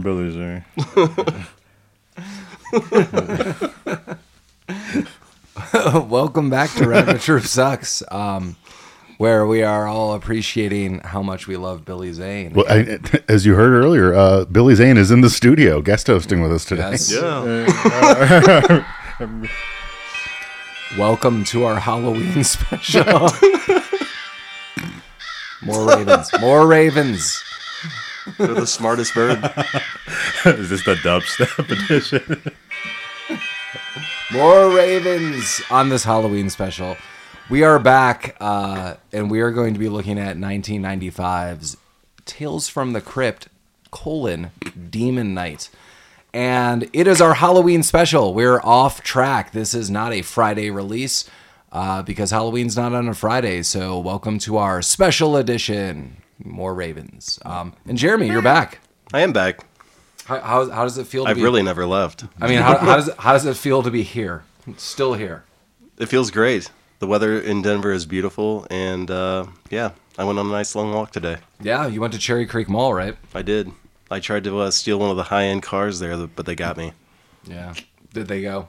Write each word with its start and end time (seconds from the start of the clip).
Hi, 0.00 0.02
I'm 0.02 0.02
Billy 0.02 0.30
Zane. 0.30 0.64
Welcome 6.08 6.48
back 6.48 6.70
to 6.76 6.88
Rabbit 6.88 7.20
Troop 7.20 7.42
Sucks, 7.44 8.02
um, 8.10 8.56
where 9.18 9.46
we 9.46 9.62
are 9.62 9.86
all 9.86 10.14
appreciating 10.14 11.00
how 11.00 11.22
much 11.22 11.46
we 11.46 11.58
love 11.58 11.84
Billy 11.84 12.14
Zane. 12.14 12.54
Well, 12.54 12.64
I, 12.68 12.98
as 13.28 13.44
you 13.44 13.54
heard 13.56 13.72
earlier, 13.74 14.14
uh, 14.14 14.46
Billy 14.46 14.74
Zane 14.74 14.96
is 14.96 15.10
in 15.10 15.20
the 15.20 15.28
studio, 15.28 15.82
guest 15.82 16.06
hosting 16.06 16.40
with 16.40 16.52
us 16.52 16.64
today. 16.64 16.92
Yes. 16.92 17.12
Yeah. 19.20 19.36
Welcome 20.96 21.44
to 21.44 21.64
our 21.64 21.78
Halloween 21.78 22.42
special. 22.42 23.04
More 25.62 25.86
ravens. 25.86 26.30
More 26.40 26.66
ravens. 26.66 27.44
They're 28.38 28.54
the 28.54 28.66
smartest 28.66 29.14
bird. 29.14 29.38
is 30.44 30.70
this 30.70 30.84
the 30.84 30.94
dubstep 30.96 31.70
edition? 31.70 32.52
More 34.32 34.70
ravens 34.70 35.60
on 35.70 35.88
this 35.88 36.04
Halloween 36.04 36.50
special. 36.50 36.96
We 37.48 37.64
are 37.64 37.78
back, 37.78 38.36
uh, 38.40 38.94
and 39.12 39.30
we 39.30 39.40
are 39.40 39.50
going 39.50 39.74
to 39.74 39.80
be 39.80 39.88
looking 39.88 40.18
at 40.18 40.36
1995's 40.36 41.76
Tales 42.24 42.68
from 42.68 42.92
the 42.92 43.00
Crypt: 43.00 43.48
colon 43.90 44.52
Demon 44.90 45.34
Knight, 45.34 45.68
and 46.32 46.88
it 46.92 47.06
is 47.06 47.20
our 47.20 47.34
Halloween 47.34 47.82
special. 47.82 48.34
We're 48.34 48.60
off 48.60 49.02
track. 49.02 49.52
This 49.52 49.74
is 49.74 49.90
not 49.90 50.12
a 50.12 50.22
Friday 50.22 50.70
release 50.70 51.28
uh, 51.72 52.02
because 52.02 52.30
Halloween's 52.30 52.76
not 52.76 52.94
on 52.94 53.08
a 53.08 53.14
Friday. 53.14 53.62
So 53.62 53.98
welcome 53.98 54.38
to 54.40 54.56
our 54.56 54.80
special 54.80 55.36
edition. 55.36 56.18
More 56.44 56.74
ravens. 56.74 57.38
Um, 57.44 57.74
and 57.86 57.98
Jeremy, 57.98 58.26
you're 58.26 58.42
back. 58.42 58.80
I 59.12 59.20
am 59.20 59.32
back. 59.32 59.60
How, 60.24 60.40
how, 60.40 60.70
how 60.70 60.84
does 60.84 60.98
it 60.98 61.06
feel? 61.06 61.24
To 61.24 61.28
be 61.28 61.30
I've 61.30 61.36
be, 61.36 61.42
really 61.42 61.62
never 61.62 61.86
left. 61.86 62.24
I 62.40 62.48
mean, 62.48 62.58
how, 62.58 62.78
how 62.78 62.96
does 62.96 63.08
it, 63.08 63.16
how 63.18 63.32
does 63.32 63.46
it 63.46 63.56
feel 63.56 63.82
to 63.82 63.90
be 63.90 64.02
here? 64.02 64.44
Still 64.76 65.14
here. 65.14 65.44
It 65.98 66.06
feels 66.06 66.30
great. 66.30 66.70
The 67.00 67.06
weather 67.06 67.40
in 67.40 67.62
Denver 67.62 67.92
is 67.92 68.06
beautiful, 68.06 68.66
and 68.70 69.10
uh, 69.10 69.46
yeah, 69.70 69.92
I 70.18 70.24
went 70.24 70.38
on 70.38 70.46
a 70.46 70.50
nice 70.50 70.74
long 70.74 70.92
walk 70.92 71.12
today. 71.12 71.38
Yeah, 71.60 71.86
you 71.86 72.00
went 72.00 72.12
to 72.12 72.18
Cherry 72.18 72.46
Creek 72.46 72.68
Mall, 72.68 72.92
right? 72.94 73.16
I 73.34 73.42
did. 73.42 73.72
I 74.10 74.20
tried 74.20 74.44
to 74.44 74.60
uh, 74.60 74.70
steal 74.70 74.98
one 74.98 75.10
of 75.10 75.16
the 75.16 75.24
high-end 75.24 75.62
cars 75.62 75.98
there, 75.98 76.26
but 76.26 76.44
they 76.46 76.54
got 76.54 76.76
me. 76.76 76.92
Yeah. 77.44 77.74
Did 78.12 78.28
they 78.28 78.42
go? 78.42 78.68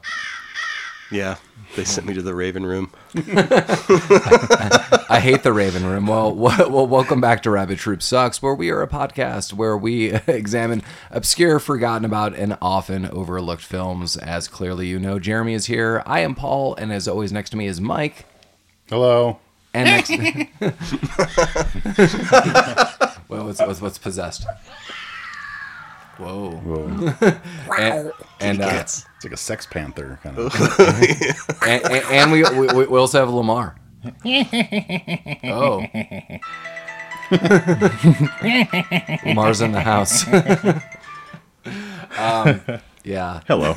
Yeah, 1.12 1.36
they 1.76 1.84
sent 1.84 2.08
me 2.08 2.14
to 2.14 2.22
the 2.22 2.34
Raven 2.34 2.66
Room. 2.66 2.92
I 5.09 5.20
hate 5.22 5.44
the 5.44 5.52
Raven 5.52 5.86
Room. 5.86 6.08
Well, 6.12 6.34
well, 6.34 6.88
welcome 6.88 7.19
back 7.19 7.44
to 7.44 7.52
Rabbit 7.52 7.80
Troop 7.80 8.02
Sucks, 8.02 8.41
where 8.41 8.56
we 8.56 8.69
are 8.69 8.81
a 8.81 8.88
podcast 8.88 9.52
where 9.53 9.78
we 9.78 10.12
examine 10.28 10.84
obscure, 11.09 11.59
forgotten 11.59 12.06
about, 12.06 12.34
and 12.34 12.58
often 12.62 13.06
overlooked 13.08 13.62
films. 13.63 14.16
As 14.16 14.47
clearly 14.47 14.88
you 14.88 15.00
know, 15.00 15.19
Jeremy 15.19 15.53
is 15.53 15.66
here. 15.66 16.02
I 16.06 16.22
am 16.22 16.34
Paul, 16.34 16.75
and 16.75 16.94
as 16.94 17.09
always, 17.09 17.34
next 17.34 17.50
to 17.52 17.58
me 17.58 17.68
is 17.68 17.81
Mike. 17.81 18.25
Hello. 18.90 19.40
And 19.74 19.85
next, 19.85 20.09
well, 23.30 23.46
what's, 23.46 23.59
what's 23.59 23.81
what's 23.81 23.97
possessed? 23.97 24.46
Whoa. 26.18 26.52
Whoa. 26.52 27.14
And, 27.78 28.12
and, 28.40 28.62
uh, 28.62 28.69
Cats. 28.69 29.06
It's 29.22 29.26
like 29.26 29.34
a 29.34 29.38
Sex 29.38 29.68
Panther 29.68 30.18
kind 30.24 30.36
of. 30.36 30.52
and, 31.68 31.84
and, 31.86 32.06
and 32.09 32.32
we, 32.32 32.42
we 32.42 32.88
we 32.88 32.98
also 32.98 33.20
have 33.20 33.30
Lamar. 33.30 33.76
oh. 35.44 35.86
Lamar's 39.24 39.62
in 39.62 39.74
the 39.74 39.82
house. 39.84 40.28
um, 42.18 42.82
yeah. 43.04 43.42
Hello. 43.48 43.76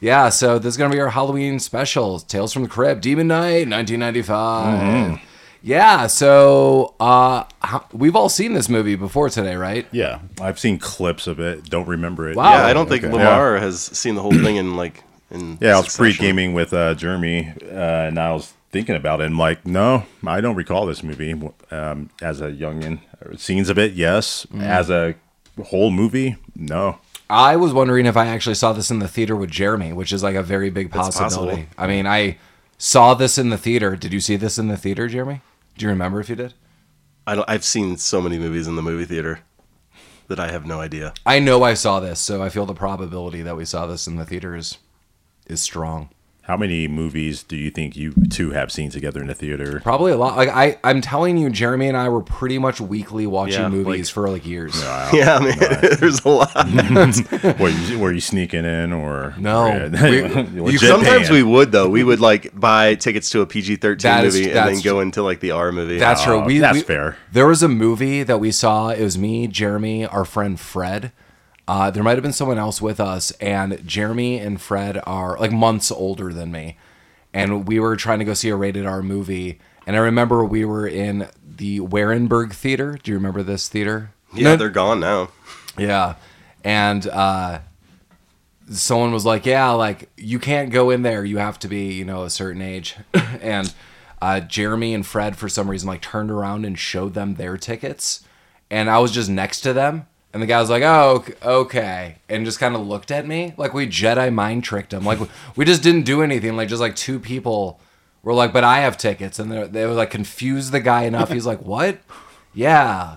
Yeah, 0.00 0.30
so 0.30 0.58
this 0.58 0.74
is 0.74 0.76
going 0.76 0.90
to 0.90 0.96
be 0.96 1.00
our 1.00 1.10
Halloween 1.10 1.60
special, 1.60 2.18
Tales 2.18 2.52
from 2.52 2.64
the 2.64 2.68
Crypt, 2.68 3.02
Demon 3.02 3.28
Knight, 3.28 3.68
1995. 3.68 5.20
Yeah, 5.62 6.06
so 6.06 6.94
uh, 7.00 7.44
we've 7.92 8.16
all 8.16 8.28
seen 8.28 8.54
this 8.54 8.68
movie 8.68 8.96
before 8.96 9.28
today, 9.28 9.56
right? 9.56 9.86
Yeah, 9.92 10.20
I've 10.40 10.58
seen 10.58 10.78
clips 10.78 11.26
of 11.26 11.38
it. 11.40 11.64
Don't 11.64 11.88
remember 11.88 12.28
it. 12.28 12.36
Wow. 12.36 12.50
Yeah, 12.50 12.66
I 12.66 12.72
don't 12.72 12.88
think 12.88 13.04
okay. 13.04 13.12
Lamar 13.12 13.58
has 13.58 13.80
seen 13.80 14.14
the 14.14 14.22
whole 14.22 14.32
thing 14.32 14.56
in 14.56 14.76
like 14.76 15.04
in. 15.30 15.58
Yeah, 15.60 15.76
I 15.76 15.80
was 15.80 15.96
pre-gaming 15.96 16.54
with 16.54 16.72
uh, 16.72 16.94
Jeremy, 16.94 17.52
uh, 17.62 17.66
and 18.08 18.18
I 18.18 18.32
was 18.32 18.52
thinking 18.70 18.96
about 18.96 19.20
it. 19.20 19.26
And 19.26 19.36
like, 19.36 19.66
no, 19.66 20.04
I 20.26 20.40
don't 20.40 20.56
recall 20.56 20.86
this 20.86 21.02
movie 21.02 21.32
um, 21.70 22.10
as 22.22 22.40
a 22.40 22.50
youngin. 22.50 23.00
Scenes 23.38 23.68
of 23.68 23.78
it, 23.78 23.92
yes. 23.92 24.46
As 24.58 24.88
a 24.90 25.14
whole 25.66 25.90
movie, 25.90 26.36
no. 26.56 26.98
I 27.28 27.56
was 27.56 27.72
wondering 27.72 28.06
if 28.06 28.16
I 28.16 28.26
actually 28.26 28.56
saw 28.56 28.72
this 28.72 28.90
in 28.90 28.98
the 28.98 29.06
theater 29.06 29.36
with 29.36 29.50
Jeremy, 29.50 29.92
which 29.92 30.12
is 30.12 30.22
like 30.22 30.34
a 30.34 30.42
very 30.42 30.70
big 30.70 30.90
possibility. 30.90 31.68
I 31.78 31.86
mean, 31.86 32.06
I 32.06 32.38
saw 32.78 33.14
this 33.14 33.38
in 33.38 33.50
the 33.50 33.58
theater. 33.58 33.94
Did 33.94 34.12
you 34.12 34.20
see 34.20 34.36
this 34.36 34.58
in 34.58 34.68
the 34.68 34.76
theater, 34.76 35.06
Jeremy? 35.06 35.42
Do 35.80 35.86
you 35.86 35.90
remember 35.92 36.20
if 36.20 36.28
you 36.28 36.36
did? 36.36 36.52
I 37.26 37.34
don't. 37.34 37.48
I've 37.48 37.64
seen 37.64 37.96
so 37.96 38.20
many 38.20 38.38
movies 38.38 38.66
in 38.66 38.76
the 38.76 38.82
movie 38.82 39.06
theater 39.06 39.40
that 40.28 40.38
I 40.38 40.50
have 40.50 40.66
no 40.66 40.78
idea. 40.78 41.14
I 41.24 41.38
know 41.38 41.62
I 41.62 41.72
saw 41.72 42.00
this, 42.00 42.20
so 42.20 42.42
I 42.42 42.50
feel 42.50 42.66
the 42.66 42.74
probability 42.74 43.40
that 43.40 43.56
we 43.56 43.64
saw 43.64 43.86
this 43.86 44.06
in 44.06 44.16
the 44.16 44.26
theater 44.26 44.54
is 44.54 44.76
is 45.46 45.62
strong. 45.62 46.10
How 46.50 46.56
many 46.56 46.88
movies 46.88 47.44
do 47.44 47.54
you 47.54 47.70
think 47.70 47.94
you 47.94 48.12
two 48.28 48.50
have 48.50 48.72
seen 48.72 48.90
together 48.90 49.20
in 49.20 49.28
the 49.28 49.36
theater? 49.36 49.78
Probably 49.84 50.10
a 50.10 50.16
lot. 50.16 50.36
Like 50.36 50.48
I, 50.48 50.80
I'm 50.82 51.00
telling 51.00 51.36
you, 51.38 51.48
Jeremy 51.48 51.86
and 51.86 51.96
I 51.96 52.08
were 52.08 52.22
pretty 52.22 52.58
much 52.58 52.80
weekly 52.80 53.24
watching 53.24 53.60
Yeah, 53.60 53.68
movies 53.68 54.08
like- 54.08 54.12
for 54.14 54.28
like 54.28 54.44
years. 54.44 54.76
Yeah, 54.82 55.38
I 55.40 55.44
mean, 55.44 55.56
there's 56.00 56.24
a 56.24 56.28
lot. 56.28 56.52
were, 57.60 57.68
you, 57.68 57.98
were 58.00 58.10
you 58.12 58.20
sneaking 58.20 58.64
in 58.64 58.92
or 58.92 59.32
No. 59.38 59.70
Were 59.70 60.10
We- 60.10 60.60
legit 60.60 60.82
you- 60.82 60.88
Sometimes 60.88 61.28
paying? 61.28 61.32
we 61.46 61.52
would 61.52 61.70
though. 61.70 61.88
We 61.88 62.02
would 62.02 62.18
like 62.18 62.50
buy 62.58 62.96
tickets 62.96 63.30
to 63.30 63.42
a 63.42 63.46
PG-13 63.46 64.00
That 64.02 64.24
is- 64.24 64.34
movie 64.34 64.46
and 64.48 64.56
that's 64.56 64.72
then 64.72 64.80
go 64.82 64.98
into 64.98 65.22
like 65.22 65.38
the 65.38 65.52
R 65.52 65.70
movie. 65.70 65.98
That's 65.98 66.22
oh, 66.22 66.24
true. 66.24 66.34
Oh, 66.40 66.44
We, 66.46 66.58
that's 66.58 66.78
we- 66.78 66.82
fair. 66.82 67.16
There 67.30 67.46
was 67.46 67.62
a 67.62 67.68
movie 67.68 68.24
that 68.24 68.40
we 68.40 68.50
saw. 68.50 68.88
It 68.88 69.04
was 69.04 69.16
me, 69.16 69.46
Jeremy, 69.46 70.04
our 70.04 70.24
friend 70.24 70.58
Fred. 70.58 71.12
Uh, 71.70 71.88
there 71.88 72.02
might 72.02 72.16
have 72.16 72.22
been 72.24 72.32
someone 72.32 72.58
else 72.58 72.82
with 72.82 72.98
us, 72.98 73.30
and 73.40 73.80
Jeremy 73.86 74.38
and 74.40 74.60
Fred 74.60 75.00
are 75.06 75.38
like 75.38 75.52
months 75.52 75.92
older 75.92 76.32
than 76.32 76.50
me, 76.50 76.76
and 77.32 77.68
we 77.68 77.78
were 77.78 77.94
trying 77.94 78.18
to 78.18 78.24
go 78.24 78.34
see 78.34 78.48
a 78.48 78.56
rated 78.56 78.86
R 78.86 79.02
movie. 79.02 79.60
And 79.86 79.94
I 79.94 80.00
remember 80.00 80.44
we 80.44 80.64
were 80.64 80.88
in 80.88 81.28
the 81.46 81.78
Warenberg 81.78 82.54
Theater. 82.54 82.98
Do 83.00 83.12
you 83.12 83.16
remember 83.16 83.44
this 83.44 83.68
theater? 83.68 84.10
yeah, 84.34 84.42
No- 84.48 84.56
they're 84.56 84.68
gone 84.68 84.98
now. 84.98 85.28
Yeah. 85.78 86.16
And 86.64 87.06
uh 87.06 87.60
someone 88.68 89.12
was 89.12 89.24
like, 89.24 89.46
"Yeah, 89.46 89.70
like 89.70 90.10
you 90.16 90.40
can't 90.40 90.72
go 90.72 90.90
in 90.90 91.02
there. 91.02 91.24
You 91.24 91.38
have 91.38 91.60
to 91.60 91.68
be, 91.68 91.92
you 91.92 92.04
know, 92.04 92.24
a 92.24 92.30
certain 92.30 92.62
age." 92.62 92.96
and 93.40 93.72
uh 94.20 94.40
Jeremy 94.40 94.92
and 94.92 95.06
Fred 95.06 95.36
for 95.36 95.48
some 95.48 95.70
reason 95.70 95.86
like 95.86 96.02
turned 96.02 96.32
around 96.32 96.64
and 96.66 96.76
showed 96.76 97.14
them 97.14 97.36
their 97.36 97.56
tickets. 97.56 98.24
And 98.72 98.90
I 98.90 98.98
was 98.98 99.12
just 99.12 99.30
next 99.30 99.60
to 99.60 99.72
them. 99.72 100.08
And 100.32 100.40
the 100.40 100.46
guy 100.46 100.60
was 100.60 100.70
like, 100.70 100.84
"Oh, 100.84 101.16
ok- 101.16 101.34
okay," 101.42 102.16
and 102.28 102.44
just 102.44 102.60
kind 102.60 102.76
of 102.76 102.86
looked 102.86 103.10
at 103.10 103.26
me 103.26 103.52
like 103.56 103.74
we 103.74 103.86
Jedi 103.88 104.32
mind 104.32 104.62
tricked 104.62 104.92
him. 104.92 105.04
Like 105.04 105.18
we 105.56 105.64
just 105.64 105.82
didn't 105.82 106.02
do 106.02 106.22
anything. 106.22 106.56
Like 106.56 106.68
just 106.68 106.80
like 106.80 106.94
two 106.94 107.18
people 107.18 107.80
were 108.22 108.32
like, 108.32 108.52
"But 108.52 108.62
I 108.62 108.78
have 108.80 108.96
tickets," 108.96 109.38
and 109.40 109.50
they 109.50 109.66
they 109.66 109.86
were 109.86 109.92
like 109.92 110.10
confused 110.10 110.70
the 110.72 110.80
guy 110.80 111.02
enough. 111.02 111.32
He's 111.32 111.46
like, 111.46 111.62
"What? 111.62 111.98
Yeah, 112.54 113.16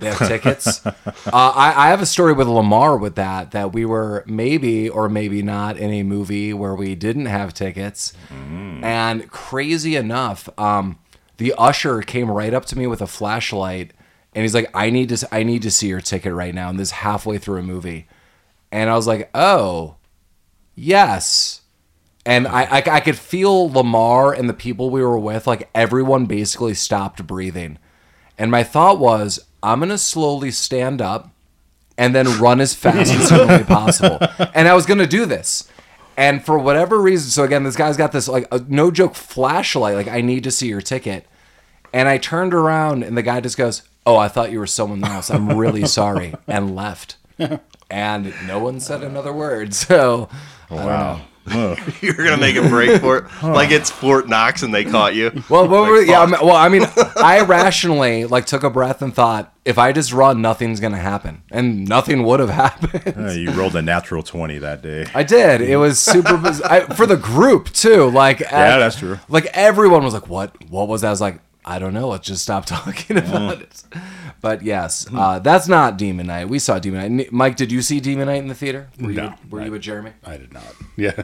they 0.00 0.08
have 0.08 0.18
tickets." 0.28 0.84
uh, 0.86 0.92
I, 1.32 1.72
I 1.74 1.88
have 1.88 2.02
a 2.02 2.06
story 2.06 2.34
with 2.34 2.46
Lamar 2.46 2.98
with 2.98 3.14
that 3.14 3.52
that 3.52 3.72
we 3.72 3.86
were 3.86 4.22
maybe 4.26 4.86
or 4.86 5.08
maybe 5.08 5.42
not 5.42 5.78
in 5.78 5.90
a 5.90 6.02
movie 6.02 6.52
where 6.52 6.74
we 6.74 6.94
didn't 6.94 7.26
have 7.26 7.54
tickets, 7.54 8.12
and 8.84 9.30
crazy 9.30 9.96
enough, 9.96 10.48
um, 10.58 10.98
the 11.38 11.54
usher 11.56 12.02
came 12.02 12.30
right 12.30 12.52
up 12.52 12.66
to 12.66 12.76
me 12.76 12.86
with 12.86 13.00
a 13.00 13.06
flashlight, 13.06 13.92
and 14.34 14.42
he's 14.42 14.54
like, 14.54 14.70
"I 14.74 14.90
need 14.90 15.08
to, 15.10 15.28
I 15.32 15.42
need 15.42 15.62
to 15.62 15.70
see 15.70 15.88
your 15.88 16.00
ticket 16.00 16.32
right 16.32 16.54
now." 16.54 16.68
And 16.68 16.78
this 16.78 16.88
is 16.88 16.92
halfway 16.92 17.38
through 17.38 17.60
a 17.60 17.62
movie, 17.62 18.06
and 18.70 18.90
I 18.90 18.94
was 18.94 19.06
like, 19.06 19.30
"Oh, 19.34 19.96
yes." 20.74 21.62
And 22.26 22.46
I, 22.46 22.64
I, 22.64 22.82
I 22.86 23.00
could 23.00 23.16
feel 23.16 23.70
Lamar 23.70 24.32
and 24.34 24.48
the 24.48 24.54
people 24.54 24.90
we 24.90 25.02
were 25.02 25.18
with, 25.18 25.46
like 25.46 25.70
everyone 25.74 26.26
basically 26.26 26.74
stopped 26.74 27.26
breathing. 27.26 27.78
And 28.36 28.50
my 28.50 28.62
thought 28.62 28.98
was, 28.98 29.40
I'm 29.62 29.80
going 29.80 29.90
to 29.90 29.98
slowly 29.98 30.50
stand 30.50 31.00
up 31.00 31.30
and 31.98 32.14
then 32.14 32.38
run 32.38 32.60
as 32.60 32.74
fast 32.74 33.12
as 33.12 33.28
humanly 33.30 33.64
possible. 33.66 34.18
And 34.54 34.68
I 34.68 34.74
was 34.74 34.86
going 34.86 34.98
to 34.98 35.06
do 35.06 35.26
this. 35.26 35.68
And 36.16 36.44
for 36.44 36.58
whatever 36.58 37.00
reason, 37.00 37.30
so 37.30 37.44
again, 37.44 37.64
this 37.64 37.76
guy's 37.76 37.96
got 37.96 38.12
this, 38.12 38.28
like, 38.28 38.46
a, 38.52 38.58
no 38.68 38.90
joke 38.90 39.14
flashlight. 39.14 39.94
Like, 39.94 40.08
I 40.08 40.20
need 40.20 40.44
to 40.44 40.50
see 40.50 40.68
your 40.68 40.80
ticket. 40.80 41.26
And 41.92 42.08
I 42.08 42.18
turned 42.18 42.54
around 42.54 43.02
and 43.02 43.16
the 43.16 43.22
guy 43.22 43.40
just 43.40 43.56
goes, 43.56 43.82
Oh, 44.10 44.16
I 44.16 44.28
thought 44.28 44.50
you 44.52 44.58
were 44.58 44.66
someone 44.66 45.04
else. 45.04 45.30
I'm 45.30 45.56
really 45.56 45.86
sorry. 45.86 46.34
And 46.46 46.74
left. 46.74 47.16
And 47.90 48.32
no 48.46 48.58
one 48.58 48.80
said 48.80 49.02
another 49.02 49.32
word. 49.32 49.74
So 49.74 50.28
Wow. 50.70 51.22
You're 52.00 52.12
gonna 52.14 52.36
make 52.36 52.54
a 52.56 52.68
break 52.68 53.00
for 53.00 53.16
it, 53.18 53.24
like 53.42 53.70
it's 53.72 53.90
Fort 53.90 54.28
Knox 54.28 54.62
and 54.62 54.72
they 54.72 54.84
caught 54.84 55.14
you. 55.14 55.30
Well, 55.48 55.66
what 55.66 55.80
Like, 55.82 55.90
were, 55.90 56.02
yeah, 56.02 56.20
I 56.20 56.26
mean, 56.26 56.36
well, 56.42 56.54
I 56.54 56.68
mean, 56.68 56.84
I 57.16 57.40
rationally 57.40 58.24
like 58.26 58.46
took 58.46 58.62
a 58.62 58.70
breath 58.70 59.00
and 59.02 59.12
thought, 59.12 59.52
if 59.64 59.76
I 59.78 59.90
just 59.92 60.12
run, 60.12 60.42
nothing's 60.42 60.78
gonna 60.80 60.98
happen, 60.98 61.42
and 61.50 61.88
nothing 61.88 62.22
would 62.24 62.38
have 62.40 62.50
happened. 62.64 63.14
Uh, 63.16 63.32
you 63.32 63.50
rolled 63.52 63.74
a 63.74 63.82
natural 63.82 64.22
20 64.22 64.58
that 64.58 64.82
day. 64.82 65.06
I 65.14 65.22
did. 65.24 65.60
It 65.62 65.76
was 65.78 65.98
super 65.98 66.36
biz- 66.36 66.62
I, 66.62 66.80
for 66.94 67.06
the 67.06 67.16
group 67.16 67.70
too. 67.70 68.10
Like, 68.10 68.40
Yeah, 68.40 68.78
that's 68.78 68.98
true. 68.98 69.18
Like 69.28 69.46
everyone 69.54 70.04
was 70.04 70.14
like, 70.14 70.28
"What? 70.28 70.54
What 70.70 70.86
was 70.88 71.00
that?" 71.00 71.08
I 71.08 71.10
was 71.10 71.22
like, 71.22 71.40
"I 71.64 71.78
don't 71.78 71.94
know. 71.94 72.08
Let's 72.08 72.26
just 72.26 72.42
stop 72.42 72.64
talking 72.66 73.16
about 73.18 73.60
it." 73.62 73.82
But 74.40 74.62
yes, 74.62 75.06
uh, 75.14 75.38
that's 75.38 75.68
not 75.68 75.98
Demon 75.98 76.26
Knight. 76.28 76.48
We 76.48 76.58
saw 76.58 76.78
Demon 76.78 77.16
Knight. 77.16 77.32
Mike, 77.32 77.56
did 77.56 77.70
you 77.72 77.82
see 77.82 78.00
Demon 78.00 78.26
Knight 78.26 78.42
in 78.42 78.48
the 78.48 78.54
theater? 78.54 78.88
Were 79.00 79.10
No, 79.12 79.24
you, 79.24 79.32
were 79.50 79.60
I- 79.60 79.64
you 79.66 79.70
with 79.70 79.82
Jeremy? 79.82 80.12
I 80.24 80.36
did 80.36 80.52
not. 80.52 80.74
Yeah. 80.96 81.22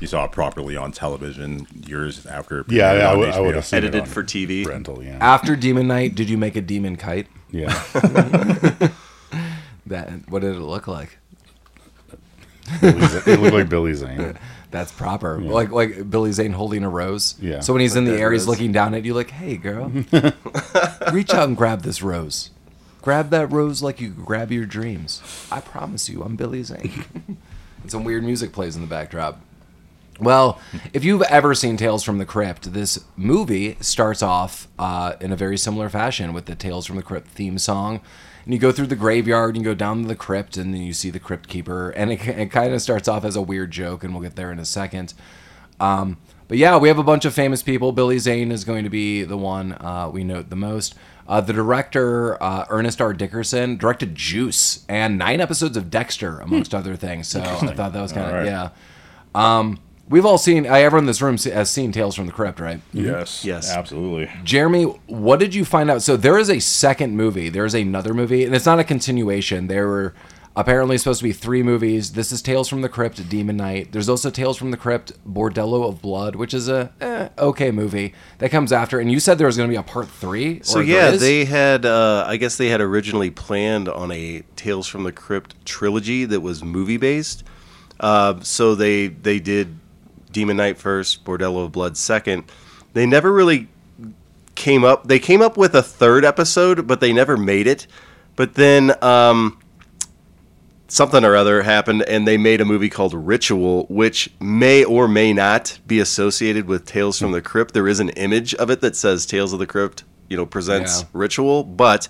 You 0.00 0.06
saw 0.08 0.24
it 0.24 0.32
properly 0.32 0.76
on 0.76 0.92
television 0.92 1.66
years 1.86 2.26
after. 2.26 2.64
Yeah, 2.68 2.92
yeah 2.94 3.10
I, 3.10 3.14
would, 3.14 3.28
I 3.30 3.32
HBO. 3.38 3.46
would 3.46 3.54
have 3.54 3.64
seen 3.64 3.76
Edited 3.78 3.94
it 3.94 4.00
on 4.02 4.06
for 4.06 4.22
TV. 4.24 4.66
rental. 4.66 5.02
Yeah. 5.02 5.18
After 5.20 5.56
Demon 5.56 5.86
Knight, 5.86 6.14
did 6.14 6.28
you 6.28 6.36
make 6.36 6.56
a 6.56 6.60
demon 6.60 6.96
kite? 6.96 7.28
Yeah. 7.50 7.72
That 9.86 10.10
what 10.30 10.40
did 10.40 10.56
it 10.56 10.60
look 10.60 10.88
like? 10.88 11.18
Billy 12.80 13.06
Zane- 13.06 13.22
it 13.26 13.40
looked 13.40 13.54
like 13.54 13.68
Billy 13.68 13.94
Zane. 13.94 14.36
That's 14.70 14.90
proper. 14.90 15.38
Like 15.40 15.70
like 15.70 16.10
Billy 16.10 16.32
Zane 16.32 16.52
holding 16.52 16.82
a 16.82 16.88
rose. 16.88 17.36
Yeah. 17.40 17.60
So 17.60 17.72
when 17.72 17.80
he's 17.80 17.94
in 17.94 18.04
the 18.06 18.12
that 18.12 18.20
air, 18.20 18.32
he's 18.32 18.48
looking 18.48 18.72
down 18.72 18.94
at 18.94 19.04
you 19.04 19.14
like, 19.14 19.30
"Hey, 19.30 19.56
girl, 19.56 19.86
reach 21.12 21.32
out 21.32 21.46
and 21.48 21.56
grab 21.56 21.82
this 21.82 22.02
rose. 22.02 22.50
Grab 23.00 23.30
that 23.30 23.52
rose 23.52 23.82
like 23.82 24.00
you 24.00 24.08
grab 24.08 24.50
your 24.50 24.66
dreams. 24.66 25.22
I 25.52 25.60
promise 25.60 26.08
you, 26.08 26.22
I'm 26.22 26.34
Billy 26.36 26.62
Zane." 26.64 27.04
and 27.26 27.36
some 27.90 28.02
weird 28.02 28.24
music 28.24 28.52
plays 28.52 28.74
in 28.74 28.82
the 28.82 28.88
backdrop. 28.88 29.40
Well, 30.20 30.60
if 30.92 31.04
you've 31.04 31.22
ever 31.22 31.54
seen 31.54 31.76
Tales 31.76 32.02
from 32.04 32.18
the 32.18 32.24
Crypt, 32.26 32.72
this 32.72 33.04
movie 33.16 33.76
starts 33.80 34.22
off 34.22 34.68
uh, 34.78 35.14
in 35.20 35.32
a 35.32 35.36
very 35.36 35.58
similar 35.58 35.88
fashion 35.88 36.32
with 36.32 36.46
the 36.46 36.54
Tales 36.54 36.86
from 36.86 36.96
the 36.96 37.02
Crypt 37.02 37.28
theme 37.28 37.58
song. 37.58 38.00
And 38.44 38.52
you 38.52 38.60
go 38.60 38.72
through 38.72 38.88
the 38.88 38.96
graveyard, 38.96 39.56
and 39.56 39.64
you 39.64 39.70
go 39.70 39.74
down 39.74 40.02
to 40.02 40.08
the 40.08 40.14
crypt, 40.14 40.56
and 40.56 40.74
then 40.74 40.82
you 40.82 40.92
see 40.92 41.10
the 41.10 41.18
crypt 41.18 41.48
keeper. 41.48 41.90
And 41.90 42.12
it, 42.12 42.26
it 42.26 42.50
kind 42.50 42.74
of 42.74 42.82
starts 42.82 43.08
off 43.08 43.24
as 43.24 43.36
a 43.36 43.42
weird 43.42 43.70
joke, 43.70 44.04
and 44.04 44.12
we'll 44.12 44.22
get 44.22 44.36
there 44.36 44.52
in 44.52 44.58
a 44.58 44.64
second. 44.64 45.14
Um, 45.80 46.18
but 46.46 46.58
yeah, 46.58 46.76
we 46.76 46.88
have 46.88 46.98
a 46.98 47.02
bunch 47.02 47.24
of 47.24 47.32
famous 47.32 47.62
people. 47.62 47.92
Billy 47.92 48.18
Zane 48.18 48.52
is 48.52 48.64
going 48.64 48.84
to 48.84 48.90
be 48.90 49.22
the 49.24 49.36
one 49.36 49.72
uh, 49.72 50.10
we 50.12 50.24
note 50.24 50.50
the 50.50 50.56
most. 50.56 50.94
Uh, 51.26 51.40
the 51.40 51.54
director, 51.54 52.40
uh, 52.42 52.66
Ernest 52.68 53.00
R. 53.00 53.14
Dickerson, 53.14 53.78
directed 53.78 54.14
Juice 54.14 54.84
and 54.90 55.16
nine 55.16 55.40
episodes 55.40 55.74
of 55.74 55.90
Dexter, 55.90 56.38
amongst 56.40 56.74
other 56.74 56.96
things. 56.96 57.28
So 57.28 57.40
I 57.40 57.74
thought 57.74 57.94
that 57.94 58.02
was 58.02 58.12
kind 58.12 58.26
of, 58.26 58.32
right. 58.34 58.44
yeah. 58.44 58.68
Um, 59.34 59.78
we've 60.08 60.26
all 60.26 60.38
seen, 60.38 60.66
uh, 60.66 60.74
everyone 60.74 61.04
in 61.04 61.06
this 61.06 61.22
room 61.22 61.36
has 61.38 61.70
seen 61.70 61.92
Tales 61.92 62.14
from 62.14 62.26
the 62.26 62.32
Crypt, 62.32 62.60
right? 62.60 62.80
Yes. 62.92 63.44
Yes. 63.44 63.70
Absolutely. 63.70 64.30
Jeremy, 64.42 64.84
what 65.06 65.38
did 65.38 65.54
you 65.54 65.64
find 65.64 65.90
out? 65.90 66.02
So 66.02 66.16
there 66.16 66.38
is 66.38 66.50
a 66.50 66.60
second 66.60 67.16
movie. 67.16 67.48
There 67.48 67.64
is 67.64 67.74
another 67.74 68.14
movie, 68.14 68.44
and 68.44 68.54
it's 68.54 68.66
not 68.66 68.78
a 68.78 68.84
continuation. 68.84 69.66
There 69.66 69.86
were 69.86 70.14
apparently 70.56 70.96
supposed 70.98 71.18
to 71.18 71.24
be 71.24 71.32
three 71.32 71.62
movies. 71.62 72.12
This 72.12 72.30
is 72.30 72.40
Tales 72.40 72.68
from 72.68 72.82
the 72.82 72.88
Crypt, 72.88 73.28
Demon 73.28 73.56
Knight. 73.56 73.92
There's 73.92 74.08
also 74.08 74.30
Tales 74.30 74.56
from 74.56 74.70
the 74.70 74.76
Crypt, 74.76 75.12
Bordello 75.26 75.88
of 75.88 76.00
Blood, 76.00 76.36
which 76.36 76.54
is 76.54 76.68
a 76.68 76.92
eh, 77.00 77.28
okay 77.38 77.70
movie 77.70 78.14
that 78.38 78.50
comes 78.50 78.72
after. 78.72 79.00
And 79.00 79.10
you 79.10 79.20
said 79.20 79.38
there 79.38 79.46
was 79.46 79.56
going 79.56 79.68
to 79.68 79.72
be 79.72 79.78
a 79.78 79.82
part 79.82 80.08
three. 80.08 80.60
So 80.62 80.80
or 80.80 80.84
there 80.84 80.94
yeah, 80.94 81.10
is? 81.10 81.20
they 81.20 81.44
had. 81.44 81.84
Uh, 81.84 82.24
I 82.26 82.36
guess 82.36 82.56
they 82.56 82.68
had 82.68 82.80
originally 82.80 83.30
planned 83.30 83.88
on 83.88 84.10
a 84.12 84.42
Tales 84.56 84.86
from 84.86 85.02
the 85.02 85.12
Crypt 85.12 85.64
trilogy 85.64 86.24
that 86.24 86.40
was 86.40 86.62
movie 86.62 86.98
based. 86.98 87.44
Uh, 87.98 88.40
so 88.40 88.74
they 88.74 89.08
they 89.08 89.40
did 89.40 89.78
Demon 90.34 90.58
Knight 90.58 90.76
first, 90.76 91.24
Bordello 91.24 91.64
of 91.64 91.72
Blood 91.72 91.96
second. 91.96 92.44
They 92.92 93.06
never 93.06 93.32
really 93.32 93.68
came 94.54 94.84
up. 94.84 95.08
They 95.08 95.18
came 95.18 95.40
up 95.40 95.56
with 95.56 95.74
a 95.74 95.82
third 95.82 96.24
episode, 96.24 96.86
but 96.86 97.00
they 97.00 97.12
never 97.12 97.36
made 97.38 97.66
it. 97.66 97.86
But 98.36 98.54
then 98.54 98.92
um, 99.02 99.58
something 100.88 101.24
or 101.24 101.36
other 101.36 101.62
happened, 101.62 102.02
and 102.02 102.26
they 102.26 102.36
made 102.36 102.60
a 102.60 102.64
movie 102.64 102.90
called 102.90 103.14
Ritual, 103.14 103.86
which 103.88 104.30
may 104.40 104.84
or 104.84 105.08
may 105.08 105.32
not 105.32 105.78
be 105.86 106.00
associated 106.00 106.66
with 106.66 106.84
Tales 106.84 107.18
from 107.18 107.32
the 107.32 107.40
Crypt. 107.40 107.72
There 107.72 107.88
is 107.88 108.00
an 108.00 108.10
image 108.10 108.54
of 108.56 108.70
it 108.70 108.80
that 108.80 108.96
says 108.96 109.24
Tales 109.24 109.52
of 109.52 109.58
the 109.60 109.66
Crypt, 109.66 110.04
you 110.28 110.36
know, 110.36 110.46
presents 110.46 111.00
Yeah. 111.00 111.06
Ritual, 111.12 111.62
but 111.64 112.08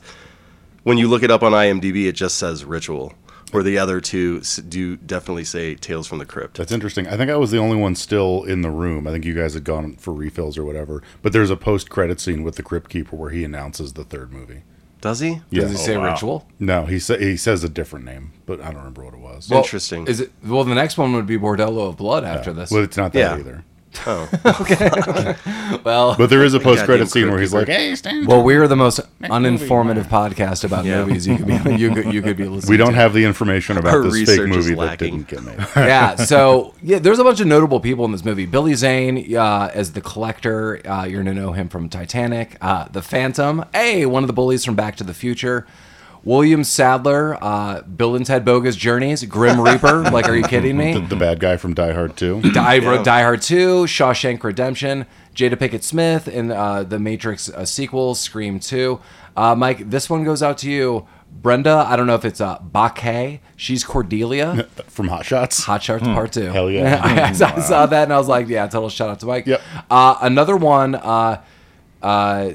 when 0.82 0.98
you 0.98 1.08
look 1.08 1.22
it 1.22 1.30
up 1.30 1.42
on 1.42 1.52
IMDb, 1.52 2.06
it 2.06 2.12
just 2.12 2.36
says 2.38 2.64
Ritual. 2.64 3.12
Where 3.54 3.62
the 3.62 3.78
other 3.78 4.00
two 4.00 4.40
do 4.40 4.96
definitely 4.96 5.44
say 5.44 5.74
Tales 5.76 6.06
from 6.06 6.18
the 6.18 6.26
Crypt. 6.26 6.56
That's 6.58 6.72
interesting. 6.72 7.06
I 7.06 7.16
think 7.16 7.30
I 7.30 7.36
was 7.36 7.50
the 7.50 7.58
only 7.58 7.76
one 7.76 7.94
still 7.94 8.42
in 8.44 8.62
the 8.62 8.70
room. 8.70 9.06
I 9.06 9.12
think 9.12 9.24
you 9.24 9.34
guys 9.34 9.54
had 9.54 9.64
gone 9.64 9.96
for 9.96 10.12
refills 10.12 10.58
or 10.58 10.64
whatever. 10.64 11.02
But 11.22 11.32
there's 11.32 11.50
a 11.50 11.56
post 11.56 11.88
credit 11.90 12.20
scene 12.20 12.42
with 12.42 12.56
the 12.56 12.62
Crypt 12.62 12.90
Keeper 12.90 13.14
where 13.16 13.30
he 13.30 13.44
announces 13.44 13.92
the 13.92 14.04
third 14.04 14.32
movie. 14.32 14.62
Does 15.00 15.20
he? 15.20 15.40
Yeah. 15.50 15.62
Does 15.62 15.70
he 15.72 15.76
say 15.76 15.94
Oh, 15.96 16.00
wow. 16.00 16.12
Ritual? 16.12 16.48
No, 16.58 16.86
he 16.86 16.98
sa- 16.98 17.18
he 17.18 17.36
says 17.36 17.62
a 17.62 17.68
different 17.68 18.06
name, 18.06 18.32
but 18.46 18.60
I 18.60 18.66
don't 18.68 18.76
remember 18.76 19.04
what 19.04 19.14
it 19.14 19.20
was. 19.20 19.48
Well, 19.50 19.60
Interesting. 19.60 20.06
Is 20.06 20.20
it 20.20 20.32
well? 20.44 20.64
The 20.64 20.74
next 20.74 20.96
one 20.98 21.12
would 21.12 21.26
be 21.26 21.36
Bordello 21.38 21.88
of 21.90 21.96
Blood 21.98 22.24
after 22.24 22.52
this. 22.54 22.70
Well, 22.70 22.82
it's 22.82 22.96
not 22.96 23.12
that 23.12 23.18
Yeah. 23.18 23.36
either. 23.38 23.64
Oh, 24.06 24.28
Well, 25.84 26.14
But 26.16 26.30
there 26.30 26.44
is 26.44 26.54
a 26.54 26.60
post-credit 26.60 27.08
scene 27.10 27.30
where 27.30 27.40
he's 27.40 27.52
like, 27.54 27.68
"Hey, 27.68 27.94
Stan." 27.94 28.26
well, 28.26 28.42
we're 28.42 28.66
the 28.68 28.76
most 28.76 29.00
movie, 29.20 29.32
uninformative 29.32 30.04
podcast 30.04 30.64
about 30.64 30.84
Yeah. 30.84 31.04
movies 31.04 31.26
you 31.26 31.36
could 31.36 31.46
be 31.46 31.54
you 31.76 31.92
could, 31.94 32.12
you 32.12 32.22
could 32.22 32.36
be 32.36 32.46
listening. 32.46 32.70
we 32.70 32.76
don't 32.76 32.90
to. 32.92 32.96
have 32.96 33.12
the 33.14 33.24
information 33.24 33.76
about 33.76 33.94
Our 33.94 34.02
this 34.04 34.24
fake 34.28 34.46
movie 34.48 34.74
that 34.74 34.98
didn't 34.98 35.28
get 35.28 35.42
made. 35.42 35.58
yeah. 35.76 36.16
So 36.16 36.74
yeah, 36.82 36.98
there's 36.98 37.18
a 37.18 37.24
bunch 37.24 37.40
of 37.40 37.46
notable 37.46 37.80
people 37.80 38.04
in 38.04 38.12
this 38.12 38.24
movie. 38.24 38.46
Billy 38.46 38.74
Zane 38.74 39.34
uh, 39.36 39.70
as 39.74 39.92
the 39.92 40.00
collector. 40.00 40.80
Uh, 40.86 41.04
you're 41.04 41.22
gonna 41.22 41.34
know 41.40 41.52
him 41.52 41.68
from 41.68 41.88
Titanic. 41.88 42.56
Uh, 42.60 42.88
the 42.88 43.02
Phantom. 43.02 43.64
Hey, 43.72 44.06
one 44.06 44.22
of 44.22 44.26
the 44.26 44.32
bullies 44.34 44.64
from 44.64 44.74
Back 44.74 44.96
to 44.96 45.04
the 45.04 45.14
Future. 45.14 45.66
William 46.24 46.64
Sadler. 46.64 47.36
Uh, 47.42 47.82
Bill 47.82 48.16
and 48.16 48.24
Ted 48.24 48.44
Bogus 48.44 48.76
Journeys. 48.76 49.24
Grim 49.24 49.60
Reaper. 49.60 50.02
like, 50.10 50.28
are 50.28 50.36
you 50.36 50.44
kidding 50.44 50.76
me? 50.76 50.98
the 50.98 51.16
bad 51.16 51.40
guy 51.40 51.56
from 51.56 51.74
Die 51.74 51.92
Hard 51.92 52.16
2. 52.16 52.42
Die, 52.52 53.02
Die 53.02 53.22
Hard 53.22 53.42
2, 53.42 53.84
Shawshank 53.84 54.42
Redemption, 54.42 55.06
Jada 55.34 55.54
Pinkett 55.54 55.82
Smith, 55.82 56.28
in 56.28 56.50
uh, 56.50 56.82
the 56.82 56.98
Matrix 56.98 57.48
uh, 57.50 57.64
sequel, 57.64 58.14
Scream 58.14 58.58
2. 58.58 59.00
Uh, 59.36 59.54
Mike, 59.54 59.90
this 59.90 60.08
one 60.08 60.24
goes 60.24 60.42
out 60.42 60.58
to 60.58 60.70
you. 60.70 61.06
Brenda, 61.30 61.84
I 61.88 61.96
don't 61.96 62.06
know 62.06 62.14
if 62.14 62.24
it's 62.24 62.40
uh, 62.40 62.58
Baquet. 62.60 63.40
She's 63.56 63.82
Cordelia. 63.82 64.68
from 64.86 65.08
Hot 65.08 65.26
Shots. 65.26 65.64
Hot 65.64 65.82
Shots 65.82 66.04
Part 66.04 66.32
Two. 66.32 66.46
Hell 66.46 66.70
yeah. 66.70 67.00
I, 67.04 67.28
I 67.28 67.32
saw 67.32 67.86
that 67.86 68.04
and 68.04 68.12
I 68.12 68.18
was 68.18 68.28
like, 68.28 68.48
yeah, 68.48 68.66
total 68.68 68.88
shout 68.88 69.10
out 69.10 69.20
to 69.20 69.26
Mike. 69.26 69.46
Yep. 69.46 69.60
Uh, 69.90 70.16
another 70.20 70.56
one, 70.56 70.94
uh, 70.94 71.42
uh, 72.02 72.54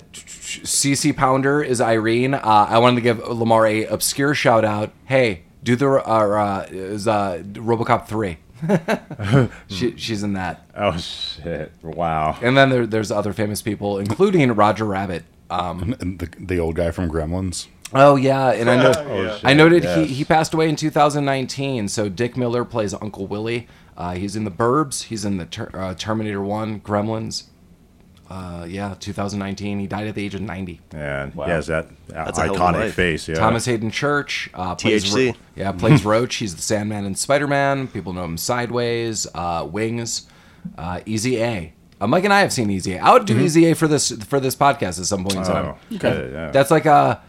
CC 0.64 1.16
Pounder 1.16 1.62
is 1.62 1.82
Irene. 1.82 2.34
Uh, 2.34 2.40
I 2.70 2.78
wanted 2.80 2.96
to 2.96 3.02
give 3.02 3.20
Lamar 3.28 3.66
a 3.66 3.86
obscure 3.86 4.34
shout 4.34 4.64
out. 4.66 4.92
Hey, 5.06 5.44
do 5.64 5.76
the 5.76 5.88
uh, 5.90 6.00
uh, 6.02 6.66
is 6.70 7.08
uh, 7.08 7.44
RoboCop 7.46 8.08
three. 8.08 8.38
she, 9.68 9.96
she's 9.98 10.24
in 10.24 10.34
that. 10.34 10.66
Oh 10.76 10.98
shit! 10.98 11.72
Wow. 11.82 12.38
And 12.42 12.58
then 12.58 12.70
there, 12.70 12.86
there's 12.86 13.12
other 13.12 13.34
famous 13.34 13.62
people, 13.62 13.98
including 14.00 14.52
Roger 14.54 14.86
Rabbit. 14.86 15.24
Um, 15.50 15.96
And 16.00 16.20
the, 16.20 16.30
the 16.40 16.60
old 16.60 16.76
guy 16.76 16.92
from 16.92 17.10
Gremlins. 17.10 17.68
oh 17.94 18.16
yeah, 18.16 18.52
and 18.52 18.70
I 18.70 18.76
know 18.76 18.92
shit, 19.38 19.46
I 19.46 19.54
noted 19.54 19.84
yes. 19.84 19.98
he, 20.08 20.14
he 20.14 20.26
passed 20.26 20.54
away 20.54 20.70
in 20.70 20.76
2019. 20.76 21.88
So 21.88 22.10
Dick 22.10 22.38
Miller 22.38 22.66
plays 22.66 22.94
Uncle 22.94 23.28
Willie. 23.28 23.68
Uh, 23.98 24.16
he's 24.16 24.36
in 24.36 24.44
the 24.44 24.52
Burbs. 24.52 25.04
He's 25.04 25.26
in 25.26 25.38
the 25.38 25.46
ter- 25.46 25.72
uh, 25.74 25.94
Terminator 25.96 26.42
One, 26.42 26.80
Gremlins. 26.82 27.46
Uh, 28.30 28.64
yeah, 28.70 28.94
2019. 29.00 29.80
He 29.80 29.88
died 29.88 30.08
at 30.08 30.14
the 30.14 30.24
age 30.24 30.36
of 30.36 30.42
90. 30.42 30.80
And 30.92 31.34
Wow. 31.34 31.46
he 31.46 31.52
has 31.52 31.66
that 31.68 31.88
That's 32.08 32.38
a 32.38 32.44
hell 32.44 32.56
of 32.56 32.62
a 32.62 32.64
iconic 32.64 32.92
face. 32.92 33.28
Yeah. 33.28 33.36
Thomas 33.36 33.66
Haden 33.66 33.90
Church. 33.90 34.50
Uh, 34.54 34.76
plays 34.76 35.04
THC. 35.06 35.28
Ro- 35.32 35.38
yeah, 35.56 35.72
plays 35.72 36.06
Roach. 36.14 36.36
He's 36.36 36.56
the 36.56 36.62
Sandman 36.62 37.06
and 37.06 37.18
Spider 37.18 37.48
Man. 37.48 37.88
People 37.88 38.14
know 38.14 38.24
him 38.26 38.38
Sideways, 38.38 39.26
uh, 39.34 39.68
Wings, 39.72 40.28
uh, 40.78 41.00
Easy 41.08 41.42
A. 41.42 41.74
Uh, 42.00 42.06
Mike 42.08 42.24
and 42.24 42.32
I 42.32 42.42
have 42.42 42.54
seen 42.54 42.70
Easy 42.70 42.94
A. 42.94 43.00
I 43.02 43.14
would 43.14 43.26
do 43.26 43.38
Easy 43.40 43.66
A 43.66 43.74
for 43.76 43.88
this 43.88 44.12
for 44.12 44.40
this 44.40 44.56
podcast 44.56 45.00
at 45.00 45.06
some 45.08 45.24
point 45.24 45.36
in 45.38 45.44
time. 45.44 45.76
Oh, 45.92 45.96
okay. 45.96 46.30
Yeah. 46.32 46.52
That's 46.52 46.70
like 46.72 46.86
a. 46.86 47.22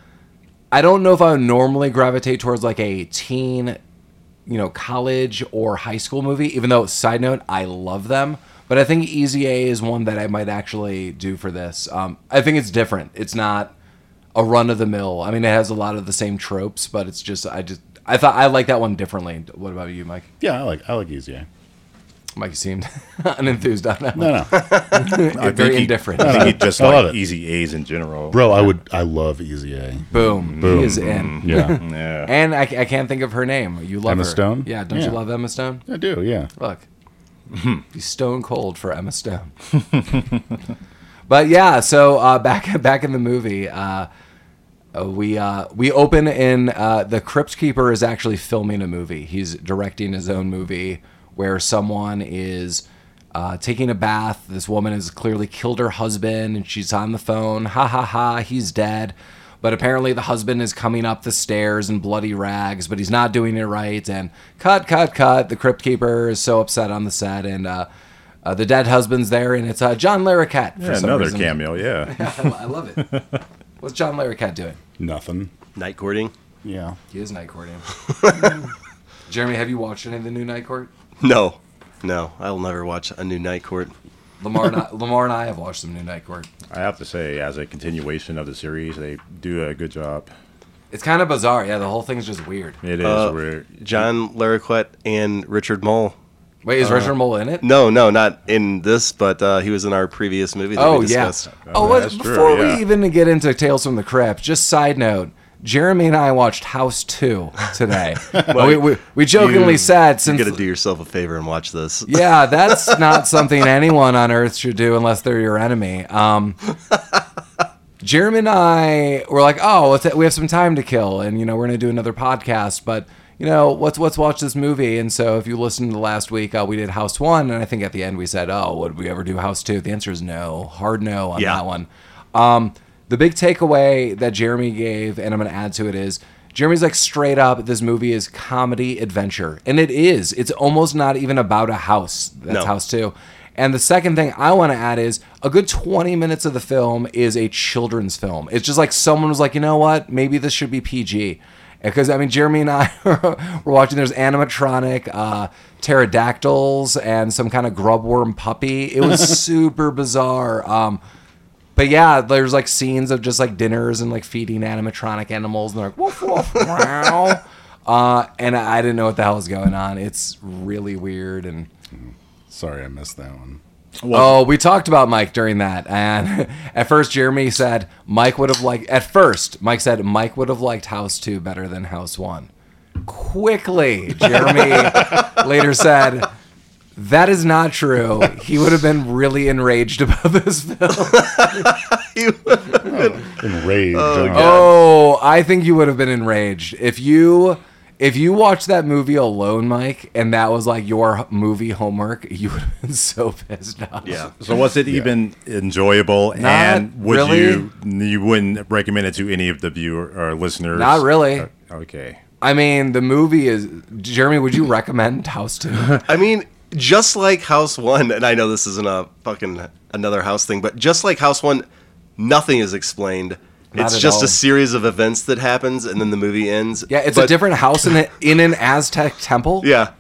I 0.71 0.83
don't 0.83 1.02
know 1.02 1.14
if 1.14 1.21
I 1.23 1.33
would 1.33 1.40
normally 1.40 1.90
gravitate 1.90 2.38
towards 2.40 2.62
like 2.62 2.78
a 2.78 3.04
teen, 3.07 3.78
you 4.47 4.59
know, 4.59 4.69
college 4.69 5.42
or 5.50 5.76
high 5.76 5.97
school 5.97 6.23
movie. 6.23 6.54
Even 6.54 6.71
though, 6.71 6.87
side 6.87 7.21
note, 7.21 7.40
I 7.49 7.64
love 7.64 8.07
them. 8.07 8.37
But 8.71 8.79
I 8.79 8.85
think 8.85 9.09
Easy 9.09 9.49
A 9.49 9.65
is 9.65 9.83
one 9.83 10.05
that 10.05 10.17
I 10.17 10.29
might 10.29 10.49
actually 10.49 11.11
do 11.11 11.37
for 11.37 11.50
this. 11.50 11.89
Um, 11.91 12.19
I 12.31 12.41
think 12.41 12.57
it's 12.57 12.71
different. 12.71 13.11
It's 13.15 13.35
not 13.35 13.75
a 14.37 14.45
run 14.45 14.71
of 14.71 14.79
the 14.79 14.87
mill. 14.87 15.21
I 15.23 15.33
mean, 15.33 15.45
it 15.45 15.49
has 15.49 15.71
a 15.71 15.75
lot 15.75 15.97
of 15.97 16.07
the 16.07 16.12
same 16.12 16.39
tropes, 16.39 16.87
but 16.87 17.09
it's 17.09 17.21
just 17.21 17.45
I 17.49 17.62
just 17.62 17.81
I 18.07 18.17
thought 18.17 18.37
I 18.37 18.47
like 18.47 18.69
that 18.69 18.79
one 18.81 18.95
differently. 18.95 19.45
What 19.57 19.73
about 19.73 19.89
you, 19.89 20.05
Mike? 20.05 20.23
Yeah, 20.41 20.53
I 20.53 20.62
like 20.62 20.89
I 20.89 20.95
like 20.95 21.11
Easy 21.11 21.35
A. 21.35 21.49
Mike 22.37 22.55
seemed 22.55 22.85
unenthused 23.19 23.91
on 23.93 24.05
that. 24.05 24.17
No, 24.17 24.31
no, 24.31 24.47
I 25.43 25.50
Very 25.50 25.53
think 25.53 25.73
he- 25.75 25.83
indifferent. 25.83 26.21
I 26.21 26.33
think 26.33 26.45
he 26.45 26.53
just 26.53 26.81
I 26.81 26.85
love 26.93 27.07
like 27.07 27.15
it. 27.15 27.19
easy 27.19 27.49
A's 27.49 27.75
in 27.75 27.83
general. 27.85 28.31
bro. 28.31 28.53
I 28.53 28.61
would. 28.61 28.89
I 28.93 29.03
love 29.03 29.41
Easy 29.41 29.75
A. 29.75 29.95
Boom. 30.12 30.61
Boom. 30.61 30.79
He 30.79 30.85
is 30.85 30.97
in. 30.97 31.43
Yeah, 31.45 31.77
Yeah. 31.91 32.27
And 32.29 32.55
I, 32.55 32.61
I 32.62 32.85
can't 32.85 33.09
think 33.09 33.23
of 33.23 33.33
her 33.33 33.45
name. 33.45 33.83
You 33.83 33.99
love 33.99 34.12
Emma 34.12 34.23
her. 34.23 34.31
Stone? 34.31 34.62
Yeah, 34.69 34.85
don't 34.85 35.00
you 35.00 35.11
love 35.11 35.29
Emma 35.29 35.49
Stone? 35.49 35.83
I 35.91 35.97
do. 35.97 36.23
Yeah. 36.23 36.47
Look, 36.61 36.79
he's 37.92 38.04
stone 38.04 38.42
cold 38.42 38.78
for 38.78 38.92
Emma 38.92 39.12
Stone. 39.12 39.52
but 41.28 41.49
yeah, 41.49 41.80
so 41.80 42.19
uh, 42.19 42.38
back 42.42 42.80
back 42.83 43.04
in 43.04 43.12
the 43.12 43.19
movie, 43.19 43.69
uh, 43.69 44.07
uh, 44.99 45.09
we 45.09 45.38
uh, 45.38 45.66
we 45.75 45.90
open 45.92 46.28
in 46.28 46.71
uh, 46.71 47.04
the 47.04 47.21
Crypt 47.21 47.57
Keeper 47.57 47.92
is 47.92 48.02
actually 48.02 48.37
filming 48.37 48.83
a 48.83 48.87
movie. 48.87 49.25
He's 49.25 49.54
directing 49.57 50.12
his 50.12 50.28
own 50.28 50.50
movie 50.50 51.02
where 51.35 51.59
someone 51.59 52.23
is. 52.23 52.88
Uh, 53.33 53.57
taking 53.57 53.88
a 53.88 53.95
bath. 53.95 54.45
This 54.49 54.69
woman 54.69 54.92
has 54.92 55.09
clearly 55.09 55.47
killed 55.47 55.78
her 55.78 55.90
husband, 55.90 56.57
and 56.57 56.66
she's 56.66 56.92
on 56.92 57.12
the 57.12 57.19
phone. 57.19 57.66
Ha 57.66 57.87
ha 57.87 58.04
ha! 58.04 58.38
He's 58.38 58.73
dead. 58.73 59.14
But 59.62 59.73
apparently, 59.75 60.12
the 60.14 60.23
husband 60.23 60.62
is 60.62 60.73
coming 60.73 61.05
up 61.05 61.23
the 61.23 61.33
stairs 61.33 61.90
in 61.90 61.99
bloody 62.00 62.33
rags, 62.33 62.88
but 62.88 62.99
he's 62.99 63.11
not 63.11 63.33
doing 63.33 63.57
it 63.59 63.64
right. 63.64 64.09
And 64.09 64.31
cut, 64.59 64.87
cut, 64.88 65.14
cut. 65.14 65.49
The 65.50 65.57
crypt 65.57 65.83
keeper 65.83 66.29
is 66.31 66.40
so 66.40 66.61
upset 66.61 66.90
on 66.90 67.05
the 67.05 67.11
set, 67.11 67.45
and 67.45 67.67
uh, 67.67 67.87
uh, 68.43 68.55
the 68.55 68.64
dead 68.64 68.87
husband's 68.87 69.29
there, 69.29 69.55
and 69.55 69.69
it's 69.69 69.83
uh, 69.83 69.95
John 69.95 70.25
Larroquette. 70.25 70.76
For 70.76 70.83
Yeah, 70.93 70.95
some 70.95 71.05
another 71.11 71.25
reason. 71.25 71.40
cameo. 71.40 71.75
Yeah. 71.75 72.14
I, 72.43 72.62
I 72.62 72.64
love 72.64 72.97
it. 72.97 73.23
What's 73.81 73.95
John 73.95 74.14
Larroquette 74.17 74.55
doing? 74.55 74.76
Nothing. 74.99 75.50
Night 75.76 75.97
courting? 75.99 76.33
Yeah. 76.64 76.95
He 77.12 77.19
is 77.21 77.31
night 77.33 77.49
courting. 77.49 77.76
Jeremy, 79.31 79.55
have 79.57 79.69
you 79.69 79.79
watched 79.79 80.07
any 80.07 80.17
of 80.17 80.25
the 80.25 80.31
new 80.31 80.45
Night 80.45 80.67
Court? 80.67 80.88
No, 81.23 81.59
no, 82.02 82.33
I'll 82.40 82.59
never 82.59 82.85
watch 82.85 83.11
a 83.12 83.25
new 83.25 83.38
Night 83.38 83.62
Court. 83.62 83.88
Lamar 84.42 84.66
and 84.66 84.76
I, 84.76 84.88
Lamar 84.92 85.25
and 85.25 85.32
I 85.32 85.47
have 85.47 85.59
watched 85.59 85.82
some 85.82 85.94
new 85.94 86.02
Night 86.02 86.25
Court. 86.25 86.47
I 86.70 86.78
have 86.80 86.99
to 86.99 87.04
say, 87.04 87.40
as 87.40 87.59
a 87.59 87.66
continuation 87.66 88.38
of 88.38 88.47
the 88.47 88.54
series, 88.54 88.97
they 88.97 89.18
do 89.40 89.64
a 89.66 89.75
good 89.75 89.90
job. 89.90 90.28
It's 90.92 91.02
kind 91.02 91.23
of 91.23 91.28
bizarre. 91.28 91.64
Yeah, 91.64 91.78
the 91.78 91.88
whole 91.88 92.02
thing's 92.02 92.26
just 92.26 92.47
weird. 92.47 92.75
It 92.82 93.00
is 93.00 93.06
Uh, 93.06 93.30
weird. 93.35 93.66
John 93.85 94.30
Larroquette 94.35 94.88
and 95.04 95.49
Richard 95.49 95.85
Moll. 95.85 96.14
Wait, 96.64 96.80
is 96.80 96.90
Richard 96.90 97.14
Moll 97.14 97.37
in 97.37 97.49
it? 97.49 97.62
No, 97.62 97.88
no, 97.90 98.11
not 98.11 98.42
in 98.47 98.82
this, 98.82 99.12
but 99.12 99.40
uh, 99.40 99.61
he 99.61 99.70
was 99.70 99.85
in 99.87 99.92
our 99.94 100.06
previous 100.09 100.54
movie 100.54 100.75
that 100.76 100.85
Oh 100.85 100.99
we 101.00 101.06
yeah. 101.06 101.26
discussed. 101.26 101.49
Oh, 101.68 101.70
Oh, 101.75 101.88
what- 101.88 102.00
that's 102.00 102.16
true, 102.16 102.30
before 102.35 102.59
yeah. 102.59 102.76
we 102.76 102.80
even 102.82 103.09
get 103.11 103.28
into 103.28 103.54
Tales 103.54 103.82
from 103.85 103.97
the 103.97 104.02
Crypt, 104.02 104.42
just 104.42 104.66
side 104.66 104.99
note. 104.99 105.30
Jeremy 105.62 106.07
and 106.07 106.17
I 106.17 106.33
watched 106.33 106.64
House 106.64 107.05
2 107.05 107.50
today. 107.75 108.17
we, 108.55 108.76
we, 108.79 108.97
we 109.14 109.26
jokingly 109.26 109.73
You- 109.73 109.79
said 109.79 110.25
You're 110.26 110.38
gonna 110.38 110.57
do 110.57 110.64
yourself 110.64 111.00
a 111.00 111.05
favor 111.05 111.37
and 111.37 111.47
watch 111.47 111.73
this. 111.73 112.05
Yeah, 112.09 112.47
that's 112.47 112.99
not 112.99 113.29
something 113.29 113.62
anyone 113.67 114.14
on 114.14 114.31
earth 114.31 114.57
should 114.57 114.76
do 114.76 114.97
unless 114.97 115.21
they're 115.23 115.40
your 115.40 115.59
enemy. 115.59 116.07
Um, 116.07 116.55
Jeremy 118.02 118.38
and 118.38 118.49
I 118.49 119.25
were 119.31 119.43
like, 119.43 119.59
"Oh, 119.61 119.99
we 120.17 120.25
have 120.25 120.33
some 120.33 120.47
time 120.47 120.75
to 120.76 120.83
kill, 120.83 121.21
and 121.21 121.38
you 121.38 121.45
know, 121.45 121.57
we're 121.57 121.67
gonna 121.67 121.76
do 121.79 121.90
another 121.90 122.14
podcast, 122.14 122.85
but 122.87 123.07
you 123.38 123.45
know, 123.45 123.73
let's 123.73 123.99
let's 123.99 124.17
watch 124.17 124.40
this 124.40 124.57
movie." 124.57 124.99
And 124.99 125.12
so, 125.12 125.37
if 125.38 125.47
you 125.47 125.59
listened 125.61 125.93
to 125.93 125.99
last 125.99 126.31
week, 126.31 126.55
uh, 126.55 126.64
we 126.67 126.76
did 126.76 126.88
House 126.90 127.21
One, 127.21 127.50
and 127.50 127.62
I 127.62 127.67
think 127.67 127.83
at 127.83 127.93
the 127.93 128.02
end 128.02 128.17
we 128.17 128.25
said, 128.25 128.49
"Oh, 128.49 128.75
would 128.79 128.97
we 128.97 129.11
ever 129.11 129.23
do 129.23 129.37
House 129.37 129.62
2? 129.62 129.83
The 129.83 129.90
answer 129.93 130.11
is 130.11 130.23
no, 130.23 130.64
hard 130.64 131.02
no 131.02 131.33
on 131.33 131.43
Yeah. 131.43 131.57
that 131.57 131.67
one. 131.67 131.87
Um, 132.35 132.73
the 133.11 133.17
big 133.17 133.35
takeaway 133.35 134.17
that 134.17 134.31
Jeremy 134.31 134.71
gave, 134.71 135.19
and 135.19 135.35
I'm 135.35 135.40
gonna 135.40 135.50
add 135.50 135.73
to 135.75 135.88
it, 135.88 135.97
is 135.97 136.21
Jeremy's 136.52 136.83
like 136.83 136.95
straight 136.95 137.38
up, 137.38 137.67
this 137.67 137.83
movie 137.83 138.12
is 138.12 138.29
comedy 138.29 139.00
adventure, 139.00 139.59
and 139.67 139.81
it 139.81 139.90
is. 139.90 140.33
It's 140.35 140.52
almost 140.52 140.95
not 140.95 141.17
even 141.17 141.37
about 141.37 141.71
a 141.71 141.75
house. 141.75 142.29
That's 142.29 142.55
No. 142.55 142.64
House 142.64 142.88
Two. 142.88 143.12
And 143.57 143.75
the 143.75 143.81
second 143.81 144.14
thing 144.14 144.33
I 144.37 144.52
want 144.52 144.73
to 144.73 144.79
add 144.79 145.00
is 145.00 145.19
a 145.43 145.50
good 145.50 145.67
20 145.67 146.14
minutes 146.14 146.45
of 146.47 146.55
the 146.55 146.61
film 146.61 147.09
is 147.12 147.37
a 147.37 147.49
children's 147.49 148.17
film. 148.17 148.49
It's 148.52 148.64
just 148.64 148.79
like 148.79 148.93
someone 148.93 149.29
was 149.29 149.40
like, 149.40 149.55
you 149.55 149.61
know 149.61 149.76
what? 149.76 150.09
Maybe 150.09 150.38
this 150.38 150.52
should 150.52 150.71
be 150.71 150.81
PG. 150.81 151.40
Because, 151.83 152.09
I 152.09 152.17
mean, 152.17 152.31
Jeremy 152.31 152.61
and 152.61 152.71
I 152.71 152.93
were 153.64 153.73
watching, 153.73 153.97
there's 153.97 154.12
animatronic 154.12 155.11
uh, 155.12 155.49
pterodactyls 155.83 156.97
and 156.97 157.35
some 157.35 157.50
kind 157.50 157.67
of 157.67 157.75
grubworm 157.75 158.37
puppy. 158.37 158.85
It 158.85 159.00
was 159.00 159.21
super 159.45 159.90
bizarre. 159.90 160.67
Um, 160.69 161.00
but 161.81 161.89
yeah, 161.89 162.21
there's 162.21 162.53
like 162.53 162.69
scenes 162.69 163.11
of 163.11 163.23
just 163.23 163.39
like 163.41 163.57
dinners 163.57 164.03
and 164.03 164.11
like 164.11 164.23
feeding 164.23 164.61
animatronic 164.61 165.31
animals, 165.31 165.73
and 165.73 165.81
they're 165.81 165.89
like 165.89 165.97
woof 165.97 166.21
woof 166.21 166.55
meow. 166.67 167.43
Uh, 167.87 168.27
and 168.39 168.55
I 168.55 168.77
I 168.77 168.83
didn't 168.83 168.97
know 168.97 169.07
what 169.07 169.17
the 169.17 169.23
hell 169.23 169.37
was 169.37 169.49
going 169.49 169.73
on. 169.73 169.97
It's 169.97 170.37
really 170.43 170.95
weird. 170.95 171.47
And 171.47 171.69
Sorry, 172.51 172.85
I 172.85 172.89
missed 172.89 173.17
that 173.17 173.31
one. 173.31 173.63
oh, 174.03 174.45
we 174.45 174.59
talked 174.59 174.89
about 174.89 175.09
Mike 175.09 175.33
during 175.33 175.57
that. 175.57 175.87
And 175.87 176.49
at 176.75 176.87
first, 176.87 177.13
Jeremy 177.13 177.49
said 177.49 177.89
Mike 178.05 178.37
would 178.37 178.51
have 178.51 178.61
liked. 178.61 178.91
At 178.91 179.05
first, 179.05 179.63
Mike 179.63 179.81
said 179.81 180.05
Mike 180.05 180.37
would 180.37 180.51
have 180.51 180.61
liked 180.61 180.85
House 180.85 181.19
Two 181.19 181.41
better 181.41 181.67
than 181.67 181.85
House 181.85 182.19
One. 182.19 182.51
Quickly, 183.07 184.13
Jeremy 184.19 184.91
later 185.47 185.73
said. 185.73 186.27
That 187.00 187.30
is 187.30 187.47
not 187.47 187.73
true. 187.73 188.21
He 188.42 188.59
would 188.59 188.73
have 188.73 188.83
been 188.83 189.11
really 189.11 189.49
enraged 189.49 190.02
about 190.02 190.23
this 190.25 190.62
film. 190.62 190.78
Enraged. 193.42 193.99
huh? 193.99 194.35
Oh, 194.37 195.19
I 195.23 195.42
think 195.42 195.64
you 195.64 195.75
would 195.76 195.88
have 195.88 195.97
been 195.97 196.11
enraged 196.11 196.75
if 196.78 197.00
you 197.00 197.57
if 197.99 198.16
you 198.16 198.35
watched 198.35 198.66
that 198.66 198.85
movie 198.85 199.14
alone, 199.14 199.66
Mike, 199.66 200.11
and 200.14 200.35
that 200.35 200.50
was 200.50 200.66
like 200.66 200.87
your 200.87 201.26
movie 201.30 201.71
homework. 201.71 202.26
You 202.30 202.50
would 202.50 202.61
have 202.61 202.80
been 202.83 202.92
so 202.92 203.33
pissed 203.33 203.80
off. 203.90 204.07
Yeah. 204.07 204.33
So 204.40 204.54
was 204.54 204.76
it 204.76 204.87
even 204.87 205.35
enjoyable? 205.47 206.35
Not 206.35 206.45
and 206.45 207.02
would 207.02 207.16
really. 207.16 207.38
you 207.38 207.73
you 207.83 208.23
wouldn't 208.23 208.66
recommend 208.69 209.07
it 209.07 209.14
to 209.14 209.33
any 209.33 209.49
of 209.49 209.62
the 209.62 209.71
viewer 209.71 210.12
or 210.14 210.35
listeners? 210.35 210.78
Not 210.78 211.02
really. 211.02 211.40
Uh, 211.40 211.47
okay. 211.73 212.19
I 212.42 212.52
mean, 212.52 212.92
the 212.92 213.00
movie 213.00 213.49
is. 213.49 213.71
Jeremy, 213.97 214.38
would 214.38 214.54
you 214.54 214.66
recommend 214.66 215.28
House 215.28 215.59
Two? 215.59 215.71
I 216.09 216.19
mean, 216.19 216.45
just 216.75 217.17
like 217.17 217.43
House 217.43 217.77
One, 217.79 218.11
and 218.12 218.25
I 218.25 218.35
know 218.35 218.49
this 218.49 218.67
isn't 218.67 218.87
a 218.87 219.09
fucking 219.25 219.61
another 219.93 220.23
house 220.23 220.45
thing, 220.47 220.61
but 220.61 220.77
just 220.77 221.05
like 221.05 221.19
House 221.19 221.43
One, 221.43 221.65
nothing 222.17 222.59
is 222.61 222.75
explained. 222.75 223.37
Not 223.73 223.87
it's 223.87 224.00
just 224.00 224.19
all. 224.19 224.25
a 224.25 224.29
series 224.29 224.75
of 224.75 224.85
events 224.85 225.23
that 225.23 225.39
happens, 225.39 225.85
and 225.85 226.00
then 226.00 226.11
the 226.11 226.17
movie 226.17 226.50
ends. 226.50 226.85
Yeah, 226.91 226.99
it's 227.00 227.17
a 227.17 227.27
different 227.29 227.55
house 227.55 227.87
in 227.87 227.95
a, 227.97 228.09
in 228.21 228.41
an 228.41 228.55
Aztec 228.55 229.15
temple. 229.21 229.62
Yeah, 229.65 229.93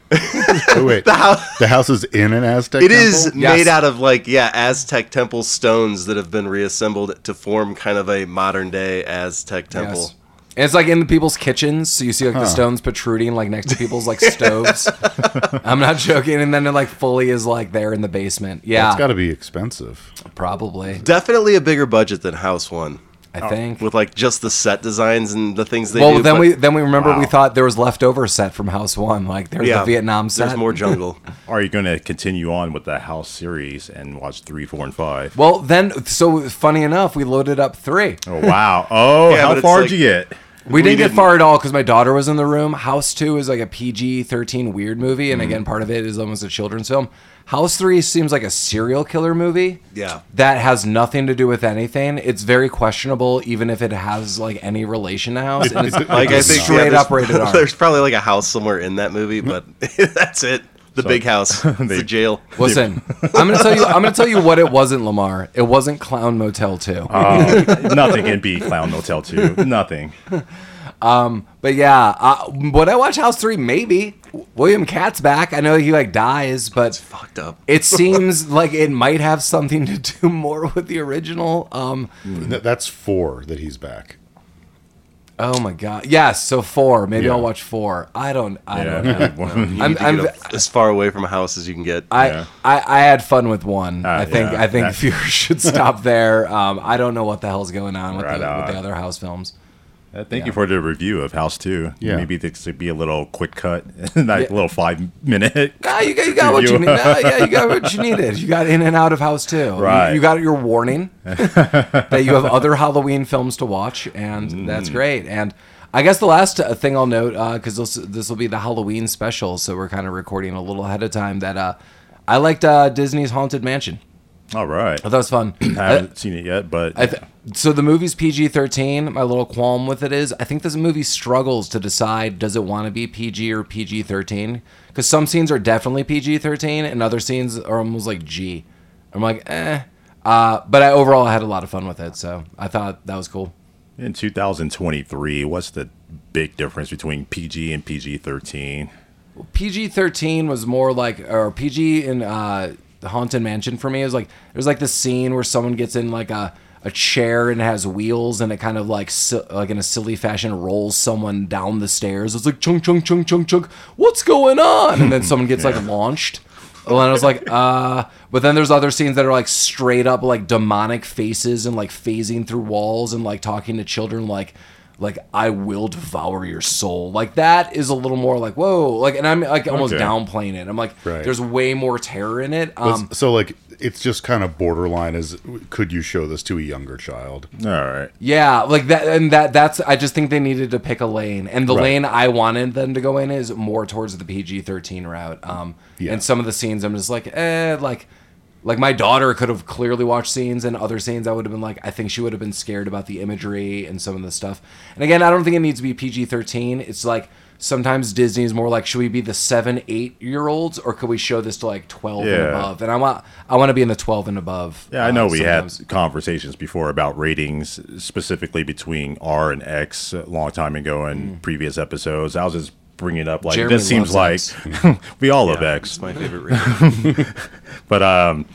Oh, 0.70 0.84
wait. 0.84 1.04
the 1.04 1.14
house. 1.14 1.58
The 1.58 1.68
house 1.68 1.88
is 1.88 2.02
in 2.02 2.32
an 2.32 2.42
Aztec 2.42 2.82
It 2.82 2.88
temple? 2.88 3.06
is 3.06 3.32
Yes. 3.36 3.56
made 3.58 3.68
out 3.68 3.84
of 3.84 4.00
like 4.00 4.26
yeah 4.26 4.50
Aztec 4.52 5.10
temple 5.10 5.44
stones 5.44 6.06
that 6.06 6.16
have 6.16 6.32
been 6.32 6.48
reassembled 6.48 7.22
to 7.22 7.32
form 7.32 7.76
kind 7.76 7.96
of 7.96 8.10
a 8.10 8.24
modern 8.24 8.70
day 8.70 9.04
Aztec 9.04 9.68
temple. 9.68 10.00
Yes. 10.00 10.14
And 10.60 10.66
it's 10.66 10.74
like 10.74 10.88
in 10.88 11.00
the 11.00 11.06
people's 11.06 11.38
kitchens, 11.38 11.88
so 11.90 12.04
you 12.04 12.12
see 12.12 12.26
like 12.26 12.34
the 12.34 12.44
stones 12.44 12.82
protruding 12.82 13.34
like 13.34 13.48
next 13.48 13.70
to 13.70 13.76
people's 13.76 14.06
like 14.06 14.20
stoves. 14.20 14.90
I'm 15.64 15.80
not 15.80 15.96
joking, 15.96 16.38
and 16.38 16.52
then 16.52 16.66
it 16.66 16.72
like 16.72 16.88
fully 16.88 17.30
is 17.30 17.46
like 17.46 17.72
there 17.72 17.94
in 17.94 18.02
the 18.02 18.08
basement. 18.08 18.60
Yeah, 18.66 18.90
It's 18.90 18.98
got 18.98 19.06
to 19.06 19.14
be 19.14 19.30
expensive. 19.30 20.12
probably. 20.34 20.98
Definitely 20.98 21.54
a 21.54 21.62
bigger 21.62 21.86
budget 21.86 22.20
than 22.20 22.34
House 22.34 22.70
One, 22.70 22.98
I 23.34 23.40
oh. 23.40 23.48
think. 23.48 23.80
with 23.80 23.94
like 23.94 24.14
just 24.14 24.42
the 24.42 24.50
set 24.50 24.82
designs 24.82 25.32
and 25.32 25.56
the 25.56 25.64
things 25.64 25.92
they 25.94 26.00
well, 26.00 26.18
do. 26.18 26.22
then 26.22 26.34
but- 26.34 26.40
we 26.40 26.52
then 26.52 26.74
we 26.74 26.82
remember 26.82 27.18
we 27.18 27.24
thought 27.24 27.54
there 27.54 27.64
was 27.64 27.78
leftover 27.78 28.26
set 28.26 28.52
from 28.52 28.68
House 28.68 28.98
One, 28.98 29.26
like 29.26 29.48
there's 29.48 29.66
yeah 29.66 29.78
the 29.78 29.86
Vietnam 29.86 30.28
set. 30.28 30.48
There's 30.48 30.58
more 30.58 30.74
jungle. 30.74 31.16
Are 31.48 31.62
you 31.62 31.70
going 31.70 31.86
to 31.86 31.98
continue 32.00 32.52
on 32.52 32.74
with 32.74 32.84
the 32.84 32.98
House 32.98 33.30
series 33.30 33.88
and 33.88 34.20
watch 34.20 34.42
three, 34.42 34.66
four, 34.66 34.84
and 34.84 34.94
five? 34.94 35.38
Well, 35.38 35.60
then, 35.60 36.04
so 36.04 36.50
funny 36.50 36.82
enough, 36.82 37.16
we 37.16 37.24
loaded 37.24 37.58
up 37.58 37.76
three. 37.76 38.18
Oh 38.26 38.46
wow! 38.46 38.86
Oh, 38.90 39.30
Yeah, 39.34 39.36
but 39.36 39.40
how 39.46 39.52
it's 39.52 39.62
far 39.62 39.80
like- 39.80 39.88
did 39.88 39.98
you 39.98 40.06
get? 40.06 40.32
We, 40.68 40.82
didn't 40.82 40.98
get 40.98 41.04
didn't- 41.08 41.16
far 41.16 41.34
at 41.34 41.40
all 41.40 41.56
because 41.58 41.72
my 41.72 41.82
daughter 41.82 42.12
was 42.12 42.28
in 42.28 42.36
the 42.36 42.46
room. 42.46 42.72
House 42.74 43.14
Two 43.14 43.36
is 43.38 43.48
like 43.48 43.60
a 43.60 43.66
PG 43.66 44.24
thirteen 44.24 44.72
weird 44.72 44.98
movie, 45.00 45.26
Mm-hmm. 45.28 45.32
and 45.40 45.42
again, 45.42 45.64
part 45.64 45.82
of 45.82 45.90
it 45.90 46.04
is 46.04 46.18
almost 46.18 46.42
a 46.42 46.48
children's 46.48 46.88
film. 46.88 47.08
House 47.46 47.76
Three 47.76 48.00
seems 48.02 48.30
like 48.30 48.42
a 48.42 48.50
serial 48.50 49.02
killer 49.04 49.34
movie. 49.34 49.82
Yeah. 49.94 50.20
that 50.34 50.58
has 50.58 50.84
nothing 50.86 51.26
to 51.26 51.34
do 51.34 51.46
with 51.46 51.64
anything. 51.64 52.18
It's 52.18 52.42
very 52.42 52.68
questionable, 52.68 53.42
even 53.44 53.70
if 53.70 53.82
it 53.82 53.90
has 53.92 54.38
like 54.38 54.62
any 54.62 54.84
relation 54.84 55.34
to 55.34 55.40
House. 55.42 55.72
And 55.72 55.86
it's 55.86 55.96
Like 56.08 56.30
I 56.30 56.42
think 56.42 56.62
straight 56.62 56.92
yeah, 56.92 57.00
up 57.00 57.10
rated 57.10 57.36
R. 57.40 57.52
There's 57.52 57.74
probably 57.74 58.00
like 58.00 58.12
a 58.12 58.20
house 58.20 58.46
somewhere 58.46 58.78
in 58.78 58.96
that 58.96 59.12
movie, 59.12 59.40
but 59.40 59.64
that's 60.14 60.44
it. 60.44 60.62
The 61.02 61.08
big 61.08 61.24
house, 61.24 61.64
It's 61.64 61.78
the 61.78 62.02
jail. 62.02 62.40
Listen, 62.58 63.02
I'm 63.22 63.30
gonna 63.48 63.58
tell 63.58 63.74
you. 63.74 63.84
I'm 63.84 64.02
gonna 64.02 64.12
tell 64.12 64.28
you 64.28 64.40
what 64.40 64.58
it 64.58 64.70
wasn't, 64.70 65.04
Lamar. 65.04 65.48
It 65.54 65.62
wasn't 65.62 66.00
Clown 66.00 66.38
Motel 66.38 66.78
Two. 66.78 67.06
Oh, 67.10 67.64
nothing 67.94 68.24
can 68.24 68.40
beat 68.40 68.62
Clown 68.62 68.90
Motel 68.90 69.22
2. 69.22 69.64
Nothing. 69.64 70.12
But 71.02 71.74
yeah, 71.74 72.14
uh, 72.18 72.50
would 72.50 72.88
I 72.88 72.96
watch 72.96 73.16
House 73.16 73.40
Three? 73.40 73.56
Maybe. 73.56 74.16
William 74.54 74.86
Katt's 74.86 75.20
back. 75.20 75.52
I 75.52 75.60
know 75.60 75.76
he 75.76 75.90
like 75.92 76.12
dies, 76.12 76.68
but 76.68 76.88
it's 76.88 76.98
Fucked 77.00 77.38
up. 77.38 77.60
it 77.66 77.84
seems 77.84 78.48
like 78.48 78.72
it 78.72 78.90
might 78.90 79.20
have 79.20 79.42
something 79.42 79.86
to 79.86 79.98
do 79.98 80.28
more 80.28 80.66
with 80.68 80.86
the 80.86 81.00
original. 81.00 81.68
Um, 81.72 82.10
That's 82.24 82.86
four 82.86 83.44
that 83.46 83.58
he's 83.58 83.76
back. 83.76 84.16
Oh 85.42 85.58
my 85.60 85.72
god. 85.72 86.04
Yes. 86.06 86.42
So 86.46 86.60
four. 86.60 87.06
Maybe 87.06 87.26
Yeah. 87.26 87.32
I'll 87.32 87.40
watch 87.40 87.62
four. 87.62 88.08
I 88.14 88.32
don't. 88.32 88.58
I 88.66 88.84
Yeah. 88.84 89.00
don't 89.00 89.38
know. 89.38 89.64
You 89.76 89.82
I'm- 89.82 89.96
I'm- 90.00 90.26
as 90.52 90.68
far 90.68 90.88
away 90.90 91.08
from 91.10 91.24
a 91.24 91.28
house 91.28 91.56
as 91.56 91.66
you 91.66 91.74
can 91.74 91.82
get. 91.82 92.04
I, 92.10 92.28
Yeah. 92.28 92.44
I 92.64 92.82
I 92.86 92.98
had 93.00 93.24
fun 93.24 93.48
with 93.48 93.64
one. 93.64 94.04
Ah, 94.04 94.18
I 94.18 94.24
think 94.26 94.52
yeah. 94.52 94.62
I 94.62 94.66
think 94.66 94.86
That- 94.86 94.94
viewers 95.02 95.32
should 95.32 95.60
stop 95.62 96.02
there. 96.02 96.46
Um, 96.52 96.78
I 96.82 96.96
don't 96.98 97.14
know 97.14 97.24
what 97.24 97.40
the 97.40 97.46
hell's 97.48 97.70
going 97.70 97.96
on 97.96 98.16
with, 98.16 98.26
Right 98.26 98.38
the, 98.38 98.56
with 98.64 98.66
the 98.74 98.78
other 98.78 98.94
house 98.94 99.16
films. 99.18 99.54
Uh, 100.12 100.24
thank 100.24 100.40
Yeah. 100.42 100.46
you 100.46 100.52
for 100.52 100.66
the 100.66 100.80
review 100.80 101.20
of 101.20 101.32
House 101.32 101.56
2. 101.56 101.92
Yeah. 102.00 102.16
Maybe 102.16 102.36
this 102.36 102.64
could 102.64 102.78
be 102.78 102.88
a 102.88 102.94
little 102.94 103.26
quick 103.26 103.54
cut, 103.54 103.84
like 104.16 104.50
a 104.50 104.52
little 104.52 104.68
five 104.68 105.00
minute. 105.24 105.72
Nah, 105.84 106.00
you 106.00 106.14
got, 106.14 106.26
you 106.26 106.34
got 106.34 106.52
what 106.52 106.64
you 106.64 106.78
need. 106.78 106.86
Nah, 106.86 107.18
yeah, 107.18 107.38
you 107.38 107.46
got 107.46 107.68
what 107.68 107.92
you 107.94 108.02
needed. 108.02 108.38
You 108.38 108.48
got 108.48 108.66
in 108.66 108.82
and 108.82 108.96
out 108.96 109.12
of 109.12 109.20
house 109.20 109.46
Two. 109.46 109.70
Right. 109.72 110.08
You, 110.10 110.14
you 110.16 110.20
got 110.20 110.40
your 110.40 110.54
warning 110.54 111.10
that 111.24 112.22
you 112.24 112.34
have 112.34 112.44
other 112.44 112.74
Halloween 112.74 113.24
films 113.24 113.56
to 113.58 113.66
watch, 113.66 114.08
and 114.14 114.68
that's 114.68 114.88
Mm. 114.88 114.92
great. 114.92 115.26
And 115.26 115.54
I 115.94 116.02
guess 116.02 116.18
the 116.18 116.26
last 116.26 116.58
uh, 116.60 116.74
thing 116.74 116.96
I'll 116.96 117.06
note, 117.06 117.32
because 117.54 117.76
this 117.76 117.94
this 117.94 118.28
will 118.28 118.36
be 118.36 118.46
the 118.46 118.60
Halloween 118.60 119.06
special, 119.08 119.58
so 119.58 119.76
we're 119.76 119.88
kind 119.88 120.06
of 120.06 120.12
recording 120.12 120.54
a 120.54 120.62
little 120.62 120.84
ahead 120.84 121.02
of 121.02 121.10
time. 121.10 121.38
That 121.40 121.56
uh, 121.56 121.74
I 122.28 122.36
liked 122.38 122.64
uh, 122.64 122.88
Disney's 122.88 123.30
Haunted 123.30 123.62
Mansion. 123.64 123.98
All 124.54 124.66
right. 124.66 124.94
I 125.04 125.08
thought 125.08 125.14
it 125.14 125.16
was 125.18 125.30
fun. 125.30 125.54
I 125.60 125.66
haven't 125.92 126.18
seen 126.18 126.32
it 126.34 126.44
yet, 126.44 126.68
but 126.70 126.98
I 126.98 127.06
th- 127.06 127.22
so 127.54 127.72
the 127.72 127.82
movie's 127.82 128.14
PG 128.14 128.48
thirteen. 128.48 129.12
My 129.12 129.22
little 129.22 129.46
qualm 129.46 129.86
with 129.86 130.02
it 130.02 130.12
is 130.12 130.34
I 130.38 130.44
think 130.44 130.62
this 130.62 130.76
movie 130.76 131.02
struggles 131.02 131.68
to 131.70 131.80
decide 131.80 132.38
does 132.38 132.56
it 132.56 132.64
want 132.64 132.86
to 132.86 132.90
be 132.90 133.06
PG 133.06 133.52
or 133.52 133.64
PG 133.64 134.02
thirteen 134.02 134.62
because 134.88 135.06
some 135.06 135.26
scenes 135.26 135.50
are 135.50 135.58
definitely 135.58 136.04
PG 136.04 136.38
thirteen 136.38 136.84
and 136.84 137.02
other 137.02 137.20
scenes 137.20 137.58
are 137.58 137.78
almost 137.78 138.06
like 138.06 138.24
G. 138.24 138.64
I'm 139.12 139.22
like 139.22 139.48
eh, 139.48 139.82
uh, 140.24 140.60
but 140.68 140.82
I 140.82 140.90
overall 140.90 141.26
I 141.26 141.32
had 141.32 141.42
a 141.42 141.46
lot 141.46 141.64
of 141.64 141.70
fun 141.70 141.86
with 141.86 142.00
it, 142.00 142.16
so 142.16 142.44
I 142.58 142.68
thought 142.68 143.06
that 143.06 143.16
was 143.16 143.28
cool. 143.28 143.52
in 143.98 144.12
2023, 144.12 145.44
what's 145.44 145.70
the 145.70 145.88
big 146.32 146.56
difference 146.56 146.90
between 146.90 147.26
PG 147.26 147.72
and 147.72 147.84
PG 147.84 148.18
13? 148.18 148.90
PG 149.52 149.88
thirteen 149.88 150.48
was 150.48 150.66
more 150.66 150.92
like 150.92 151.20
or 151.20 151.50
PG 151.50 152.04
in 152.04 152.22
uh, 152.22 152.74
the 153.00 153.08
Haunted 153.08 153.42
Mansion 153.42 153.76
for 153.76 153.90
me 153.90 154.02
is 154.02 154.14
like 154.14 154.28
there's 154.52 154.66
like 154.66 154.78
this 154.78 154.92
scene 154.92 155.34
where 155.34 155.44
someone 155.44 155.74
gets 155.74 155.96
in 155.96 156.10
like 156.10 156.30
a 156.30 156.54
a 156.82 156.90
chair 156.90 157.50
and 157.50 157.60
it 157.60 157.64
has 157.64 157.86
wheels 157.86 158.40
and 158.40 158.50
it 158.52 158.56
kind 158.56 158.78
of 158.78 158.88
like 158.88 159.10
si- 159.10 159.40
like 159.50 159.68
in 159.70 159.76
a 159.78 159.82
silly 159.82 160.16
fashion 160.16 160.58
rolls 160.58 160.96
someone 160.96 161.46
down 161.46 161.78
the 161.80 161.88
stairs. 161.88 162.34
It's 162.34 162.46
like 162.46 162.60
chunk 162.60 162.84
chunk 162.84 163.04
chunk 163.04 163.26
chunk 163.26 163.48
chunk. 163.48 163.66
What's 163.96 164.22
going 164.22 164.58
on? 164.58 165.02
And 165.02 165.12
then 165.12 165.22
someone 165.22 165.46
gets 165.48 165.64
like 165.64 165.80
launched. 165.84 166.40
And 166.86 166.96
I 166.96 167.12
was 167.12 167.22
like, 167.22 167.48
uh, 167.50 168.04
but 168.30 168.40
then 168.42 168.54
there's 168.54 168.70
other 168.70 168.90
scenes 168.90 169.16
that 169.16 169.26
are 169.26 169.30
like 169.30 169.46
straight 169.48 170.06
up 170.06 170.22
like 170.22 170.46
demonic 170.46 171.04
faces 171.04 171.66
and 171.66 171.76
like 171.76 171.90
phasing 171.90 172.46
through 172.46 172.60
walls 172.60 173.12
and 173.12 173.22
like 173.22 173.42
talking 173.42 173.76
to 173.76 173.84
children 173.84 174.26
like 174.26 174.54
like 174.98 175.18
I 175.32 175.50
will 175.50 175.88
devour 175.88 176.44
your 176.44 176.60
soul. 176.62 177.12
Like 177.12 177.34
that 177.34 177.76
is 177.76 177.90
a 177.90 177.94
little 177.94 178.16
more 178.16 178.38
like 178.38 178.54
whoa, 178.54 178.90
like 178.96 179.14
and 179.16 179.26
I'm 179.26 179.40
like 179.42 179.66
almost 179.68 179.92
Okay. 179.92 180.02
downplaying 180.02 180.54
it. 180.54 180.66
I'm 180.68 180.76
like 180.76 180.94
Right. 181.04 181.22
there's 181.22 181.40
way 181.40 181.74
more 181.74 181.98
terror 181.98 182.40
in 182.40 182.52
it. 182.54 182.72
Um 182.76 183.08
so 183.12 183.32
like 183.32 183.56
it's 183.80 184.00
just 184.00 184.22
kind 184.22 184.42
of 184.44 184.56
borderline 184.58 185.14
as 185.14 185.38
could 185.70 185.92
you 185.92 186.02
show 186.02 186.26
this 186.26 186.42
to 186.44 186.58
a 186.58 186.62
younger 186.62 186.96
child? 186.96 187.48
All 187.64 187.70
right. 187.70 188.10
yeah, 188.18 188.62
like 188.62 188.86
that 188.88 189.06
and 189.08 189.30
that 189.32 189.52
that's 189.52 189.80
I 189.80 189.96
just 189.96 190.14
think 190.14 190.30
they 190.30 190.40
needed 190.40 190.70
to 190.72 190.78
pick 190.80 191.00
a 191.00 191.06
lane. 191.06 191.46
And 191.48 191.68
the 191.68 191.74
Right. 191.74 191.82
lane 191.82 192.04
I 192.04 192.28
wanted 192.28 192.74
them 192.74 192.94
to 192.94 193.00
go 193.00 193.18
in 193.18 193.30
is 193.30 193.52
more 193.52 193.86
towards 193.86 194.16
the 194.18 194.24
PG-13 194.24 195.06
route. 195.06 195.38
Um 195.42 195.74
Yeah. 195.98 196.12
and 196.12 196.22
some 196.22 196.38
of 196.40 196.46
the 196.46 196.52
scenes 196.52 196.84
I'm 196.84 196.94
just 196.96 197.10
like 197.10 197.26
eh 197.36 197.76
like 197.80 198.06
like 198.62 198.78
my 198.78 198.92
daughter 198.92 199.32
could 199.32 199.48
have 199.48 199.64
clearly 199.64 200.04
watched 200.04 200.30
scenes 200.30 200.64
and 200.66 200.76
other 200.76 200.98
scenes 200.98 201.26
I 201.26 201.32
would 201.32 201.46
have 201.46 201.52
been 201.52 201.62
like 201.62 201.78
I 201.82 201.90
think 201.90 202.10
she 202.10 202.20
would 202.20 202.32
have 202.34 202.40
been 202.40 202.52
scared 202.52 202.86
about 202.88 203.06
the 203.06 203.20
imagery 203.20 203.86
and 203.86 204.00
some 204.02 204.16
of 204.16 204.22
the 204.22 204.30
stuff. 204.30 204.60
And 204.94 205.02
again, 205.02 205.22
I 205.22 205.30
don't 205.30 205.44
think 205.44 205.56
it 205.56 205.60
needs 205.60 205.78
to 205.78 205.82
be 205.82 205.94
PG-13. 205.94 206.80
It's 206.86 207.04
like 207.04 207.30
sometimes 207.60 208.12
Disney 208.12 208.44
is 208.44 208.52
more 208.52 208.68
like 208.68 208.86
should 208.86 208.98
we 208.98 209.08
be 209.08 209.20
the 209.20 209.34
7 209.34 209.82
8 209.86 210.20
year 210.20 210.48
olds 210.48 210.78
or 210.78 210.92
could 210.92 211.08
we 211.08 211.18
show 211.18 211.40
this 211.40 211.58
to 211.58 211.66
like 211.66 211.86
12 211.88 212.26
and 212.26 212.42
above? 212.48 212.82
And 212.82 212.90
I 212.90 212.96
want 212.96 213.24
I 213.48 213.56
want 213.56 213.70
to 213.70 213.74
be 213.74 213.82
in 213.82 213.88
the 213.88 213.96
12 213.96 214.28
and 214.28 214.38
above. 214.38 214.88
Yeah, 214.92 215.04
I 215.04 215.08
uh, 215.08 215.12
know 215.12 215.26
we 215.28 215.38
sometimes. 215.38 215.78
had 215.78 215.88
conversations 215.88 216.56
before 216.56 216.88
about 216.88 217.16
ratings, 217.16 217.80
specifically 218.02 218.64
between 218.64 219.16
R 219.20 219.52
and 219.52 219.62
X 219.62 220.12
a 220.12 220.24
long 220.24 220.50
time 220.50 220.74
ago 220.74 221.06
in 221.06 221.38
previous 221.40 221.78
episodes. 221.78 222.34
I 222.34 222.44
was 222.44 222.54
just 222.54 222.72
bringing 222.96 223.22
it 223.22 223.28
up 223.28 223.44
like 223.44 223.54
Jeremy 223.54 223.76
this 223.76 223.88
seems 223.88 224.14
like 224.14 224.40
we 225.20 225.30
all 225.30 225.46
love 225.46 225.62
X, 225.62 225.96
It's 225.96 226.02
my 226.02 226.12
favorite 226.12 227.26
but 227.88 228.02
um, 228.02 228.46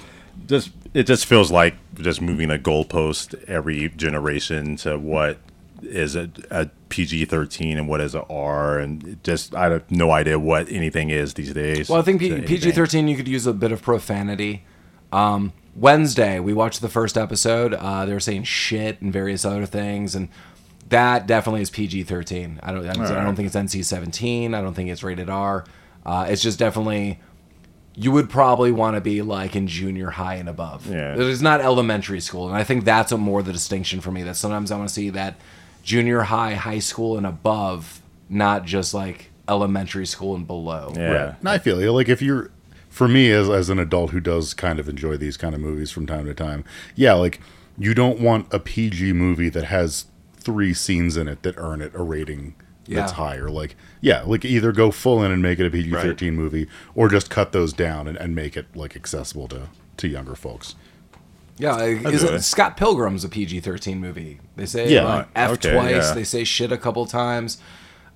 just 0.46 0.70
it 0.94 1.08
just 1.08 1.26
feels 1.26 1.52
like 1.52 1.76
just 1.96 2.22
moving 2.22 2.52
a 2.52 2.58
goalpost 2.58 3.44
every 3.46 3.89
generation 3.89 4.76
to 4.78 4.98
what 4.98 5.39
is 5.86 6.15
a, 6.15 6.30
a 6.52 6.69
PG 6.89 7.26
thirteen 7.26 7.78
and 7.78 7.88
what 7.88 8.02
is 8.02 8.15
a 8.15 8.24
R, 8.24 8.80
and 8.80 9.19
just 9.24 9.56
I 9.56 9.69
have 9.69 9.89
no 9.91 10.12
idea 10.12 10.39
what 10.39 10.69
anything 10.71 11.10
is 11.10 11.34
these 11.34 11.54
days. 11.54 11.89
Well, 11.89 12.00
I 12.00 12.02
think 12.02 12.19
P- 12.19 12.41
PG 12.41 12.71
thirteen 12.71 13.08
you 13.08 13.15
could 13.15 13.28
use 13.28 13.45
a 13.48 13.54
bit 13.54 13.71
of 13.71 13.82
profanity. 13.82 14.63
Um, 15.12 15.54
Wednesday 15.76 16.39
we 16.39 16.54
watched 16.54 16.82
the 16.82 16.89
first 16.89 17.17
episode. 17.17 17.74
Uh, 17.74 18.06
they 18.06 18.13
were 18.13 18.19
saying 18.19 18.43
shit 18.43 19.02
and 19.02 19.12
various 19.12 19.45
other 19.45 19.65
things, 19.65 20.15
and 20.15 20.30
that 20.89 21.28
definitely 21.28 21.62
is 21.62 21.69
PG 21.69 22.04
thirteen. 22.04 22.60
I 22.63 22.71
don't. 22.71 22.88
I 22.88 23.24
don't 23.24 23.36
think 23.36 23.48
it's 23.48 23.56
NC 23.56 23.84
seventeen. 23.84 24.54
I 24.54 24.62
don't 24.62 24.74
think 24.74 24.89
it's 24.89 25.04
rated 25.04 25.30
R. 25.30 25.65
Uh, 26.06 26.28
it's 26.30 26.41
just 26.41 26.60
definitely. 26.60 27.19
You 27.98 28.12
would 28.12 28.30
probably 28.30 28.74
want 28.74 28.95
to 28.95 29.02
be 29.02 29.21
like 29.21 29.56
in 29.56 29.67
junior 29.67 30.10
high 30.10 30.36
and 30.36 30.50
above. 30.50 30.86
Yeah. 30.86 31.15
It's 31.17 31.39
not 31.39 31.62
elementary 31.62 32.19
school, 32.19 32.48
and 32.50 32.58
I 32.58 32.65
think 32.65 32.84
that's 32.84 33.13
a 33.13 33.17
more 33.17 33.41
the 33.41 33.54
distinction 33.54 34.02
for 34.02 34.12
me. 34.12 34.24
That 34.24 34.36
sometimes 34.36 34.69
I 34.69 34.76
want 34.78 34.89
to 34.89 34.93
see 34.93 35.12
that 35.12 35.36
junior 35.86 36.21
high, 36.24 36.56
high 36.56 36.80
school, 36.80 37.15
and 37.17 37.26
above, 37.26 38.02
not 38.28 38.65
just 38.65 38.93
like 38.93 39.30
elementary 39.48 40.06
school 40.08 40.36
and 40.36 40.45
below. 40.45 40.91
Yeah. 40.98 41.12
Right. 41.12 41.36
And 41.39 41.48
I 41.48 41.60
feel 41.60 41.80
you. 41.82 41.93
Like 41.93 42.10
if 42.10 42.21
you're, 42.21 42.50
for 42.89 43.08
me 43.08 43.32
as 43.32 43.50
as 43.50 43.69
an 43.69 43.80
adult 43.80 44.10
who 44.12 44.19
does 44.19 44.54
kind 44.54 44.80
of 44.80 44.89
enjoy 44.89 45.15
these 45.17 45.38
kind 45.38 45.54
of 45.56 45.62
movies 45.62 45.91
from 45.91 46.06
time 46.08 46.26
to 46.26 46.34
time, 46.34 46.65
yeah, 46.95 47.13
like 47.13 47.39
you 47.78 47.93
don't 47.93 48.19
want 48.19 48.52
a 48.54 48.60
PG 48.60 49.13
movie 49.13 49.50
that 49.50 49.65
has 49.65 50.06
three 50.38 50.74
scenes 50.74 51.15
in 51.17 51.28
it 51.28 51.43
that 51.43 51.56
earn 51.58 51.82
it 51.82 51.93
a 51.95 52.02
rating 52.04 52.56
that's 52.88 53.12
Yeah. 53.12 53.17
higher. 53.17 53.50
Like 53.50 53.76
yeah, 54.02 54.21
like 54.24 54.43
either 54.45 54.71
go 54.71 54.91
full 54.91 55.24
in 55.24 55.32
and 55.32 55.41
make 55.41 55.60
it 55.60 55.65
a 55.67 55.69
PG 55.69 55.91
thirteen 55.91 56.36
movie, 56.36 56.67
or 56.95 57.08
just 57.10 57.30
cut 57.30 57.52
those 57.52 57.74
down 57.74 58.08
and, 58.08 58.17
and 58.17 58.34
make 58.36 58.58
it 58.58 58.65
like 58.76 58.95
accessible 58.95 59.48
to 59.50 59.67
to 59.98 60.08
younger 60.08 60.36
folks. 60.36 60.76
Yeah, 61.58 61.78
is 61.82 62.24
it, 62.24 62.34
it. 62.34 62.41
Scott 62.44 62.76
Pilgrim's 62.78 63.24
a 63.24 63.30
PG 63.30 63.62
thirteen 63.62 64.00
movie. 64.02 64.39
They 64.56 64.65
say 64.65 64.91
Yeah. 64.94 65.04
like 65.04 65.28
F 65.36 65.52
Okay, 65.52 65.72
twice. 65.74 65.91
yeah. 66.10 66.13
They 66.13 66.24
say 66.26 66.44
shit 66.44 66.72
a 66.72 66.78
couple 66.78 67.06
times. 67.06 67.58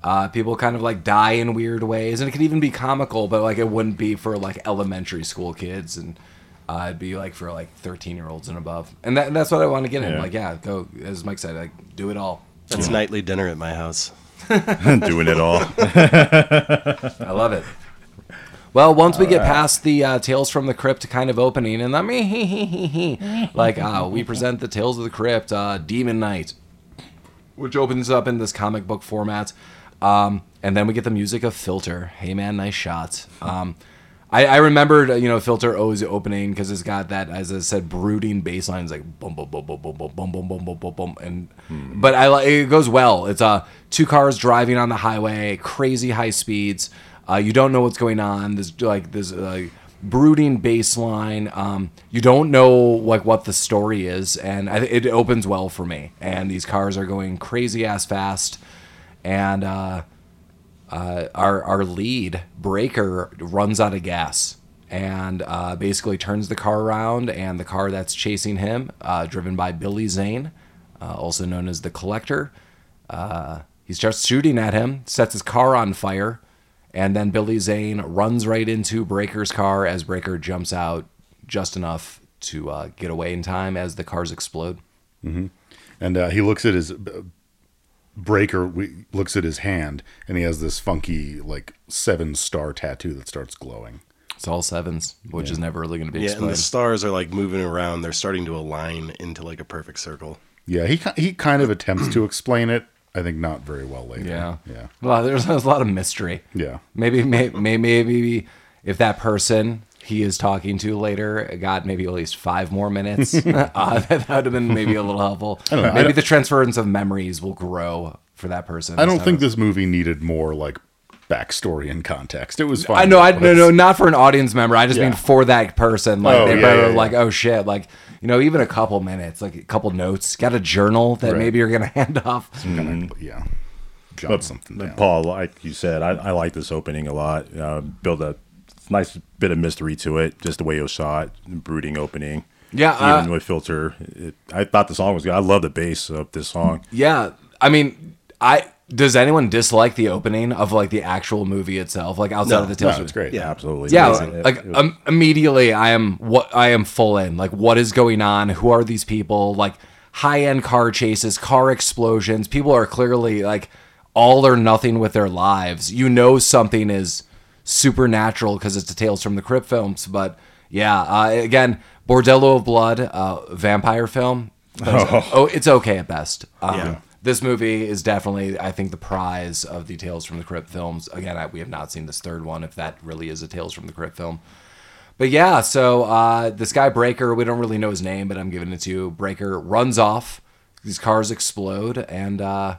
Uh, 0.04 0.28
people 0.30 0.56
kind 0.56 0.76
of 0.76 0.82
like 0.82 1.04
die 1.04 1.32
in 1.34 1.54
weird 1.54 1.84
ways, 1.84 2.22
and 2.22 2.28
it 2.30 2.32
could 2.32 2.42
even 2.42 2.60
be 2.60 2.70
comical, 2.72 3.28
but 3.28 3.42
like 3.42 3.58
it 3.58 3.68
wouldn't 3.70 3.98
be 3.98 4.16
for 4.16 4.38
like 4.38 4.66
elementary 4.68 5.24
school 5.24 5.54
kids, 5.54 5.98
and 5.98 6.18
uh, 6.70 6.86
it'd 6.88 7.00
be 7.00 7.16
like 7.18 7.34
for 7.34 7.52
like 7.52 7.74
thirteen 7.78 8.16
year 8.16 8.28
olds 8.30 8.48
and 8.50 8.58
above. 8.58 8.94
And 9.04 9.18
that, 9.18 9.34
that's 9.34 9.52
what 9.52 9.62
I 9.62 9.66
want 9.68 9.86
to 9.86 9.92
get 9.92 10.04
in. 10.04 10.14
Yeah. 10.14 10.20
Like, 10.22 10.34
yeah, 10.34 10.58
go 10.62 10.88
as 11.04 11.24
Mike 11.24 11.40
said, 11.40 11.56
like 11.56 11.96
do 11.96 12.10
it 12.10 12.18
all. 12.18 12.46
That's 12.68 12.88
nightly 12.90 13.22
dinner 13.22 13.48
at 13.48 13.58
my 13.58 13.74
house. 13.74 14.12
doing 14.50 15.28
it 15.28 15.40
all. 15.40 15.58
I 15.78 17.32
love 17.32 17.52
it. 17.54 17.64
Well, 18.72 18.94
once 18.94 19.18
we 19.18 19.26
get 19.26 19.42
past 19.42 19.84
the 19.84 20.04
uh, 20.04 20.20
Tales 20.20 20.50
from 20.50 20.68
the 20.68 20.76
Crypt 20.76 21.10
kind 21.10 21.30
of 21.30 21.40
opening, 21.40 21.82
and 21.82 21.94
then 21.94 23.50
like 23.54 23.80
uh, 23.80 24.08
we 24.12 24.24
present 24.24 24.60
the 24.60 24.68
Tales 24.68 24.98
of 24.98 25.04
the 25.04 25.10
Crypt 25.10 25.52
uh, 25.52 25.80
Demon 25.80 26.20
Knight, 26.20 26.54
which 27.56 27.76
opens 27.76 28.10
up 28.12 28.28
in 28.28 28.38
this 28.38 28.54
comic 28.54 28.86
book 28.86 29.02
format, 29.02 29.54
um, 30.02 30.44
and 30.62 30.78
then 30.78 30.86
we 30.86 30.94
get 30.94 31.04
the 31.04 31.10
music 31.10 31.44
of 31.44 31.56
Filter. 31.56 32.08
Hey 32.18 32.36
man, 32.36 32.58
nice 32.58 32.76
shot. 32.76 33.26
Um, 33.42 33.76
I, 34.32 34.46
I 34.46 34.58
remembered, 34.58 35.10
uh, 35.10 35.16
you 35.16 35.28
know, 35.28 35.40
Filter 35.40 35.76
always 35.76 36.04
opening 36.04 36.52
because 36.52 36.70
it's 36.70 36.84
got 36.84 37.10
that, 37.10 37.30
as 37.30 37.52
I 37.52 37.60
said, 37.60 37.90
brooding 37.90 38.42
bass 38.42 38.70
lines 38.70 38.92
like 38.92 39.02
boom, 39.20 39.34
boom, 39.34 39.50
boom, 39.50 39.66
boom, 39.66 39.82
boom, 39.82 39.98
boom, 39.98 40.12
boom, 40.16 40.32
boom, 40.32 40.48
boom, 40.48 40.66
boom, 40.66 40.78
boom, 40.78 40.94
boom, 40.94 41.16
and 41.22 41.48
but 42.00 42.14
I 42.14 42.44
it 42.44 42.70
goes 42.70 42.88
well. 42.88 43.26
It's 43.26 43.42
uh 43.42 43.66
two 43.90 44.06
cars 44.06 44.38
driving 44.38 44.78
on 44.78 44.90
the 44.90 44.98
highway, 44.98 45.58
crazy 45.58 46.12
high 46.12 46.30
speeds. 46.30 46.92
Uh, 47.30 47.36
you 47.36 47.54
don't 47.54 47.72
know 47.72 47.82
what's 47.82 47.98
going 47.98 48.20
on. 48.20 48.56
There's 48.56 48.80
like 48.82 49.12
this 49.12 49.32
uh, 49.32 49.68
brooding 50.02 50.58
bass 50.58 50.98
line. 50.98 51.52
Um, 51.54 51.92
you 52.10 52.22
don't 52.22 52.50
know 52.50 52.76
like 52.76 53.24
what 53.24 53.46
the 53.46 53.54
story 53.54 54.08
is, 54.08 54.36
and 54.38 54.70
I, 54.70 54.80
it 54.80 55.06
opens 55.06 55.46
well 55.46 55.70
for 55.70 55.86
me. 55.86 56.14
And 56.20 56.50
these 56.50 56.66
cars 56.66 56.98
are 56.98 57.06
going 57.06 57.38
crazy 57.38 57.86
ass 57.86 58.06
fast, 58.06 58.58
and 59.24 59.64
uh, 59.64 60.04
uh, 60.90 61.28
our 61.36 61.64
our 61.64 61.84
lead 61.84 62.44
Brayker 62.60 63.32
runs 63.40 63.80
out 63.80 63.94
of 63.94 64.02
gas 64.02 64.58
and 64.90 65.44
uh, 65.46 65.76
basically 65.76 66.18
turns 66.18 66.48
the 66.48 66.56
car 66.56 66.82
around 66.82 67.30
and 67.30 67.60
the 67.60 67.64
car 67.64 67.92
that's 67.92 68.16
chasing 68.16 68.58
him 68.58 68.90
uh, 69.02 69.28
driven 69.28 69.56
by 69.56 69.72
billy 69.72 70.08
zane 70.08 70.52
also 71.00 71.46
known 71.46 71.68
as 71.68 71.82
the 71.82 71.92
collector 71.92 72.52
he 73.86 73.94
starts 73.94 74.26
shooting 74.26 74.58
at 74.58 74.74
him 74.74 75.04
sets 75.06 75.34
his 75.34 75.44
car 75.44 75.76
on 75.76 75.94
fire 75.94 76.42
and 76.94 77.16
then 77.16 77.30
billy 77.30 77.60
zane 77.60 78.02
runs 78.02 78.46
right 78.48 78.68
into 78.70 79.06
Brayker's 79.06 79.52
car 79.52 79.86
as 79.86 80.04
Brayker 80.04 80.40
jumps 80.40 80.74
out 80.74 81.06
just 81.46 81.76
enough 81.76 82.20
to 82.42 82.70
uh, 82.70 82.90
get 82.96 83.12
away 83.12 83.34
in 83.34 83.42
time 83.42 83.76
as 83.78 83.96
the 83.96 84.04
cars 84.04 84.32
explode 84.32 84.80
and 85.24 86.18
uh, 86.18 86.30
he 86.30 86.42
looks 86.42 86.66
at 86.66 86.74
his 86.74 86.92
b- 86.94 87.12
Brayker 88.18 88.72
we, 88.74 89.06
looks 89.14 89.36
at 89.38 89.44
his 89.44 89.60
hand 89.60 90.04
and 90.28 90.38
he 90.38 90.44
has 90.44 90.62
this 90.62 90.80
funky 90.80 91.40
like 91.40 91.74
seven 91.88 92.36
star 92.36 92.74
tattoo 92.74 93.14
that 93.14 93.28
starts 93.28 93.56
glowing. 93.56 94.02
It's 94.36 94.48
all 94.48 94.62
sevens, 94.62 95.16
which 95.32 95.52
is 95.52 95.60
never 95.60 95.82
really 95.82 95.98
going 95.98 96.08
to 96.08 96.14
be 96.14 96.20
Yeah, 96.20 96.28
and 96.28 96.32
explained. 96.36 96.54
the 96.54 96.58
stars 96.58 97.04
are 97.04 97.10
like 97.12 97.32
moving 97.32 97.60
around. 97.62 98.02
They're 98.02 98.14
starting 98.14 98.46
to 98.46 98.56
align 98.56 99.14
into 99.20 99.44
like 99.44 99.60
a 99.60 99.66
perfect 99.66 100.00
circle. 100.00 100.38
Yeah, 100.66 100.88
he 100.88 101.02
he 101.18 101.34
kind 101.34 101.62
of 101.62 101.70
attempts 101.70 102.08
to 102.14 102.24
explain 102.24 102.70
it. 102.70 102.86
I 103.16 103.22
think 103.24 103.38
not 103.38 103.62
very 103.62 103.86
well 103.86 104.08
later. 104.08 104.30
yeah, 104.30 104.58
yeah, 104.70 104.88
Well, 105.02 105.24
there's, 105.24 105.46
there's 105.46 105.66
a 105.66 105.68
lot 105.68 105.82
of 105.82 105.88
mystery. 105.88 106.44
yeah. 106.54 106.80
Maybe, 106.94 107.24
may, 107.24 107.50
may, 107.50 107.78
maybe 107.78 108.48
if 108.84 108.98
that 108.98 109.18
person 109.20 109.84
he 110.04 110.22
is 110.24 110.38
talking 110.38 110.78
to 110.80 110.98
later 110.98 111.58
got 111.60 111.86
maybe 111.86 112.06
at 112.06 112.14
least 112.14 112.36
five 112.36 112.72
more 112.72 112.90
minutes, 112.90 113.34
uh, 113.46 114.00
that 114.00 114.30
would 114.30 114.46
have 114.46 114.54
been 114.54 114.74
maybe 114.74 114.96
a 114.96 115.04
little 115.04 115.20
helpful. 115.22 115.60
don't 115.66 115.82
know. 115.84 115.92
Maybe 115.94 116.14
the 116.14 116.22
transference 116.22 116.78
of 116.78 116.88
memories 116.88 117.42
will 117.42 117.54
grow 117.54 118.18
for 118.36 118.48
that 118.48 118.66
person. 118.66 119.00
I 119.00 119.06
don't 119.06 119.20
think 119.22 119.36
of- 119.36 119.42
this 119.42 119.58
movie 119.58 119.86
needed 119.86 120.22
more 120.24 120.54
like 120.56 120.78
backstory 121.30 121.92
and 121.92 122.04
context. 122.04 122.60
It 122.60 122.64
was 122.66 122.86
fine. 122.86 122.98
I 122.98 123.06
know. 123.06 123.20
I 123.20 123.32
no, 123.32 123.54
no, 123.54 123.70
not 123.70 123.98
for 123.98 124.08
an 124.08 124.16
audience 124.16 124.56
member. 124.56 124.76
I 124.76 124.88
just 124.88 124.98
Yeah. 124.98 125.10
mean 125.10 125.14
for 125.14 125.46
that 125.46 125.76
person. 125.76 126.24
Like 126.24 126.38
Oh, 126.38 126.48
they 126.48 126.60
yeah, 126.60 126.88
yeah. 126.90 126.96
like, 126.96 127.14
oh 127.14 127.30
shit, 127.30 127.66
like 127.68 127.88
you 128.22 128.28
know, 128.28 128.40
even 128.42 128.62
a 128.62 128.68
couple 128.68 129.00
minutes, 129.00 129.42
like 129.42 129.56
a 129.56 129.64
couple 129.64 129.90
notes. 129.92 130.36
Got 130.36 130.54
a 130.54 130.60
journal 130.60 131.16
that 131.18 131.32
Right. 131.34 131.40
maybe 131.40 131.58
you're 131.60 131.70
gonna 131.70 131.86
hand 131.96 132.18
off. 132.26 132.50
kinda, 132.64 133.14
yeah, 133.20 133.44
jot 134.16 134.30
But, 134.30 134.44
something 134.44 134.78
down. 134.78 134.96
Paul, 134.96 135.24
like 135.24 135.64
you 135.64 135.74
said, 135.74 136.02
I, 136.02 136.12
I 136.12 136.32
like 136.32 136.54
this 136.54 136.72
opening 136.72 137.08
a 137.08 137.14
lot. 137.14 137.56
Uh, 137.56 137.82
build 137.82 138.22
a 138.22 138.36
nice 138.90 139.18
bit 139.38 139.52
of 139.52 139.58
mystery 139.58 139.96
to 139.98 140.18
it, 140.18 140.42
just 140.42 140.58
the 140.58 140.64
way 140.64 140.78
it 140.78 140.82
was 140.82 140.92
shot, 140.92 141.32
brooding 141.48 141.98
opening. 141.98 142.44
Yeah, 142.72 142.96
even 143.20 143.30
uh, 143.32 143.34
with 143.34 143.44
filter, 143.44 143.96
it, 144.00 144.36
I 144.54 144.64
thought 144.64 144.88
the 144.90 144.96
song 144.96 145.16
was 145.16 145.24
good. 145.24 145.34
I 145.34 145.40
love 145.40 145.64
the 145.64 145.70
bass 145.72 146.10
of 146.12 146.32
this 146.34 146.50
song. 146.50 146.86
Yeah, 146.92 147.32
I 147.62 147.70
mean, 147.70 148.16
I 148.40 148.66
does 148.90 149.16
anyone 149.16 149.50
dislike 149.50 149.96
the 149.96 150.10
opening 150.10 150.52
of 150.52 150.72
like 150.72 150.90
the 150.90 151.04
actual 151.04 151.46
movie 151.46 151.78
itself, 151.78 152.18
like 152.18 152.32
outside 152.32 152.56
No, 152.58 152.64
of 152.64 152.70
the 152.70 152.76
Tales? 152.76 152.98
No, 152.98 153.04
it's 153.04 153.12
great. 153.12 153.34
Yeah. 153.34 153.50
absolutely. 153.50 153.90
Yeah, 153.92 154.08
amazing. 154.08 154.34
It- 154.36 154.46
like 154.46 154.58
it 154.58 154.66
was- 154.66 154.78
um, 154.78 154.98
immediately 155.08 155.72
I 155.74 155.90
am 155.92 156.18
what 156.18 156.54
I 156.56 156.70
am 156.70 156.86
full 156.86 157.18
in. 157.18 157.38
Like 157.38 157.52
what 157.52 157.78
is 157.78 157.92
going 157.92 158.22
on? 158.22 158.50
Who 158.50 158.70
are 158.72 158.84
these 158.84 159.04
people? 159.04 159.54
Like 159.54 159.76
high 160.14 160.42
end 160.42 160.64
car 160.64 160.90
chases, 160.92 161.38
car 161.38 161.70
explosions. 161.72 162.48
People 162.48 162.72
are 162.72 162.86
clearly 162.88 163.44
like 163.44 163.70
all 164.16 164.46
or 164.46 164.58
nothing 164.58 164.98
with 165.00 165.14
their 165.14 165.30
lives. 165.30 165.94
You 165.94 166.10
know 166.10 166.40
something 166.40 166.90
is 166.90 167.24
supernatural 167.64 168.58
because 168.58 168.76
it's 168.76 168.88
the 168.88 168.96
Tales 168.96 169.22
from 169.22 169.36
the 169.36 169.42
Crypt 169.42 169.68
films. 169.68 170.08
But 170.08 170.38
yeah, 170.70 171.02
uh, 171.04 171.30
again, 171.30 171.80
Bordello 172.08 172.56
of 172.58 172.66
Blood, 172.66 173.00
uh, 173.00 173.54
vampire 173.54 174.08
film. 174.08 174.52
But 174.78 174.88
it's- 174.96 175.30
oh. 175.34 175.46
it's 175.46 175.68
okay 175.68 175.98
at 176.00 176.08
best. 176.08 176.46
Um, 176.62 176.76
Yeah. 176.78 176.96
This 177.22 177.42
movie 177.42 177.86
is 177.88 178.02
definitely, 178.02 178.58
I 178.60 178.72
think, 178.72 178.92
the 178.92 178.98
prize 178.98 179.66
of 179.66 179.88
the 179.88 179.98
Tales 179.98 180.24
from 180.26 180.38
the 180.38 180.44
Crypt 180.44 180.70
films. 180.70 181.10
Again, 181.10 181.36
I, 181.38 181.48
we 181.48 181.60
have 181.60 181.68
not 181.68 181.92
seen 181.92 182.06
this 182.06 182.22
third 182.22 182.46
one, 182.46 182.64
if 182.64 182.76
that 182.76 182.98
really 183.04 183.30
is 183.30 183.42
a 183.44 183.48
Tales 183.48 183.74
from 183.74 183.88
the 183.88 183.94
Crypt 183.94 184.16
film. 184.16 184.40
But 185.18 185.30
yeah, 185.30 185.60
so 185.60 186.04
uh, 186.06 186.50
this 186.50 186.72
guy 186.72 186.90
Brayker, 186.90 187.36
we 187.36 187.44
don't 187.44 187.60
really 187.60 187.78
know 187.78 187.90
his 187.90 188.02
name, 188.02 188.30
but 188.30 188.38
I'm 188.38 188.50
giving 188.50 188.72
it 188.72 188.80
to 188.82 188.90
you. 188.90 189.12
Brayker 189.12 189.62
runs 189.62 190.00
off. 190.00 190.40
These 190.82 190.98
cars 190.98 191.30
explode, 191.30 191.98
and 191.98 192.40
uh, 192.42 192.78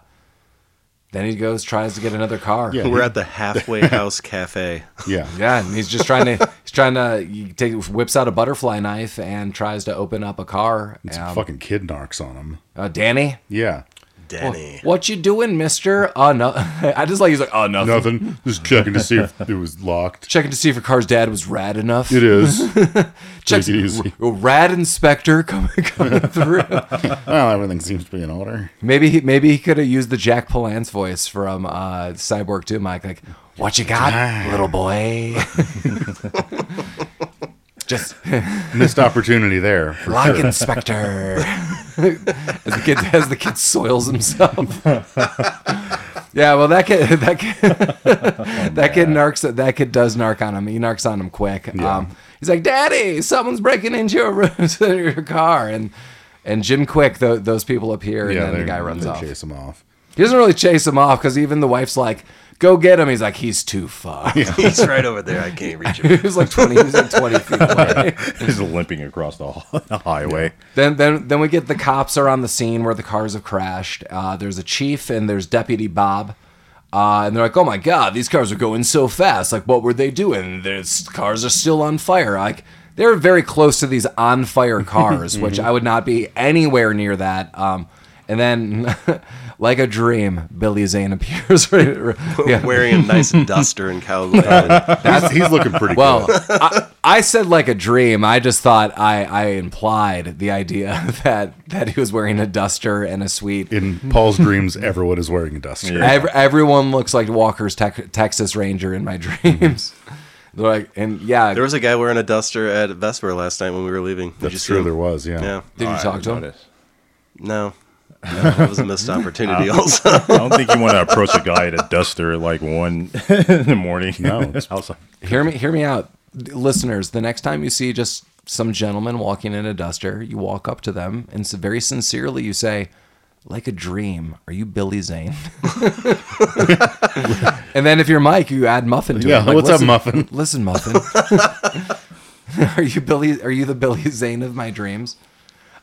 then 1.13 1.27
he 1.27 1.37
goes 1.37 1.63
tries 1.63 1.95
to 1.97 2.01
get 2.01 2.15
another 2.15 2.39
car. 2.39 2.71
Yeah. 2.75 2.89
We're 2.89 3.03
at 3.03 3.13
the 3.13 3.25
halfway 3.25 3.81
house 3.87 4.23
cafe. 4.23 4.85
Yeah, 5.07 5.29
yeah, 5.37 5.63
and 5.63 5.75
he's 5.75 5.87
just 5.89 6.07
trying 6.07 6.25
to 6.25 6.51
he's 6.63 6.71
trying 6.71 6.95
to 6.95 7.23
he 7.23 7.53
take 7.53 7.75
whips 7.89 8.17
out 8.17 8.27
a 8.27 8.31
butterfly 8.31 8.81
knife 8.81 9.19
and 9.19 9.55
tries 9.55 9.85
to 9.85 9.95
open 9.95 10.25
up 10.25 10.39
a 10.39 10.47
car. 10.47 10.99
some 11.11 11.29
Um, 11.29 11.35
fucking 11.35 11.59
kid 11.59 11.83
narcs 11.83 12.25
on 12.27 12.37
him. 12.37 12.59
uh, 12.75 12.89
Danny, 12.89 13.37
Yeah, 13.51 13.83
Danny. 14.31 14.81
what 14.83 15.09
you 15.09 15.17
doing, 15.17 15.59
Mister? 15.59 16.11
Oh 16.17 16.33
no, 16.33 16.53
I 16.57 17.05
just 17.07 17.21
like 17.21 17.31
he's 17.31 17.41
like 17.41 17.51
oh 17.53 17.67
nothing. 17.67 17.95
nothing. 17.95 18.39
Just 18.47 18.65
checking 18.65 18.93
to 18.95 19.01
see 19.01 19.19
if 19.19 19.39
it 19.49 19.55
was 19.55 19.83
locked. 19.83 20.29
Checking 20.29 20.51
to 20.51 20.57
see 20.57 20.69
if 20.71 20.77
your 20.77 20.83
car's 20.83 21.05
dad 21.07 21.29
was 21.29 21.47
rad 21.47 21.77
enough. 21.77 22.11
It 22.13 22.23
is. 22.23 22.59
Check 23.45 23.69
it 23.69 23.69
easy. 23.71 24.13
r- 24.23 24.31
rad 24.33 24.71
inspector 24.73 25.43
coming 25.45 25.69
coming 25.85 26.21
through. 26.21 26.63
well, 27.27 27.51
everything 27.51 27.81
seems 27.81 28.05
to 28.05 28.11
be 28.11 28.23
in 28.23 28.31
order. 28.31 28.71
Maybe 28.81 29.11
he, 29.11 29.21
maybe 29.21 29.51
he 29.51 29.59
could 29.59 29.77
have 29.79 29.87
used 29.87 30.11
the 30.11 30.17
Jack 30.17 30.49
Palance 30.49 30.91
voice 30.91 31.27
from 31.27 31.67
uh, 31.67 32.13
Cyborg 32.13 32.65
2, 32.65 32.79
Mike. 32.79 33.05
Like, 33.05 33.23
what 33.57 33.79
you 33.79 33.85
got, 33.85 34.13
little 34.51 34.69
boy? 34.69 35.35
Just 37.91 38.15
Missed 38.75 39.01
opportunity 39.01 39.59
there. 39.59 39.97
like 40.07 40.37
sure. 40.37 40.47
Inspector. 40.47 40.93
as 41.43 42.19
the 42.65 42.83
kid 42.85 42.99
as 43.13 43.29
the 43.29 43.37
kid 43.37 43.59
soils 43.59 44.07
himself. 44.07 44.81
yeah, 46.33 46.55
well 46.55 46.69
that 46.69 46.87
kid 46.87 47.09
that 47.19 47.39
kid 47.41 47.57
that 48.77 48.95
kid 48.95 49.09
narcs 49.09 49.57
that 49.57 49.75
kid 49.75 49.91
does 49.91 50.17
narc 50.17 50.41
on 50.41 50.55
him. 50.55 50.69
He 50.69 50.79
narcs 50.79 51.11
on 51.11 51.21
him 51.21 51.31
quick. 51.31 51.69
Um, 51.81 52.15
he's 52.39 52.49
like, 52.49 52.63
"Daddy, 52.63 53.23
someone's 53.23 53.61
breaking 53.61 53.97
into 53.97 54.19
your 54.19 54.31
room, 54.33 54.51
to 54.57 54.97
your 54.97 55.23
car," 55.23 55.69
and 55.69 55.91
and 56.45 56.63
Jim 56.63 56.87
Quick, 56.87 57.19
tho- 57.19 57.39
those 57.39 57.65
people 57.65 57.93
appear, 57.93 58.31
and 58.31 58.39
then 58.39 58.57
the 58.61 58.65
guy 58.67 58.79
runs 58.81 59.05
off. 59.05 59.21
Chase 59.21 59.43
him 59.43 59.51
off. 59.51 59.85
He 60.15 60.23
doesn't 60.23 60.39
really 60.39 60.55
chase 60.55 60.87
him 60.87 60.97
off 60.97 61.19
because 61.21 61.37
even 61.37 61.59
the 61.59 61.69
wife's 61.69 61.97
like, 61.97 62.25
"Go 62.61 62.77
get 62.77 63.01
him." 63.01 63.09
He's 63.09 63.21
like, 63.21 63.37
"He's 63.37 63.65
too 63.65 63.89
far." 63.89 64.31
He's 64.35 64.87
right 64.87 65.05
over 65.05 65.21
there. 65.23 65.43
I 65.43 65.51
can't 65.51 65.81
reach 65.81 66.01
him. 66.01 66.17
he 66.17 66.23
was 66.23 66.37
like 66.37 66.49
twenty. 66.51 66.77
He 66.77 66.83
was 66.83 66.95
like 66.95 67.11
twenty 67.11 67.39
feet 67.41 67.61
away. 67.61 68.15
He's 68.39 68.61
limping 68.61 69.03
across 69.03 69.39
the, 69.39 69.53
the 69.89 69.99
highway. 69.99 70.53
then, 70.77 70.97
then, 70.97 71.27
then 71.27 71.41
we 71.41 71.49
get 71.49 71.67
the 71.67 71.75
cops 71.75 72.17
are 72.17 72.29
on 72.29 72.43
the 72.43 72.49
scene 72.49 72.85
where 72.85 72.95
the 72.95 73.03
cars 73.03 73.33
have 73.35 73.43
crashed. 73.43 74.05
Uh, 74.09 74.37
there's 74.37 74.59
a 74.59 74.63
chief 74.63 75.11
and 75.11 75.29
there's 75.29 75.47
Deputy 75.47 75.89
Bob. 75.89 76.37
Uh, 76.93 77.23
and 77.27 77.37
they're 77.37 77.45
like, 77.45 77.57
"Oh 77.57 77.65
my 77.65 77.77
God, 77.77 78.15
these 78.15 78.29
cars 78.29 78.51
are 78.53 78.57
going 78.57 78.85
so 78.85 79.09
fast! 79.09 79.53
Like, 79.53 79.65
what 79.65 79.83
were 79.83 79.95
they 79.95 80.11
doing? 80.11 80.63
These 80.63 81.09
cars 81.09 81.45
are 81.45 81.51
still 81.51 81.83
on 81.83 81.99
fire. 81.99 82.37
Like, 82.39 82.65
they're 82.97 83.15
very 83.15 83.43
close 83.43 83.79
to 83.81 83.87
these 83.87 84.07
on 84.19 84.45
fire 84.45 84.83
cars, 84.83 85.39
which 85.39 85.61
I 85.61 85.71
would 85.71 85.85
not 85.85 86.05
be 86.05 86.29
anywhere 86.37 86.93
near 86.93 87.17
that." 87.17 87.57
Um, 87.57 87.89
and 88.29 88.39
then, 88.39 88.97
like 89.61 89.79
a 89.79 89.87
dream, 89.87 90.49
Billy 90.57 90.87
Zane 90.87 91.13
appears. 91.13 91.71
yeah. 92.47 92.65
Wearing 92.67 92.95
a 92.95 93.03
nice 93.03 93.31
duster 93.31 93.91
and 93.91 94.01
cowboy. 94.01 94.41
He's, 95.03 95.31
he's 95.31 95.51
looking 95.51 95.73
pretty 95.73 95.95
Well, 95.95 96.27
good. 96.27 96.41
I, 96.49 96.89
I 97.05 97.21
said 97.21 97.47
like 97.47 97.69
a 97.69 97.75
dream. 97.75 98.25
I 98.25 98.41
just 98.41 98.63
thought 98.63 98.99
I, 98.99 99.25
I 99.25 99.45
implied 99.49 100.39
the 100.39 100.51
idea 100.51 101.15
that 101.25 101.53
that 101.69 101.89
he 101.91 102.01
was 102.01 102.11
wearing 102.13 102.41
a 102.41 102.47
duster 102.47 103.05
and 103.05 103.23
a 103.23 103.29
suite. 103.29 103.71
In 103.71 104.01
Paul's 104.11 104.39
dreams, 104.39 104.79
everyone 104.79 105.19
is 105.19 105.31
wearing 105.31 105.55
a 105.57 105.61
duster. 105.61 105.93
Yeah. 105.93 106.11
Ev- 106.11 106.27
everyone 106.27 106.91
looks 106.91 107.13
like 107.13 107.29
Walker's 107.29 107.75
Tex 107.75 108.01
Texas 108.13 108.57
Ranger 108.57 108.95
in 108.95 109.05
my 109.05 109.19
dreams. 109.19 109.43
Mm-hmm. 109.93 110.15
They're 110.55 110.67
like, 110.67 110.91
and 110.97 111.21
yeah, 111.21 111.53
There 111.55 111.63
was 111.63 111.75
a 111.75 111.81
guy 111.81 111.95
wearing 111.97 112.17
a 112.17 112.23
duster 112.23 112.67
at 112.67 112.91
Vesper 112.91 113.35
last 113.35 113.61
night 113.61 113.71
when 113.71 113.85
we 113.85 113.91
were 113.91 114.01
leaving. 114.01 114.31
Did 114.31 114.43
you 114.43 114.49
That's 114.49 114.63
see 114.63 114.67
true. 114.69 114.79
him? 114.79 114.85
There 114.85 114.95
was, 114.95 115.27
yeah. 115.27 115.41
Yeah. 115.41 115.61
did 115.77 115.85
you 115.89 115.95
oh, 115.95 116.03
talk 116.03 116.23
to 116.23 116.31
him? 116.33 116.41
noticed. 116.41 116.67
No. 117.39 117.75
No, 118.25 118.43
that 118.43 118.69
was 118.69 118.79
a 118.79 118.85
missed 118.85 119.09
opportunity. 119.19 119.71
Also, 119.71 120.11
I 120.11 120.19
don't 120.27 120.51
think 120.51 120.75
you 120.75 120.81
want 120.81 120.93
to 120.93 121.03
approach 121.03 121.35
a 121.35 121.41
guy 121.41 121.67
at 121.69 121.75
a 121.75 121.87
duster 121.91 122.33
at 122.33 122.41
like 122.41 122.61
one 122.61 123.11
in 123.29 123.63
the 123.65 123.77
morning. 123.77 124.15
No, 124.19 124.43
it's- 124.43 124.69
outside. 124.71 124.97
Hear 125.23 125.43
me, 125.45 125.53
hear 125.53 125.73
me 125.73 125.85
out, 125.85 126.11
listeners. 126.35 127.11
The 127.11 127.21
next 127.21 127.41
time 127.43 127.63
you 127.65 127.71
see 127.71 127.93
just 127.93 128.25
some 128.47 128.73
gentleman 128.73 129.19
walking 129.19 129.53
in 129.55 129.65
a 129.67 129.75
duster, 129.75 130.23
you 130.23 130.37
walk 130.39 130.67
up 130.69 130.81
to 130.83 130.93
them 130.93 131.29
and 131.33 131.47
very 131.49 131.81
sincerely 131.81 132.43
you 132.43 132.53
say, 132.53 132.89
"Like 133.45 133.67
a 133.67 133.73
dream, 133.73 134.37
are 134.47 134.53
you 134.53 134.65
Billy 134.67 135.01
Zane?" 135.03 135.35
and 137.75 137.87
then 137.87 138.01
if 138.01 138.09
you're 138.09 138.21
Mike, 138.21 138.51
you 138.51 138.67
add 138.67 138.87
Muffin 138.87 139.21
to 139.21 139.29
Yeah, 139.29 139.43
it. 139.43 139.47
Like, 139.47 139.55
what's 139.57 139.71
up, 139.71 139.81
Muffin?" 139.83 140.29
Listen, 140.31 140.65
Muffin. 140.65 140.97
are 142.77 142.83
you 142.83 143.01
Billy? 143.01 143.41
Are 143.43 143.51
you 143.51 143.65
the 143.65 143.75
Billy 143.75 144.03
Zane 144.11 144.43
of 144.43 144.55
my 144.55 144.71
dreams? 144.71 145.17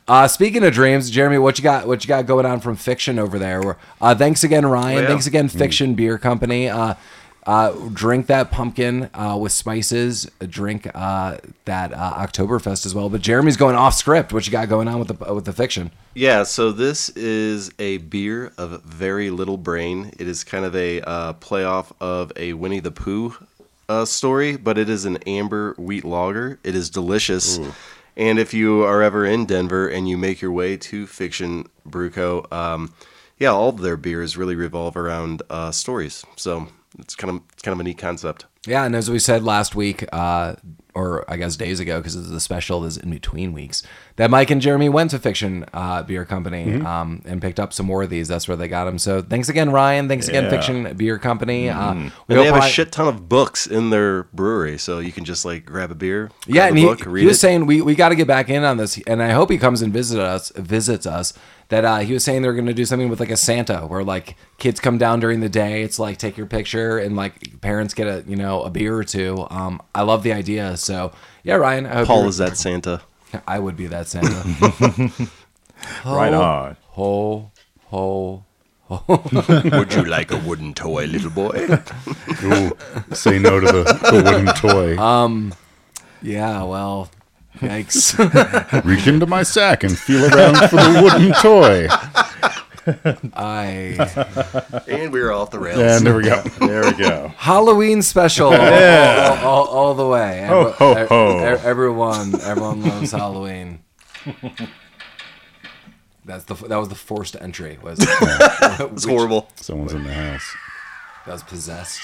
Uh, 0.08 0.26
speaking 0.26 0.64
of 0.64 0.72
dreams, 0.72 1.10
Jeremy, 1.10 1.36
what 1.38 1.58
you 1.58 1.62
got? 1.62 1.86
What 1.86 2.02
you 2.02 2.08
got 2.08 2.24
going 2.26 2.46
on 2.46 2.60
from 2.60 2.76
Fiction 2.76 3.18
over 3.18 3.38
there? 3.38 3.76
Uh, 4.00 4.14
thanks 4.14 4.42
again, 4.42 4.64
Ryan. 4.64 4.98
Oh, 4.98 5.00
yeah. 5.02 5.06
Thanks 5.06 5.26
again, 5.26 5.48
Fiction 5.48 5.94
Beer 5.94 6.16
Company. 6.16 6.68
Uh, 6.68 6.94
uh, 7.46 7.72
drink 7.92 8.26
that 8.26 8.50
pumpkin 8.50 9.08
uh, 9.14 9.36
with 9.40 9.52
spices. 9.52 10.30
Drink 10.48 10.86
uh, 10.94 11.38
that 11.66 11.92
uh, 11.92 12.14
Oktoberfest 12.26 12.84
as 12.86 12.94
well. 12.94 13.08
But 13.08 13.20
Jeremy's 13.22 13.56
going 13.56 13.74
off 13.76 13.94
script. 13.94 14.32
What 14.32 14.46
you 14.46 14.52
got 14.52 14.68
going 14.68 14.88
on 14.88 14.98
with 14.98 15.08
the 15.08 15.34
with 15.34 15.44
the 15.44 15.52
fiction? 15.52 15.90
yeah. 16.14 16.42
So 16.42 16.72
this 16.72 17.10
is 17.10 17.70
a 17.78 17.98
beer 17.98 18.52
of 18.58 18.82
very 18.82 19.30
little 19.30 19.56
brain. 19.58 20.12
It 20.18 20.26
is 20.26 20.42
kind 20.42 20.64
of 20.64 20.74
a 20.74 21.00
uh, 21.02 21.32
playoff 21.34 21.92
of 22.00 22.32
a 22.36 22.54
Winnie 22.54 22.80
the 22.80 22.90
Pooh 22.90 23.34
uh, 23.88 24.04
story, 24.04 24.56
but 24.56 24.76
it 24.78 24.88
is 24.88 25.04
an 25.04 25.18
amber 25.26 25.74
wheat 25.78 26.04
lager. 26.04 26.58
It 26.64 26.74
is 26.74 26.90
delicious. 26.90 27.58
And 28.18 28.40
if 28.40 28.52
you 28.52 28.82
are 28.82 29.00
ever 29.00 29.24
in 29.24 29.46
Denver 29.46 29.88
and 29.88 30.08
you 30.08 30.18
make 30.18 30.42
your 30.42 30.50
way 30.50 30.76
to 30.76 31.06
Fiction 31.06 31.66
Brewco, 31.88 32.52
um, 32.52 32.92
yeah, 33.38 33.50
all 33.50 33.68
of 33.68 33.78
their 33.78 33.96
beers 33.96 34.36
really 34.36 34.56
revolve 34.56 34.96
around 34.96 35.42
uh, 35.48 35.70
stories. 35.70 36.24
So 36.34 36.66
it's 36.98 37.14
kind 37.14 37.36
of 37.36 37.42
it's 37.52 37.62
kind 37.62 37.72
of 37.74 37.80
a 37.80 37.84
neat 37.84 37.98
concept. 37.98 38.46
Yeah, 38.66 38.84
and 38.84 38.94
as 38.96 39.10
we 39.10 39.18
said 39.18 39.44
last 39.44 39.74
week, 39.74 40.04
uh, 40.12 40.56
or 40.94 41.24
I 41.30 41.36
guess 41.36 41.54
days 41.56 41.78
ago, 41.78 42.00
because 42.00 42.28
the 42.28 42.40
special 42.40 42.84
is 42.84 42.96
in 42.96 43.10
between 43.10 43.52
weeks, 43.52 43.84
that 44.16 44.30
Mike 44.30 44.50
and 44.50 44.60
Jeremy 44.60 44.88
went 44.88 45.12
to 45.12 45.18
Fiction 45.20 45.64
uh, 45.72 46.02
Beer 46.02 46.24
Company 46.24 46.66
Mm-hmm. 46.66 46.84
um, 46.86 47.22
and 47.24 47.40
picked 47.40 47.60
up 47.60 47.72
some 47.72 47.86
more 47.86 48.02
of 48.02 48.10
these. 48.10 48.26
That's 48.26 48.48
where 48.48 48.56
they 48.56 48.66
got 48.66 48.86
them. 48.86 48.98
So 48.98 49.22
thanks 49.22 49.48
again, 49.48 49.70
Ryan. 49.70 50.08
Thanks 50.08 50.26
again, 50.26 50.44
Yeah. 50.44 50.50
Mm-hmm. 50.50 50.56
Fiction 50.84 50.96
Beer 50.96 51.18
Company. 51.18 51.68
Uh, 51.70 51.94
we 51.94 52.00
And 52.00 52.12
they 52.28 52.44
have 52.46 52.56
a 52.56 52.62
shit 52.62 52.90
ton 52.90 53.06
of 53.06 53.28
books 53.28 53.66
in 53.68 53.90
their 53.90 54.24
brewery, 54.24 54.76
so 54.76 54.98
you 54.98 55.12
can 55.12 55.24
just 55.24 55.44
like 55.44 55.64
grab 55.64 55.92
a 55.92 55.94
beer, 55.94 56.30
Yeah, 56.48 56.54
grab 56.54 56.68
and 56.70 56.78
a 56.78 56.80
he, 56.80 56.86
book, 56.86 57.06
read 57.06 57.20
he 57.22 57.26
was 57.28 57.36
it. 57.36 57.40
saying 57.40 57.66
we, 57.66 57.80
we 57.80 57.94
got 57.94 58.08
to 58.08 58.16
get 58.16 58.26
back 58.26 58.48
in 58.50 58.64
on 58.64 58.76
this, 58.76 58.98
and 59.06 59.22
I 59.22 59.30
hope 59.30 59.50
he 59.50 59.58
comes 59.58 59.82
and 59.82 59.92
visit 59.92 60.18
us. 60.20 60.50
Visits 60.56 61.06
us. 61.06 61.32
That 61.68 61.84
uh, 61.84 61.98
he 61.98 62.14
was 62.14 62.24
saying 62.24 62.40
they're 62.42 62.54
going 62.54 62.66
to 62.66 62.72
do 62.72 62.86
something 62.86 63.10
with 63.10 63.20
like 63.20 63.30
a 63.30 63.36
Santa, 63.36 63.80
where 63.86 64.02
like 64.02 64.36
kids 64.56 64.80
come 64.80 64.96
down 64.96 65.20
during 65.20 65.40
the 65.40 65.50
day. 65.50 65.82
It's 65.82 65.98
like 65.98 66.16
take 66.16 66.38
your 66.38 66.46
picture, 66.46 66.96
and 66.98 67.14
like 67.14 67.60
parents 67.60 67.92
get 67.92 68.06
a 68.06 68.24
you 68.26 68.36
know 68.36 68.62
a 68.62 68.70
beer 68.70 68.96
or 68.96 69.04
two. 69.04 69.46
Um, 69.50 69.82
I 69.94 70.02
love 70.02 70.22
the 70.22 70.32
idea. 70.32 70.76
So 70.78 71.12
yeah, 71.42 71.56
Ryan. 71.56 71.86
I 71.86 71.96
hope 71.96 72.06
Paul 72.06 72.28
is 72.28 72.38
that 72.38 72.56
Santa. 72.56 73.02
I 73.46 73.58
would 73.58 73.76
be 73.76 73.86
that 73.88 74.08
Santa. 74.08 75.28
Right 76.04 76.34
on. 76.34 76.76
Ho 76.88 77.52
ho. 77.84 78.44
Ho. 78.88 79.04
Would 79.78 79.94
you 79.94 80.04
like 80.04 80.30
a 80.30 80.38
wooden 80.38 80.72
toy, 80.74 81.04
little 81.04 81.30
boy? 81.30 81.68
Ooh, 82.42 82.72
say 83.12 83.38
no 83.38 83.60
to 83.60 83.66
the, 83.66 83.82
the 84.10 84.22
wooden 84.24 84.46
toy. 84.54 84.98
Um, 84.98 85.54
yeah. 86.22 86.62
Well. 86.62 87.10
Yikes. 87.60 88.84
Reach 88.84 89.06
into 89.06 89.26
my 89.26 89.42
sack 89.42 89.84
and 89.84 89.98
feel 89.98 90.24
around 90.24 90.56
for 90.68 90.76
the 90.76 91.00
wooden 91.02 91.32
toy. 91.42 91.88
I 93.34 94.82
and 94.88 95.12
we 95.12 95.20
are 95.20 95.32
off 95.32 95.50
the 95.50 95.58
rails. 95.58 95.78
And 95.78 96.06
there 96.06 96.16
we 96.16 96.22
go. 96.24 96.42
There 96.60 96.84
we 96.84 96.92
go. 96.92 97.28
Halloween 97.36 98.02
special 98.02 98.48
all, 98.48 99.36
all, 99.44 99.66
all 99.66 99.94
the 99.94 100.06
way. 100.06 100.46
Ho, 100.48 100.70
ho, 100.70 100.92
Every- 100.92 101.06
ho. 101.08 101.38
Everyone, 101.38 102.40
everyone 102.40 102.82
loves 102.82 103.12
Halloween. 103.12 103.80
That's 106.24 106.44
the 106.44 106.54
that 106.54 106.76
was 106.76 106.88
the 106.88 106.94
forced 106.94 107.36
entry. 107.40 107.78
Was 107.82 107.98
it's 108.00 109.04
horrible. 109.04 109.50
Someone's 109.56 109.94
in 109.94 110.04
the 110.04 110.12
house. 110.12 110.54
That 111.26 111.32
was 111.32 111.42
possessed. 111.42 112.00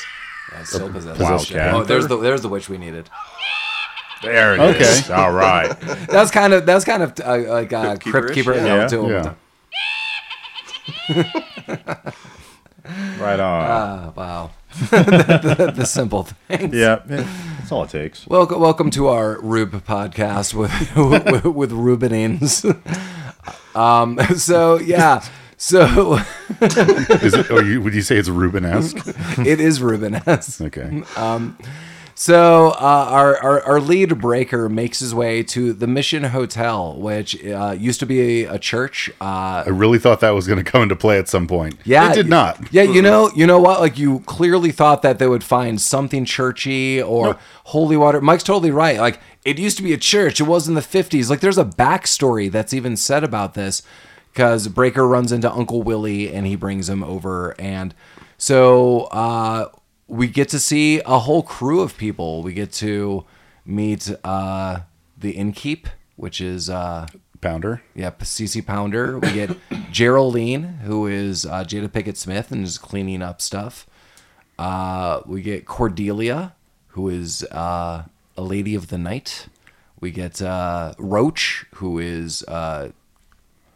That 0.50 0.60
was 0.60 0.68
so 0.70 0.90
possessed. 0.90 1.20
Wildcat. 1.20 1.74
Oh, 1.74 1.84
there's 1.84 2.08
the 2.08 2.16
there's 2.16 2.40
the 2.42 2.48
witch 2.48 2.68
we 2.68 2.78
needed. 2.78 3.10
There 4.22 4.54
it 4.54 4.76
is. 4.80 5.04
Okay. 5.10 5.14
All 5.14 5.32
right. 5.32 5.68
That's 6.08 6.30
kind 6.30 6.52
of 6.52 6.64
that's 6.66 6.84
kind 6.84 7.02
of 7.02 7.12
uh, 7.20 7.38
like 7.52 7.72
uh, 7.72 7.96
Crypt 7.96 8.02
crypt 8.04 8.32
keeper. 8.34 8.54
keeper-ish, 8.54 8.92
you 8.92 8.98
know, 9.02 9.10
yeah. 9.10 9.34
Yeah. 11.08 12.10
Right 13.18 13.40
on. 13.40 13.64
Ah, 13.64 14.12
wow. 14.14 14.50
the, 14.90 15.54
the, 15.58 15.72
the 15.72 15.86
simple 15.86 16.24
things. 16.24 16.74
yeah. 16.74 17.00
That's 17.06 17.72
all 17.72 17.84
it 17.84 17.90
takes. 17.90 18.26
Welcome, 18.26 18.60
welcome 18.60 18.90
to 18.90 19.08
our 19.08 19.40
Rube 19.40 19.72
podcast 19.86 20.52
with 20.52 20.70
with, 20.94 21.44
with 21.46 21.70
Rubenines. 21.72 22.62
Um, 23.74 24.18
so 24.36 24.78
yeah, 24.78 25.24
so 25.56 26.18
Is 26.60 27.32
it? 27.34 27.50
Oh, 27.50 27.60
you, 27.60 27.80
would 27.80 27.94
you 27.94 28.02
say 28.02 28.16
it's 28.18 28.28
Ruben-esque? 28.28 28.98
it 29.38 29.60
is 29.60 29.80
Rubenesque. 29.80 30.60
Okay. 30.66 31.02
So 32.16 32.68
uh, 32.70 33.06
our, 33.10 33.36
our 33.38 33.62
our 33.62 33.80
lead 33.80 34.10
Brayker 34.10 34.70
makes 34.70 35.00
his 35.00 35.12
way 35.12 35.42
to 35.44 35.72
the 35.72 35.88
Mission 35.88 36.22
Hotel, 36.24 36.94
which 36.94 37.44
uh, 37.44 37.74
used 37.76 37.98
to 38.00 38.06
be 38.06 38.44
a, 38.44 38.54
a 38.54 38.58
church. 38.58 39.10
Uh, 39.20 39.64
I 39.66 39.70
really 39.70 39.98
thought 39.98 40.20
that 40.20 40.30
was 40.30 40.46
going 40.46 40.62
to 40.62 40.70
come 40.70 40.82
into 40.82 40.94
play 40.94 41.18
at 41.18 41.28
some 41.28 41.48
point. 41.48 41.76
yeah, 41.84 42.12
it 42.12 42.14
did 42.14 42.28
not. 42.28 42.72
Yeah, 42.72 42.82
you 42.82 43.02
know, 43.02 43.32
you 43.34 43.46
know 43.46 43.58
what? 43.58 43.80
Like 43.80 43.98
you 43.98 44.20
clearly 44.20 44.70
thought 44.70 45.02
that 45.02 45.18
they 45.18 45.26
would 45.26 45.42
find 45.42 45.80
something 45.80 46.24
churchy 46.24 47.02
or 47.02 47.36
holy 47.64 47.96
water. 47.96 48.20
Mike's 48.20 48.44
totally 48.44 48.70
right. 48.70 48.98
Like 49.00 49.18
it 49.44 49.58
used 49.58 49.76
to 49.78 49.82
be 49.82 49.92
a 49.92 49.98
church. 49.98 50.40
It 50.40 50.44
was 50.44 50.68
in 50.68 50.74
the 50.74 50.82
fifties. 50.82 51.30
Like 51.30 51.40
there's 51.40 51.58
a 51.58 51.64
backstory 51.64 52.50
that's 52.50 52.72
even 52.72 52.96
said 52.96 53.24
about 53.24 53.54
this 53.54 53.82
because 54.32 54.68
Brayker 54.68 55.08
runs 55.08 55.32
into 55.32 55.50
Uncle 55.52 55.82
Willie 55.82 56.32
and 56.32 56.46
he 56.46 56.54
brings 56.54 56.88
him 56.88 57.02
over, 57.02 57.56
and 57.60 57.92
so 58.38 59.02
uh, 59.10 59.68
we 60.08 60.28
get 60.28 60.48
to 60.50 60.58
see 60.58 61.00
a 61.06 61.20
whole 61.20 61.42
crew 61.42 61.80
of 61.80 61.96
people. 61.96 62.42
We 62.42 62.52
get 62.52 62.72
to 62.74 63.24
meet 63.64 64.10
uh, 64.22 64.80
the 65.16 65.34
innkeep, 65.34 65.86
which 66.16 66.40
is. 66.40 66.68
Uh, 66.70 67.06
Pounder. 67.40 67.82
Yeah, 67.94 68.10
CC 68.10 68.64
Pounder. 68.64 69.18
We 69.18 69.30
get 69.32 69.50
Geraldine, 69.92 70.62
who 70.84 71.06
is 71.06 71.44
uh, 71.44 71.62
Jada 71.64 71.88
Pinkett 71.88 72.16
Smith 72.16 72.50
and 72.50 72.64
is 72.64 72.78
cleaning 72.78 73.20
up 73.20 73.42
stuff. 73.42 73.86
Uh, 74.58 75.20
we 75.26 75.42
get 75.42 75.66
Cordelia, 75.66 76.54
who 76.88 77.10
is 77.10 77.44
uh, 77.50 78.04
a 78.36 78.42
lady 78.42 78.74
of 78.74 78.88
the 78.88 78.96
night. 78.96 79.48
We 80.00 80.10
get 80.10 80.40
uh, 80.40 80.94
Roach, 80.98 81.66
who 81.74 81.98
is 81.98 82.42
uh, 82.44 82.92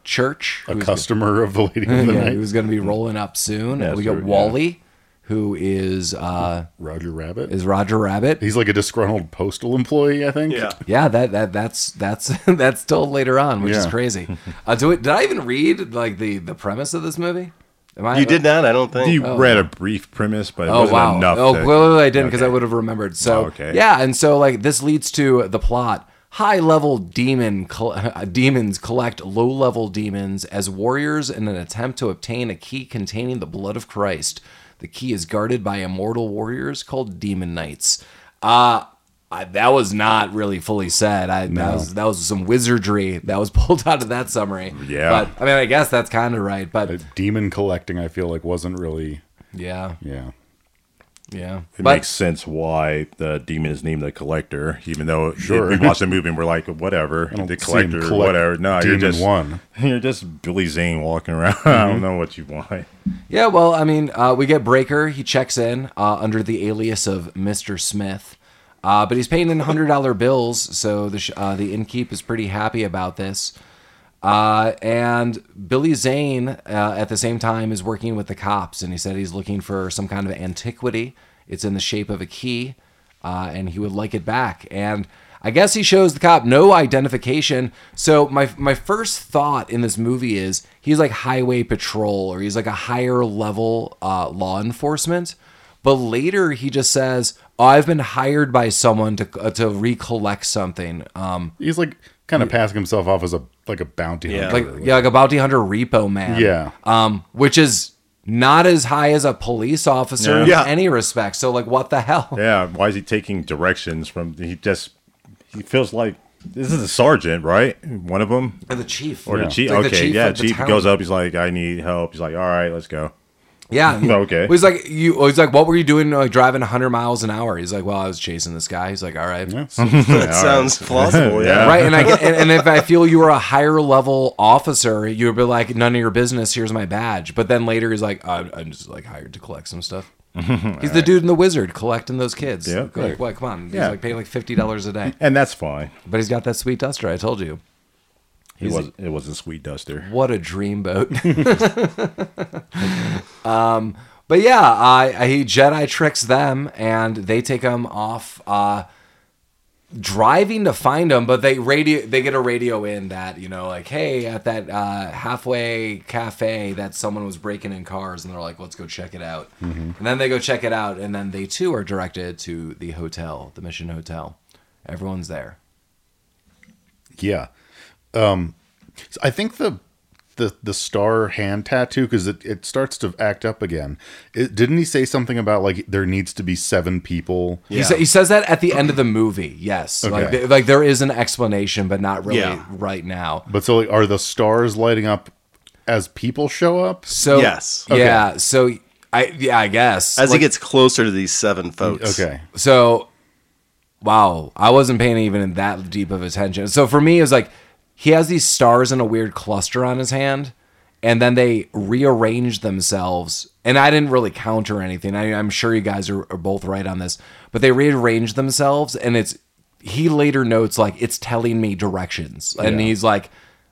Church, 0.04 0.64
A 0.66 0.76
customer 0.76 1.42
of 1.42 1.52
the 1.52 1.64
Lady 1.64 1.82
of 1.82 2.06
the 2.06 2.12
yeah, 2.14 2.24
Night. 2.24 2.32
who's 2.32 2.52
going 2.54 2.66
to 2.66 2.70
be 2.70 2.80
rolling 2.80 3.16
up 3.16 3.36
soon. 3.36 3.80
We 3.94 4.02
sure, 4.02 4.14
got 4.14 4.20
yeah. 4.26 4.32
Wally, 4.32 4.82
who 5.28 5.54
is 5.54 6.12
uh, 6.14 6.66
Roger 6.78 7.10
Rabbit. 7.10 7.52
is 7.52 7.64
Roger 7.64 7.98
Rabbit. 7.98 8.42
He's 8.42 8.56
like 8.56 8.68
a 8.68 8.72
disgruntled 8.72 9.30
postal 9.30 9.74
employee, 9.76 10.26
I 10.26 10.30
think. 10.30 10.52
Yeah. 10.52 10.72
Yeah, 10.86 11.08
that 11.08 11.32
that 11.32 11.52
that's 11.52 11.92
that's 11.92 12.28
that's 12.46 12.80
still 12.80 13.08
later 13.10 13.38
on, 13.38 13.62
which 13.62 13.74
is 13.76 13.86
crazy. 13.86 14.26
Uh, 14.66 14.74
do 14.74 14.90
it, 14.90 15.02
did 15.02 15.12
I 15.12 15.22
even 15.24 15.44
read 15.46 15.94
like 15.94 16.18
the 16.18 16.38
the 16.38 16.54
premise 16.54 16.92
of 16.94 17.02
this 17.02 17.16
movie? 17.18 17.52
Am 17.96 18.06
I, 18.06 18.18
You 18.18 18.26
did 18.26 18.42
not, 18.44 18.64
I 18.64 18.70
don't 18.72 18.92
think. 18.92 19.10
You 19.12 19.34
read 19.36 19.56
a 19.56 19.64
brief 19.64 20.10
premise, 20.12 20.50
but 20.52 20.68
it 20.68 20.70
Oh 20.70 20.80
wasn't 20.82 20.92
wow! 20.92 21.16
enough. 21.16 21.38
oh, 21.38 21.54
to- 21.54 21.62
clearly 21.64 22.04
I 22.04 22.10
didn't 22.10 22.28
because 22.28 22.42
I 22.42 22.48
would 22.48 22.62
have 22.62 22.72
remembered. 22.72 23.16
So 23.16 23.40
Oh, 23.42 23.46
okay. 23.46 23.74
yeah, 23.74 24.00
and 24.00 24.16
so 24.16 24.38
like 24.38 24.62
this 24.62 24.82
leads 24.82 25.10
to 25.12 25.46
the 25.48 25.58
plot. 25.58 26.08
High 26.32 26.58
level 26.60 26.98
demon 26.98 27.66
col- 27.66 27.92
uh, 27.92 28.24
demons 28.32 28.78
collect 28.78 29.24
low 29.24 29.48
level 29.48 29.88
demons 29.88 30.44
as 30.44 30.70
warriors 30.70 31.28
in 31.30 31.48
an 31.48 31.56
attempt 31.56 31.98
to 31.98 32.10
obtain 32.10 32.50
a 32.50 32.54
key 32.54 32.84
containing 32.84 33.40
the 33.40 33.46
blood 33.46 33.76
of 33.76 33.88
Christ. 33.88 34.40
The 34.78 34.88
key 34.88 35.12
is 35.12 35.24
guarded 35.26 35.62
by 35.64 35.76
immortal 35.78 36.28
warriors 36.28 36.82
called 36.82 37.18
demon 37.20 37.54
knights. 37.54 38.04
Uh 38.42 38.84
I, 39.30 39.44
that 39.44 39.68
was 39.68 39.92
not 39.92 40.32
really 40.32 40.58
fully 40.58 40.88
said. 40.88 41.28
I, 41.28 41.48
That 41.48 41.74
was 41.74 41.94
that 41.94 42.04
was 42.04 42.24
some 42.24 42.44
wizardry 42.46 43.18
that 43.18 43.38
was 43.38 43.50
pulled 43.60 43.86
out 43.86 44.02
of 44.02 44.08
that 44.08 44.30
summary. 44.30 44.74
Yeah. 44.86 45.10
but 45.10 45.42
I 45.42 45.44
mean, 45.44 45.54
I 45.54 45.66
guess 45.66 45.90
that's 45.90 46.08
kind 46.08 46.34
of 46.34 46.40
right. 46.40 46.70
But 46.70 46.90
Uh, 46.90 46.96
Demon 47.14 47.50
collecting, 47.50 47.98
I 47.98 48.08
feel 48.08 48.28
like, 48.28 48.42
wasn't 48.42 48.78
really. 48.78 49.20
yeah, 49.52 49.96
Yeah. 50.00 50.30
Yeah. 51.30 51.58
It 51.78 51.82
but 51.82 51.96
makes 51.96 52.08
sense 52.08 52.46
why 52.46 53.06
the 53.18 53.38
demon 53.38 53.70
is 53.70 53.84
named 53.84 54.00
the 54.02 54.10
collector, 54.10 54.80
even 54.86 55.06
though 55.06 55.34
Sure. 55.34 55.68
we 55.68 55.76
watch 55.76 55.98
the 55.98 56.06
movie 56.06 56.28
and 56.28 56.38
we're 56.38 56.46
like, 56.46 56.66
whatever, 56.66 57.30
the 57.46 57.56
collector, 57.56 58.00
collect 58.00 58.12
whatever. 58.28 58.56
No, 58.56 58.80
you're 58.82 58.96
just 58.96 59.20
One. 59.22 59.60
You're 59.78 60.00
just 60.00 60.40
Billy 60.42 60.66
Zane 60.66 61.02
walking 61.02 61.34
around. 61.34 61.54
I 61.64 61.68
Mm-hmm. 61.70 61.90
don't 61.92 62.00
know 62.00 62.16
what 62.16 62.38
you 62.38 62.44
want. 62.46 62.86
Yeah, 63.28 63.46
well, 63.48 63.74
I 63.74 63.84
mean, 63.84 64.10
uh, 64.14 64.34
we 64.34 64.46
get 64.46 64.64
Brayker. 64.64 65.10
He 65.12 65.22
checks 65.22 65.58
in 65.58 65.90
uh, 65.96 66.14
under 66.16 66.42
the 66.42 66.66
alias 66.66 67.06
of 67.06 67.32
Mr. 67.34 67.78
Smith, 67.78 68.36
uh, 68.82 69.04
but 69.06 69.16
he's 69.16 69.28
paying 69.28 69.50
in 69.50 69.60
hundred 69.60 69.86
dollar 69.86 70.14
bills, 70.14 70.76
so 70.76 71.08
the 71.10 71.18
sh- 71.18 71.30
uh, 71.36 71.54
the 71.56 71.74
innkeep 71.76 72.10
is 72.10 72.22
pretty 72.22 72.46
happy 72.48 72.82
about 72.84 73.16
this. 73.16 73.52
Uh, 74.22 74.72
and 74.82 75.42
Billy 75.68 75.94
Zane, 75.94 76.48
uh, 76.48 76.94
at 76.96 77.08
the 77.08 77.16
same 77.16 77.38
time, 77.38 77.70
is 77.70 77.82
working 77.82 78.16
with 78.16 78.26
the 78.26 78.34
cops, 78.34 78.82
and 78.82 78.92
he 78.92 78.98
said 78.98 79.16
he's 79.16 79.32
looking 79.32 79.60
for 79.60 79.90
some 79.90 80.08
kind 80.08 80.26
of 80.26 80.32
antiquity. 80.32 81.14
It's 81.46 81.64
in 81.64 81.74
the 81.74 81.80
shape 81.80 82.10
of 82.10 82.20
a 82.20 82.26
key, 82.26 82.74
uh, 83.22 83.50
and 83.52 83.70
he 83.70 83.78
would 83.78 83.92
like 83.92 84.14
it 84.14 84.24
back. 84.24 84.66
And 84.70 85.06
I 85.40 85.50
guess 85.50 85.74
he 85.74 85.82
shows 85.82 86.14
the 86.14 86.20
cop 86.20 86.44
no 86.44 86.72
identification. 86.72 87.72
So 87.94 88.28
my 88.28 88.50
my 88.58 88.74
first 88.74 89.20
thought 89.20 89.70
in 89.70 89.82
this 89.82 89.96
movie 89.96 90.36
is 90.36 90.66
he's 90.80 90.98
like 90.98 91.10
highway 91.10 91.62
patrol, 91.62 92.30
or 92.32 92.40
he's 92.40 92.56
like 92.56 92.66
a 92.66 92.72
higher 92.72 93.24
level 93.24 93.96
uh, 94.02 94.28
law 94.30 94.60
enforcement. 94.60 95.36
But 95.84 95.94
later 95.94 96.50
he 96.50 96.70
just 96.70 96.90
says, 96.90 97.38
oh, 97.58 97.64
"I've 97.64 97.86
been 97.86 98.00
hired 98.00 98.52
by 98.52 98.68
someone 98.68 99.16
to 99.16 99.40
uh, 99.40 99.50
to 99.52 99.68
recollect 99.68 100.44
something." 100.44 101.04
Um, 101.14 101.52
He's 101.58 101.78
like 101.78 101.96
kind 102.28 102.42
of 102.42 102.48
passing 102.48 102.76
himself 102.76 103.08
off 103.08 103.22
as 103.24 103.34
a 103.34 103.42
like 103.66 103.80
a 103.80 103.84
bounty 103.84 104.28
Yeah. 104.30 104.50
hunter. 104.50 104.72
like 104.76 104.84
yeah, 104.86 104.94
like 104.94 105.04
a 105.04 105.10
bounty 105.10 105.38
hunter 105.38 105.58
repo 105.58 106.10
man. 106.10 106.40
Yeah. 106.40 106.70
Um, 106.84 107.24
which 107.32 107.58
is 107.58 107.92
not 108.24 108.66
as 108.66 108.84
high 108.84 109.10
as 109.12 109.24
a 109.24 109.34
police 109.34 109.86
officer 109.86 110.42
in 110.42 110.48
Yeah. 110.48 110.64
any 110.66 110.88
respect. 110.88 111.34
So 111.36 111.50
like, 111.50 111.66
what 111.66 111.90
the 111.90 112.02
hell? 112.02 112.28
Yeah, 112.36 112.66
why 112.68 112.88
is 112.88 112.94
he 112.94 113.02
taking 113.02 113.42
directions 113.42 114.06
from? 114.08 114.34
He 114.34 114.54
just 114.56 114.90
he 115.54 115.62
feels 115.62 115.92
like 115.92 116.14
this 116.44 116.70
is 116.72 116.80
a 116.82 116.88
sergeant, 116.88 117.44
right? 117.44 117.82
One 117.84 118.20
of 118.22 118.28
them 118.28 118.60
Or 118.70 118.76
the 118.76 118.84
chief, 118.84 119.26
or 119.26 119.38
Yeah. 119.38 119.44
the 119.46 119.50
chief. 119.50 119.70
It's 119.70 119.74
like 119.82 119.90
the 119.90 119.96
okay, 119.96 120.06
yeah, 120.08 120.32
chief 120.32 120.56
town. 120.56 120.68
goes 120.68 120.86
up. 120.86 121.00
He's 121.00 121.10
like, 121.10 121.34
I 121.34 121.50
need 121.50 121.80
help. 121.80 122.12
He's 122.12 122.20
like, 122.20 122.34
all 122.34 122.40
right, 122.40 122.68
let's 122.68 122.86
go. 122.86 123.12
Yeah. 123.70 124.00
he- 124.00 124.10
Okay. 124.18 124.46
He's 124.48 124.62
like, 124.62 124.88
you. 124.88 125.24
He's 125.26 125.38
like, 125.38 125.52
what 125.52 125.66
were 125.66 125.76
you 125.76 125.84
doing? 125.84 126.10
Like 126.10 126.30
driving 126.30 126.60
100 126.62 126.90
miles 126.90 127.22
an 127.22 127.30
hour. 127.30 127.56
He's 127.58 127.72
like, 127.72 127.84
well, 127.84 127.98
I 127.98 128.06
was 128.08 128.18
chasing 128.18 128.54
this 128.54 128.66
guy. 128.68 128.90
He's 128.90 129.02
like, 129.02 129.16
all 129.16 129.26
right. 129.26 129.48
That 129.48 129.70
sounds 130.34 130.78
plausible. 130.82 131.42
Yeah. 131.44 131.48
Yeah. 131.64 131.66
Right, 131.66 131.84
and 131.84 131.94
I 131.94 132.02
get, 132.02 132.22
and, 132.22 132.34
and 132.36 132.50
if 132.50 132.66
I 132.66 132.80
feel 132.80 133.06
you 133.06 133.18
were 133.18 133.28
a 133.28 133.38
higher 133.38 133.80
level 133.80 134.34
officer, 134.38 135.06
you 135.06 135.26
would 135.26 135.36
be 135.36 135.42
like, 135.42 135.74
none 135.76 135.94
of 135.94 135.98
your 135.98 136.10
business. 136.10 136.54
Here's 136.54 136.72
my 136.72 136.86
badge. 136.86 137.34
But 137.34 137.48
then 137.48 137.66
later, 137.66 137.90
he's 137.90 138.02
like, 138.02 138.26
I'm, 138.26 138.50
I'm 138.54 138.70
just 138.70 138.88
like 138.88 139.04
hired 139.04 139.32
to 139.34 139.38
collect 139.40 139.68
some 139.68 139.82
stuff. 139.82 140.12
He's 140.34 140.92
the 140.92 141.02
dude 141.04 141.22
in 141.22 141.26
the 141.26 141.34
wizard 141.34 141.74
collecting 141.74 142.18
those 142.18 142.34
kids. 142.34 142.68
Yeah, 142.68 142.82
like, 142.82 142.96
right. 142.96 143.18
what? 143.18 143.36
Come 143.36 143.48
on, 143.50 143.64
he's 143.66 143.74
Yeah. 143.74 143.88
like 143.88 144.00
paying 144.00 144.14
like 144.14 144.26
fifty 144.26 144.54
dollars 144.54 144.86
a 144.86 144.92
day, 144.92 145.12
and 145.18 145.34
that's 145.34 145.52
fine. 145.52 145.90
but 146.06 146.18
he's 146.18 146.28
got 146.28 146.44
that 146.44 146.54
sweet 146.54 146.78
duster. 146.78 147.08
I 147.08 147.16
told 147.16 147.40
you. 147.40 147.58
It 148.60 148.66
He's- 148.68 148.74
was 148.74 148.90
it 148.98 149.08
was 149.10 149.28
a 149.28 149.34
sweet 149.34 149.62
duster. 149.62 150.02
What 150.10 150.30
a 150.32 150.38
dreamboat. 150.38 151.14
um, 153.46 153.96
but 154.26 154.40
yeah, 154.40 154.60
I, 154.60 155.14
I, 155.16 155.28
he 155.28 155.44
Jedi 155.44 155.88
tricks 155.88 156.22
them, 156.22 156.70
and 156.74 157.16
they 157.16 157.40
take 157.40 157.62
him 157.62 157.86
off, 157.86 158.42
uh, 158.46 158.84
driving 159.98 160.64
to 160.64 160.72
find 160.72 161.10
him. 161.12 161.24
But 161.24 161.40
they 161.40 161.58
radio, 161.58 162.04
they 162.04 162.20
get 162.20 162.34
a 162.34 162.40
radio 162.40 162.84
in 162.84 163.08
that 163.08 163.38
you 163.38 163.48
know, 163.48 163.68
like, 163.68 163.86
hey, 163.88 164.26
at 164.26 164.44
that 164.44 164.68
uh, 164.68 165.10
halfway 165.12 165.98
cafe, 166.08 166.72
that 166.72 166.94
someone 166.94 167.24
was 167.24 167.36
breaking 167.38 167.72
in 167.72 167.84
cars, 167.84 168.24
and 168.24 168.34
they're 168.34 168.40
like, 168.40 168.58
let's 168.58 168.74
go 168.74 168.86
check 168.86 169.14
it 169.14 169.22
out. 169.22 169.48
And 169.60 169.94
then 170.00 170.18
they 170.18 170.28
go 170.28 170.38
check 170.38 170.64
it 170.64 170.72
out, 170.72 170.98
and 170.98 171.14
then 171.14 171.30
they 171.30 171.46
too 171.46 171.72
are 171.74 171.84
directed 171.84 172.38
to 172.40 172.74
the 172.74 172.90
hotel, 172.90 173.52
the 173.54 173.62
Mission 173.62 173.88
Hotel. 173.88 174.36
Everyone's 174.84 175.28
there. 175.28 175.58
Yeah. 177.18 177.48
Um, 178.14 178.54
so 179.10 179.20
I 179.22 179.30
think 179.30 179.56
the 179.56 179.78
the 180.36 180.54
the 180.62 180.72
star 180.72 181.28
hand 181.28 181.66
tattoo 181.66 182.02
because 182.02 182.26
it, 182.28 182.44
it 182.44 182.64
starts 182.64 182.96
to 182.98 183.12
act 183.18 183.44
up 183.44 183.60
again. 183.60 183.98
It, 184.34 184.54
didn't 184.54 184.78
he 184.78 184.84
say 184.84 185.04
something 185.04 185.36
about 185.36 185.62
like 185.62 185.84
there 185.88 186.06
needs 186.06 186.32
to 186.34 186.42
be 186.44 186.54
seven 186.54 187.00
people? 187.00 187.60
He, 187.68 187.82
sa- 187.82 187.96
he 187.96 188.04
says 188.04 188.28
that 188.28 188.48
at 188.48 188.60
the 188.60 188.72
end 188.72 188.88
of 188.88 188.94
the 188.96 189.02
movie. 189.04 189.56
Yes, 189.58 190.04
like 190.04 190.30
th- 190.30 190.48
like 190.48 190.66
there 190.66 190.82
is 190.84 191.02
an 191.02 191.10
explanation, 191.10 191.88
but 191.88 192.00
not 192.00 192.24
really 192.24 192.38
Yeah. 192.40 192.64
right 192.70 193.04
now. 193.04 193.44
But 193.48 193.64
so 193.64 193.78
like, 193.78 193.90
are 193.90 194.06
the 194.06 194.18
stars 194.18 194.76
lighting 194.76 195.06
up 195.06 195.30
as 195.88 196.06
people 196.08 196.48
show 196.48 196.78
up? 196.84 197.04
So 197.04 197.38
Yes. 197.40 197.84
yeah. 197.90 198.36
So 198.36 198.70
I 199.12 199.34
yeah 199.38 199.58
I 199.58 199.66
guess 199.68 200.18
As 200.20 200.30
Like, 200.30 200.38
he 200.38 200.44
gets 200.44 200.56
closer 200.58 201.02
to 201.04 201.10
these 201.10 201.32
seven 201.32 201.72
folks. 201.72 202.18
Okay. 202.20 202.42
so 202.54 203.08
wow 204.02 204.52
I 204.54 204.70
wasn't 204.70 204.98
paying 205.00 205.16
even 205.18 205.54
that 205.54 205.90
deep 205.90 206.10
of 206.10 206.22
attention. 206.22 206.68
So 206.68 206.86
for 206.86 207.00
me 207.00 207.18
it 207.18 207.22
was 207.22 207.32
like 207.32 207.50
he 208.00 208.10
has 208.10 208.28
these 208.28 208.44
stars 208.44 208.92
in 208.92 209.00
a 209.00 209.04
weird 209.04 209.34
cluster 209.34 209.84
on 209.84 209.98
his 209.98 210.10
hand, 210.10 210.52
and 211.02 211.20
then 211.20 211.34
they 211.34 211.68
rearrange 211.72 212.60
themselves. 212.60 213.48
And 213.64 213.76
I 213.76 213.90
didn't 213.90 214.10
really 214.10 214.30
counter 214.30 214.80
anything. 214.80 215.16
I, 215.16 215.34
I'm 215.34 215.50
sure 215.50 215.74
you 215.74 215.80
guys 215.80 216.08
are, 216.08 216.20
are 216.30 216.38
both 216.38 216.64
right 216.64 216.86
on 216.86 217.00
this, 217.00 217.18
but 217.50 217.60
they 217.60 217.72
rearrange 217.72 218.34
themselves, 218.34 218.94
and 218.94 219.16
it's 219.16 219.36
he 219.80 220.08
later 220.08 220.44
notes 220.44 220.78
like 220.78 220.94
it's 221.02 221.18
telling 221.18 221.60
me 221.60 221.74
directions, 221.74 222.54
and 222.56 222.78
Yeah. 222.80 222.86
he's 222.86 223.02
like 223.02 223.30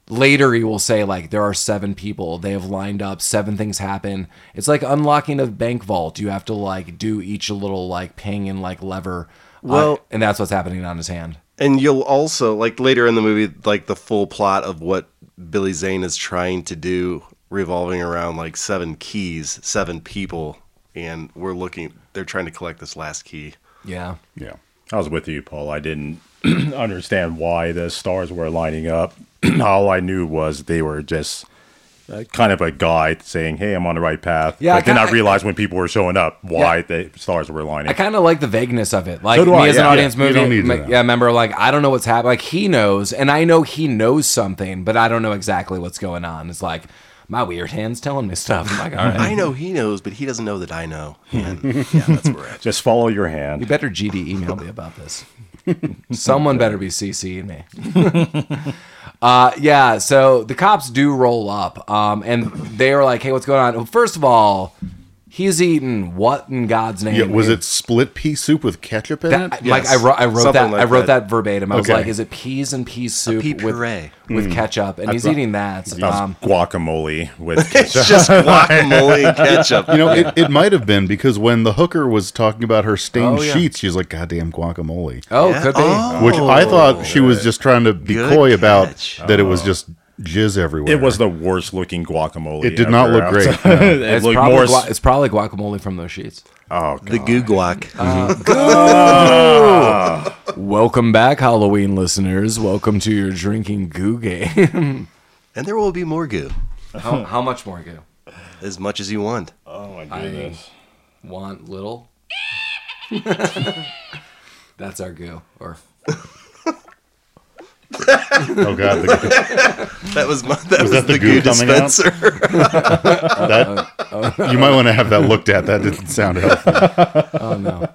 later 0.08 0.54
he 0.54 0.62
will 0.64 0.78
say 0.80 1.04
like 1.04 1.30
there 1.30 1.42
are 1.42 1.54
seven 1.54 1.94
people. 1.94 2.38
They 2.38 2.50
have 2.50 2.64
lined 2.66 3.02
up. 3.02 3.22
Seven 3.22 3.56
things 3.56 3.78
happen. 3.78 4.26
It's 4.54 4.68
like 4.68 4.82
unlocking 4.82 5.38
a 5.40 5.46
bank 5.46 5.84
vault. 5.84 6.18
You 6.18 6.30
have 6.30 6.44
to 6.46 6.54
like 6.54 6.98
do 6.98 7.20
each 7.20 7.48
little 7.50 7.86
like 7.88 8.16
ping 8.16 8.48
and 8.48 8.60
like 8.60 8.82
lever. 8.82 9.28
Uh, 9.56 9.68
Well- 9.68 10.00
and 10.10 10.20
that's 10.20 10.38
what's 10.40 10.50
happening 10.52 10.84
on 10.84 10.96
his 10.96 11.08
hand 11.08 11.38
And 11.58 11.80
you'll 11.80 12.02
also 12.02 12.54
like 12.54 12.78
later 12.78 13.06
in 13.06 13.14
the 13.14 13.22
movie, 13.22 13.52
like 13.64 13.86
the 13.86 13.96
full 13.96 14.26
plot 14.26 14.64
of 14.64 14.80
what 14.80 15.08
Billy 15.50 15.72
Zane 15.72 16.04
is 16.04 16.16
trying 16.16 16.62
to 16.64 16.76
do, 16.76 17.22
revolving 17.50 18.02
around 18.02 18.36
like 18.36 18.56
seven 18.56 18.96
keys, 18.96 19.58
seven 19.62 20.00
people, 20.00 20.58
and 20.94 21.30
we're 21.34 21.54
looking. 21.54 21.94
They're 22.12 22.24
trying 22.24 22.46
to 22.46 22.50
collect 22.50 22.80
this 22.80 22.96
last 22.96 23.24
key. 23.24 23.54
yeah 23.84 24.16
Yeah. 24.34 24.56
I 24.92 24.96
was 24.96 25.08
with 25.08 25.26
you, 25.26 25.42
Paul. 25.42 25.68
I 25.70 25.80
didn't 25.80 26.20
understand 26.44 27.38
why 27.38 27.72
the 27.72 27.90
stars 27.90 28.32
were 28.32 28.48
lining 28.50 28.86
up. 28.86 29.14
All 29.60 29.90
I 29.90 30.00
knew 30.00 30.26
was 30.26 30.64
they 30.64 30.80
were 30.80 31.02
just 31.02 31.44
Uh, 32.12 32.22
kind 32.32 32.52
of 32.52 32.60
a 32.60 32.70
guide 32.70 33.20
saying, 33.22 33.56
"Hey, 33.56 33.74
I'm 33.74 33.84
on 33.86 33.96
the 33.96 34.00
right 34.00 34.20
path." 34.22 34.56
Yeah, 34.60 34.74
I 34.74 34.78
but 34.78 34.86
then 34.86 34.96
I 34.96 35.00
kinda- 35.00 35.12
realized 35.12 35.44
when 35.44 35.54
people 35.56 35.76
were 35.76 35.88
showing 35.88 36.16
up 36.16 36.38
why 36.42 36.76
Yeah. 36.76 36.82
the 36.82 37.10
stars 37.16 37.50
were 37.50 37.64
lining. 37.64 37.90
I 37.90 37.94
kind 37.94 38.14
of 38.14 38.22
like 38.22 38.38
the 38.40 38.46
vagueness 38.46 38.92
of 38.94 39.08
it. 39.08 39.24
Like 39.24 39.38
So 39.38 39.44
do 39.44 39.50
me 39.50 39.56
I, 39.58 39.68
as 39.68 39.76
an 39.76 39.86
audience 39.86 40.14
Yeah, 40.14 40.20
you 40.22 40.28
movie, 40.28 40.40
don't 40.40 40.50
need 40.50 40.62
to 40.62 40.66
ma- 40.68 40.74
know. 40.76 40.86
yeah, 40.88 40.98
remember 40.98 41.32
like 41.32 41.52
I 41.58 41.70
don't 41.72 41.82
know 41.82 41.90
what's 41.90 42.04
happening. 42.04 42.26
Like 42.30 42.42
he 42.42 42.68
knows, 42.68 43.12
and 43.12 43.28
I 43.30 43.42
know 43.44 43.62
he 43.62 43.88
knows 43.88 44.26
something, 44.28 44.84
but 44.84 44.96
I 44.96 45.08
don't 45.08 45.22
know 45.22 45.32
exactly 45.32 45.78
what's 45.80 45.98
going 45.98 46.24
on. 46.24 46.48
It's 46.48 46.62
like 46.62 46.84
my 47.28 47.42
weird 47.42 47.72
hand's 47.72 48.00
telling 48.00 48.28
me 48.28 48.36
stuff. 48.36 48.68
I'm 48.70 48.78
like, 48.78 48.92
all 48.96 49.04
right, 49.08 49.18
I 49.18 49.34
know 49.34 49.50
he 49.52 49.72
knows, 49.72 50.00
but 50.00 50.12
he 50.12 50.26
doesn't 50.26 50.44
know 50.44 50.58
that 50.60 50.70
I 50.70 50.86
know. 50.86 51.16
And 51.32 51.58
yeah, 51.64 51.82
that's 52.06 52.28
where 52.28 52.34
we're 52.36 52.46
at. 52.48 52.60
just 52.60 52.82
follow 52.82 53.08
your 53.08 53.26
hand. 53.26 53.60
You 53.62 53.66
better 53.66 53.90
GD 53.90 54.28
email 54.28 54.54
me 54.54 54.68
about 54.68 54.94
this. 54.94 55.24
Someone 56.12 56.56
better 56.56 56.78
be 56.78 56.86
CCing 56.86 57.46
me. 57.48 58.72
uh, 59.22 59.52
yeah, 59.58 59.98
so 59.98 60.44
the 60.44 60.54
cops 60.54 60.90
do 60.90 61.14
roll 61.14 61.48
up, 61.48 61.88
um, 61.90 62.22
and 62.24 62.52
they 62.52 62.92
are 62.92 63.04
like, 63.04 63.22
"Hey, 63.22 63.32
what's 63.32 63.46
going 63.46 63.60
on?" 63.60 63.74
Well, 63.74 63.86
first 63.86 64.16
of 64.16 64.24
all, 64.24 64.74
he's 65.36 65.60
eating 65.60 66.16
what 66.16 66.48
in 66.48 66.66
God's 66.66 67.04
name? 67.04 67.14
Yeah. 67.14 67.26
Was 67.26 67.46
it 67.48 67.62
split 67.62 68.14
pea 68.14 68.34
soup 68.34 68.64
with 68.64 68.80
ketchup 68.80 69.22
in 69.24 69.30
That, 69.32 69.60
it? 69.60 69.66
Like 69.66 69.86
I 69.86 69.96
wrote, 69.96 70.14
I 70.18 70.24
wrote 70.24 70.52
that. 70.54 70.70
like 70.70 70.80
I 70.80 70.84
wrote 70.84 71.06
that. 71.06 71.24
that, 71.24 71.30
verbatim. 71.30 71.70
I 71.72 71.76
was 71.76 71.84
Okay. 71.86 71.94
like, 71.98 72.06
"Is 72.06 72.18
it 72.18 72.30
peas 72.30 72.72
and 72.72 72.86
pea 72.86 73.08
soup 73.08 73.42
pea 73.42 73.52
with 73.52 73.60
puree. 73.62 74.10
with 74.30 74.50
ketchup?" 74.50 74.98
And 74.98 75.10
he's 75.12 75.24
thought- 75.24 75.32
eating 75.32 75.52
that. 75.52 75.84
That 75.86 76.00
was 76.00 76.20
Um, 76.20 76.36
guacamole 76.42 77.28
with 77.38 77.58
ketchup. 77.70 77.96
It's 77.96 78.08
just 78.08 78.30
guacamole 78.30 79.36
ketchup. 79.36 79.88
You 79.88 79.98
know, 79.98 80.10
it, 80.12 80.32
it 80.36 80.50
might 80.50 80.72
have 80.72 80.86
been 80.86 81.06
because 81.06 81.38
when 81.38 81.62
the 81.64 81.74
hooker 81.74 82.08
was 82.08 82.30
talking 82.30 82.64
about 82.64 82.84
her 82.84 82.96
stained 82.96 83.38
Oh, 83.38 83.42
yeah. 83.42 83.52
sheets, 83.52 83.78
she's 83.78 83.94
like, 83.94 84.08
"Goddamn 84.08 84.52
guacamole," 84.52 85.22
oh, 85.30 85.50
Yeah. 85.50 85.62
could 85.62 85.74
be. 85.74 85.82
Oh. 85.84 86.24
which 86.24 86.36
I 86.36 86.64
thought 86.64 87.04
she 87.04 87.20
was 87.20 87.42
just 87.42 87.60
trying 87.60 87.84
to 87.84 87.92
be 87.92 88.14
Good 88.14 88.30
coy 88.32 88.54
about 88.54 88.88
catch. 88.88 89.20
that 89.26 89.38
it 89.38 89.44
was 89.44 89.62
just 89.62 89.88
jizz 90.20 90.56
everywhere. 90.58 90.92
It 90.92 91.00
was 91.00 91.18
the 91.18 91.28
worst 91.28 91.72
looking 91.74 92.04
guacamole. 92.04 92.64
It 92.64 92.76
did 92.76 92.90
not 92.90 93.10
look 93.10 93.28
great, 93.30 93.46
no. 93.46 93.52
it 93.72 94.02
It's 94.02 94.24
looked 94.24 94.36
probably, 94.36 94.56
more. 94.56 94.66
gua- 94.66 94.84
it's 94.88 95.00
probably 95.00 95.28
guacamole 95.28 95.80
from 95.80 95.96
those 95.96 96.12
sheets. 96.12 96.44
oh, 96.70 96.98
God. 96.98 97.08
the 97.08 97.18
goo 97.18 97.42
guac. 97.42 97.94
Uh-huh. 97.98 98.34
Welcome 100.56 101.12
back, 101.12 101.40
Halloween 101.40 101.94
listeners. 101.94 102.58
Welcome 102.58 102.98
to 103.00 103.12
your 103.12 103.30
drinking 103.30 103.90
goo 103.90 104.18
game. 104.18 105.08
and 105.54 105.66
there 105.66 105.76
will 105.76 105.92
be 105.92 106.04
more 106.04 106.26
goo, 106.26 106.50
how, 106.94 107.24
how 107.24 107.42
much 107.42 107.66
more 107.66 107.80
goo? 107.80 107.98
as 108.62 108.80
much 108.80 109.00
as 109.00 109.12
you 109.12 109.20
want. 109.20 109.52
oh 109.66 109.92
my 109.94 110.06
I 110.10 110.56
want 111.22 111.68
little. 111.68 112.08
That's 114.78 114.98
our 115.00 115.12
goo. 115.12 115.42
Or 115.60 115.76
oh 117.94 118.74
god, 118.76 119.02
the, 119.02 119.90
That 120.14 120.26
was 120.26 120.42
my, 120.42 120.54
that 120.56 120.82
was, 120.82 120.90
that 120.90 121.06
the 121.06 121.14
the, 121.14 121.18
goo 121.18 121.40
goo, 121.40 121.50
coming 121.50 121.70
out? 121.70 121.82
dispenser. 121.84 122.10
that 123.40 124.48
you 124.50 124.58
might 124.58 124.74
want 124.74 124.86
to 124.88 124.92
have 124.92 125.10
that 125.10 125.20
looked 125.20 125.48
at. 125.48 125.66
That 125.66 125.82
didn't 125.82 126.08
sound 126.08 126.38
healthy. 126.38 126.70
oh 127.40 127.56
no, 127.58 127.88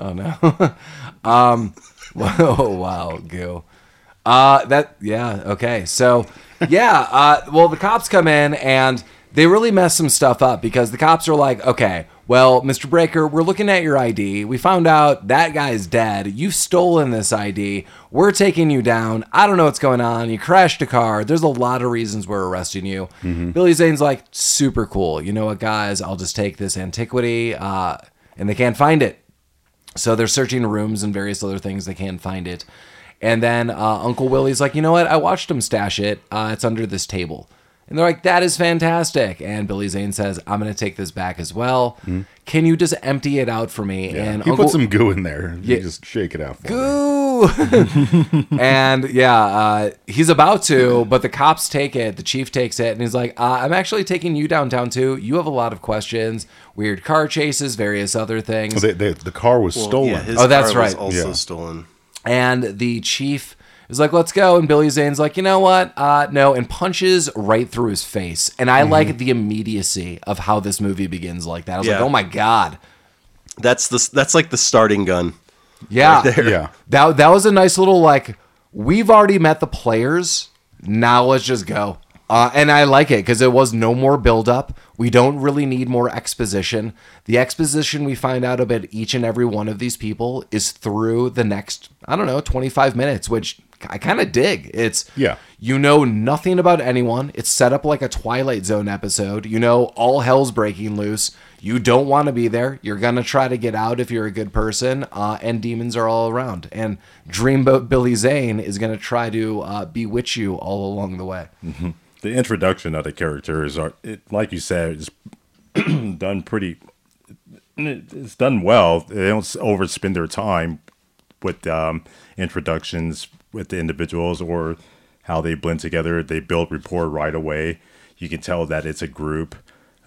oh 0.00 0.12
no. 0.12 0.74
um, 1.30 1.74
oh 2.16 2.76
wow, 2.76 3.18
goo. 3.18 3.64
Uh, 4.24 4.64
that 4.66 4.96
yeah 5.00 5.42
okay. 5.46 5.84
So 5.86 6.26
yeah, 6.68 7.08
uh, 7.10 7.40
well 7.52 7.68
the 7.68 7.76
cops 7.76 8.08
come 8.08 8.28
in 8.28 8.54
and 8.54 9.02
they 9.32 9.46
really 9.46 9.70
mess 9.70 9.96
some 9.96 10.08
stuff 10.08 10.42
up 10.42 10.62
because 10.62 10.90
the 10.90 10.98
cops 10.98 11.28
are 11.28 11.34
like, 11.34 11.66
okay, 11.66 12.06
well, 12.28 12.62
Mr. 12.62 12.86
Brayker, 12.88 13.30
we're 13.30 13.42
looking 13.42 13.68
at 13.68 13.82
your 13.82 13.98
ID. 13.98 14.44
We 14.44 14.56
found 14.56 14.86
out 14.86 15.28
that 15.28 15.52
guy's 15.52 15.86
dead. 15.86 16.28
You've 16.28 16.54
stolen 16.54 17.10
this 17.10 17.32
ID. 17.32 17.84
We're 18.10 18.32
taking 18.32 18.70
you 18.70 18.80
down. 18.80 19.24
I 19.32 19.46
don't 19.46 19.56
know 19.56 19.64
what's 19.64 19.78
going 19.78 20.00
on. 20.00 20.30
You 20.30 20.38
crashed 20.38 20.80
a 20.82 20.86
car. 20.86 21.24
There's 21.24 21.42
a 21.42 21.48
lot 21.48 21.82
of 21.82 21.90
reasons 21.90 22.26
we're 22.26 22.46
arresting 22.46 22.86
you. 22.86 23.08
Billy 23.22 23.72
Zane's 23.72 24.00
like, 24.00 24.24
super 24.30 24.86
cool. 24.86 25.20
You 25.20 25.32
know 25.32 25.46
what, 25.46 25.58
guys? 25.58 26.00
I'll 26.00 26.16
just 26.16 26.36
take 26.36 26.56
this 26.58 26.76
antiquity, 26.76 27.54
uh, 27.54 27.98
and 28.36 28.48
they 28.48 28.54
can't 28.54 28.76
find 28.76 29.02
it. 29.02 29.18
So 29.96 30.14
they're 30.14 30.26
searching 30.28 30.64
rooms 30.64 31.02
and 31.02 31.12
various 31.12 31.42
other 31.42 31.58
things. 31.58 31.84
They 31.84 31.94
can't 31.94 32.20
find 32.20 32.46
it. 32.48 32.64
And 33.20 33.42
then 33.42 33.68
uh, 33.70 33.74
Uncle 34.02 34.28
Willie's 34.28 34.60
like, 34.60 34.74
you 34.74 34.82
know 34.82 34.92
what? 34.92 35.06
I 35.06 35.16
watched 35.16 35.50
him 35.50 35.60
stash 35.60 35.98
it. 36.00 36.20
Uh, 36.30 36.50
it's 36.52 36.64
under 36.64 36.86
this 36.86 37.06
table. 37.06 37.48
And 37.88 37.98
they're 37.98 38.06
like, 38.06 38.22
that 38.22 38.42
is 38.42 38.56
fantastic. 38.56 39.42
And 39.42 39.68
Billy 39.68 39.86
Zane 39.88 40.12
says, 40.12 40.40
I'm 40.46 40.60
going 40.60 40.72
to 40.72 40.78
take 40.78 40.96
this 40.96 41.10
back 41.10 41.38
as 41.38 41.52
well. 41.52 41.98
Can 42.46 42.64
you 42.64 42.74
just 42.76 42.94
empty 43.02 43.38
it 43.38 43.48
out 43.50 43.70
for 43.70 43.84
me? 43.84 44.16
And 44.16 44.42
he 44.44 44.50
Uncle 44.50 44.64
put 44.64 44.72
some 44.72 44.86
goo 44.86 45.10
in 45.10 45.24
there. 45.24 45.58
You 45.62 45.76
Yeah. 45.76 45.82
just 45.82 46.04
shake 46.06 46.34
it 46.34 46.40
out. 46.40 46.56
For. 46.58 46.68
Goo! 46.68 47.48
and 48.58 49.10
yeah, 49.10 49.34
uh, 49.44 49.90
he's 50.06 50.28
about 50.28 50.62
to, 50.64 51.04
but 51.06 51.22
the 51.22 51.28
cops 51.28 51.68
take 51.68 51.94
it. 51.96 52.16
The 52.16 52.22
chief 52.22 52.50
takes 52.52 52.78
it, 52.80 52.92
and 52.92 53.00
he's 53.00 53.14
like, 53.14 53.38
uh, 53.38 53.58
"I'm 53.62 53.72
actually 53.72 54.04
taking 54.04 54.36
you 54.36 54.48
downtown 54.48 54.90
too. 54.90 55.16
You 55.16 55.36
have 55.36 55.46
a 55.46 55.50
lot 55.50 55.72
of 55.72 55.82
questions, 55.82 56.46
weird 56.76 57.04
car 57.04 57.26
chases, 57.28 57.74
various 57.76 58.14
other 58.14 58.40
things." 58.40 58.80
They, 58.82 58.92
they, 58.92 59.12
the 59.12 59.32
car 59.32 59.60
was 59.60 59.74
stolen. 59.74 60.10
Yeah, 60.10 60.22
his 60.22 60.38
Oh, 60.38 60.46
that's 60.46 60.72
car 60.72 60.82
was 60.82 60.94
right. 60.94 61.00
Also 61.02 61.26
Yeah. 61.28 61.32
stolen. 61.32 61.86
And 62.24 62.78
the 62.78 63.00
chief 63.00 63.56
is 63.92 64.00
like, 64.00 64.12
let's 64.12 64.32
go. 64.32 64.56
And 64.56 64.66
Billy 64.66 64.90
Zane's 64.90 65.18
like, 65.18 65.36
you 65.36 65.42
know 65.42 65.60
what? 65.60 65.92
Uh, 65.96 66.26
no, 66.30 66.54
and 66.54 66.68
punches 66.68 67.30
right 67.36 67.68
through 67.68 67.90
his 67.90 68.04
face. 68.04 68.50
And 68.58 68.70
I 68.70 68.82
like 68.82 69.18
the 69.18 69.30
immediacy 69.30 70.18
of 70.24 70.40
how 70.40 70.60
this 70.60 70.80
movie 70.80 71.06
begins 71.06 71.46
like 71.46 71.66
that. 71.66 71.74
I 71.74 71.78
was 71.78 71.88
like, 71.88 72.00
oh 72.00 72.08
my 72.08 72.22
God. 72.22 72.78
That's 73.58 73.88
the 73.88 74.08
that's 74.12 74.34
like 74.34 74.48
the 74.48 74.56
starting 74.56 75.04
gun. 75.04 75.34
Yeah. 75.90 76.22
Right 76.22 76.34
there. 76.36 76.48
yeah. 76.48 76.68
That, 76.88 77.16
that 77.18 77.28
was 77.28 77.44
a 77.44 77.52
nice 77.52 77.76
little, 77.76 78.00
like, 78.00 78.38
we've 78.72 79.10
already 79.10 79.38
met 79.38 79.60
the 79.60 79.66
players. 79.66 80.48
Now 80.80 81.24
let's 81.24 81.44
just 81.44 81.66
go. 81.66 81.98
Uh, 82.30 82.50
and 82.54 82.72
I 82.72 82.84
like 82.84 83.10
it 83.10 83.16
because 83.16 83.42
it 83.42 83.52
was 83.52 83.74
no 83.74 83.94
more 83.94 84.16
buildup. 84.16 84.78
We 84.96 85.10
don't 85.10 85.38
really 85.38 85.66
need 85.66 85.90
more 85.90 86.08
exposition. 86.08 86.94
The 87.26 87.36
exposition 87.36 88.04
we 88.04 88.14
find 88.14 88.42
out 88.42 88.58
about 88.58 88.86
each 88.90 89.12
and 89.12 89.22
every 89.22 89.44
one 89.44 89.68
of 89.68 89.78
these 89.78 89.98
people 89.98 90.42
is 90.50 90.72
through 90.72 91.30
the 91.30 91.44
next, 91.44 91.90
I 92.06 92.16
don't 92.16 92.26
know, 92.26 92.40
25 92.40 92.96
minutes, 92.96 93.28
which 93.28 93.60
I 93.90 93.98
kind 93.98 94.20
of 94.20 94.32
dig. 94.32 94.70
It's, 94.74 95.04
Yeah. 95.16 95.36
you 95.58 95.78
know 95.78 96.04
nothing 96.04 96.58
about 96.58 96.80
anyone. 96.80 97.30
It's 97.34 97.50
set 97.50 97.72
up 97.72 97.84
like 97.84 98.02
a 98.02 98.08
Twilight 98.08 98.64
Zone 98.66 98.88
episode. 98.88 99.46
You 99.46 99.58
know, 99.58 99.86
all 99.96 100.20
hell's 100.20 100.50
breaking 100.52 100.96
loose. 100.96 101.30
You 101.60 101.78
don't 101.78 102.08
want 102.08 102.26
to 102.26 102.32
be 102.32 102.48
there. 102.48 102.78
You're 102.82 102.96
going 102.96 103.14
to 103.16 103.22
try 103.22 103.46
to 103.46 103.56
get 103.56 103.74
out 103.74 104.00
if 104.00 104.10
you're 104.10 104.26
a 104.26 104.32
good 104.32 104.52
person, 104.52 105.04
uh, 105.12 105.38
and 105.40 105.62
demons 105.62 105.96
are 105.96 106.08
all 106.08 106.28
around. 106.28 106.68
And 106.72 106.98
Dreamboat 107.28 107.88
Billy 107.88 108.14
Zane 108.16 108.58
is 108.58 108.78
going 108.78 108.90
to 108.92 108.98
try 108.98 109.30
to 109.30 109.60
uh, 109.62 109.84
bewitch 109.84 110.36
you 110.36 110.56
all 110.56 110.92
along 110.92 111.18
the 111.18 111.24
way. 111.24 111.48
the 112.22 112.32
introduction 112.34 112.94
of 112.96 113.04
the 113.04 113.12
characters 113.12 113.78
are 113.78 113.92
it, 114.02 114.20
like 114.32 114.50
you 114.52 114.58
said 114.58 115.06
it's 115.74 116.16
done 116.18 116.42
pretty 116.42 116.78
it's 117.76 118.36
done 118.36 118.62
well 118.62 119.00
they 119.00 119.28
don't 119.28 119.42
overspend 119.42 120.14
their 120.14 120.26
time 120.26 120.78
with 121.42 121.66
um, 121.66 122.04
introductions 122.36 123.26
with 123.52 123.68
the 123.68 123.78
individuals 123.78 124.40
or 124.40 124.76
how 125.24 125.40
they 125.40 125.54
blend 125.54 125.80
together. 125.80 126.22
They 126.22 126.40
build 126.40 126.72
rapport 126.72 127.08
right 127.08 127.34
away. 127.34 127.80
You 128.18 128.28
can 128.28 128.40
tell 128.40 128.66
that 128.66 128.86
it's 128.86 129.02
a 129.02 129.08
group 129.08 129.54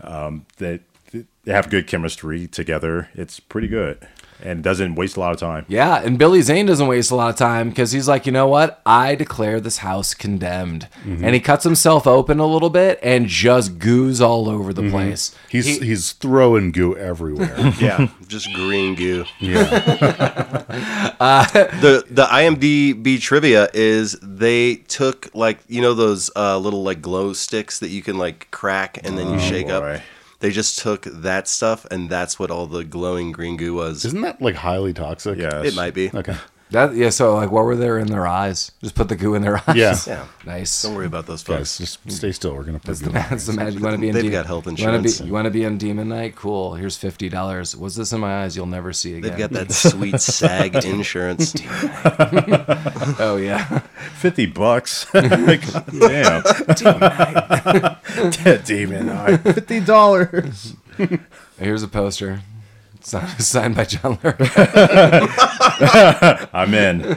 um, 0.01 0.45
that 0.57 0.81
they 1.11 1.51
have 1.51 1.69
good 1.69 1.87
chemistry 1.87 2.47
together. 2.47 3.09
It's 3.13 3.39
pretty 3.39 3.67
good 3.67 4.07
and 4.45 4.63
doesn't 4.63 4.95
waste 4.95 5.17
a 5.17 5.19
lot 5.19 5.33
of 5.33 5.39
time 5.39 5.65
Yeah, 5.67 6.01
and 6.01 6.17
Billy 6.17 6.41
Zane 6.41 6.65
doesn't 6.65 6.87
waste 6.87 7.11
a 7.11 7.15
lot 7.15 7.29
of 7.29 7.35
time 7.35 7.69
because 7.69 7.91
he's 7.91 8.07
like, 8.07 8.25
you 8.25 8.31
know 8.31 8.47
what? 8.47 8.81
I 8.85 9.15
declare 9.15 9.59
this 9.59 9.79
house 9.79 10.13
condemned. 10.13 10.87
Mm-hmm. 11.03 11.23
And 11.23 11.33
he 11.33 11.39
cuts 11.39 11.63
himself 11.63 12.07
open 12.07 12.39
a 12.39 12.45
little 12.45 12.69
bit 12.69 12.99
and 13.01 13.27
just 13.27 13.79
goos 13.79 14.21
all 14.21 14.49
over 14.49 14.73
the 14.73 14.83
mm-hmm. 14.83 14.91
place. 14.91 15.35
He's 15.49 15.65
He- 15.65 15.85
he's 15.85 16.11
throwing 16.13 16.71
goo 16.71 16.95
everywhere. 16.95 17.55
Yeah, 17.79 18.07
just 18.27 18.51
green 18.53 18.95
goo. 18.95 19.25
yeah. 19.39 20.63
Uh, 21.19 21.45
the 21.53 22.03
the 22.09 22.25
IMDb 22.25 23.19
trivia 23.19 23.69
is 23.73 24.17
they 24.21 24.75
took 24.75 25.29
like 25.33 25.59
you 25.67 25.81
know 25.81 25.93
those 25.93 26.29
uh, 26.35 26.57
little 26.57 26.83
like 26.83 27.01
glow 27.01 27.33
sticks 27.33 27.79
that 27.79 27.89
you 27.89 28.01
can 28.01 28.17
like 28.17 28.49
crack 28.51 28.99
and 29.03 29.17
then 29.17 29.27
you 29.29 29.35
oh, 29.35 29.39
shake 29.39 29.67
boy. 29.67 29.73
up. 29.73 30.01
They 30.39 30.51
just 30.51 30.79
took 30.79 31.03
that 31.03 31.47
stuff 31.47 31.86
and 31.89 32.09
that's 32.09 32.38
what 32.38 32.51
all 32.51 32.67
the 32.67 32.83
glowing 32.83 33.31
green 33.31 33.57
goo 33.57 33.73
was. 33.73 34.05
Isn't 34.05 34.21
that 34.21 34.41
like 34.41 34.55
highly 34.55 34.93
toxic? 34.93 35.38
yeah 35.39 35.63
It 35.63 35.75
might 35.75 35.93
be. 35.93 36.11
Okay. 36.13 36.36
That 36.72 36.95
yeah, 36.95 37.11
so 37.11 37.36
like 37.36 37.51
what 37.51 37.63
were 37.63 37.76
there 37.76 37.99
in 37.99 38.07
their 38.07 38.26
eyes? 38.26 38.72
Just 38.82 38.95
put 38.95 39.07
the 39.07 39.16
goo 39.16 39.36
in 39.36 39.43
their 39.43 39.57
eyes. 39.68 39.76
Yeah. 39.76 39.95
Yeah. 40.07 40.26
Nice. 40.47 40.82
Don't 40.82 40.95
worry 40.95 41.05
about 41.05 41.28
those 41.28 41.43
Guys, 41.43 41.78
folks. 41.78 41.78
just 41.78 42.11
stay 42.11 42.32
still. 42.32 42.55
We're 42.55 42.63
gonna 42.63 42.80
put 42.80 42.99
you. 43.01 43.09
That's 43.09 43.45
the 43.45 43.53
magic. 43.53 43.78
You 43.80 43.86
want 43.86 43.95
to 43.95 44.01
be 44.01 44.07
in 44.09 44.16
They've 44.16 44.24
Demon- 44.24 44.39
got 44.39 44.45
health 44.47 44.66
You 44.66 44.72
want 44.72 44.80
insurance. 45.05 45.22
you 45.22 45.32
want 45.32 45.45
to 45.45 45.51
be 45.51 45.63
on 45.66 45.78
Demon 45.78 46.09
Knight? 46.09 46.36
Cool. 46.36 46.74
Here's 46.74 46.97
fifty 46.97 47.30
dollars. 47.30 47.76
What's 47.76 47.95
this 47.95 48.11
in 48.13 48.20
my 48.20 48.43
eyes? 48.43 48.55
You'll 48.55 48.66
never 48.66 48.93
see 48.93 49.18
again. 49.18 49.30
They've 49.30 49.38
got 49.38 49.51
that 49.51 49.72
sweet 49.74 50.20
SAG 50.20 50.84
insurance. 50.86 51.53
Oh 53.20 53.38
yeah. 53.38 53.80
50 54.16 54.47
bucks 54.47 55.05
oh 55.13 55.20
like, 55.20 55.61
damn 55.99 56.41
demon 58.63 59.09
eye 59.09 59.38
$50 59.38 61.20
Here's 61.59 61.84
a 61.84 61.88
poster. 61.88 62.41
Signed, 63.06 63.30
signed 63.43 63.76
by 63.76 63.86
John 63.86 64.18
Lurk. 64.24 64.38
i'm 66.53 66.74
in 66.74 67.01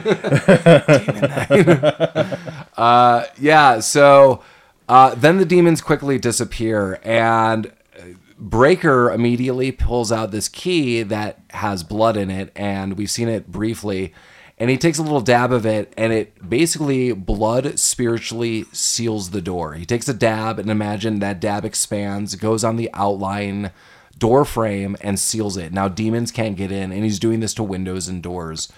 yeah, 3.39 3.79
so 3.79 4.43
uh, 4.87 5.15
then 5.15 5.37
the 5.37 5.45
demons 5.45 5.81
quickly 5.81 6.19
disappear, 6.19 6.99
and 7.03 7.67
uh, 7.97 8.03
Brayker 8.39 9.13
immediately 9.13 9.71
pulls 9.71 10.11
out 10.11 10.31
this 10.31 10.47
key 10.47 11.03
that 11.03 11.41
has 11.51 11.83
blood 11.83 12.17
in 12.17 12.29
it, 12.29 12.51
and 12.55 12.97
we've 12.97 13.09
seen 13.09 13.27
it 13.27 13.51
briefly. 13.51 14.13
And 14.57 14.69
he 14.69 14.77
takes 14.77 14.97
a 14.97 15.03
little 15.03 15.21
dab 15.21 15.53
of 15.53 15.65
it, 15.65 15.93
and 15.97 16.11
it 16.11 16.49
basically 16.49 17.13
blood 17.13 17.79
spiritually 17.79 18.65
seals 18.73 19.29
the 19.29 19.41
door. 19.41 19.73
He 19.73 19.85
takes 19.85 20.09
a 20.09 20.13
dab, 20.13 20.59
and 20.59 20.69
imagine 20.69 21.19
that 21.19 21.39
dab 21.39 21.65
expands, 21.65 22.35
goes 22.35 22.63
on 22.63 22.75
the 22.75 22.89
outline 22.93 23.71
door 24.19 24.45
frame, 24.45 24.95
and 25.01 25.17
seals 25.19 25.57
it. 25.57 25.71
Now 25.73 25.87
demons 25.87 26.31
can't 26.31 26.55
get 26.55 26.71
in, 26.71 26.91
and 26.91 27.03
he's 27.03 27.19
doing 27.19 27.39
this 27.39 27.53
to 27.55 27.63
windows 27.63 28.07
and 28.07 28.21
doors 28.21 28.71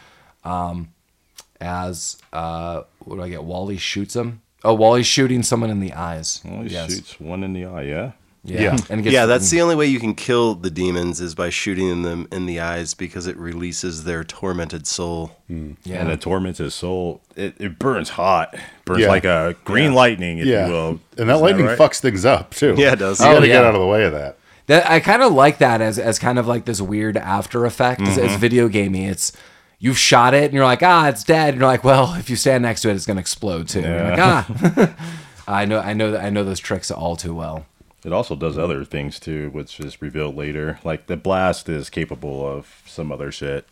as 1.60 2.18
uh 2.34 2.82
what 3.00 3.16
do 3.18 3.22
I 3.24 3.30
get? 3.30 3.44
Wally 3.44 3.78
shoots 3.78 4.16
him. 4.16 4.42
Oh, 4.64 4.74
Wally's 4.74 5.08
shooting 5.08 5.44
someone 5.44 5.70
in 5.70 5.80
the 5.80 5.94
eyes. 5.94 6.42
Wally 6.46 6.68
yes. 6.70 6.94
shoots 6.94 7.20
one 7.20 7.44
in 7.44 7.54
the 7.54 7.66
eye, 7.66 7.84
yeah. 7.84 8.12
Yeah. 8.44 8.62
Yeah. 8.62 8.78
And 8.90 9.04
gets, 9.04 9.14
yeah, 9.14 9.28
that's 9.28 9.52
the 9.52 9.62
only 9.62 9.76
way 9.76 9.86
you 9.86 10.00
can 10.00 10.16
kill 10.16 10.56
the 10.56 10.72
demons 10.72 11.22
is 11.22 11.36
by 11.36 11.50
shooting 11.52 12.02
them 12.02 12.28
in 12.32 12.48
the 12.48 12.60
eyes 12.60 12.96
because 12.96 13.28
it 13.28 13.38
releases 13.38 14.04
their 14.04 14.24
tormented 14.24 14.88
soul. 14.88 15.36
yeah. 15.48 16.02
And 16.02 16.10
it 16.10 16.22
torments 16.22 16.58
his 16.58 16.74
soul. 16.74 17.22
It, 17.36 17.54
it 17.60 17.78
burns 17.78 18.10
hot. 18.10 18.56
Burns 18.86 19.02
Yeah. 19.02 19.10
like 19.10 19.26
a 19.26 19.56
green 19.64 19.94
lightning, 19.94 20.40
if 20.40 20.48
Yeah. 20.48 20.66
you 20.68 20.72
will. 20.74 20.90
And 21.20 21.30
that 21.30 21.34
Isn't 21.36 21.42
lightning 21.42 21.66
right? 21.68 21.78
fucks 21.78 22.00
things 22.00 22.26
up 22.26 22.56
too. 22.56 22.74
Yeah, 22.78 22.94
it 22.94 23.00
does. 23.00 23.20
You 23.20 23.26
gotta 23.28 23.38
Oh, 23.38 23.42
get 23.46 23.64
out 23.64 23.76
of 23.76 23.82
the 23.82 23.88
way 23.88 24.06
of 24.06 24.14
that. 24.14 24.38
That 24.68 24.90
I 24.90 25.00
kind 25.00 25.22
of 25.24 25.34
like 25.34 25.58
that 25.60 25.82
as 25.82 25.98
as 26.00 26.20
kind 26.20 26.38
of 26.40 26.48
like 26.48 26.66
this 26.66 26.80
weird 26.82 27.18
after 27.18 27.66
effect. 27.66 28.02
It's, 28.02 28.12
Mm-hmm. 28.12 28.26
it's 28.26 28.36
video 28.36 28.68
gamey. 28.68 29.08
It's 29.08 29.32
you've 29.80 29.98
shot 29.98 30.34
it 30.34 30.46
and 30.46 30.54
you're 30.54 30.66
like, 30.66 30.84
ah, 30.84 31.08
it's 31.08 31.24
dead. 31.24 31.50
And 31.56 31.60
you're 31.62 31.68
like, 31.70 31.84
well, 31.84 32.14
if 32.16 32.30
you 32.30 32.36
stand 32.36 32.62
next 32.62 32.82
to 32.82 32.90
it, 32.90 32.96
it's 32.96 33.06
gonna 33.06 33.20
explode 33.20 33.68
too. 33.68 33.82
You're 33.82 34.12
like, 34.12 34.20
ah. 34.20 34.96
I 35.48 35.66
know, 35.66 35.80
I 35.80 35.94
know, 35.94 36.16
I 36.16 36.30
know 36.30 36.44
those 36.44 36.60
tricks 36.60 36.92
all 36.92 37.16
too 37.16 37.34
well. 37.34 37.66
It 38.06 38.14
also 38.14 38.36
does 38.36 38.58
other 38.58 38.84
things 38.86 39.20
too, 39.20 39.50
which 39.52 39.80
is 39.80 40.02
revealed 40.02 40.36
later. 40.36 40.80
Like 40.84 41.08
the 41.08 41.18
blast 41.18 41.68
is 41.70 41.90
capable 41.90 42.48
of 42.48 42.82
some 42.86 43.12
other 43.12 43.32
shit. 43.32 43.68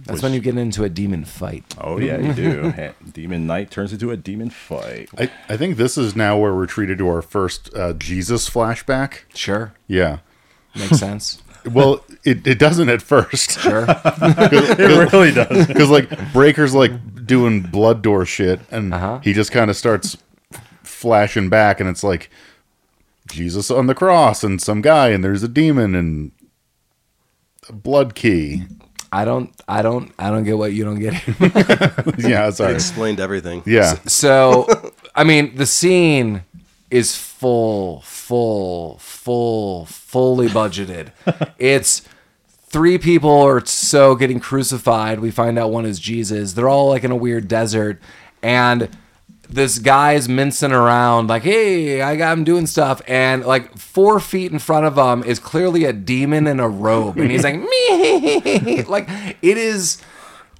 That's 0.00 0.16
which- 0.16 0.22
when 0.22 0.32
you 0.34 0.40
get 0.40 0.56
into 0.58 0.84
a 0.84 0.88
demon 0.88 1.24
fight. 1.24 1.64
Oh 1.80 1.98
yeah, 1.98 2.18
you 2.18 2.32
do. 2.34 2.72
Demon 3.12 3.46
Knight 3.46 3.70
turns 3.70 3.92
into 3.92 4.10
a 4.10 4.16
demon 4.16 4.50
fight. 4.50 5.08
I, 5.18 5.30
I 5.48 5.56
think 5.56 5.76
this 5.76 5.96
is 5.98 6.14
now 6.14 6.36
where 6.38 6.54
we're 6.54 6.66
treated 6.66 6.98
to 6.98 7.08
our 7.08 7.22
first 7.22 7.74
uh, 7.74 7.94
Jesus 7.94 8.48
flashback. 8.50 9.20
Sure, 9.34 9.72
Yeah. 9.88 10.18
Makes 10.76 10.98
sense. 10.98 11.40
Well, 11.72 12.04
it, 12.24 12.46
it 12.46 12.58
doesn't 12.58 12.90
at 12.90 13.00
first. 13.00 13.52
Sure. 13.60 13.86
It 13.88 15.10
really 15.12 15.32
does. 15.32 15.66
Because, 15.66 15.88
like, 15.88 16.10
Brayker's, 16.34 16.74
like, 16.74 16.92
doing 17.26 17.62
blood 17.62 18.02
door 18.02 18.26
shit, 18.26 18.60
and 18.70 18.92
Uh-huh. 18.92 19.20
he 19.24 19.32
just 19.32 19.50
kind 19.50 19.70
of 19.70 19.76
starts 19.76 20.18
flashing 20.82 21.48
back, 21.48 21.80
and 21.80 21.88
it's 21.88 22.04
like 22.04 22.28
Jesus 23.30 23.70
on 23.70 23.86
the 23.86 23.94
cross, 23.94 24.44
and 24.44 24.60
some 24.60 24.82
guy, 24.82 25.08
and 25.08 25.24
there's 25.24 25.42
a 25.42 25.48
demon, 25.48 25.94
and 25.94 26.32
a 27.70 27.72
blood 27.72 28.14
key. 28.14 28.64
I 29.10 29.24
don't, 29.24 29.50
I 29.66 29.80
don't, 29.80 30.12
I 30.18 30.28
don't 30.28 30.44
get 30.44 30.58
what 30.58 30.74
you 30.74 30.84
don't 30.84 30.98
get. 31.00 31.14
yeah, 32.18 32.48
It 32.48 32.52
sorry. 32.56 32.74
explained 32.74 33.20
everything. 33.20 33.62
Yeah. 33.64 33.94
So, 34.04 34.66
I 35.14 35.24
mean, 35.24 35.56
the 35.56 35.64
scene 35.64 36.42
is 36.94 37.16
full, 37.16 38.02
full, 38.02 38.98
full, 38.98 39.84
fully 39.86 40.46
budgeted. 40.46 41.10
It's 41.58 42.02
three 42.68 42.98
people 42.98 43.30
or 43.30 43.64
so 43.66 44.14
getting 44.14 44.38
crucified. 44.38 45.18
We 45.18 45.32
find 45.32 45.58
out 45.58 45.72
one 45.72 45.86
is 45.86 45.98
Jesus. 45.98 46.52
They're 46.52 46.68
all 46.68 46.90
like 46.90 47.02
in 47.02 47.10
a 47.10 47.16
weird 47.16 47.48
desert, 47.48 48.00
and 48.42 48.88
this 49.48 49.80
guy's 49.80 50.28
mincing 50.28 50.70
around 50.70 51.28
like, 51.28 51.42
"Hey, 51.42 52.00
I 52.00 52.14
got 52.14 52.38
him 52.38 52.44
doing 52.44 52.66
stuff," 52.66 53.02
and 53.08 53.44
like 53.44 53.76
four 53.76 54.20
feet 54.20 54.52
in 54.52 54.60
front 54.60 54.86
of 54.86 54.96
him 54.96 55.28
is 55.28 55.40
clearly 55.40 55.84
a 55.84 55.92
demon 55.92 56.46
in 56.46 56.60
a 56.60 56.68
robe, 56.68 57.18
and 57.18 57.28
he's 57.28 57.42
like, 57.42 57.58
"Me," 57.72 58.82
like 58.88 59.08
it 59.42 59.58
is 59.58 60.00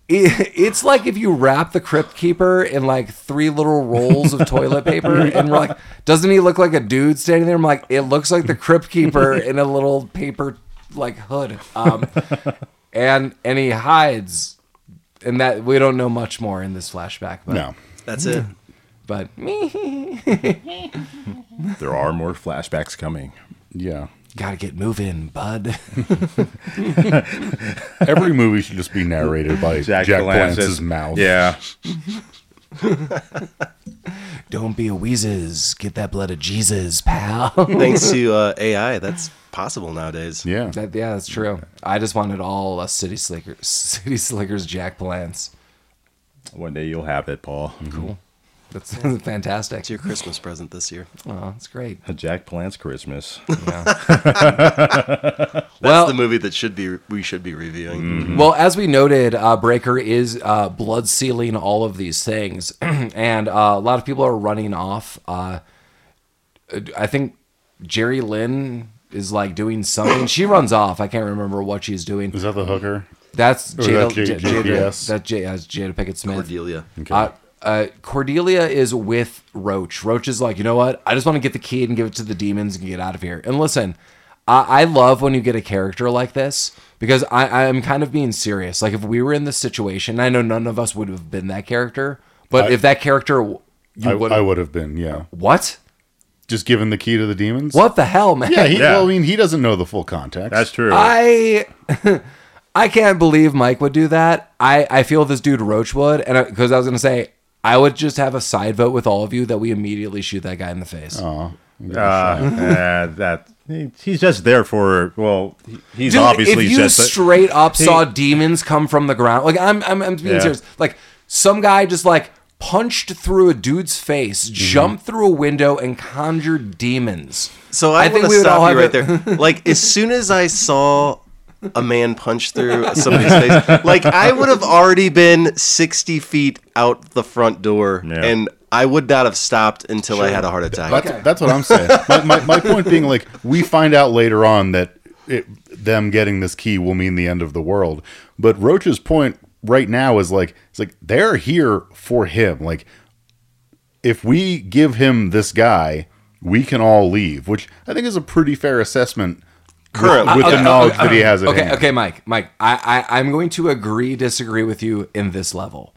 it, 0.09 0.53
it's 0.55 0.85
like 0.85 1.07
if 1.07 1.17
you 1.17 1.33
wrap 1.33 1.73
the 1.73 1.81
crypt 1.81 2.15
keeper 2.17 2.63
in 2.63 2.85
like 2.85 3.11
three 3.11 3.49
little 3.51 3.83
rolls 3.85 4.33
of 4.35 4.47
toilet 4.47 4.85
paper 4.93 5.17
and 5.19 5.51
we're 5.51 5.59
like 5.59 5.79
doesn't 6.05 6.31
he 6.31 6.41
look 6.41 6.59
like 6.59 6.75
a 6.75 6.81
dude 6.81 7.19
standing 7.19 7.47
there 7.47 7.57
i'm 7.57 7.63
like 7.63 7.85
it 7.89 8.03
looks 8.03 8.31
like 8.31 8.47
the 8.47 8.55
crypt 8.55 8.91
keeper 8.91 9.33
in 9.51 9.59
a 9.59 9.65
little 9.65 10.07
paper 10.09 10.57
like 10.95 11.17
hood 11.17 11.59
um 11.75 12.07
and 12.93 13.35
and 13.45 13.59
he 13.59 13.71
hides 13.71 14.59
and 15.25 15.41
that 15.41 15.65
we 15.65 15.79
don't 15.79 15.97
know 15.97 16.09
much 16.11 16.41
more 16.41 16.63
in 16.63 16.75
this 16.75 16.91
flashback 16.93 17.41
but 17.47 17.55
No. 17.55 17.75
That's 18.05 18.27
it. 18.27 18.45
but 19.07 19.29
There 21.79 21.95
are 21.97 22.13
more 22.13 22.33
flashbacks 22.35 22.97
coming. 22.99 23.33
Yeah. 23.73 24.09
Gotta 24.37 24.57
get 24.57 24.75
moving 24.75 25.29
bud 25.29 25.69
Every 28.07 28.33
movie 28.33 28.63
should 28.63 28.77
just 28.77 28.93
be 28.93 29.05
narrated 29.05 29.61
by 29.61 29.81
Jack, 29.83 30.07
Palance's- 30.07 30.57
Palance's 30.57 30.81
mouth. 30.81 31.19
Yeah. 31.19 31.57
don't 34.51 34.77
be 34.77 34.89
a 34.89 34.95
wheezes 34.95 35.75
get 35.75 35.95
that 35.95 36.11
blood 36.11 36.31
of 36.31 36.39
jesus 36.41 37.01
pal 37.01 37.51
Thanks 37.55 38.11
to 38.11 38.33
uh, 38.33 38.55
AI, 38.59 38.99
that's 38.99 39.31
possible 39.53 39.93
nowadays. 39.93 40.45
Yeah. 40.45 40.67
That, 40.71 40.93
yeah, 40.95 41.13
that's 41.13 41.29
true. 41.29 41.61
I 41.85 42.01
just 42.01 42.17
wanted 42.17 42.41
all 42.41 42.81
uh, 42.81 42.89
City 42.89 43.17
Slickers, 43.17 43.67
City 43.67 44.17
Slickers 44.17 44.67
Jack 44.67 44.99
Palance. 44.99 45.51
One 46.53 46.75
day 46.75 46.87
you'll 46.87 47.05
have 47.05 47.29
it, 47.29 47.41
Paul. 47.43 47.73
Cool. 47.91 48.19
That's 48.75 48.95
fantastic. 49.23 49.79
It's 49.79 49.89
your 49.91 49.99
Christmas 50.01 50.39
present 50.39 50.73
this 50.73 50.93
year. 50.93 51.07
Oh, 51.27 51.53
that's 51.53 51.69
great. 51.69 52.05
Jack 52.17 52.45
Palance's 52.45 52.77
Christmas. 52.77 53.41
That's 53.49 54.09
Well- 55.81 56.07
the 56.07 56.15
movie 56.15 56.39
that 56.39 56.55
should 56.55 56.75
be 56.75 56.99
we 57.09 57.23
should 57.23 57.43
be 57.43 57.55
reviewing. 57.55 58.01
Mm-hmm. 58.03 58.37
Well, 58.37 58.55
as 58.55 58.77
we 58.77 58.87
noted, 58.87 59.35
uh, 59.35 59.59
Brayker 59.61 60.03
is 60.03 60.41
uh, 60.45 60.69
blood 60.69 61.09
sealing 61.09 61.57
all 61.57 61.85
of 61.85 61.97
these 61.97 62.23
things, 62.25 62.73
and 62.81 63.49
uh, 63.49 63.75
a 63.77 63.81
lot 63.81 63.99
of 63.99 64.05
people 64.05 64.25
are 64.25 64.37
running 64.37 64.75
off. 64.75 65.19
Uh, 65.27 65.61
I 66.97 67.07
think 67.07 67.37
Jeryline 67.83 68.87
is 69.13 69.33
like 69.33 69.55
doing 69.55 69.83
something. 69.85 70.27
she 70.27 70.45
runs 70.47 70.73
off. 70.73 71.01
I 71.01 71.09
can't 71.09 71.27
remember 71.27 71.63
what 71.63 71.85
she's 71.85 72.05
doing. 72.05 72.33
Is 72.33 72.43
that 72.43 72.55
the 72.55 72.65
hooker? 72.65 73.07
That's 73.35 73.75
Or 73.75 73.79
Jada, 73.83 74.09
that 74.09 74.15
J- 74.15 74.25
J- 74.27 74.35
Jada, 74.37 74.63
JPS? 74.65 75.07
that's 75.09 75.29
J, 75.29 75.41
that's 75.43 75.67
Jada 75.67 75.93
Pinkett 75.93 76.17
Smith. 76.17 76.37
Cordelia. 76.37 76.85
Uh, 77.11 77.31
uh, 77.65 77.87
Cordelia 78.03 78.67
is 78.69 78.95
with 78.95 79.43
Roach. 79.55 80.05
Roach 80.05 80.29
is 80.29 80.41
like, 80.41 80.59
you 80.59 80.65
know 80.65 80.77
what? 80.77 81.03
I 81.07 81.15
just 81.15 81.27
want 81.27 81.37
to 81.37 81.41
get 81.41 81.53
the 81.53 81.59
key 81.59 81.85
and 81.85 81.97
give 81.97 82.07
it 82.07 82.15
to 82.15 82.23
the 82.23 82.35
demons 82.35 82.77
and 82.77 82.87
get 82.87 83.01
out 83.01 83.15
of 83.15 83.23
here. 83.23 83.41
And 83.45 83.59
listen, 83.59 83.97
I, 84.47 84.83
I 84.83 84.85
love 84.85 85.23
when 85.23 85.35
you 85.35 85.41
get 85.41 85.57
a 85.57 85.61
character 85.63 86.11
like 86.11 86.33
this 86.35 86.73
because 86.99 87.25
I, 87.31 87.67
I'm 87.67 87.83
kind 87.83 88.03
of 88.03 88.13
being 88.13 88.33
serious. 88.33 88.83
Like 88.83 88.93
if 88.93 89.03
we 89.05 89.21
were 89.23 89.33
in 89.33 89.45
this 89.45 89.57
situation, 89.57 90.21
I 90.21 90.29
know 90.29 90.43
none 90.43 90.67
of 90.67 90.79
us 90.79 90.95
would 90.95 91.09
have 91.09 91.31
been 91.31 91.47
that 91.49 91.67
character, 91.67 92.21
but 92.51 92.67
I- 92.67 92.71
if 92.73 92.83
that 92.83 93.01
character, 93.01 93.41
you 93.43 93.61
I, 94.11 94.15
would. 94.15 94.33
I 94.33 94.41
would 94.41 94.59
have 94.59 94.71
been, 94.73 94.97
yeah. 94.97 95.25
what? 95.31 95.79
Just 96.47 96.67
given 96.67 96.91
the 96.91 96.99
key 96.99 97.17
to 97.17 97.25
the 97.25 97.35
demons. 97.35 97.75
What 97.75 97.97
the 97.97 98.05
hell, 98.05 98.37
man? 98.37 98.53
Yeah, 98.53 98.67
he, 98.67 98.79
Yeah. 98.79 98.93
well, 98.97 99.05
I 99.05 99.09
mean, 99.09 99.23
he 99.23 99.35
doesn't 99.35 99.63
know 99.63 99.77
the 99.77 99.87
full 99.87 100.05
context. 100.05 100.51
That's 100.51 100.71
true. 100.71 100.91
I 100.93 101.67
I 102.75 102.89
can't 102.89 103.19
believe 103.19 103.55
Mike 103.55 103.81
would 103.81 103.93
do 103.95 104.09
that. 104.09 104.53
I 104.61 104.87
I 104.91 105.03
feel 105.05 105.25
this 105.25 105.41
dude 105.41 105.61
Roach 105.63 105.95
would, 105.95 106.21
and 106.23 106.47
because 106.47 106.71
I, 106.73 106.77
was 106.77 106.87
gonna 106.87 106.99
say 106.99 107.31
I 107.65 107.77
would 107.79 107.97
just 107.97 108.19
have 108.19 108.35
a 108.35 108.41
side 108.41 108.77
vote 108.77 108.93
with 108.93 109.07
all 109.07 109.25
of 109.25 109.33
you 109.33 109.47
that 109.47 109.59
we 109.59 109.71
immediately 109.71 110.21
shoot 110.23 110.43
that 110.43 110.59
guy 110.59 110.71
in 110.71 110.81
the 110.81 110.87
face. 110.87 111.19
uh, 111.21 111.51
uh, 111.97 113.07
that 113.07 113.49
he- 113.67 113.91
he's 114.03 114.21
just 114.21 114.45
there 114.45 114.65
for. 114.65 115.13
Well, 115.17 115.57
he- 115.67 115.79
he's 115.97 116.13
Dude, 116.13 116.23
obviously 116.23 116.67
if 116.67 116.71
you 116.71 116.77
just. 116.77 116.99
straight 116.99 117.51
up 117.51 117.77
he- 117.77 117.85
saw 117.85 118.05
demons 118.05 118.63
come 118.63 118.87
from 118.87 119.07
the 119.07 119.15
ground, 119.15 119.45
like 119.45 119.59
I'm, 119.59 119.83
I'm, 119.85 120.03
I'm 120.03 120.17
being 120.17 120.35
Yeah. 120.37 120.41
serious. 120.41 120.63
Like 120.79 120.97
some 121.27 121.61
guy 121.61 121.87
just 121.87 122.05
like 122.05 122.31
punched 122.59 123.13
through 123.15 123.51
a 123.51 123.55
dude's 123.55 123.99
face, 123.99 124.45
Mm-hmm. 124.45 124.55
jumped 124.55 125.05
through 125.07 125.27
a 125.27 125.31
window, 125.31 125.77
and 125.77 125.97
conjured 125.99 126.77
demons. 126.79 127.51
So 127.71 127.93
I, 127.95 128.05
I 128.05 128.09
think 128.11 128.25
we 128.29 128.35
to 128.37 128.39
would 128.43 128.47
all 128.47 128.71
you 128.71 128.77
have 128.79 128.93
right 128.95 129.25
there. 129.27 129.37
Like 129.39 129.67
as 129.69 129.81
soon 129.81 130.11
as 130.11 130.31
I 130.31 130.47
saw 130.47 131.19
a 131.75 131.83
man 131.83 132.15
punch 132.15 132.53
through 132.53 132.85
somebody's 132.95 133.33
face, 133.33 133.85
like 133.85 134.05
I 134.07 134.33
would 134.33 134.49
have 134.49 134.63
already 134.63 135.09
been 135.09 135.57
sixty 135.57 136.19
feet 136.21 136.59
out 136.77 137.11
the 137.11 137.23
front 137.25 137.63
door, 137.63 138.03
Yeah. 138.07 138.25
and 138.25 138.49
I 138.73 138.87
would 138.87 139.09
not 139.09 139.25
have 139.27 139.37
stopped 139.37 139.85
until 139.89 140.21
I 140.21 140.31
had 140.31 140.45
a 140.45 140.51
heart 140.51 140.65
attack. 140.65 140.91
That's, 140.91 141.07
Okay. 141.11 141.21
that's 141.23 141.41
what 141.41 141.51
I'm 141.51 141.63
saying. 141.63 141.89
my, 142.09 142.25
my, 142.25 142.41
my 142.45 142.61
point 142.61 142.89
being, 142.91 143.05
like, 143.05 143.27
we 143.45 143.63
find 143.63 143.95
out 143.95 144.11
later 144.11 144.45
on 144.45 144.73
that 144.73 144.95
it, 145.29 145.47
them 145.71 146.11
getting 146.11 146.41
this 146.41 146.57
key 146.57 146.77
will 146.79 146.95
mean 146.95 147.15
the 147.15 147.29
end 147.29 147.41
of 147.41 147.53
the 147.53 147.63
world. 147.63 148.03
But 148.37 148.61
Roach's 148.61 148.99
point 148.99 149.39
right 149.63 149.89
now 149.89 150.19
is 150.19 150.33
like, 150.33 150.57
it's 150.71 150.81
like 150.81 150.97
they're 151.01 151.37
here 151.37 151.85
for 151.93 152.27
him. 152.27 152.59
Like, 152.59 152.85
if 154.03 154.25
we 154.25 154.59
give 154.59 154.97
him 154.97 155.31
this 155.31 155.53
guy, 155.53 156.09
we 156.43 156.65
can 156.65 156.81
all 156.81 157.09
leave, 157.11 157.47
which 157.49 157.69
I 157.87 157.95
think 157.95 158.07
is 158.07 158.17
a 158.17 158.21
pretty 158.21 158.55
fair 158.57 158.81
assessment. 158.81 159.41
With- 159.95 160.03
Currently, 160.03 160.37
with, 160.37 160.47
Okay, 160.47 160.57
the 160.57 160.63
knowledge 160.63 160.93
okay, 160.95 161.03
that 161.05 161.13
he 161.13 161.19
has 161.21 161.43
at 161.43 161.49
Okay, 161.51 161.63
hand. 161.63 161.73
okay, 161.77 161.91
Mike, 161.91 162.27
Mike, 162.27 162.51
I, 162.61 163.05
I, 163.09 163.19
I'm 163.21 163.31
going 163.31 163.49
to 163.51 163.69
agree, 163.71 164.17
disagree 164.17 164.63
with 164.63 164.83
you 164.83 165.09
in 165.15 165.31
this 165.31 165.55
level. 165.55 165.93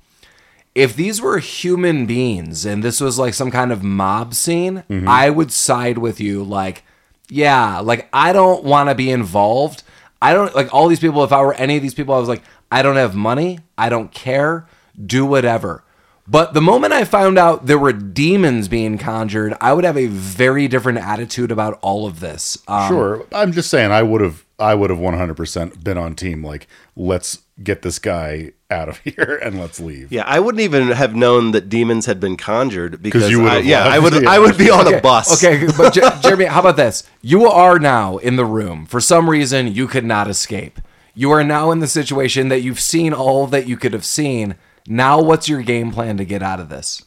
If 0.75 0.95
these 0.95 1.19
were 1.19 1.39
human 1.39 2.05
beings 2.05 2.63
and 2.65 2.83
this 2.83 3.01
was 3.01 3.17
like 3.17 3.33
some 3.33 3.49
kind 3.49 3.71
of 3.71 3.83
mob 3.83 4.33
scene, 4.35 4.83
Mm-hmm. 4.89 5.07
I 5.09 5.29
would 5.31 5.51
side 5.51 5.97
with 5.97 6.19
you. 6.19 6.43
Like, 6.43 6.83
yeah, 7.29 7.79
like 7.79 8.07
I 8.13 8.31
don't 8.31 8.63
want 8.63 8.89
to 8.89 8.95
be 8.95 9.09
involved. 9.09 9.81
I 10.21 10.33
don't 10.33 10.55
like 10.55 10.71
all 10.73 10.87
these 10.87 10.99
people. 10.99 11.23
If 11.23 11.31
I 11.31 11.41
were 11.41 11.55
any 11.55 11.75
of 11.77 11.81
these 11.81 11.93
people, 11.95 12.13
I 12.13 12.19
was 12.19 12.29
like, 12.29 12.43
I 12.71 12.81
don't 12.83 12.95
have 12.95 13.15
money. 13.15 13.59
I 13.77 13.89
don't 13.89 14.11
care. 14.11 14.67
Do 15.03 15.25
whatever. 15.25 15.83
But 16.29 16.53
the 16.53 16.61
moment 16.61 16.91
I 16.91 17.05
found 17.05 17.37
out 17.37 17.67
there 17.67 17.79
were 17.79 17.93
demons 17.93 18.67
being 18.67 18.97
conjured, 18.97 19.53
I 19.61 19.71
would 19.71 19.85
have 19.85 19.97
a 19.97 20.07
very 20.07 20.67
different 20.67 20.99
attitude 20.99 21.51
about 21.51 21.79
all 21.81 22.05
of 22.05 22.19
this. 22.19 22.57
Um, 22.67 22.87
Sure, 22.89 23.25
I'm 23.31 23.53
just 23.53 23.69
saying 23.69 23.91
I 23.91 24.03
would 24.03 24.19
have 24.21 24.45
I 24.59 24.73
would 24.73 24.89
have 24.89 24.99
100% 24.99 25.83
been 25.83 25.97
on 25.97 26.15
team 26.15 26.43
like 26.43 26.67
let's 26.95 27.39
get 27.63 27.81
this 27.83 27.99
guy 27.99 28.51
out 28.69 28.89
of 28.89 28.97
here 29.05 29.39
and 29.41 29.59
let's 29.59 29.79
leave. 29.79 30.11
Yeah, 30.11 30.23
I 30.25 30.39
wouldn't 30.39 30.61
even 30.61 30.89
have 30.89 31.15
known 31.15 31.51
that 31.51 31.69
demons 31.69 32.07
had 32.07 32.19
been 32.19 32.35
conjured 32.35 33.01
because 33.01 33.29
you 33.29 33.43
would 33.43 33.51
I, 33.51 33.57
yeah. 33.59 33.85
I 33.85 33.99
would 33.99 34.13
Yeah. 34.23 34.29
I 34.29 34.39
would 34.39 34.57
be 34.57 34.69
on 34.69 34.85
okay, 34.87 34.97
a 34.97 35.01
bus. 35.01 35.41
Okay, 35.43 35.67
but 35.77 35.93
Jer- 35.93 36.11
Jeremy, 36.21 36.45
how 36.45 36.59
about 36.59 36.75
this? 36.75 37.03
You 37.21 37.45
are 37.47 37.79
now 37.79 38.17
in 38.17 38.35
the 38.35 38.45
room. 38.45 38.85
For 38.85 38.99
some 38.99 39.29
reason, 39.29 39.73
you 39.73 39.87
could 39.87 40.05
not 40.05 40.27
escape. 40.27 40.81
You 41.13 41.31
are 41.31 41.43
now 41.43 41.71
in 41.71 41.79
the 41.79 41.87
situation 41.87 42.49
that 42.49 42.61
you've 42.61 42.79
seen 42.79 43.13
all 43.13 43.47
that 43.47 43.67
you 43.67 43.77
could 43.77 43.93
have 43.93 44.05
seen. 44.05 44.55
Now, 44.87 45.21
what's 45.21 45.47
your 45.49 45.61
game 45.61 45.91
plan 45.91 46.17
to 46.17 46.25
get 46.25 46.41
out 46.41 46.59
of 46.59 46.69
this? 46.69 47.03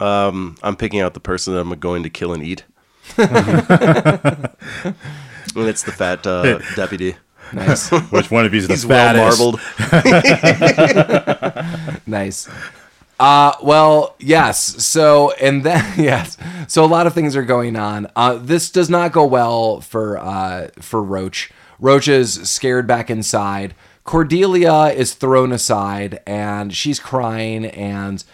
Um, 0.00 0.56
I'm 0.62 0.76
picking 0.76 1.00
out 1.00 1.14
the 1.14 1.20
person 1.20 1.54
that 1.54 1.60
I'm 1.60 1.70
going 1.78 2.02
to 2.02 2.10
kill 2.10 2.32
and 2.32 2.42
eat. 2.42 2.64
and 3.18 3.28
it's 5.56 5.82
the 5.82 5.92
fat 5.92 6.26
uh, 6.26 6.58
deputy. 6.74 7.16
Nice, 7.52 7.90
Which 8.10 8.30
one 8.30 8.46
of 8.46 8.54
you's 8.54 8.68
the 8.68 8.74
He's 8.74 8.86
well 8.86 9.14
fattest? 9.14 9.38
marbled. 9.38 9.60
nice. 12.06 12.48
Uh, 13.18 13.52
well, 13.62 14.14
yes. 14.18 14.82
So, 14.84 15.32
and 15.32 15.64
then, 15.64 15.84
yes. 15.98 16.38
So 16.68 16.84
a 16.84 16.86
lot 16.86 17.06
of 17.06 17.12
things 17.12 17.36
are 17.36 17.42
going 17.42 17.76
on. 17.76 18.06
Uh, 18.16 18.34
this 18.34 18.70
does 18.70 18.88
not 18.88 19.12
go 19.12 19.26
well 19.26 19.80
for, 19.80 20.18
uh, 20.18 20.68
for 20.80 21.02
Roach. 21.02 21.50
Roach 21.78 22.08
is 22.08 22.48
scared 22.48 22.86
back 22.86 23.10
inside. 23.10 23.74
Cordelia 24.04 24.86
is 24.86 25.14
thrown 25.14 25.52
aside 25.52 26.20
and 26.26 26.74
she's 26.74 26.98
crying 26.98 27.66
and, 27.66 28.24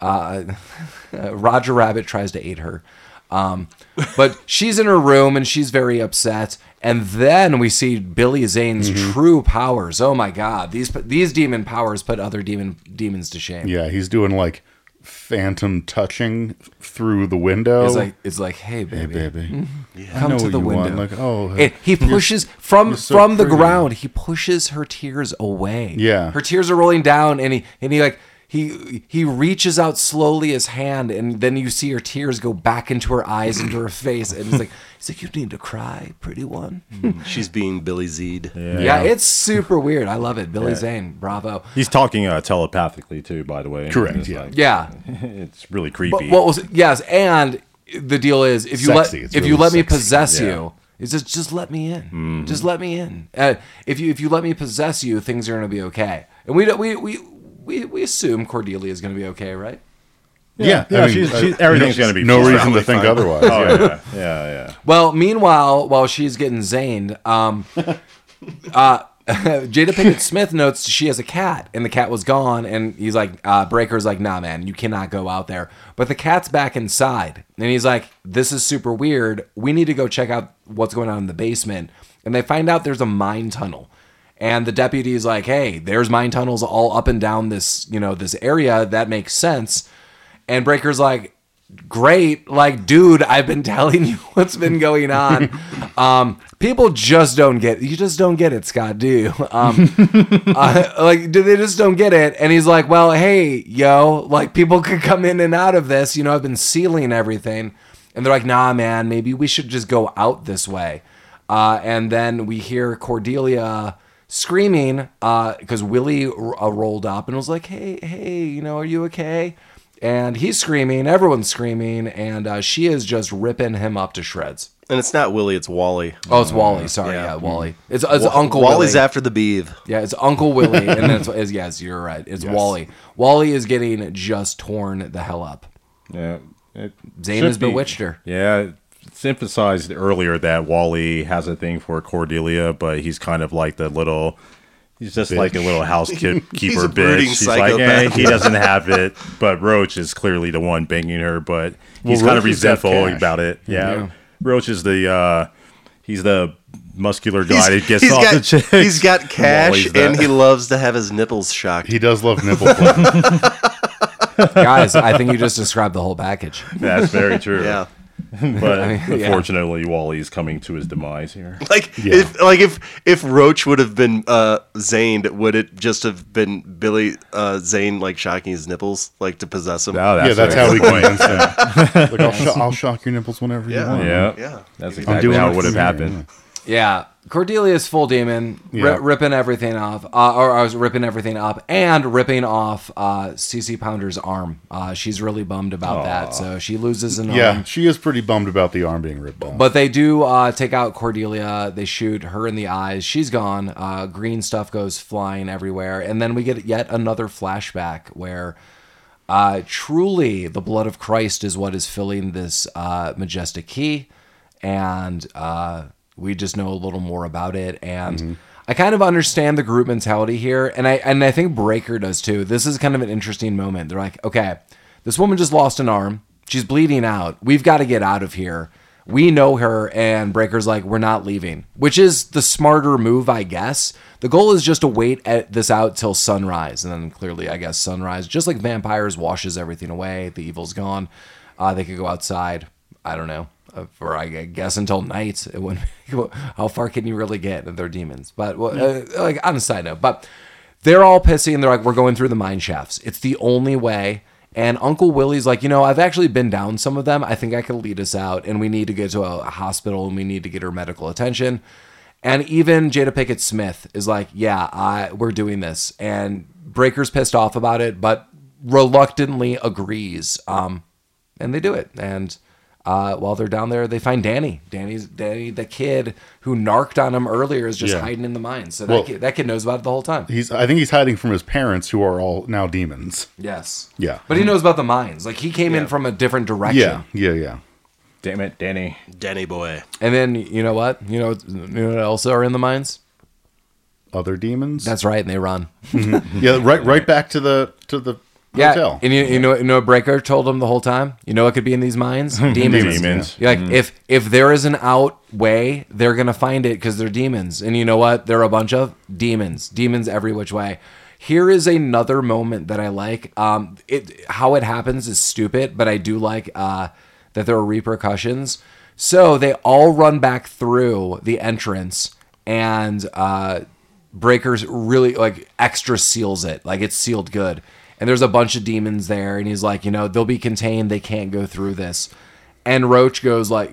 uh, 0.00 0.44
Roger 1.12 1.74
Rabbit 1.74 2.06
tries 2.06 2.32
to 2.32 2.46
aid 2.46 2.60
her. 2.60 2.82
Um, 3.30 3.68
but 4.16 4.40
she's 4.46 4.78
in 4.78 4.86
her 4.86 4.98
room 4.98 5.36
and 5.36 5.46
she's 5.46 5.70
very 5.70 6.00
upset. 6.00 6.56
And 6.80 7.02
then 7.02 7.58
we 7.58 7.68
see 7.68 7.98
Billy 7.98 8.46
Zane's 8.46 8.90
true 9.12 9.42
powers. 9.42 10.00
Oh 10.00 10.14
my 10.14 10.30
God, 10.30 10.70
these 10.70 10.90
these 10.90 11.32
demon 11.32 11.64
powers 11.64 12.02
put 12.02 12.20
other 12.20 12.40
demon 12.42 12.76
demons 12.94 13.28
to 13.30 13.40
shame. 13.40 13.66
Yeah, 13.66 13.88
he's 13.88 14.08
doing 14.08 14.36
like 14.36 14.62
phantom 15.08 15.82
touching 15.82 16.54
through 16.80 17.26
the 17.26 17.36
window. 17.36 17.86
It's 17.86 17.96
like 17.96 18.14
it's 18.24 18.38
like, 18.38 18.56
hey 18.56 18.78
hey 18.78 18.84
baby, 18.84 19.14
baby, 19.14 19.48
mm-hmm. 19.48 20.16
I 20.16 20.20
come 20.20 20.38
to 20.38 20.48
the 20.48 20.60
window. 20.60 20.96
want. 20.96 20.96
Like, 20.96 21.18
oh, 21.18 21.50
And 21.50 21.72
he 21.82 21.96
pushes 21.96 22.44
from 22.58 22.96
so 22.96 23.14
from 23.14 23.36
the 23.36 23.44
ground. 23.44 23.94
He 23.94 24.08
pushes 24.08 24.68
her 24.68 24.84
tears 24.84 25.34
away. 25.40 25.94
Yeah. 25.98 26.30
her 26.30 26.40
tears 26.40 26.70
are 26.70 26.76
rolling 26.76 27.02
down, 27.02 27.40
and 27.40 27.52
he 27.52 27.64
and 27.80 27.92
he 27.92 28.00
like 28.00 28.18
he 28.50 29.04
he 29.08 29.24
reaches 29.24 29.78
out 29.78 29.98
slowly 29.98 30.48
his 30.48 30.68
hand, 30.68 31.10
and 31.10 31.40
then 31.42 31.56
you 31.58 31.68
see 31.68 31.90
her 31.90 32.00
tears 32.00 32.40
go 32.40 32.54
back 32.54 32.90
into 32.90 33.12
her 33.12 33.28
eyes, 33.28 33.60
into 33.60 33.78
her 33.78 33.90
face, 33.90 34.32
and 34.32 34.46
he's 34.46 34.58
like 34.58 34.70
he's 34.96 35.10
like 35.10 35.20
you 35.22 35.28
need 35.38 35.50
to 35.50 35.58
cry, 35.58 36.12
pretty 36.20 36.44
one. 36.44 36.80
She's 37.26 37.48
being 37.48 37.80
Billy 37.80 38.06
Zed. 38.06 38.52
Yeah, 38.56 39.02
it's 39.02 39.22
super 39.24 39.78
weird. 39.78 40.08
I 40.08 40.14
love 40.14 40.38
it. 40.38 40.50
Billy 40.50 40.74
Zane, 40.74 41.12
bravo. 41.12 41.62
He's 41.74 41.88
talking 41.88 42.26
uh, 42.26 42.40
telepathically 42.40 43.20
too, 43.20 43.44
by 43.44 43.62
the 43.62 43.68
way. 43.68 43.90
Correct, 43.90 44.16
It's 44.16 44.28
yeah. 44.28 44.40
like- 44.44 44.56
Yeah, 44.56 44.90
it's 45.06 45.70
really 45.70 45.90
But 45.90 45.96
creepy. 45.96 46.30
what 46.30 46.46
was 46.46 46.64
yes, 46.72 47.02
and 47.02 47.60
the 48.00 48.18
deal 48.18 48.44
is 48.44 48.64
if 48.64 48.80
you 48.80 48.86
Sexy. 48.86 49.18
let 49.18 49.24
It's 49.26 49.34
if 49.34 49.44
you 49.44 49.52
really 49.56 49.62
let 49.64 49.72
me 49.74 49.82
possess 49.82 50.40
Yeah. 50.40 50.46
you, 50.46 50.72
it's 50.98 51.12
just 51.12 51.26
just 51.26 51.52
let 51.52 51.70
me 51.70 51.92
in. 51.92 52.46
Just 52.46 52.64
let 52.64 52.80
me 52.80 52.98
in. 52.98 53.28
Uh, 53.36 53.56
if 53.86 54.00
you 54.00 54.10
if 54.10 54.20
you 54.20 54.30
let 54.30 54.42
me 54.42 54.54
possess 54.54 55.04
you, 55.04 55.20
things 55.20 55.50
are 55.50 55.54
gonna 55.54 55.68
be 55.68 55.82
okay. 55.82 56.26
And 56.46 56.56
we 56.56 56.64
don't 56.64 56.78
we 56.78 56.96
we 56.96 57.18
we, 57.68 57.84
we 57.84 58.02
assume 58.02 58.46
Cordelia 58.46 58.90
is 58.92 59.00
gonna 59.00 59.14
be 59.14 59.26
okay, 59.26 59.54
right? 59.54 59.80
yeah, 60.56 60.86
yeah, 60.90 61.02
I 61.02 61.06
mean, 61.06 61.14
she's- 61.14 61.40
she's- 61.40 61.60
everything's 61.60 61.96
gonna 61.96 62.12
be 62.14 62.24
no 62.24 62.38
reason 62.40 62.72
to 62.72 62.82
think 62.82 63.02
Fine. 63.02 63.06
otherwise. 63.06 63.44
oh 63.44 63.62
yeah. 63.62 63.78
yeah, 63.78 64.00
yeah, 64.14 64.50
yeah. 64.52 64.74
Well, 64.84 65.12
meanwhile, 65.12 65.88
while 65.88 66.06
she's 66.08 66.36
getting 66.36 66.62
zaned, 66.62 67.16
um, 67.24 67.64
uh, 68.74 69.02
Jada 69.28 69.88
Pinkett 69.90 70.20
Smith 70.20 70.54
notes 70.54 70.88
she 70.88 71.06
has 71.08 71.18
a 71.18 71.22
cat, 71.22 71.68
and 71.74 71.84
the 71.84 71.90
cat 71.90 72.10
was 72.10 72.24
gone. 72.24 72.64
And 72.64 72.94
he's 72.94 73.14
like, 73.14 73.32
uh, 73.44 73.66
Brayker's 73.68 74.06
like, 74.06 74.18
nah, 74.20 74.40
man, 74.40 74.66
you 74.66 74.72
cannot 74.72 75.10
go 75.10 75.28
out 75.28 75.48
there. 75.48 75.68
But 75.96 76.08
the 76.08 76.14
cat's 76.14 76.48
back 76.48 76.76
inside, 76.76 77.44
and 77.58 77.66
he's 77.66 77.84
like, 77.84 78.06
this 78.24 78.52
is 78.52 78.64
super 78.64 78.90
weird. 78.92 79.46
We 79.54 79.74
need 79.74 79.84
to 79.88 79.94
go 79.94 80.08
check 80.08 80.30
out 80.30 80.54
what's 80.64 80.94
going 80.94 81.10
on 81.10 81.18
in 81.18 81.26
the 81.26 81.34
basement. 81.34 81.90
And 82.24 82.34
they 82.34 82.40
find 82.40 82.70
out 82.70 82.84
there's 82.84 83.02
a 83.02 83.06
mine 83.06 83.50
tunnel. 83.50 83.90
And 84.38 84.66
the 84.66 84.72
deputy 84.72 85.14
is 85.14 85.24
like, 85.24 85.46
hey, 85.46 85.78
there's 85.78 86.08
mine 86.08 86.30
tunnels 86.30 86.62
all 86.62 86.96
up 86.96 87.08
and 87.08 87.20
down 87.20 87.48
this, 87.48 87.88
you 87.90 87.98
know, 87.98 88.14
this 88.14 88.36
area. 88.40 88.86
That 88.86 89.08
makes 89.08 89.34
sense. 89.34 89.88
And 90.46 90.64
Brayker's 90.64 91.00
like, 91.00 91.34
great. 91.88 92.48
Like, 92.48 92.86
dude, 92.86 93.22
I've 93.22 93.46
been 93.46 93.62
telling 93.74 94.04
you 94.04 94.16
what's 94.34 94.56
been 94.56 94.78
going 94.78 95.10
on. 95.10 95.50
Um, 95.98 96.38
people 96.60 96.90
just 96.90 97.36
don't 97.36 97.58
get. 97.58 97.82
You 97.82 97.96
just 97.96 98.20
don't 98.20 98.36
get 98.36 98.52
it, 98.52 98.64
Scott. 98.64 98.98
Do 98.98 99.08
you? 99.08 99.32
Um, 99.50 99.92
uh, 100.46 100.92
like, 100.96 101.32
do 101.32 101.42
they 101.42 101.56
just 101.56 101.76
don't 101.76 101.96
get 101.96 102.12
it? 102.12 102.36
And 102.38 102.52
he's 102.52 102.68
like, 102.68 102.88
well, 102.88 103.10
hey, 103.10 103.64
yo, 103.66 104.24
like 104.30 104.54
people 104.54 104.80
could 104.80 105.02
come 105.02 105.24
in 105.24 105.40
and 105.40 105.52
out 105.56 105.74
of 105.74 105.88
this. 105.88 106.16
You 106.16 106.22
know, 106.22 106.36
I've 106.36 106.42
been 106.42 106.54
sealing 106.54 107.10
everything, 107.10 107.74
and 108.14 108.24
they're 108.24 108.32
like, 108.32 108.46
nah, 108.46 108.72
man, 108.72 109.08
maybe 109.08 109.34
we 109.34 109.48
should 109.48 109.68
just 109.68 109.88
go 109.88 110.12
out 110.16 110.44
this 110.44 110.68
way. 110.68 111.02
Uh, 111.48 111.80
and 111.82 112.12
then 112.12 112.46
we 112.46 112.58
hear 112.58 112.94
Cordelia 112.94 113.96
screaming 114.28 115.08
because 115.20 115.82
Willie 115.82 116.26
r- 116.26 116.62
uh, 116.62 116.68
rolled 116.68 117.06
up 117.06 117.28
and 117.28 117.36
was 117.36 117.48
like, 117.48 117.66
"Hey, 117.66 117.98
hey, 118.02 118.44
you 118.44 118.62
know, 118.62 118.78
are 118.78 118.84
you 118.84 119.04
okay?" 119.06 119.56
And 120.00 120.36
he's 120.36 120.60
screaming, 120.60 121.08
everyone's 121.08 121.48
screaming, 121.48 122.06
and 122.06 122.46
uh, 122.46 122.60
she 122.60 122.86
is 122.86 123.04
just 123.04 123.32
ripping 123.32 123.74
him 123.74 123.96
up 123.96 124.12
to 124.12 124.22
shreds. 124.22 124.70
And 124.88 124.96
it's 124.98 125.12
not 125.12 125.32
Willie, 125.34 125.56
it's 125.56 125.68
Wally. 125.68 126.14
Oh, 126.30 126.40
it's 126.40 126.52
Wally. 126.52 126.86
Sorry, 126.86 127.14
yeah, 127.14 127.24
Yeah. 127.24 127.34
Wally. 127.34 127.74
It's, 127.90 128.04
it's 128.08 128.24
Wa- 128.24 128.30
Uncle 128.32 128.60
Wally's 128.62 128.94
Willie. 128.94 129.04
after 129.04 129.20
the 129.20 129.32
beeve. 129.32 129.74
Yeah, 129.88 129.98
it's 130.00 130.14
Uncle 130.20 130.52
Willie, 130.52 130.86
and 130.86 131.00
then 131.02 131.10
it's, 131.10 131.26
it's 131.28 131.50
yes, 131.50 131.82
you're 131.82 132.00
right. 132.00 132.22
It's 132.28 132.44
Wally. 132.44 132.88
Wally 133.16 133.50
is 133.50 133.66
getting 133.66 134.12
just 134.14 134.60
torn 134.60 135.10
the 135.10 135.22
hell 135.24 135.42
up. 135.42 135.66
Yeah. 136.12 136.38
Zane 136.76 137.38
should 137.40 137.44
has 137.44 137.58
be- 137.58 137.66
bewitched 137.66 137.98
her. 137.98 138.20
Yeah. 138.24 138.70
It's 139.18 139.24
emphasized 139.24 139.90
earlier 139.90 140.38
that 140.38 140.66
Wally 140.66 141.24
has 141.24 141.48
a 141.48 141.56
thing 141.56 141.80
for 141.80 142.00
Cordelia, 142.00 142.72
but 142.72 143.00
he's 143.00 143.18
kind 143.18 143.42
of 143.42 143.52
like 143.52 143.74
the 143.76 143.88
little. 143.88 144.38
He's 145.00 145.12
just 145.12 145.32
like 145.32 145.56
a 145.56 145.58
little 145.60 145.82
housekeeper 145.82 146.46
He's 146.56 146.80
a 146.80 146.86
bitch. 146.86 146.94
brooding 146.94 147.26
He's 147.26 147.44
like, 147.44 147.72
eh, 147.80 148.10
he 148.10 148.22
doesn't 148.22 148.54
have 148.54 148.88
it, 148.88 149.16
but 149.40 149.60
Roach 149.60 149.96
is 149.96 150.14
clearly 150.14 150.52
the 150.52 150.60
one 150.60 150.84
banging 150.84 151.18
her. 151.18 151.40
But 151.40 151.74
he's 152.04 152.22
Well, 152.22 152.28
kind 152.36 152.38
of 152.38 152.44
Roach 152.44 152.54
has 152.54 152.62
got 152.62 152.70
resentful 152.76 153.08
about 153.08 153.40
it. 153.40 153.58
Yeah. 153.66 153.92
Yeah. 153.94 154.10
Roach 154.40 154.68
is 154.68 154.84
the 154.84 155.10
uh, 155.10 155.46
he's 156.04 156.22
the 156.22 156.54
muscular 156.94 157.42
guy 157.42 157.56
He's, 157.56 157.66
that 157.66 157.88
gets 157.88 158.12
off 158.12 158.22
got, 158.22 158.34
the 158.34 158.40
chicks. 158.40 158.70
he's 158.70 159.02
got 159.02 159.20
cash 159.30 159.70
Wally's 159.70 159.92
the- 159.92 160.06
and 160.06 160.16
he 160.20 160.28
loves 160.28 160.68
to 160.68 160.78
have 160.78 160.94
his 160.94 161.10
nipples 161.10 161.52
shocked. 161.52 161.88
He 161.88 161.98
does 161.98 162.22
love 162.22 162.44
nipple 162.44 162.72
play. 162.74 164.52
Guys, 164.62 164.94
I 164.94 165.16
think 165.18 165.32
you 165.32 165.38
just 165.38 165.56
described 165.56 165.96
the 165.96 166.02
whole 166.02 166.14
package. 166.14 166.62
That's 166.76 167.10
very 167.10 167.40
true. 167.40 167.64
yeah. 167.64 167.86
But 168.40 168.40
mean, 168.50 168.60
yeah. 168.60 169.26
unfortunately, 169.26 169.84
Wally's 169.86 170.28
coming 170.30 170.60
to 170.60 170.74
his 170.74 170.86
demise 170.86 171.32
here. 171.32 171.58
Like 171.70 171.96
Yeah. 171.98 172.14
if 172.16 172.40
like 172.40 172.60
if 172.60 172.78
if 173.06 173.24
Roach 173.24 173.66
would 173.66 173.78
have 173.78 173.94
been 173.94 174.24
uh 174.26 174.58
Zaned, 174.78 175.26
would 175.26 175.54
it 175.54 175.74
just 175.76 176.02
have 176.02 176.32
been 176.32 176.60
Billy 176.60 177.16
uh 177.32 177.58
Zane 177.58 178.00
like 178.00 178.18
shocking 178.18 178.52
his 178.52 178.66
nipples 178.68 179.10
like 179.20 179.38
to 179.38 179.46
possess 179.46 179.86
him? 179.88 179.94
No, 179.96 180.16
yeah, 180.16 180.34
that's 180.34 180.54
how 180.54 180.70
we 180.72 180.78
good 180.78 180.90
point. 180.90 181.04
convince 181.04 181.24
him. 181.24 181.38
Like, 181.38 182.20
I'll, 182.20 182.32
sho- 182.54 182.60
I'll 182.60 182.72
shock 182.72 183.04
your 183.04 183.12
nipples 183.14 183.40
whenever 183.40 183.70
you 183.70 183.76
want. 183.78 184.04
Yeah, 184.04 184.34
Yeah. 184.36 184.62
That's 184.78 184.96
I'm 184.96 185.02
exactly 185.02 185.20
doing 185.22 185.38
how 185.38 185.48
it 185.48 185.52
it 185.52 185.56
would 185.56 185.64
have 185.64 185.74
happened. 185.74 186.26
Yeah, 186.66 187.06
Cordelia's 187.28 187.86
full 187.88 188.06
demon, 188.06 188.60
ri- 188.72 188.98
ripping 188.98 189.32
everything 189.32 189.76
off, 189.76 190.04
uh, 190.06 190.34
or 190.34 190.56
I 190.56 190.62
was 190.62 190.74
ripping 190.74 191.04
everything 191.04 191.36
up, 191.36 191.62
and 191.68 192.12
ripping 192.12 192.44
off 192.44 192.90
uh, 192.96 193.30
CC 193.30 193.78
Pounder's 193.78 194.16
arm. 194.18 194.60
Uh, 194.70 194.94
she's 194.94 195.20
really 195.20 195.44
bummed 195.44 195.72
about 195.72 196.04
that, 196.04 196.34
so 196.34 196.58
she 196.58 196.76
loses 196.76 197.18
an 197.18 197.26
Yeah, 197.26 197.30
arm. 197.48 197.56
Yeah, 197.58 197.62
she 197.64 197.86
is 197.86 197.98
pretty 197.98 198.20
bummed 198.20 198.48
about 198.48 198.72
the 198.72 198.82
arm 198.84 199.02
being 199.02 199.20
ripped 199.20 199.42
off. 199.44 199.58
But 199.58 199.74
they 199.74 199.88
do 199.88 200.22
uh, 200.22 200.52
take 200.52 200.72
out 200.72 200.94
Cordelia. 200.94 201.72
They 201.74 201.84
shoot 201.84 202.24
her 202.24 202.46
in 202.46 202.54
the 202.54 202.66
eyes. 202.68 203.04
She's 203.04 203.30
gone. 203.30 203.72
Uh, 203.76 204.06
green 204.06 204.42
stuff 204.42 204.70
goes 204.70 204.98
flying 204.98 205.48
everywhere, 205.48 206.00
and 206.00 206.20
then 206.22 206.34
we 206.34 206.42
get 206.44 206.64
yet 206.64 206.88
another 206.90 207.26
flashback 207.28 208.08
where. 208.08 208.56
Uh, 209.30 209.60
truly, 209.66 210.46
the 210.46 210.62
blood 210.62 210.86
of 210.86 210.98
Christ 210.98 211.44
is 211.44 211.54
what 211.58 211.74
is 211.74 211.86
filling 211.86 212.32
this 212.32 212.66
uh, 212.74 213.12
majestic 213.18 213.66
key, 213.66 214.08
and 214.62 215.26
uh, 215.34 215.88
we 216.18 216.34
just 216.34 216.56
know 216.56 216.68
a 216.68 216.74
little 216.74 217.00
more 217.00 217.24
about 217.24 217.56
it. 217.56 217.78
And 217.82 218.36
I 218.66 218.74
kind 218.74 218.94
of 218.94 219.00
understand 219.00 219.56
the 219.56 219.62
group 219.62 219.86
mentality 219.86 220.36
here, 220.36 220.66
and 220.76 220.86
I 220.86 220.94
and 220.96 221.24
I 221.24 221.30
think 221.30 221.54
Brayker 221.54 222.00
does 222.00 222.20
too. 222.20 222.44
This 222.44 222.66
is 222.66 222.76
kind 222.76 222.94
of 222.94 223.00
an 223.00 223.08
interesting 223.08 223.56
moment. 223.56 223.88
They're 223.88 223.98
like, 223.98 224.22
okay, 224.24 224.58
this 225.04 225.18
woman 225.18 225.38
just 225.38 225.52
lost 225.52 225.80
an 225.80 225.88
arm. 225.88 226.22
She's 226.48 226.64
bleeding 226.64 227.04
out. 227.04 227.38
We've 227.42 227.62
got 227.62 227.78
to 227.78 227.86
get 227.86 228.02
out 228.02 228.22
of 228.22 228.34
here. 228.34 228.70
We 229.06 229.30
know 229.30 229.56
her, 229.56 229.88
and 229.94 230.34
Brayker's 230.34 230.66
like, 230.66 230.84
we're 230.84 230.98
not 230.98 231.24
leaving, 231.24 231.64
which 231.74 231.96
is 231.96 232.24
the 232.28 232.42
smarter 232.42 232.98
move, 232.98 233.30
I 233.30 233.42
guess. 233.42 233.94
The 234.20 234.28
goal 234.28 234.52
is 234.52 234.62
just 234.62 234.82
to 234.82 234.86
wait 234.88 235.22
at 235.26 235.50
this 235.50 235.70
out 235.70 235.96
till 235.96 236.12
sunrise, 236.12 236.84
and 236.84 236.92
then 236.92 237.10
clearly, 237.10 237.48
I 237.48 237.56
guess 237.56 237.78
sunrise, 237.78 238.28
just 238.28 238.46
like 238.46 238.58
vampires, 238.58 239.16
washes 239.16 239.56
everything 239.56 239.88
away. 239.88 240.28
The 240.28 240.42
evil's 240.42 240.74
gone. 240.74 241.08
Uh, 241.58 241.72
they 241.72 241.84
could 241.84 241.96
go 241.96 242.06
outside. 242.06 242.66
I 243.02 243.16
don't 243.16 243.28
know, 243.28 243.48
for 243.86 244.16
I 244.16 244.28
guess 244.44 244.76
until 244.76 245.02
night. 245.02 245.46
It 245.46 245.62
wouldn't. 245.62 245.86
How 246.56 246.68
far 246.68 246.88
can 246.88 247.06
you 247.06 247.14
really 247.14 247.38
get? 247.38 247.76
They're 247.76 247.88
demons, 247.88 248.32
but 248.34 248.58
well, 248.58 248.78
uh, 248.78 249.04
like 249.18 249.38
on 249.46 249.56
a 249.56 249.60
side 249.60 249.84
note, 249.84 250.00
but 250.00 250.28
they're 250.82 251.04
all 251.04 251.20
pissy 251.20 251.54
and 251.54 251.62
they're 251.62 251.70
like, 251.70 251.84
we're 251.84 251.92
going 251.92 252.14
through 252.14 252.28
the 252.28 252.36
mine 252.36 252.60
shafts. 252.60 252.98
It's 252.98 253.20
the 253.20 253.36
only 253.36 253.76
way. 253.76 254.22
And 254.54 254.78
Uncle 254.80 255.10
Willie's 255.10 255.46
like, 255.46 255.62
you 255.62 255.68
know, 255.68 255.84
I've 255.84 255.98
actually 255.98 256.28
been 256.28 256.50
down 256.50 256.78
some 256.78 256.96
of 256.96 257.04
them. 257.04 257.22
I 257.22 257.34
think 257.34 257.54
I 257.54 257.62
could 257.62 257.76
lead 257.76 258.00
us 258.00 258.14
out, 258.14 258.46
and 258.46 258.58
we 258.58 258.68
need 258.68 258.86
to 258.86 258.94
get 258.94 259.10
to 259.12 259.22
a 259.22 259.44
hospital 259.44 260.06
and 260.06 260.16
we 260.16 260.24
need 260.24 260.42
to 260.42 260.48
get 260.48 260.62
her 260.62 260.72
medical 260.72 261.08
attention. 261.08 261.60
And 262.22 262.42
even 262.48 262.90
Jada 262.90 263.10
Pinkett 263.10 263.40
Smith 263.40 263.88
is 263.94 264.08
like, 264.08 264.28
yeah, 264.34 264.68
I, 264.72 265.12
we're 265.12 265.32
doing 265.32 265.60
this. 265.60 265.92
And 266.00 266.48
Brayker's 266.68 267.10
pissed 267.10 267.34
off 267.34 267.54
about 267.54 267.80
it, 267.80 268.00
but 268.00 268.28
reluctantly 268.64 269.56
agrees. 269.62 270.40
Um, 270.48 270.82
and 271.38 271.54
they 271.54 271.60
do 271.60 271.74
it. 271.74 271.90
And 271.96 272.36
uh, 272.88 273.14
while 273.16 273.34
they're 273.34 273.48
down 273.48 273.68
there, 273.68 273.86
they 273.86 273.98
find 273.98 274.22
Danny. 274.22 274.62
Danny's 274.70 275.04
Danny, 275.06 275.50
the 275.50 275.66
kid 275.66 276.14
who 276.40 276.56
narked 276.56 276.98
on 276.98 277.14
him 277.14 277.28
earlier, 277.28 277.66
is 277.66 277.76
just 277.76 277.92
Yeah. 277.92 278.00
hiding 278.00 278.24
in 278.24 278.32
the 278.32 278.40
mines. 278.40 278.76
So 278.76 278.86
Well- 278.86 279.02
that, 279.02 279.06
kid, 279.06 279.20
that 279.20 279.34
kid 279.34 279.46
knows 279.46 279.64
about 279.64 279.80
it 279.80 279.82
the 279.82 279.90
whole 279.90 280.02
time. 280.02 280.24
he's, 280.28 280.50
I 280.50 280.66
think 280.66 280.78
he's 280.78 280.90
hiding 280.90 281.16
from 281.16 281.30
his 281.32 281.42
parents, 281.42 281.90
who 281.90 282.02
are 282.02 282.18
all 282.20 282.46
now 282.48 282.66
demons. 282.66 283.26
Yes. 283.36 283.90
Yeah. 283.98 284.20
But 284.26 284.38
he 284.38 284.44
knows 284.44 284.62
about 284.62 284.76
the 284.76 284.84
mines. 284.84 285.26
Like 285.26 285.36
he 285.36 285.50
came 285.50 285.74
in 285.74 285.86
from 285.86 286.06
a 286.06 286.10
different 286.12 286.46
direction. 286.46 286.80
Yeah, 286.80 287.02
yeah, 287.12 287.32
yeah. 287.32 287.58
Damn 288.22 288.40
it, 288.40 288.58
Danny. 288.58 288.96
Danny 289.18 289.44
boy. 289.44 289.82
And 290.00 290.14
then 290.14 290.34
you 290.34 290.62
know 290.62 290.72
what? 290.74 290.98
You 291.08 291.18
know, 291.18 291.36
you 291.46 291.66
know 291.66 291.88
what 291.90 291.98
else 291.98 292.24
are 292.26 292.42
in 292.42 292.52
the 292.52 292.58
mines? 292.58 293.00
Other 294.12 294.36
demons. 294.38 294.84
That's 294.86 295.04
right, 295.04 295.20
and 295.20 295.28
they 295.28 295.36
run. 295.38 295.68
yeah. 295.92 296.58
Right, 296.62 296.82
right 296.82 297.06
back 297.06 297.28
to 297.30 297.40
the 297.40 297.74
to 297.88 298.00
the 298.00 298.14
Yeah. 298.54 298.68
hotel. 298.70 298.98
And 299.02 299.12
you, 299.12 299.24
you 299.24 299.38
know 299.38 299.56
you 299.56 299.64
know 299.64 299.80
Brayker 299.80 300.22
told 300.22 300.48
him 300.48 300.58
the 300.58 300.66
whole 300.66 300.80
time? 300.80 301.14
You 301.26 301.34
know 301.34 301.44
what 301.44 301.54
could 301.54 301.64
be 301.64 301.74
in 301.74 301.80
these 301.80 301.96
mines? 301.96 302.38
Demons. 302.54 303.00
Demons. 303.00 303.36
You're 303.38 303.54
like 303.54 303.70
if 303.70 303.92
if 304.08 304.26
there 304.26 304.52
is 304.52 304.64
an 304.64 304.76
out 304.76 305.20
way, 305.32 305.86
they're 305.90 306.14
gonna 306.14 306.32
find 306.32 306.64
it 306.66 306.74
because 306.74 306.98
they're 306.98 307.08
demons. 307.08 307.62
And 307.62 307.76
you 307.76 307.84
know 307.84 307.96
what? 307.96 308.26
They're 308.26 308.42
a 308.42 308.48
bunch 308.48 308.72
of 308.72 308.94
demons. 309.14 309.68
Demons 309.68 310.08
every 310.08 310.32
which 310.32 310.52
way. 310.52 310.80
Here 311.18 311.50
is 311.50 311.66
another 311.66 312.22
moment 312.22 312.68
that 312.68 312.78
I 312.78 312.88
like. 312.88 313.38
Um, 313.38 313.76
it 313.88 314.24
how 314.30 314.54
it 314.54 314.62
happens 314.62 315.08
is 315.08 315.20
stupid, 315.20 315.76
but 315.76 315.88
I 315.88 315.98
do 315.98 316.18
like 316.18 316.50
uh, 316.54 316.88
that 317.34 317.44
there 317.46 317.56
are 317.56 317.64
repercussions. 317.64 318.62
So 318.96 319.38
they 319.38 319.52
all 319.54 319.92
run 319.92 320.18
back 320.18 320.46
through 320.48 321.20
the 321.22 321.40
entrance, 321.40 322.14
and 322.46 323.08
uh, 323.14 323.60
Brayker's 324.16 324.64
really 324.66 325.14
like 325.14 325.48
extra 325.58 325.98
seals 325.98 326.44
it, 326.44 326.64
like 326.64 326.80
it's 326.80 326.96
sealed 326.96 327.30
good. 327.30 327.62
And 328.00 328.08
there's 328.08 328.22
a 328.22 328.28
bunch 328.28 328.54
of 328.54 328.64
demons 328.64 329.08
there, 329.08 329.38
and 329.38 329.46
he's 329.48 329.62
like, 329.62 329.84
you 329.84 329.90
know, 329.90 330.06
they'll 330.08 330.24
be 330.24 330.38
contained. 330.38 330.90
They 330.90 331.00
can't 331.00 331.30
go 331.32 331.46
through 331.46 331.74
this. 331.74 332.08
And 332.64 332.88
Roach 332.88 333.22
goes 333.22 333.50
like, 333.50 333.72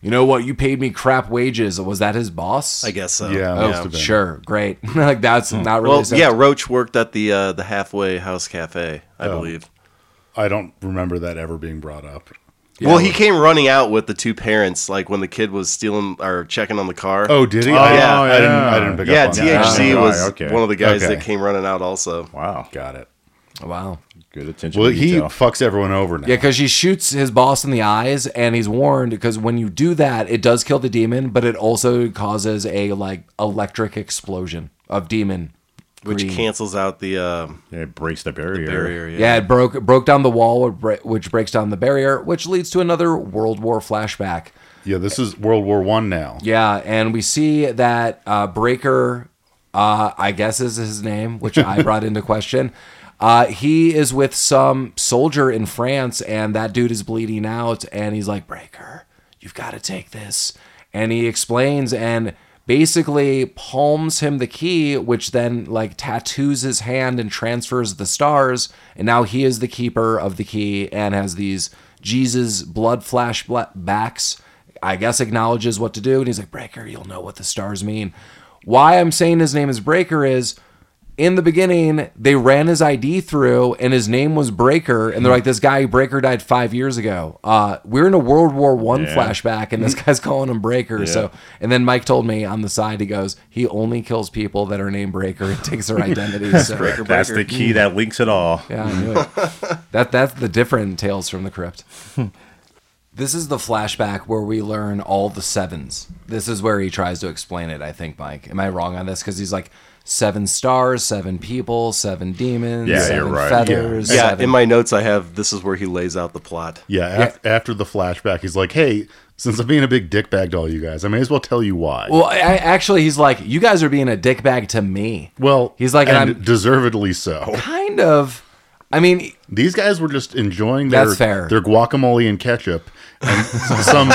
you 0.00 0.10
know 0.10 0.24
what? 0.24 0.44
You 0.44 0.54
paid 0.54 0.80
me 0.80 0.90
crap 0.90 1.28
wages. 1.30 1.80
Was 1.80 1.98
that 1.98 2.14
his 2.14 2.30
boss? 2.30 2.84
I 2.84 2.90
guess 2.90 3.12
so. 3.12 3.28
Yeah, 3.30 3.52
Oh, 3.52 3.68
must 3.68 3.82
have 3.82 3.92
been. 3.92 4.00
sure, 4.00 4.40
great. 4.46 4.78
like 4.96 5.20
that's 5.20 5.52
not 5.52 5.82
really. 5.82 5.94
Well, 5.96 6.04
so- 6.04 6.16
yeah, 6.16 6.30
Roach 6.32 6.70
worked 6.70 6.96
at 6.96 7.12
the 7.12 7.32
uh, 7.32 7.52
the 7.52 7.64
halfway 7.64 8.18
house 8.18 8.46
cafe, 8.48 9.02
I 9.18 9.26
Oh. 9.26 9.38
believe. 9.40 9.68
I 10.36 10.48
don't 10.48 10.72
remember 10.82 11.18
that 11.18 11.36
ever 11.38 11.56
being 11.58 11.80
brought 11.80 12.04
up. 12.04 12.30
well, 12.80 12.98
he 12.98 13.10
came 13.10 13.36
running 13.36 13.68
out 13.68 13.90
with 13.90 14.06
the 14.06 14.12
two 14.14 14.34
parents, 14.34 14.88
like 14.90 15.08
when 15.08 15.20
the 15.20 15.28
kid 15.28 15.50
was 15.50 15.70
stealing 15.70 16.16
or 16.20 16.44
checking 16.44 16.78
on 16.78 16.86
the 16.86 16.94
car. 16.94 17.26
Oh, 17.30 17.46
did 17.46 17.64
he? 17.64 17.72
Oh, 17.72 17.76
I, 17.76 17.94
yeah. 17.94 18.20
I 18.20 18.36
didn't. 18.38 18.50
I 18.52 18.78
didn't 18.80 18.96
pick 18.98 19.06
yeah, 19.08 19.24
up 19.24 19.30
on 19.30 19.46
that. 19.46 19.66
THC 19.66 20.00
was 20.00 20.28
okay. 20.28 20.52
one 20.52 20.62
of 20.62 20.68
the 20.68 20.76
guys 20.76 21.02
Okay. 21.02 21.14
that 21.14 21.24
came 21.24 21.40
running 21.40 21.64
out 21.64 21.80
also. 21.82 22.28
Wow. 22.34 22.68
Got 22.70 22.96
it. 22.96 23.08
Wow. 23.62 23.98
Good 24.32 24.48
attention 24.48 24.80
Well, 24.80 24.90
he 24.90 25.12
detail. 25.12 25.24
fucks 25.28 25.62
everyone 25.62 25.92
over 25.92 26.18
now. 26.18 26.26
Yeah, 26.26 26.36
because 26.36 26.58
he 26.58 26.66
shoots 26.68 27.10
his 27.10 27.30
boss 27.30 27.64
in 27.64 27.70
the 27.70 27.82
eyes, 27.82 28.26
and 28.28 28.54
he's 28.54 28.68
warned 28.68 29.10
because 29.12 29.38
when 29.38 29.56
you 29.58 29.70
do 29.70 29.94
that, 29.94 30.28
it 30.28 30.42
does 30.42 30.62
kill 30.64 30.78
the 30.78 30.90
demon, 30.90 31.30
but 31.30 31.44
it 31.44 31.56
also 31.56 32.10
causes 32.10 32.66
a 32.66 32.92
like 32.92 33.22
electric 33.38 33.96
explosion 33.96 34.70
of 34.90 35.08
demon, 35.08 35.52
Which 36.02 36.18
green. 36.24 36.34
cancels 36.36 36.74
out 36.76 37.00
the 37.00 37.16
uh, 37.18 37.46
Yeah, 37.70 37.80
it 37.80 37.94
breaks 37.94 38.22
the 38.24 38.32
barrier. 38.32 38.66
barrier. 38.66 39.08
Yeah. 39.08 39.18
Yeah, 39.18 39.36
it 39.36 39.48
broke 39.48 39.80
broke 39.80 40.04
down 40.04 40.22
the 40.22 40.30
wall, 40.30 40.68
which 40.70 41.00
which 41.02 41.30
breaks 41.30 41.50
down 41.50 41.70
the 41.70 41.76
barrier, 41.78 42.20
which 42.22 42.46
leads 42.46 42.68
to 42.70 42.80
another 42.80 43.16
World 43.16 43.58
War 43.60 43.80
flashback. 43.80 44.48
yeah, 44.84 44.98
this 44.98 45.18
is 45.18 45.38
World 45.38 45.64
War 45.64 45.82
One 45.82 46.08
now. 46.10 46.38
Yeah, 46.42 46.82
and 46.84 47.12
we 47.14 47.22
see 47.22 47.66
that 47.66 48.20
uh, 48.26 48.48
Brayker, 48.48 49.28
uh, 49.72 50.12
I 50.18 50.32
guess 50.32 50.60
is 50.60 50.76
his 50.76 51.02
name, 51.02 51.38
which 51.38 51.56
I 51.56 51.82
brought 51.88 52.04
into 52.04 52.20
question. 52.20 52.72
Uh, 53.18 53.46
he 53.46 53.94
is 53.94 54.12
with 54.12 54.34
some 54.34 54.92
soldier 54.96 55.50
in 55.50 55.66
France, 55.66 56.20
and 56.22 56.54
that 56.54 56.72
dude 56.72 56.90
is 56.90 57.02
bleeding 57.02 57.46
out, 57.46 57.84
and 57.90 58.14
he's 58.14 58.28
like, 58.28 58.46
Brayker, 58.46 59.02
you've 59.40 59.54
got 59.54 59.72
to 59.72 59.80
take 59.80 60.10
this. 60.10 60.52
And 60.92 61.12
he 61.12 61.26
explains 61.26 61.92
and 61.92 62.34
basically 62.66 63.46
palms 63.46 64.20
him 64.20 64.38
the 64.38 64.46
key, 64.46 64.96
which 64.96 65.30
then 65.30 65.64
like 65.64 65.94
tattoos 65.96 66.62
his 66.62 66.80
hand 66.80 67.20
and 67.20 67.30
transfers 67.30 67.94
the 67.94 68.06
stars. 68.06 68.68
And 68.96 69.06
now 69.06 69.22
he 69.22 69.44
is 69.44 69.60
the 69.60 69.68
keeper 69.68 70.18
of 70.18 70.36
the 70.36 70.44
key 70.44 70.90
and 70.92 71.14
has 71.14 71.36
these 71.36 71.70
Jesus 72.00 72.62
blood 72.62 73.00
flashbacks. 73.00 74.40
I 74.82 74.96
guess 74.96 75.20
acknowledges 75.20 75.80
what 75.80 75.94
to 75.94 76.00
do. 76.00 76.18
And 76.18 76.26
he's 76.26 76.38
like, 76.38 76.50
Brayker, 76.50 76.90
you'll 76.90 77.06
know 77.06 77.20
what 77.20 77.36
the 77.36 77.44
stars 77.44 77.82
mean. 77.82 78.12
Why 78.64 78.98
I'm 78.98 79.12
saying 79.12 79.38
his 79.38 79.54
name 79.54 79.68
is 79.68 79.80
Brayker 79.80 80.28
is 80.28 80.56
in 81.18 81.34
the 81.34 81.40
beginning, 81.40 82.10
they 82.14 82.34
ran 82.34 82.66
his 82.66 82.82
ID 82.82 83.22
through, 83.22 83.72
and 83.74 83.92
his 83.94 84.06
name 84.06 84.34
was 84.34 84.50
Brayker, 84.50 85.14
and 85.14 85.24
they're 85.24 85.32
like, 85.32 85.44
"This 85.44 85.60
guy 85.60 85.86
Brayker 85.86 86.20
died 86.20 86.42
five 86.42 86.74
years 86.74 86.98
ago." 86.98 87.40
Uh, 87.42 87.78
we're 87.84 88.06
in 88.06 88.12
a 88.12 88.18
World 88.18 88.54
War 88.54 88.76
One 88.76 89.04
Yeah. 89.04 89.14
flashback, 89.14 89.72
and 89.72 89.82
this 89.82 89.94
guy's 90.02 90.20
calling 90.20 90.50
him 90.50 90.60
Brayker. 90.60 90.98
Yeah. 91.00 91.04
So, 91.12 91.30
and 91.60 91.72
then 91.72 91.84
Mike 91.86 92.04
told 92.04 92.26
me 92.26 92.44
on 92.44 92.60
the 92.60 92.68
side, 92.68 93.00
he 93.00 93.06
goes, 93.06 93.36
"He 93.48 93.66
only 93.68 94.02
kills 94.02 94.28
people 94.28 94.66
that 94.66 94.78
are 94.80 94.90
named 94.90 95.14
Brayker 95.14 95.50
and 95.54 95.64
takes 95.64 95.86
their 95.86 96.00
identities." 96.00 96.66
So, 96.66 96.76
Brayker, 96.76 97.06
That's 97.06 97.30
breaker. 97.30 97.48
the 97.50 97.56
key 97.56 97.72
that 97.72 97.94
links 97.96 98.20
it 98.20 98.28
all. 98.28 98.62
yeah, 98.68 98.84
I 98.84 99.00
knew 99.00 99.12
it. 99.12 99.28
that 99.92 100.12
that's 100.12 100.34
the 100.34 100.48
different 100.50 100.98
tales 100.98 101.30
from 101.30 101.44
the 101.44 101.50
crypt. 101.50 101.82
this 103.14 103.34
is 103.34 103.48
the 103.48 103.56
flashback 103.56 104.20
where 104.26 104.42
we 104.42 104.60
learn 104.60 105.00
all 105.00 105.30
the 105.30 105.40
sevens. 105.40 106.08
This 106.26 106.46
is 106.48 106.60
where 106.60 106.78
he 106.80 106.90
tries 106.90 107.20
to 107.20 107.28
explain 107.28 107.70
it. 107.70 107.80
I 107.80 107.92
think, 107.92 108.18
Mike. 108.18 108.50
Am 108.50 108.60
I 108.60 108.68
wrong 108.68 108.96
on 108.96 109.06
this? 109.06 109.20
Because 109.22 109.38
he's 109.38 109.52
like 109.52 109.70
seven 110.08 110.46
stars, 110.46 111.02
seven 111.02 111.36
people, 111.38 111.92
seven 111.92 112.32
demons, 112.32 112.88
Yeah, 112.88 113.00
7 113.00 113.16
you're 113.16 113.26
right. 113.26 113.48
feathers. 113.50 114.08
Yeah, 114.14 114.30
seven- 114.30 114.44
in 114.44 114.50
my 114.50 114.64
notes 114.64 114.92
I 114.92 115.02
have 115.02 115.34
this 115.34 115.52
is 115.52 115.62
where 115.62 115.76
he 115.76 115.84
lays 115.84 116.16
out 116.16 116.32
the 116.32 116.40
plot. 116.40 116.82
Yeah, 116.86 117.08
af- 117.24 117.40
after 117.44 117.74
the 117.74 117.84
flashback, 117.84 118.40
he's 118.40 118.54
like, 118.56 118.72
"Hey, 118.72 119.08
since 119.36 119.58
I'm 119.58 119.66
being 119.66 119.82
a 119.82 119.88
big 119.88 120.08
dickbag 120.08 120.52
to 120.52 120.56
all 120.58 120.70
you 120.70 120.80
guys, 120.80 121.04
I 121.04 121.08
may 121.08 121.18
as 121.20 121.28
well 121.28 121.40
tell 121.40 121.62
you 121.62 121.74
why." 121.74 122.06
well, 122.08 122.24
I, 122.24 122.38
actually, 122.38 123.02
he's 123.02 123.18
like, 123.18 123.38
you 123.44 123.58
guys 123.60 123.82
are 123.82 123.88
being 123.88 124.08
a 124.08 124.16
dickbag 124.16 124.68
to 124.68 124.80
me. 124.82 125.32
Well, 125.38 125.74
he's 125.76 125.92
like, 125.92 126.08
and 126.08 126.16
and 126.16 126.30
I'm 126.36 126.42
deservedly 126.42 127.12
so. 127.12 127.52
kind 127.56 127.98
of. 128.00 128.42
I 128.92 129.00
mean, 129.00 129.32
These 129.48 129.74
guys 129.74 130.00
were 130.00 130.06
just 130.08 130.36
enjoying 130.36 130.90
their 130.90 131.06
That's 131.06 131.18
fair. 131.18 131.48
their 131.48 131.60
guacamole 131.60 132.28
and 132.28 132.38
ketchup, 132.38 132.88
and 133.22 133.46
some 133.46 134.08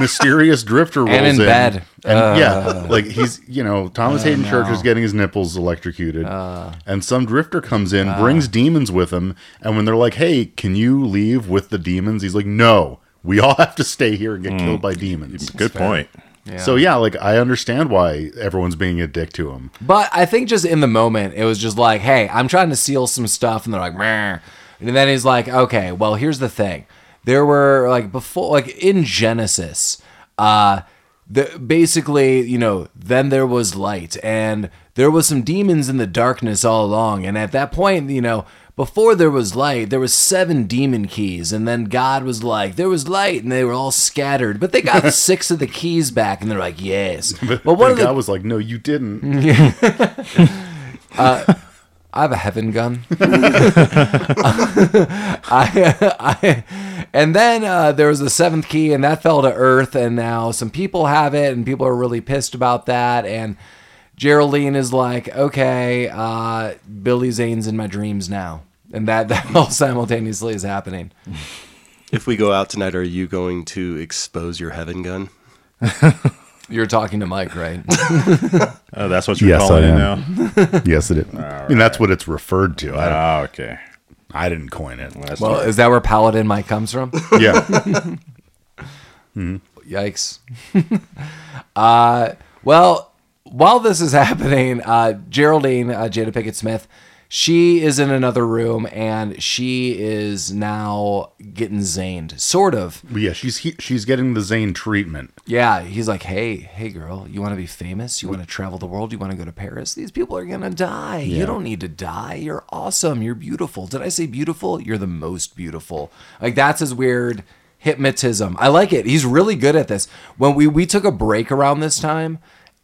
mysterious 0.00 0.62
drifter 0.62 1.04
rolls 1.04 1.16
And 1.16 1.26
in 1.26 1.36
bed. 1.38 1.82
Uh. 2.04 2.08
and 2.08 2.38
yeah, 2.38 2.66
like 2.88 3.04
he's 3.04 3.40
you 3.48 3.62
know 3.62 3.88
Thomas 3.88 4.22
Haden 4.22 4.44
Church 4.44 4.68
is 4.70 4.82
getting 4.82 5.02
his 5.02 5.14
nipples 5.14 5.56
electrocuted, 5.56 6.26
Uh. 6.26 6.72
and 6.86 7.04
some 7.04 7.26
drifter 7.26 7.60
comes 7.60 7.92
in, 7.92 8.12
brings 8.18 8.48
demons 8.48 8.90
with 8.90 9.10
him, 9.12 9.34
and 9.60 9.76
when 9.76 9.84
they're 9.84 9.96
like, 9.96 10.14
"Hey, 10.14 10.46
can 10.46 10.74
you 10.76 11.04
leave 11.04 11.48
with 11.48 11.68
the 11.70 11.78
demons?" 11.78 12.22
He's 12.22 12.34
like, 12.34 12.46
"No, 12.46 13.00
we 13.22 13.38
all 13.40 13.54
have 13.56 13.74
to 13.76 13.84
stay 13.84 14.16
here 14.16 14.34
and 14.34 14.42
get 14.44 14.58
killed 14.58 14.80
by 14.82 14.94
demons." 14.94 15.50
Good 15.50 15.74
point. 15.74 16.08
So 16.56 16.74
yeah, 16.74 16.96
like 16.96 17.14
I 17.20 17.38
understand 17.38 17.90
why 17.90 18.30
everyone's 18.40 18.74
being 18.74 19.00
a 19.00 19.06
dick 19.06 19.32
to 19.34 19.50
him. 19.52 19.70
But 19.80 20.08
I 20.12 20.26
think 20.26 20.48
just 20.48 20.64
in 20.64 20.80
the 20.80 20.88
moment, 20.88 21.34
it 21.34 21.44
was 21.44 21.58
just 21.58 21.78
like, 21.78 22.00
hey, 22.00 22.28
I'm 22.28 22.48
trying 22.48 22.70
to 22.70 22.76
seal 22.76 23.06
some 23.06 23.28
stuff. 23.28 23.66
And 23.66 23.72
they're 23.72 23.80
like, 23.80 23.94
Meh. 23.96 24.38
and 24.80 24.96
then 24.96 25.06
he's 25.06 25.24
like, 25.24 25.46
okay, 25.48 25.92
well, 25.92 26.16
here's 26.16 26.40
the 26.40 26.48
thing. 26.48 26.86
There 27.24 27.44
were 27.44 27.88
like 27.88 28.12
before, 28.12 28.50
like 28.50 28.68
in 28.78 29.04
Genesis, 29.04 30.02
uh, 30.38 30.82
the, 31.28 31.60
basically, 31.64 32.40
you 32.40 32.58
know, 32.58 32.88
then 32.94 33.28
there 33.28 33.46
was 33.46 33.76
light 33.76 34.16
and 34.24 34.70
there 34.94 35.10
was 35.10 35.28
some 35.28 35.42
demons 35.42 35.88
in 35.88 35.98
the 35.98 36.06
darkness 36.06 36.64
all 36.64 36.84
along. 36.84 37.24
And 37.24 37.38
at 37.38 37.52
that 37.52 37.72
point, 37.72 38.10
you 38.10 38.20
know, 38.20 38.46
before 38.74 39.14
there 39.14 39.30
was 39.30 39.54
light, 39.54 39.90
there 39.90 40.00
was 40.00 40.14
seven 40.14 40.64
demon 40.64 41.06
keys, 41.06 41.52
and 41.52 41.68
then 41.68 41.84
God 41.84 42.24
was 42.24 42.42
like, 42.42 42.76
"There 42.76 42.88
was 42.88 43.08
light," 43.08 43.42
and 43.42 43.52
they 43.52 43.62
were 43.62 43.74
all 43.74 43.90
scattered, 43.90 44.58
but 44.58 44.72
they 44.72 44.80
got 44.80 45.12
six 45.28 45.50
of 45.50 45.58
the 45.58 45.66
keys 45.66 46.10
back, 46.10 46.40
and 46.40 46.50
they're 46.50 46.58
like, 46.58 46.80
"Yes." 46.80 47.34
But, 47.46 47.64
one 47.64 47.90
of 47.90 47.98
the 47.98 48.04
God 48.04 48.16
was 48.16 48.28
like, 48.28 48.42
"No, 48.42 48.56
you 48.56 48.78
didn't." 48.78 49.22
I 52.12 52.22
have 52.22 52.32
a 52.32 52.36
heaven 52.36 52.72
gun. 52.72 53.04
I, 55.52 55.94
I, 56.18 56.64
and 57.12 57.34
then 57.34 57.64
uh, 57.64 57.92
there 57.92 58.08
was 58.08 58.18
the 58.18 58.30
seventh 58.30 58.68
key, 58.68 58.92
and 58.92 59.04
that 59.04 59.22
fell 59.22 59.42
to 59.42 59.52
Earth, 59.52 59.94
and 59.94 60.16
now 60.16 60.50
some 60.50 60.70
people 60.70 61.06
have 61.06 61.34
it, 61.34 61.52
and 61.52 61.64
people 61.64 61.86
are 61.86 61.94
really 61.94 62.20
pissed 62.20 62.54
about 62.54 62.86
that. 62.86 63.24
And 63.26 63.56
Geraldine 64.16 64.76
is 64.76 64.92
like, 64.92 65.34
okay, 65.34 66.08
uh, 66.08 66.74
Billy 67.02 67.30
Zane's 67.30 67.66
in 67.66 67.76
my 67.76 67.86
dreams 67.86 68.28
now. 68.28 68.62
And 68.92 69.08
that, 69.08 69.28
that 69.28 69.46
all 69.54 69.70
simultaneously 69.70 70.54
is 70.54 70.62
happening. 70.62 71.12
If 72.12 72.26
we 72.26 72.36
go 72.36 72.52
out 72.52 72.68
tonight, 72.68 72.94
are 72.94 73.02
you 73.02 73.26
going 73.26 73.64
to 73.66 73.96
expose 73.96 74.58
your 74.58 74.70
heaven 74.70 75.02
gun? 75.02 75.30
You're 76.70 76.86
talking 76.86 77.20
to 77.20 77.26
Mike, 77.26 77.54
right? 77.56 77.82
Oh, 78.92 79.08
that's 79.08 79.28
what 79.28 79.40
you're 79.40 79.50
Yes, 79.50 79.60
calling 79.68 79.84
I 79.84 79.88
it 79.88 79.94
now. 79.96 80.82
yes, 80.84 81.12
it 81.12 81.18
is. 81.18 81.34
I 81.34 81.68
mean, 81.68 81.78
that's 81.78 82.00
what 82.00 82.10
it's 82.10 82.26
referred 82.26 82.76
to. 82.78 82.96
I, 82.96 83.40
Oh, 83.40 83.44
okay. 83.44 83.78
I 84.32 84.48
didn't 84.48 84.70
coin 84.70 84.98
it. 84.98 85.12
That's 85.14 85.40
well, 85.40 85.60
is 85.60 85.76
that 85.76 85.88
where 85.90 86.00
Paladin 86.00 86.46
Mike 86.48 86.66
comes 86.66 86.90
from? 86.92 87.12
Yeah, 87.40 88.16
Yikes. 89.36 90.38
uh, 91.76 92.32
well, 92.64 93.12
while 93.44 93.80
this 93.80 94.00
is 94.00 94.12
happening, 94.12 94.82
uh, 94.82 95.20
Geraldine, 95.28 95.90
uh, 95.90 96.04
Jada 96.04 96.30
Pinkett 96.32 96.54
Smith, 96.54 96.86
she 97.32 97.80
is 97.80 98.00
in 98.00 98.10
another 98.10 98.44
room 98.44 98.88
and 98.90 99.40
she 99.40 99.96
is 99.96 100.52
now 100.52 101.30
getting 101.54 101.80
zaned. 101.80 102.40
Sort 102.40 102.74
of. 102.74 103.04
Yeah. 103.14 103.32
She's 103.34 103.58
he, 103.58 103.76
she's 103.78 104.04
getting 104.04 104.34
the 104.34 104.40
Zane 104.40 104.74
treatment. 104.74 105.32
Yeah. 105.46 105.82
He's 105.82 106.08
like, 106.08 106.24
hey, 106.24 106.56
hey, 106.56 106.88
girl, 106.88 107.28
you 107.30 107.40
want 107.40 107.52
to 107.52 107.56
be 107.56 107.66
famous? 107.66 108.20
You 108.20 108.28
want 108.28 108.40
to 108.40 108.48
travel 108.48 108.78
the 108.78 108.86
world? 108.86 109.12
You 109.12 109.18
want 109.18 109.30
to 109.30 109.38
go 109.38 109.44
to 109.44 109.52
Paris? 109.52 109.94
These 109.94 110.10
people 110.10 110.36
are 110.36 110.44
going 110.44 110.62
to 110.62 110.70
die. 110.70 111.20
You 111.20 111.46
don't 111.46 111.62
need 111.62 111.78
to 111.82 111.88
die. 111.88 112.34
You're 112.34 112.64
awesome. 112.70 113.22
You're 113.22 113.36
beautiful. 113.36 113.86
Did 113.86 114.02
I 114.02 114.08
say 114.08 114.26
beautiful? 114.26 114.82
You're 114.82 114.98
the 114.98 115.06
most 115.06 115.54
beautiful. 115.54 116.10
Like, 116.42 116.56
that's 116.56 116.80
his 116.80 116.92
weird 116.92 117.44
hypnotism. 117.78 118.56
I 118.58 118.66
like 118.66 118.92
it. 118.92 119.06
He's 119.06 119.24
really 119.24 119.54
good 119.54 119.76
at 119.76 119.86
this. 119.86 120.08
When 120.36 120.56
we, 120.56 120.66
we 120.66 120.84
took 120.84 121.04
a 121.04 121.12
break 121.12 121.52
around 121.52 121.78
this 121.78 122.00
time, 122.00 122.40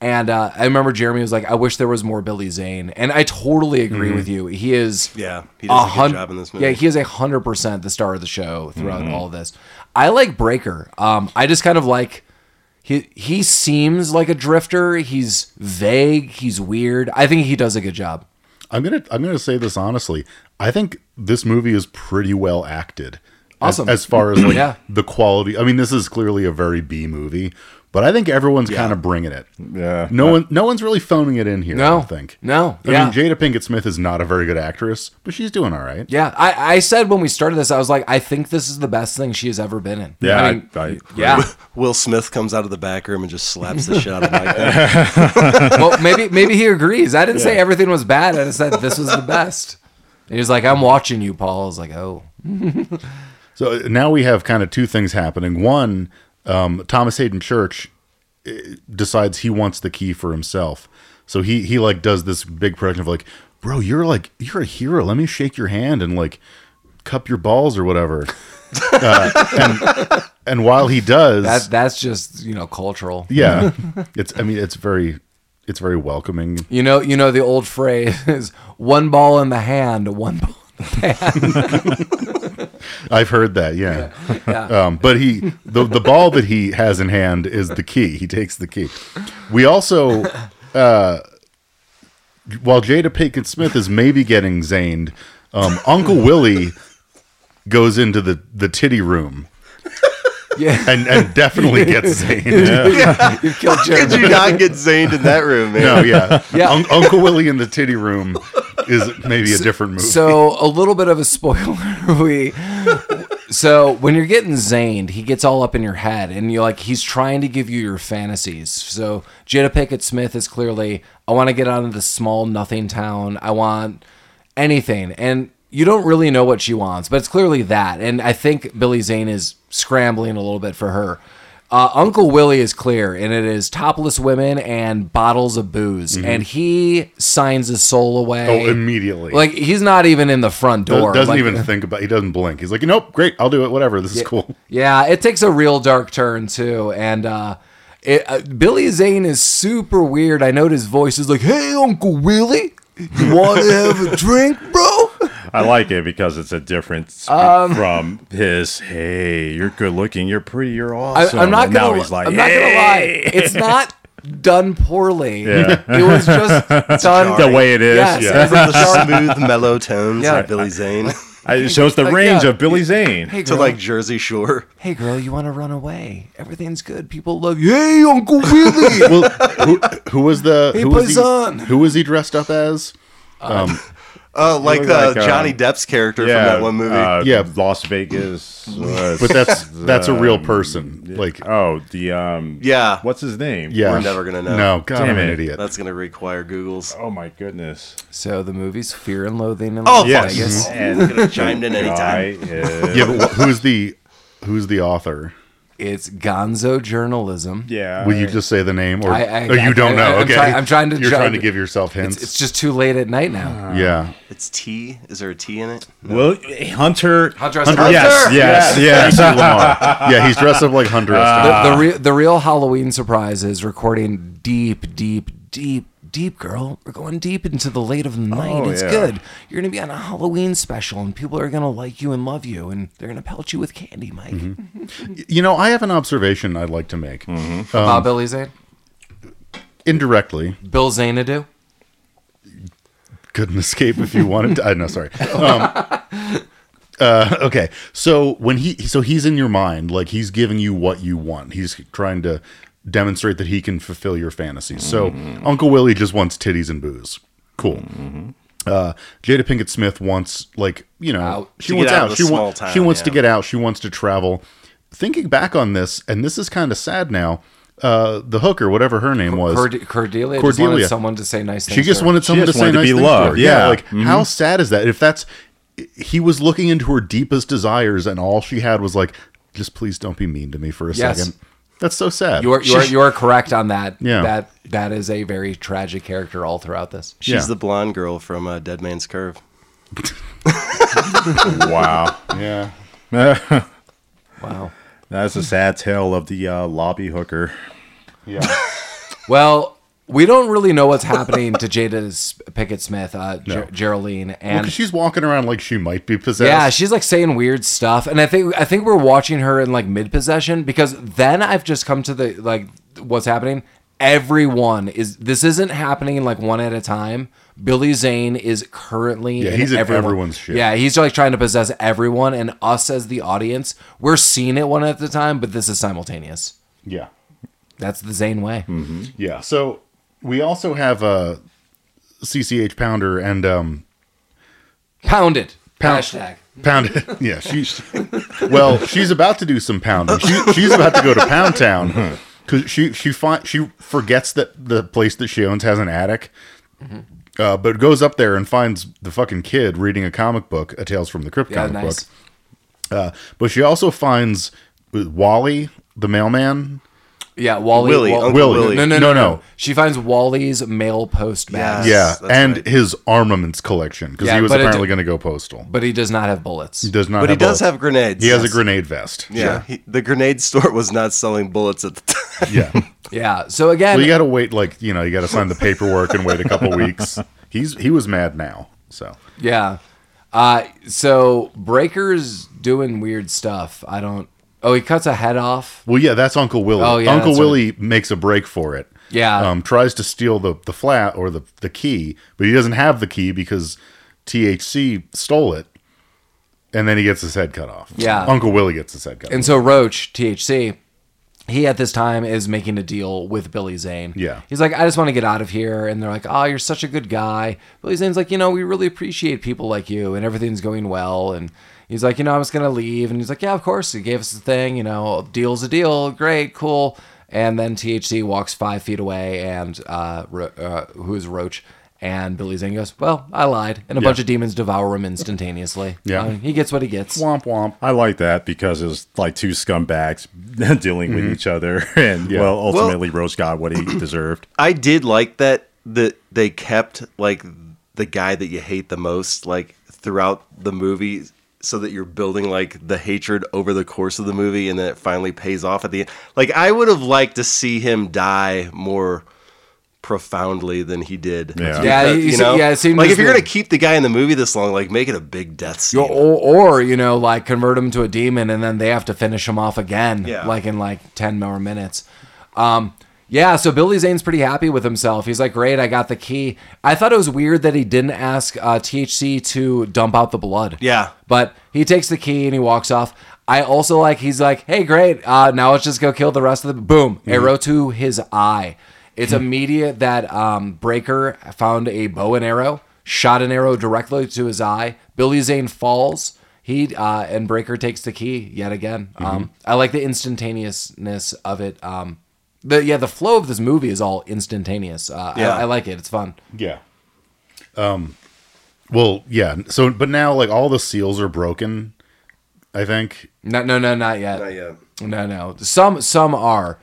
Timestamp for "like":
1.32-1.44, 10.10-10.36, 11.84-12.22, 14.14-14.28, 24.44-24.54, 37.88-38.04, 50.50-50.64, 51.78-51.92, 61.78-62.02, 63.08-63.24, 64.06-64.30, 66.16-66.40, 116.62-116.80, 139.32-139.50, 141.32-141.40, 142.70-142.82, 151.28-151.40, 155.62-155.90, 162.10-162.26, 170.32-170.48, 172.04-172.12, 173.54-173.76, 184.62-184.80, 185.08-185.16, 191.16-191.46, 220.72-220.86, 231.68-232.00, 236.70-236.88, 249.90-250.08, 260.56-260.86, 273.68-273.84, 278.96-279.12, 305.46-305.60, 306.92-307.02, 309.72-309.86, 312.34-312.68, 316.22-316.38, 320.98-321.14, 374.52-374.82, 404.60-404.72, 406.10-406.26, 408.16-408.32, 409.68-409.88, 412.04-412.18, 413.28-413.42, 427.92-428.18, 429.16-429.34, 435.06-435.38, 437.18-437.42, 439.46-439.74, 442.50-442.86, 446.36-446.50, 452.98-453.10, 454.72-454.90, 457.16-457.46, 460.46-460.64, 460.78-461.14, 465.40-465.52, 474.00-474.18, 474.40-474.64, 489.74-489.92, 495.64-495.86, 500.32-500.48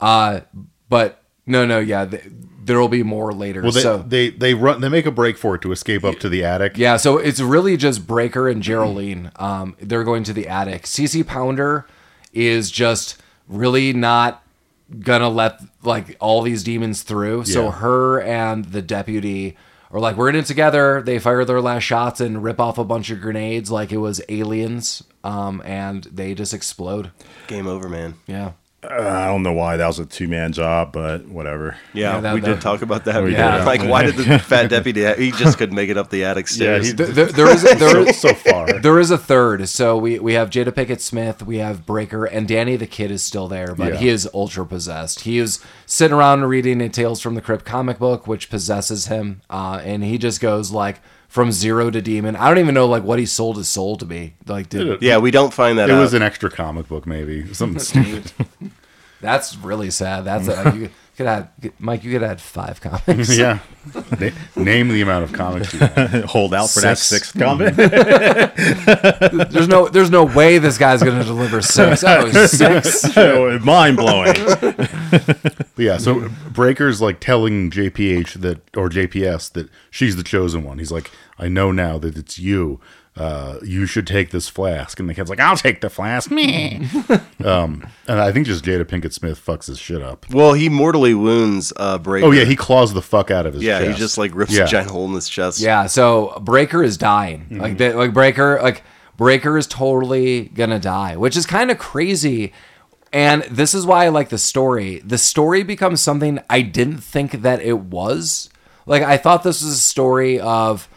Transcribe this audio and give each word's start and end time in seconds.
uh, 0.00 0.40
but 0.88 1.22
no, 1.46 1.66
no. 1.66 1.78
Yeah, 1.80 2.06
th- 2.06 2.22
there 2.64 2.78
will 2.80 2.88
be 2.88 3.02
more 3.02 3.32
later. 3.32 3.62
Well, 3.62 3.72
they, 3.72 3.80
so 3.80 3.98
they 3.98 4.30
they 4.30 4.54
run. 4.54 4.80
They 4.80 4.88
make 4.88 5.06
a 5.06 5.10
break 5.10 5.36
for 5.36 5.54
it 5.56 5.62
to 5.62 5.72
escape 5.72 6.04
up 6.04 6.18
to 6.20 6.28
the 6.28 6.44
attic. 6.44 6.76
yeah, 6.78 6.96
so 6.96 7.18
it's 7.18 7.40
really 7.40 7.76
just 7.76 8.06
Brayker 8.06 8.50
and 8.50 8.62
Jeryline. 8.62 9.38
Um, 9.40 9.76
they're 9.80 10.04
going 10.04 10.24
to 10.24 10.32
the 10.32 10.46
attic. 10.48 10.84
CCH 10.84 11.26
Pounder 11.26 11.86
is 12.32 12.70
just 12.70 13.20
really 13.48 13.92
not 13.92 14.43
gonna 15.00 15.28
let 15.28 15.60
like 15.82 16.16
all 16.20 16.42
these 16.42 16.62
demons 16.62 17.02
through. 17.02 17.44
So 17.44 17.70
her 17.70 18.20
and 18.20 18.64
the 18.66 18.82
deputy 18.82 19.56
are 19.90 20.00
like, 20.00 20.16
we're 20.16 20.28
in 20.28 20.36
it 20.36 20.46
together. 20.46 21.02
They 21.02 21.18
fire 21.18 21.44
their 21.44 21.60
last 21.60 21.84
shots 21.84 22.20
and 22.20 22.42
rip 22.42 22.60
off 22.60 22.78
a 22.78 22.84
bunch 22.84 23.10
of 23.10 23.20
grenades 23.20 23.70
like 23.70 23.92
it 23.92 23.98
was 23.98 24.20
aliens. 24.28 25.02
Um, 25.22 25.62
and 25.64 26.04
they 26.04 26.34
just 26.34 26.52
explode. 26.52 27.10
Game 27.46 27.66
over, 27.66 27.88
man. 27.88 28.14
Yeah. 28.26 28.52
Uh, 28.90 29.08
I 29.08 29.26
don't 29.26 29.42
know 29.42 29.52
why 29.52 29.76
that 29.76 29.86
was 29.86 29.98
a 29.98 30.06
two 30.06 30.28
man 30.28 30.52
job, 30.52 30.92
but 30.92 31.26
whatever. 31.26 31.76
Yeah, 31.92 32.14
Yeah, 32.16 32.20
that- 32.20 32.34
we 32.34 32.40
that- 32.40 32.46
did 32.46 32.60
talk 32.60 32.82
about 32.82 33.04
that. 33.06 33.22
We 33.22 33.30
before. 33.30 33.50
did. 33.52 33.64
Like, 33.64 33.82
why 33.82 34.02
did 34.04 34.16
the 34.16 34.38
fat 34.40 34.68
deputy? 34.68 35.04
He 35.14 35.30
just 35.32 35.58
couldn't 35.58 35.74
make 35.74 35.88
it 35.90 35.96
up 35.96 36.10
the 36.10 36.24
attic 36.24 36.48
stairs. 36.48 36.86
he- 36.88 36.92
There, 36.92 37.06
there- 37.06 37.26
there 37.32 37.48
is 37.50 37.62
there 37.78 38.12
So, 38.12 38.28
so 38.28 38.34
far. 38.34 38.72
there 38.80 38.98
is 38.98 39.10
a 39.10 39.18
third. 39.18 39.68
So 39.68 39.96
we 39.96 40.18
we 40.18 40.34
have 40.34 40.50
Jada 40.50 40.70
Pinkett 40.72 41.00
Smith, 41.00 41.42
we 41.42 41.58
have 41.58 41.86
Brayker, 41.86 42.28
and 42.30 42.46
Danny 42.46 42.76
the 42.76 42.86
Kid 42.86 43.10
is 43.10 43.22
still 43.22 43.48
there, 43.48 43.74
but 43.74 43.94
Yeah. 43.94 43.98
he 44.00 44.08
is 44.08 44.28
ultra 44.34 44.64
possessed. 44.66 45.20
He 45.20 45.38
is 45.38 45.60
sitting 45.86 46.16
around 46.16 46.44
reading 46.44 46.80
a 46.80 46.88
Tales 46.88 47.20
from 47.20 47.34
the 47.34 47.40
Crypt 47.40 47.64
comic 47.64 47.98
book, 47.98 48.26
which 48.26 48.50
possesses 48.50 49.06
him, 49.06 49.40
uh, 49.50 49.80
and 49.84 50.04
he 50.04 50.18
just 50.18 50.40
goes 50.40 50.70
like 50.70 51.00
from 51.34 51.50
zero 51.50 51.90
to 51.90 52.00
demon. 52.00 52.36
I 52.36 52.46
don't 52.48 52.58
even 52.58 52.74
know 52.74 52.86
like 52.86 53.02
what 53.02 53.18
he 53.18 53.26
sold 53.26 53.56
his 53.56 53.68
soul 53.68 53.96
to 53.96 54.04
be. 54.04 54.34
Like, 54.46 54.68
did, 54.68 55.02
yeah, 55.02 55.18
we 55.18 55.32
don't 55.32 55.52
find 55.52 55.76
that 55.80 55.90
It 55.90 55.94
out. 55.94 56.00
was 56.00 56.14
an 56.14 56.22
extra 56.22 56.48
comic 56.48 56.86
book, 56.86 57.08
maybe 57.08 57.52
something 57.52 57.80
stupid. 57.80 58.30
that's 59.20 59.56
really 59.56 59.90
sad. 59.90 60.24
That's 60.24 60.46
a, 60.46 60.72
you 60.76 60.90
could 61.16 61.26
add 61.26 61.48
Mike. 61.78 62.04
You 62.04 62.12
could 62.12 62.22
add 62.22 62.40
five 62.40 62.80
comics. 62.80 63.36
yeah. 63.38 63.60
Na- 64.20 64.30
name 64.56 64.88
the 64.88 65.00
amount 65.00 65.24
of 65.24 65.32
comics 65.32 65.72
you 65.72 65.80
have. 65.80 66.24
Hold 66.24 66.54
out 66.54 66.70
for 66.70 66.80
that 66.80 66.98
sixth 66.98 67.34
mm-hmm. 67.34 67.74
comic. 69.34 69.50
There's 69.50 69.68
no 69.68 69.88
there's 69.88 70.10
no 70.10 70.24
way 70.24 70.58
this 70.58 70.78
guy's 70.78 71.02
gonna 71.02 71.24
deliver 71.24 71.62
six. 71.62 72.02
Oh, 72.04 72.30
six. 72.46 73.16
Mind 73.64 73.96
blowing. 73.96 74.34
But 75.74 75.84
yeah, 75.84 75.98
so 75.98 76.20
Brayker's 76.52 77.00
like 77.00 77.20
telling 77.20 77.70
JPH 77.70 78.40
that 78.40 78.76
or 78.76 78.88
JPS 78.88 79.52
that 79.52 79.68
she's 79.90 80.16
the 80.16 80.22
chosen 80.22 80.62
one. 80.62 80.78
He's 80.78 80.92
like, 80.92 81.10
I 81.38 81.48
know 81.48 81.72
now 81.72 81.98
that 81.98 82.16
it's 82.16 82.38
you. 82.38 82.80
Uh, 83.16 83.58
you 83.62 83.86
should 83.86 84.08
take 84.08 84.30
this 84.30 84.48
flask. 84.48 84.98
And 84.98 85.08
the 85.08 85.14
kid's 85.14 85.30
like, 85.30 85.38
I'll 85.38 85.56
take 85.56 85.80
the 85.80 85.88
flask. 85.88 86.32
Me. 86.32 86.88
um, 87.44 87.86
and 88.08 88.18
I 88.20 88.32
think 88.32 88.46
just 88.46 88.64
Jada 88.64 88.84
Pinkett 88.84 89.12
Smith 89.12 89.40
fucks 89.44 89.66
his 89.68 89.78
shit 89.78 90.02
up. 90.02 90.26
well, 90.30 90.52
he 90.52 90.68
mortally 90.68 91.14
wounds 91.14 91.72
uh, 91.76 91.98
Brayker. 91.98 92.24
Oh 92.24 92.30
yeah, 92.32 92.44
he 92.44 92.56
claws 92.56 92.92
the 92.92 93.02
fuck 93.02 93.30
out 93.30 93.46
of 93.46 93.54
his 93.54 93.62
yeah, 93.62 93.78
chest. 93.78 93.90
he 93.92 93.96
just 93.96 94.18
like 94.18 94.34
rips 94.34 94.52
Yeah. 94.52 94.64
a 94.64 94.66
giant 94.66 94.90
hole 94.90 95.06
in 95.06 95.12
his 95.14 95.28
chest. 95.28 95.60
Yeah, 95.60 95.86
so 95.86 96.34
Brayker 96.44 96.84
is 96.84 96.96
dying. 96.98 97.46
Like 97.50 97.78
that 97.78 97.94
like 97.94 98.10
Brayker 98.12 98.60
like 98.60 98.82
Brayker 99.16 99.56
is 99.56 99.68
totally 99.68 100.46
gonna 100.46 100.80
die, 100.80 101.16
which 101.16 101.36
is 101.36 101.46
kind 101.46 101.70
of 101.70 101.78
crazy. 101.78 102.52
And 103.12 103.44
this 103.44 103.74
is 103.74 103.86
why 103.86 104.06
I 104.06 104.08
like 104.08 104.30
the 104.30 104.38
story. 104.38 104.98
The 105.04 105.18
story 105.18 105.62
becomes 105.62 106.00
something 106.00 106.40
I 106.50 106.62
didn't 106.62 106.98
think 106.98 107.42
that 107.42 107.62
it 107.62 107.78
was. 107.78 108.50
Like 108.86 109.04
I 109.04 109.18
thought 109.18 109.44
this 109.44 109.62
was 109.62 109.74
a 109.74 109.78
story 109.78 110.40
of, 110.40 110.88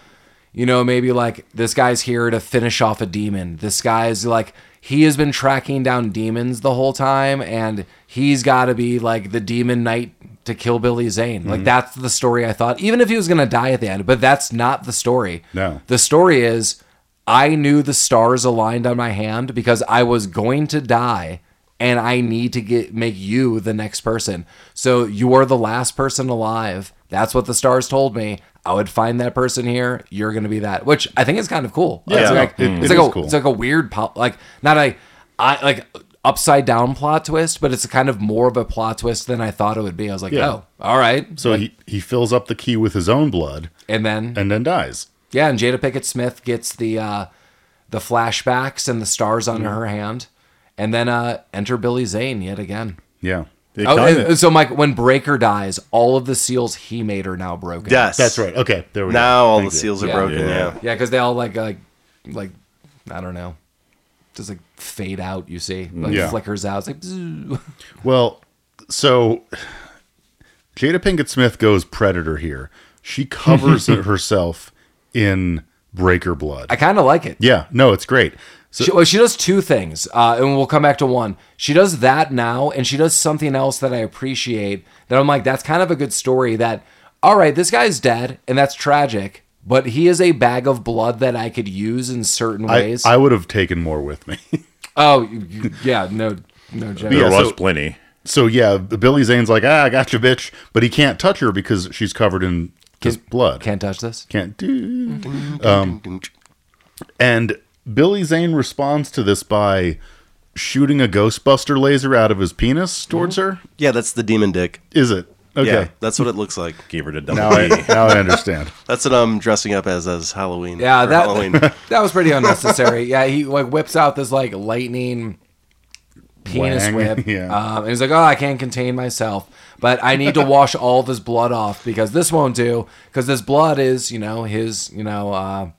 you 0.58 0.66
know, 0.66 0.84
maybe 0.84 1.12
like 1.12 1.47
this 1.51 1.76
guy's 1.76 2.01
here 2.01 2.32
to 2.32 2.39
finish 2.39 2.82
off 2.82 2.99
a 2.99 3.05
demon. 3.05 3.58
This 3.58 3.80
guy's 3.80 4.26
like 4.26 4.55
he 4.82 5.03
has 5.03 5.16
been 5.16 5.32
tracking 5.32 5.84
down 5.84 6.10
demons 6.10 6.62
the 6.62 6.74
whole 6.74 6.93
time, 6.93 7.43
and 7.43 7.86
he's 8.08 8.41
got 8.41 8.66
to 8.66 8.74
be 8.74 8.97
like 8.97 9.32
the 9.32 9.39
demon 9.39 9.84
knight 9.84 10.14
to 10.45 10.55
kill 10.55 10.80
Billy 10.80 11.10
Zane. 11.10 11.45
Like 11.45 11.58
mm-hmm. 11.58 11.66
that's 11.66 11.93
the 11.93 12.10
story 12.10 12.43
I 12.43 12.53
thought. 12.53 12.82
Even 12.82 13.01
if 13.01 13.10
he 13.10 13.16
was 13.16 13.28
gonna 13.28 13.45
die 13.45 13.70
at 13.70 13.82
the 13.82 13.88
end, 13.88 14.08
but 14.08 14.20
that's 14.20 14.51
not 14.51 14.86
the 14.86 14.91
story. 14.91 15.43
No. 15.53 15.82
the 15.86 15.99
story 15.99 16.41
is 16.43 16.82
I 17.28 17.49
knew 17.49 17.84
the 17.84 17.93
stars 17.93 18.43
aligned 18.43 18.88
on 18.88 18.97
my 18.97 19.10
hand 19.10 19.53
because 19.53 19.84
I 19.88 20.01
was 20.01 20.26
going 20.26 20.66
to 20.68 20.82
die 20.82 21.41
and 21.80 21.99
I 21.99 22.22
need 22.22 22.53
to 22.53 22.62
get 22.62 22.95
make 22.95 23.16
you 23.16 23.60
the 23.60 23.76
next 23.76 24.01
person. 24.01 24.47
So 24.74 25.05
you 25.05 25.36
are 25.36 25.45
the 25.45 25.55
last 25.55 25.95
person 25.95 26.30
alive. 26.30 26.93
That's 27.10 27.34
what 27.34 27.45
the 27.45 27.53
stars 27.53 27.88
told 27.88 28.16
me. 28.16 28.39
I 28.66 28.74
would 28.74 28.89
find 28.89 29.20
that 29.22 29.34
person 29.34 29.66
here. 29.66 30.03
You're 30.10 30.34
going 30.34 30.43
to 30.43 30.49
be 30.49 30.60
that, 30.60 30.86
which 30.86 31.08
I 31.16 31.24
think 31.24 31.38
is 31.39 31.47
kind 31.47 31.66
of 31.66 31.72
cool. 31.72 32.03
Yeah, 32.05 32.20
it's 32.22 32.32
like, 32.32 32.60
it- 32.60 32.84
it's 32.84 32.91
it 32.91 32.97
like 32.97 33.10
a 33.10 33.12
cool. 33.12 33.24
it's 33.24 33.34
like 33.34 33.45
a 33.45 33.49
weird 33.51 33.91
pop, 33.91 34.18
like 34.18 34.36
not 34.62 34.78
a 34.78 34.95
I 35.39 35.64
like 35.64 35.86
upside 36.26 36.66
down 36.66 36.93
plot 36.95 37.24
twist, 37.26 37.62
but 37.62 37.72
it's 37.72 37.86
kind 37.86 38.10
of 38.10 38.20
more 38.20 38.47
of 38.49 38.58
a 38.58 38.66
plot 38.66 38.97
twist 38.97 39.28
than 39.28 39.39
I 39.39 39.51
thought 39.51 39.78
it 39.78 39.82
would 39.82 39.95
be. 39.95 40.10
I 40.10 40.14
was 40.14 40.22
like, 40.24 40.34
Yeah. 40.34 40.47
oh, 40.49 40.66
all 40.82 40.97
right. 40.97 41.39
So 41.39 41.53
he, 41.53 41.74
he 41.86 41.99
fills 42.01 42.34
up 42.34 42.47
the 42.47 42.55
key 42.55 42.76
with 42.76 42.93
his 42.93 43.08
own 43.08 43.30
blood 43.30 43.70
And 43.88 44.05
then 44.05 44.34
and 44.36 44.51
then 44.51 44.64
dies. 44.64 45.08
yeah, 45.32 45.47
and 45.47 45.58
Jada 45.58 45.78
Pinkett 45.78 46.03
Smith 46.03 46.43
gets 46.43 46.76
the 46.76 46.99
uh, 46.99 47.26
the 47.89 47.99
flashbacks 47.99 48.89
and 48.89 49.01
the 49.01 49.05
stars 49.05 49.47
on 49.47 49.62
her 49.64 49.86
hand, 49.86 50.28
and 50.78 50.93
then 50.93 51.08
uh, 51.08 51.41
enter 51.53 51.78
Billy 51.78 52.03
Zane 52.03 52.41
yet 52.41 52.60
again. 52.60 52.97
Yeah. 53.22 53.45
It 53.78 53.86
Oh, 53.88 54.34
so 54.34 54.50
Mike, 54.50 54.70
when 54.76 54.96
Brayker 54.96 55.40
dies, 55.40 55.80
all 55.92 56.18
of 56.18 56.26
the 56.26 56.36
seals 56.36 56.76
he 56.76 57.04
made 57.04 57.28
are 57.28 57.38
now 57.38 57.56
broken. 57.56 57.92
Yes, 57.92 58.18
That's 58.18 58.38
right. 58.38 58.56
Okay. 58.56 58.86
There 58.94 59.06
we 59.08 59.14
Now 59.14 59.44
go. 59.44 59.48
all 59.50 59.60
Thank 59.60 59.72
the 59.72 59.76
you. 59.76 59.80
seals 59.82 60.04
are 60.04 60.08
Yeah. 60.08 60.14
broken. 60.16 60.40
Yeah. 60.40 60.48
Yeah. 60.48 60.80
yeah, 60.82 60.94
because 60.96 61.10
they 61.12 61.20
all 61.20 61.34
like 61.36 61.56
like 61.56 61.78
like 62.26 62.50
I 63.12 63.22
don't 63.22 63.34
know, 63.36 63.56
just 64.34 64.50
like 64.50 64.60
fade 64.76 65.20
out. 65.20 65.48
You 65.48 65.60
see, 65.60 65.90
like 65.94 66.14
Yeah. 66.14 66.30
flickers 66.30 66.66
out. 66.66 66.80
It's 66.80 66.88
like 66.88 67.00
bzzz. 67.00 67.60
Well, 68.04 68.42
so 68.90 69.44
Jada 70.76 70.98
Pinkett 71.00 71.30
Smith 71.30 71.58
goes 71.60 71.86
predator 71.86 72.38
here. 72.38 72.70
She 73.02 73.26
covers 73.26 73.88
herself 73.88 74.72
in 75.14 75.64
Brayker 75.96 76.38
blood. 76.38 76.68
I 76.70 76.76
kind 76.76 77.00
of 77.00 77.06
like 77.06 77.26
it. 77.26 77.38
yeah, 77.40 77.66
no, 77.72 77.94
it's 77.94 78.06
great. 78.06 78.34
So 78.72 78.84
She, 78.84 78.91
well, 78.91 79.05
she 79.05 79.18
does 79.18 79.36
two 79.38 79.61
things, 79.61 80.07
uh, 80.13 80.36
and 80.38 80.55
we'll 80.57 80.68
come 80.68 80.84
back 80.84 80.97
to 80.99 81.05
one. 81.05 81.38
She 81.55 81.74
does 81.74 81.99
that 81.99 82.32
now, 82.32 82.70
and 82.72 82.86
she 82.86 82.97
does 82.97 83.13
something 83.13 83.55
else 83.55 83.80
that 83.80 83.93
I 83.93 83.97
appreciate. 83.97 84.86
That 85.07 85.18
I'm 85.20 85.26
like, 85.28 85.43
that's 85.43 85.63
kind 85.63 85.82
of 85.82 85.89
a 85.89 85.95
good 85.95 86.13
story. 86.13 86.55
That 86.57 86.84
all 87.24 87.36
right, 87.38 87.55
this 87.55 87.72
guy's 87.72 87.99
dead, 87.99 88.39
and 88.47 88.57
that's 88.57 88.76
tragic, 88.76 89.43
but 89.65 89.88
he 89.88 90.07
is 90.07 90.22
a 90.22 90.34
bag 90.34 90.68
of 90.68 90.84
blood 90.84 91.20
that 91.20 91.36
I 91.36 91.49
could 91.49 91.68
use 91.68 92.09
in 92.09 92.24
certain 92.24 92.68
ways. 92.68 93.05
I 93.05 93.18
would 93.18 93.32
have 93.32 93.47
taken 93.47 93.82
more 93.82 94.01
with 94.01 94.28
me. 94.28 94.38
oh, 94.97 95.22
you- 95.24 95.45
you- 95.49 95.72
yeah, 95.84 96.07
no, 96.11 96.36
no 96.74 96.93
joke. 96.93 97.09
There 97.09 97.20
Yeah, 97.22 97.30
was 97.30 97.49
so- 97.49 97.53
plenty. 97.53 97.97
so 98.26 98.45
yeah, 98.47 98.78
Billy 98.78 99.24
Zane's 99.24 99.49
like, 99.49 99.63
ah, 99.63 99.86
I 99.86 99.89
got 99.89 100.11
you, 100.13 100.20
bitch, 100.20 100.51
but 100.74 100.84
he 100.84 100.89
can't 100.89 101.20
touch 101.20 101.39
her 101.39 101.51
because 101.51 101.89
she's 101.93 102.13
covered 102.13 102.43
in 102.43 102.74
this 103.01 103.15
blood. 103.18 103.61
Can't 103.61 103.80
touch 103.82 103.99
this. 104.01 104.26
Can't 104.30 104.55
do. 104.57 105.20
Um, 105.63 106.20
and 107.20 107.57
Billy 107.92 108.24
Zane 108.24 108.54
responds 108.54 109.10
to 109.12 109.24
this 109.24 109.44
by 109.44 109.98
shooting 110.56 111.00
a 111.00 111.08
Ghostbuster 111.08 111.80
laser 111.80 112.16
out 112.16 112.32
of 112.32 112.40
his 112.40 112.52
penis 112.54 113.06
towards 113.06 113.36
her. 113.36 113.60
Yeah, 113.78 113.92
that's 113.92 114.12
the 114.12 114.24
demon 114.24 114.52
dick. 114.52 114.82
Is 114.92 115.12
it 115.12 115.28
okay? 115.56 115.70
Yeah, 115.70 115.88
that's 116.00 116.20
what 116.20 116.28
it 116.28 116.36
looks 116.36 116.58
like. 116.58 116.76
Gave 116.90 117.06
her 117.06 117.12
the 117.12 117.22
double 117.22 117.38
Now 117.38 117.50
I 117.50 117.70
D. 117.70 117.84
now 117.88 118.08
I 118.08 118.20
understand. 118.20 118.72
That's 118.88 119.06
what 119.06 119.14
I'm 119.14 119.40
dressing 119.40 119.74
up 119.74 119.88
as 119.88 120.08
as 120.08 120.32
Halloween. 120.32 120.80
Yeah, 120.80 121.06
that 121.06 121.28
Halloween. 121.28 121.52
that 121.90 122.02
was 122.02 122.12
pretty 122.12 122.32
unnecessary. 122.32 123.04
yeah, 123.04 123.26
he 123.26 123.46
like 123.46 123.68
whips 123.70 123.96
out 123.96 124.16
this 124.16 124.32
like 124.32 124.54
lightning 124.54 125.40
penis 126.44 126.86
Wang, 126.86 126.96
whip. 126.96 127.24
yeah. 127.28 127.56
Um, 127.56 127.78
and 127.80 127.90
he's 127.90 128.02
like, 128.02 128.12
"Oh, 128.12 128.24
I 128.24 128.36
can't 128.36 128.60
contain 128.60 128.96
myself, 128.96 129.50
but 129.80 130.04
I 130.04 130.16
need 130.16 130.34
to 130.36 130.46
wash 130.46 130.76
all 130.76 131.04
this 131.04 131.20
blood 131.20 131.52
off 131.52 131.84
because 131.86 132.12
this 132.12 132.32
won't 132.32 132.56
do. 132.56 132.88
Because 133.08 133.28
this 133.28 133.42
blood 133.42 133.80
is, 133.80 134.12
you 134.12 134.20
know, 134.20 134.44
his, 134.44 134.92
you 134.92 135.04
know, 135.04 135.34
uh, 135.34 135.72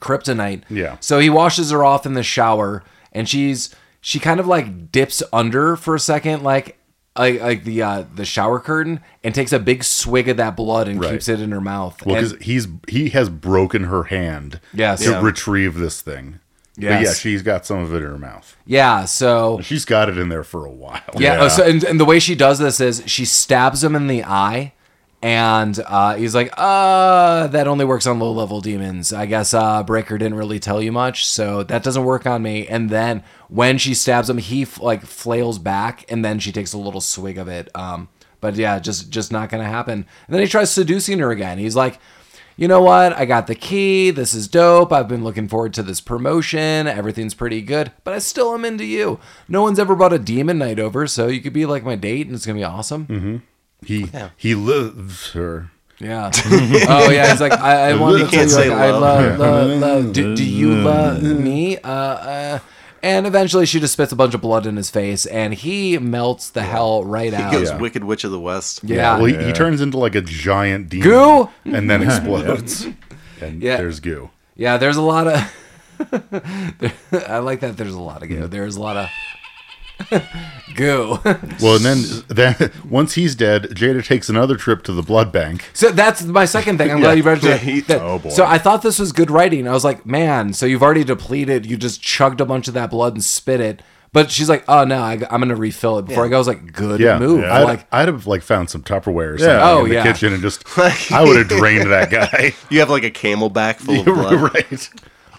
kryptonite. 0.00 0.62
Yeah. 0.68 0.96
So 1.00 1.18
he 1.18 1.30
washes 1.30 1.70
her 1.70 1.84
off 1.84 2.06
in 2.06 2.14
the 2.14 2.22
shower, 2.22 2.82
and 3.12 3.28
she's 3.28 3.74
she 4.00 4.18
kind 4.18 4.38
of 4.40 4.46
like 4.46 4.90
dips 4.92 5.22
under 5.32 5.76
for 5.76 5.94
a 5.94 6.00
second, 6.00 6.42
like. 6.42 6.78
Like, 7.18 7.40
like 7.40 7.64
the 7.64 7.80
uh, 7.82 8.04
the 8.14 8.26
shower 8.26 8.60
curtain 8.60 9.00
and 9.24 9.34
takes 9.34 9.50
a 9.50 9.58
big 9.58 9.82
swig 9.84 10.28
of 10.28 10.36
that 10.36 10.54
blood 10.54 10.86
and 10.86 11.00
Right. 11.00 11.12
keeps 11.12 11.30
it 11.30 11.40
in 11.40 11.50
her 11.50 11.62
mouth. 11.62 12.04
Well, 12.04 12.16
And- 12.16 12.28
because 12.28 12.44
he's 12.44 12.68
he 12.88 13.08
has 13.08 13.30
broken 13.30 13.84
her 13.84 14.02
hand 14.02 14.60
Yes. 14.74 15.02
to 15.02 15.12
Yeah. 15.12 15.22
retrieve 15.22 15.76
this 15.78 16.02
thing. 16.02 16.40
But 16.74 16.82
Yes. 16.84 17.02
yeah, 17.06 17.12
she's 17.14 17.40
got 17.40 17.64
some 17.64 17.78
of 17.78 17.94
it 17.94 18.02
in 18.02 18.10
her 18.10 18.18
mouth. 18.18 18.54
yeah, 18.66 19.06
so 19.06 19.60
She's 19.62 19.86
got 19.86 20.10
it 20.10 20.18
in 20.18 20.28
there 20.28 20.44
for 20.44 20.66
a 20.66 20.70
while. 20.70 21.00
Yeah. 21.16 21.36
Yeah. 21.36 21.44
oh, 21.44 21.48
so 21.48 21.64
and, 21.64 21.82
and 21.84 21.98
the 21.98 22.04
way 22.04 22.18
she 22.18 22.34
does 22.34 22.58
this 22.58 22.80
is 22.80 23.02
she 23.06 23.24
stabs 23.24 23.82
him 23.82 23.96
in 23.96 24.08
the 24.08 24.22
eye, 24.22 24.74
and 25.26 25.80
uh, 25.84 26.14
he's 26.14 26.36
like, 26.36 26.52
"Uh, 26.56 27.48
that 27.48 27.66
only 27.66 27.84
works 27.84 28.06
on 28.06 28.20
low 28.20 28.30
level 28.30 28.60
demons. 28.60 29.12
I 29.12 29.26
guess 29.26 29.52
uh, 29.52 29.82
Brayker 29.82 30.16
didn't 30.20 30.36
really 30.36 30.60
tell 30.60 30.80
you 30.80 30.92
much, 30.92 31.26
so 31.26 31.64
that 31.64 31.82
doesn't 31.82 32.04
work 32.04 32.26
on 32.26 32.44
me." 32.44 32.68
And 32.68 32.90
then 32.90 33.24
when 33.48 33.76
she 33.76 33.92
stabs 33.92 34.30
him, 34.30 34.38
he 34.38 34.64
like 34.78 35.04
flails 35.04 35.58
back, 35.58 36.04
and 36.08 36.24
then 36.24 36.38
she 36.38 36.52
takes 36.52 36.72
a 36.74 36.78
little 36.78 37.00
swig 37.00 37.38
of 37.38 37.48
it. 37.48 37.68
Um, 37.74 38.08
but 38.40 38.54
yeah, 38.54 38.78
just 38.78 39.10
just 39.10 39.32
not 39.32 39.48
gonna 39.50 39.64
happen. 39.64 40.06
And 40.28 40.34
then 40.34 40.42
he 40.42 40.46
tries 40.46 40.70
seducing 40.70 41.18
her 41.18 41.32
again. 41.32 41.58
He's 41.58 41.76
like. 41.76 41.98
You 42.58 42.68
know 42.68 42.80
what? 42.80 43.12
I 43.12 43.26
got 43.26 43.48
the 43.48 43.54
key. 43.54 44.10
This 44.10 44.32
is 44.32 44.48
dope. 44.48 44.90
I've 44.90 45.08
been 45.08 45.22
looking 45.22 45.46
forward 45.46 45.74
to 45.74 45.82
this 45.82 46.00
promotion. 46.00 46.86
Everything's 46.86 47.34
pretty 47.34 47.60
good, 47.60 47.92
but 48.02 48.14
I 48.14 48.18
still 48.18 48.54
am 48.54 48.64
into 48.64 48.86
you. 48.86 49.20
No 49.46 49.60
one's 49.60 49.78
ever 49.78 49.94
brought 49.94 50.14
a 50.14 50.18
demon 50.18 50.56
night 50.56 50.80
over, 50.80 51.06
so 51.06 51.26
you 51.26 51.42
could 51.42 51.52
be 51.52 51.66
like 51.66 51.84
my 51.84 51.96
date 51.96 52.28
and 52.28 52.34
it's 52.34 52.46
to 52.46 52.54
be 52.54 52.64
awesome. 52.64 53.42
He 53.86 54.10
he 54.36 54.54
lives 54.54 55.32
her. 55.32 55.70
Yeah. 55.98 56.30
oh 56.88 57.10
yeah. 57.10 57.30
He's 57.30 57.40
like, 57.40 57.52
I, 57.52 57.90
I 57.90 57.94
wanted 57.96 58.18
to 58.18 58.24
You 58.24 58.30
tell 58.30 58.42
you, 58.42 58.48
say 58.50 58.68
like, 58.68 58.78
I 58.78 58.90
love. 58.90 59.38
love, 59.38 59.70
love, 59.70 59.80
love. 60.04 60.12
Do, 60.12 60.36
do 60.36 60.44
you 60.44 60.74
love 60.74 61.22
me? 61.22 61.78
Uh, 61.78 61.88
uh, 61.90 62.58
and 63.02 63.26
eventually, 63.26 63.64
she 63.66 63.78
just 63.80 63.92
spits 63.94 64.12
a 64.12 64.16
bunch 64.16 64.34
of 64.34 64.40
blood 64.42 64.66
in 64.66 64.76
his 64.76 64.90
face, 64.90 65.24
and 65.26 65.54
he 65.54 65.96
melts 65.96 66.50
the 66.50 66.62
hell 66.62 67.04
right 67.04 67.32
out. 67.32 67.38
He 67.38 67.44
out. 67.44 67.52
goes 67.52 67.70
Yeah. 67.70 67.78
Wicked 67.78 68.04
Witch 68.04 68.24
of 68.24 68.30
the 68.30 68.40
West. 68.40 68.80
yeah. 68.84 69.16
Well, 69.16 69.26
he, 69.26 69.36
he 69.42 69.52
turns 69.52 69.80
into 69.80 69.96
like 69.98 70.14
a 70.14 70.20
giant 70.22 70.88
demon. 70.90 71.08
Goo? 71.08 71.48
And 71.64 71.88
then 71.88 72.02
explodes. 72.10 72.86
and 73.40 73.62
Yeah. 73.62 73.76
there's 73.78 74.00
goo. 74.00 74.30
Yeah. 74.56 74.76
There's 74.76 74.96
a 74.96 75.02
lot 75.02 75.28
of. 75.28 75.54
I 77.26 77.38
like 77.38 77.60
that. 77.60 77.76
There's 77.76 77.94
a 77.94 78.00
lot 78.00 78.22
of 78.22 78.28
goo. 78.28 78.46
There's 78.48 78.76
a 78.76 78.80
lot 78.82 78.96
of 78.96 79.08
goo. 80.74 81.18
Well, 81.60 81.76
and 81.76 81.84
then 81.84 82.04
then 82.28 82.72
once 82.88 83.14
he's 83.14 83.34
dead, 83.34 83.64
Jada 83.70 84.04
takes 84.04 84.28
another 84.28 84.56
trip 84.56 84.82
to 84.84 84.92
the 84.92 85.02
blood 85.02 85.32
bank. 85.32 85.70
So 85.72 85.90
that's 85.90 86.22
my 86.24 86.44
second 86.44 86.78
thing. 86.78 86.90
I'm 86.90 87.00
glad 87.00 87.16
you 87.18 87.24
mentioned 87.24 87.48
Yeah, 87.50 87.56
that. 87.56 87.62
he- 87.64 87.80
that- 87.82 88.00
oh, 88.02 88.18
boy. 88.18 88.30
So 88.30 88.44
I 88.44 88.58
thought 88.58 88.82
this 88.82 88.98
was 88.98 89.12
good 89.12 89.30
writing. 89.30 89.66
I 89.66 89.72
was 89.72 89.84
like, 89.84 90.04
man, 90.06 90.52
so 90.52 90.66
you've 90.66 90.82
already 90.82 91.04
depleted. 91.04 91.66
You 91.66 91.76
just 91.76 92.02
chugged 92.02 92.40
a 92.40 92.44
bunch 92.46 92.68
of 92.68 92.74
that 92.74 92.90
blood 92.90 93.14
and 93.14 93.24
spit 93.24 93.60
it. 93.60 93.82
But 94.12 94.30
she's 94.30 94.48
like, 94.48 94.64
oh 94.68 94.84
no, 94.84 95.02
I, 95.02 95.14
am 95.14 95.40
gonna 95.40 95.56
refill 95.56 95.98
it 95.98 96.06
before 96.06 96.24
I 96.24 96.28
go. 96.28 96.36
I 96.36 96.38
was 96.38 96.46
like, 96.48 96.72
good 96.72 97.00
Yeah, 97.00 97.18
move. 97.18 97.44
I'd, 97.44 97.64
Like, 97.64 97.86
I'd 97.92 98.08
have 98.08 98.26
like 98.26 98.42
found 98.42 98.70
some 98.70 98.82
Tupperware 98.82 99.34
or 99.34 99.38
something 99.38 99.46
Yeah. 99.56 99.70
Oh, 99.70 99.82
in 99.82 99.88
the 99.90 99.94
yeah. 99.96 100.02
kitchen 100.04 100.32
and 100.32 100.40
just 100.40 100.64
I 101.12 101.22
would 101.22 101.36
have 101.36 101.48
drained 101.48 101.90
that 101.90 102.10
guy. 102.10 102.54
You 102.70 102.78
have 102.80 102.88
like 102.88 103.02
a 103.04 103.10
camelback 103.10 103.76
full 103.76 103.98
of 104.00 104.04
blood. 104.06 104.54
right. 104.54 104.90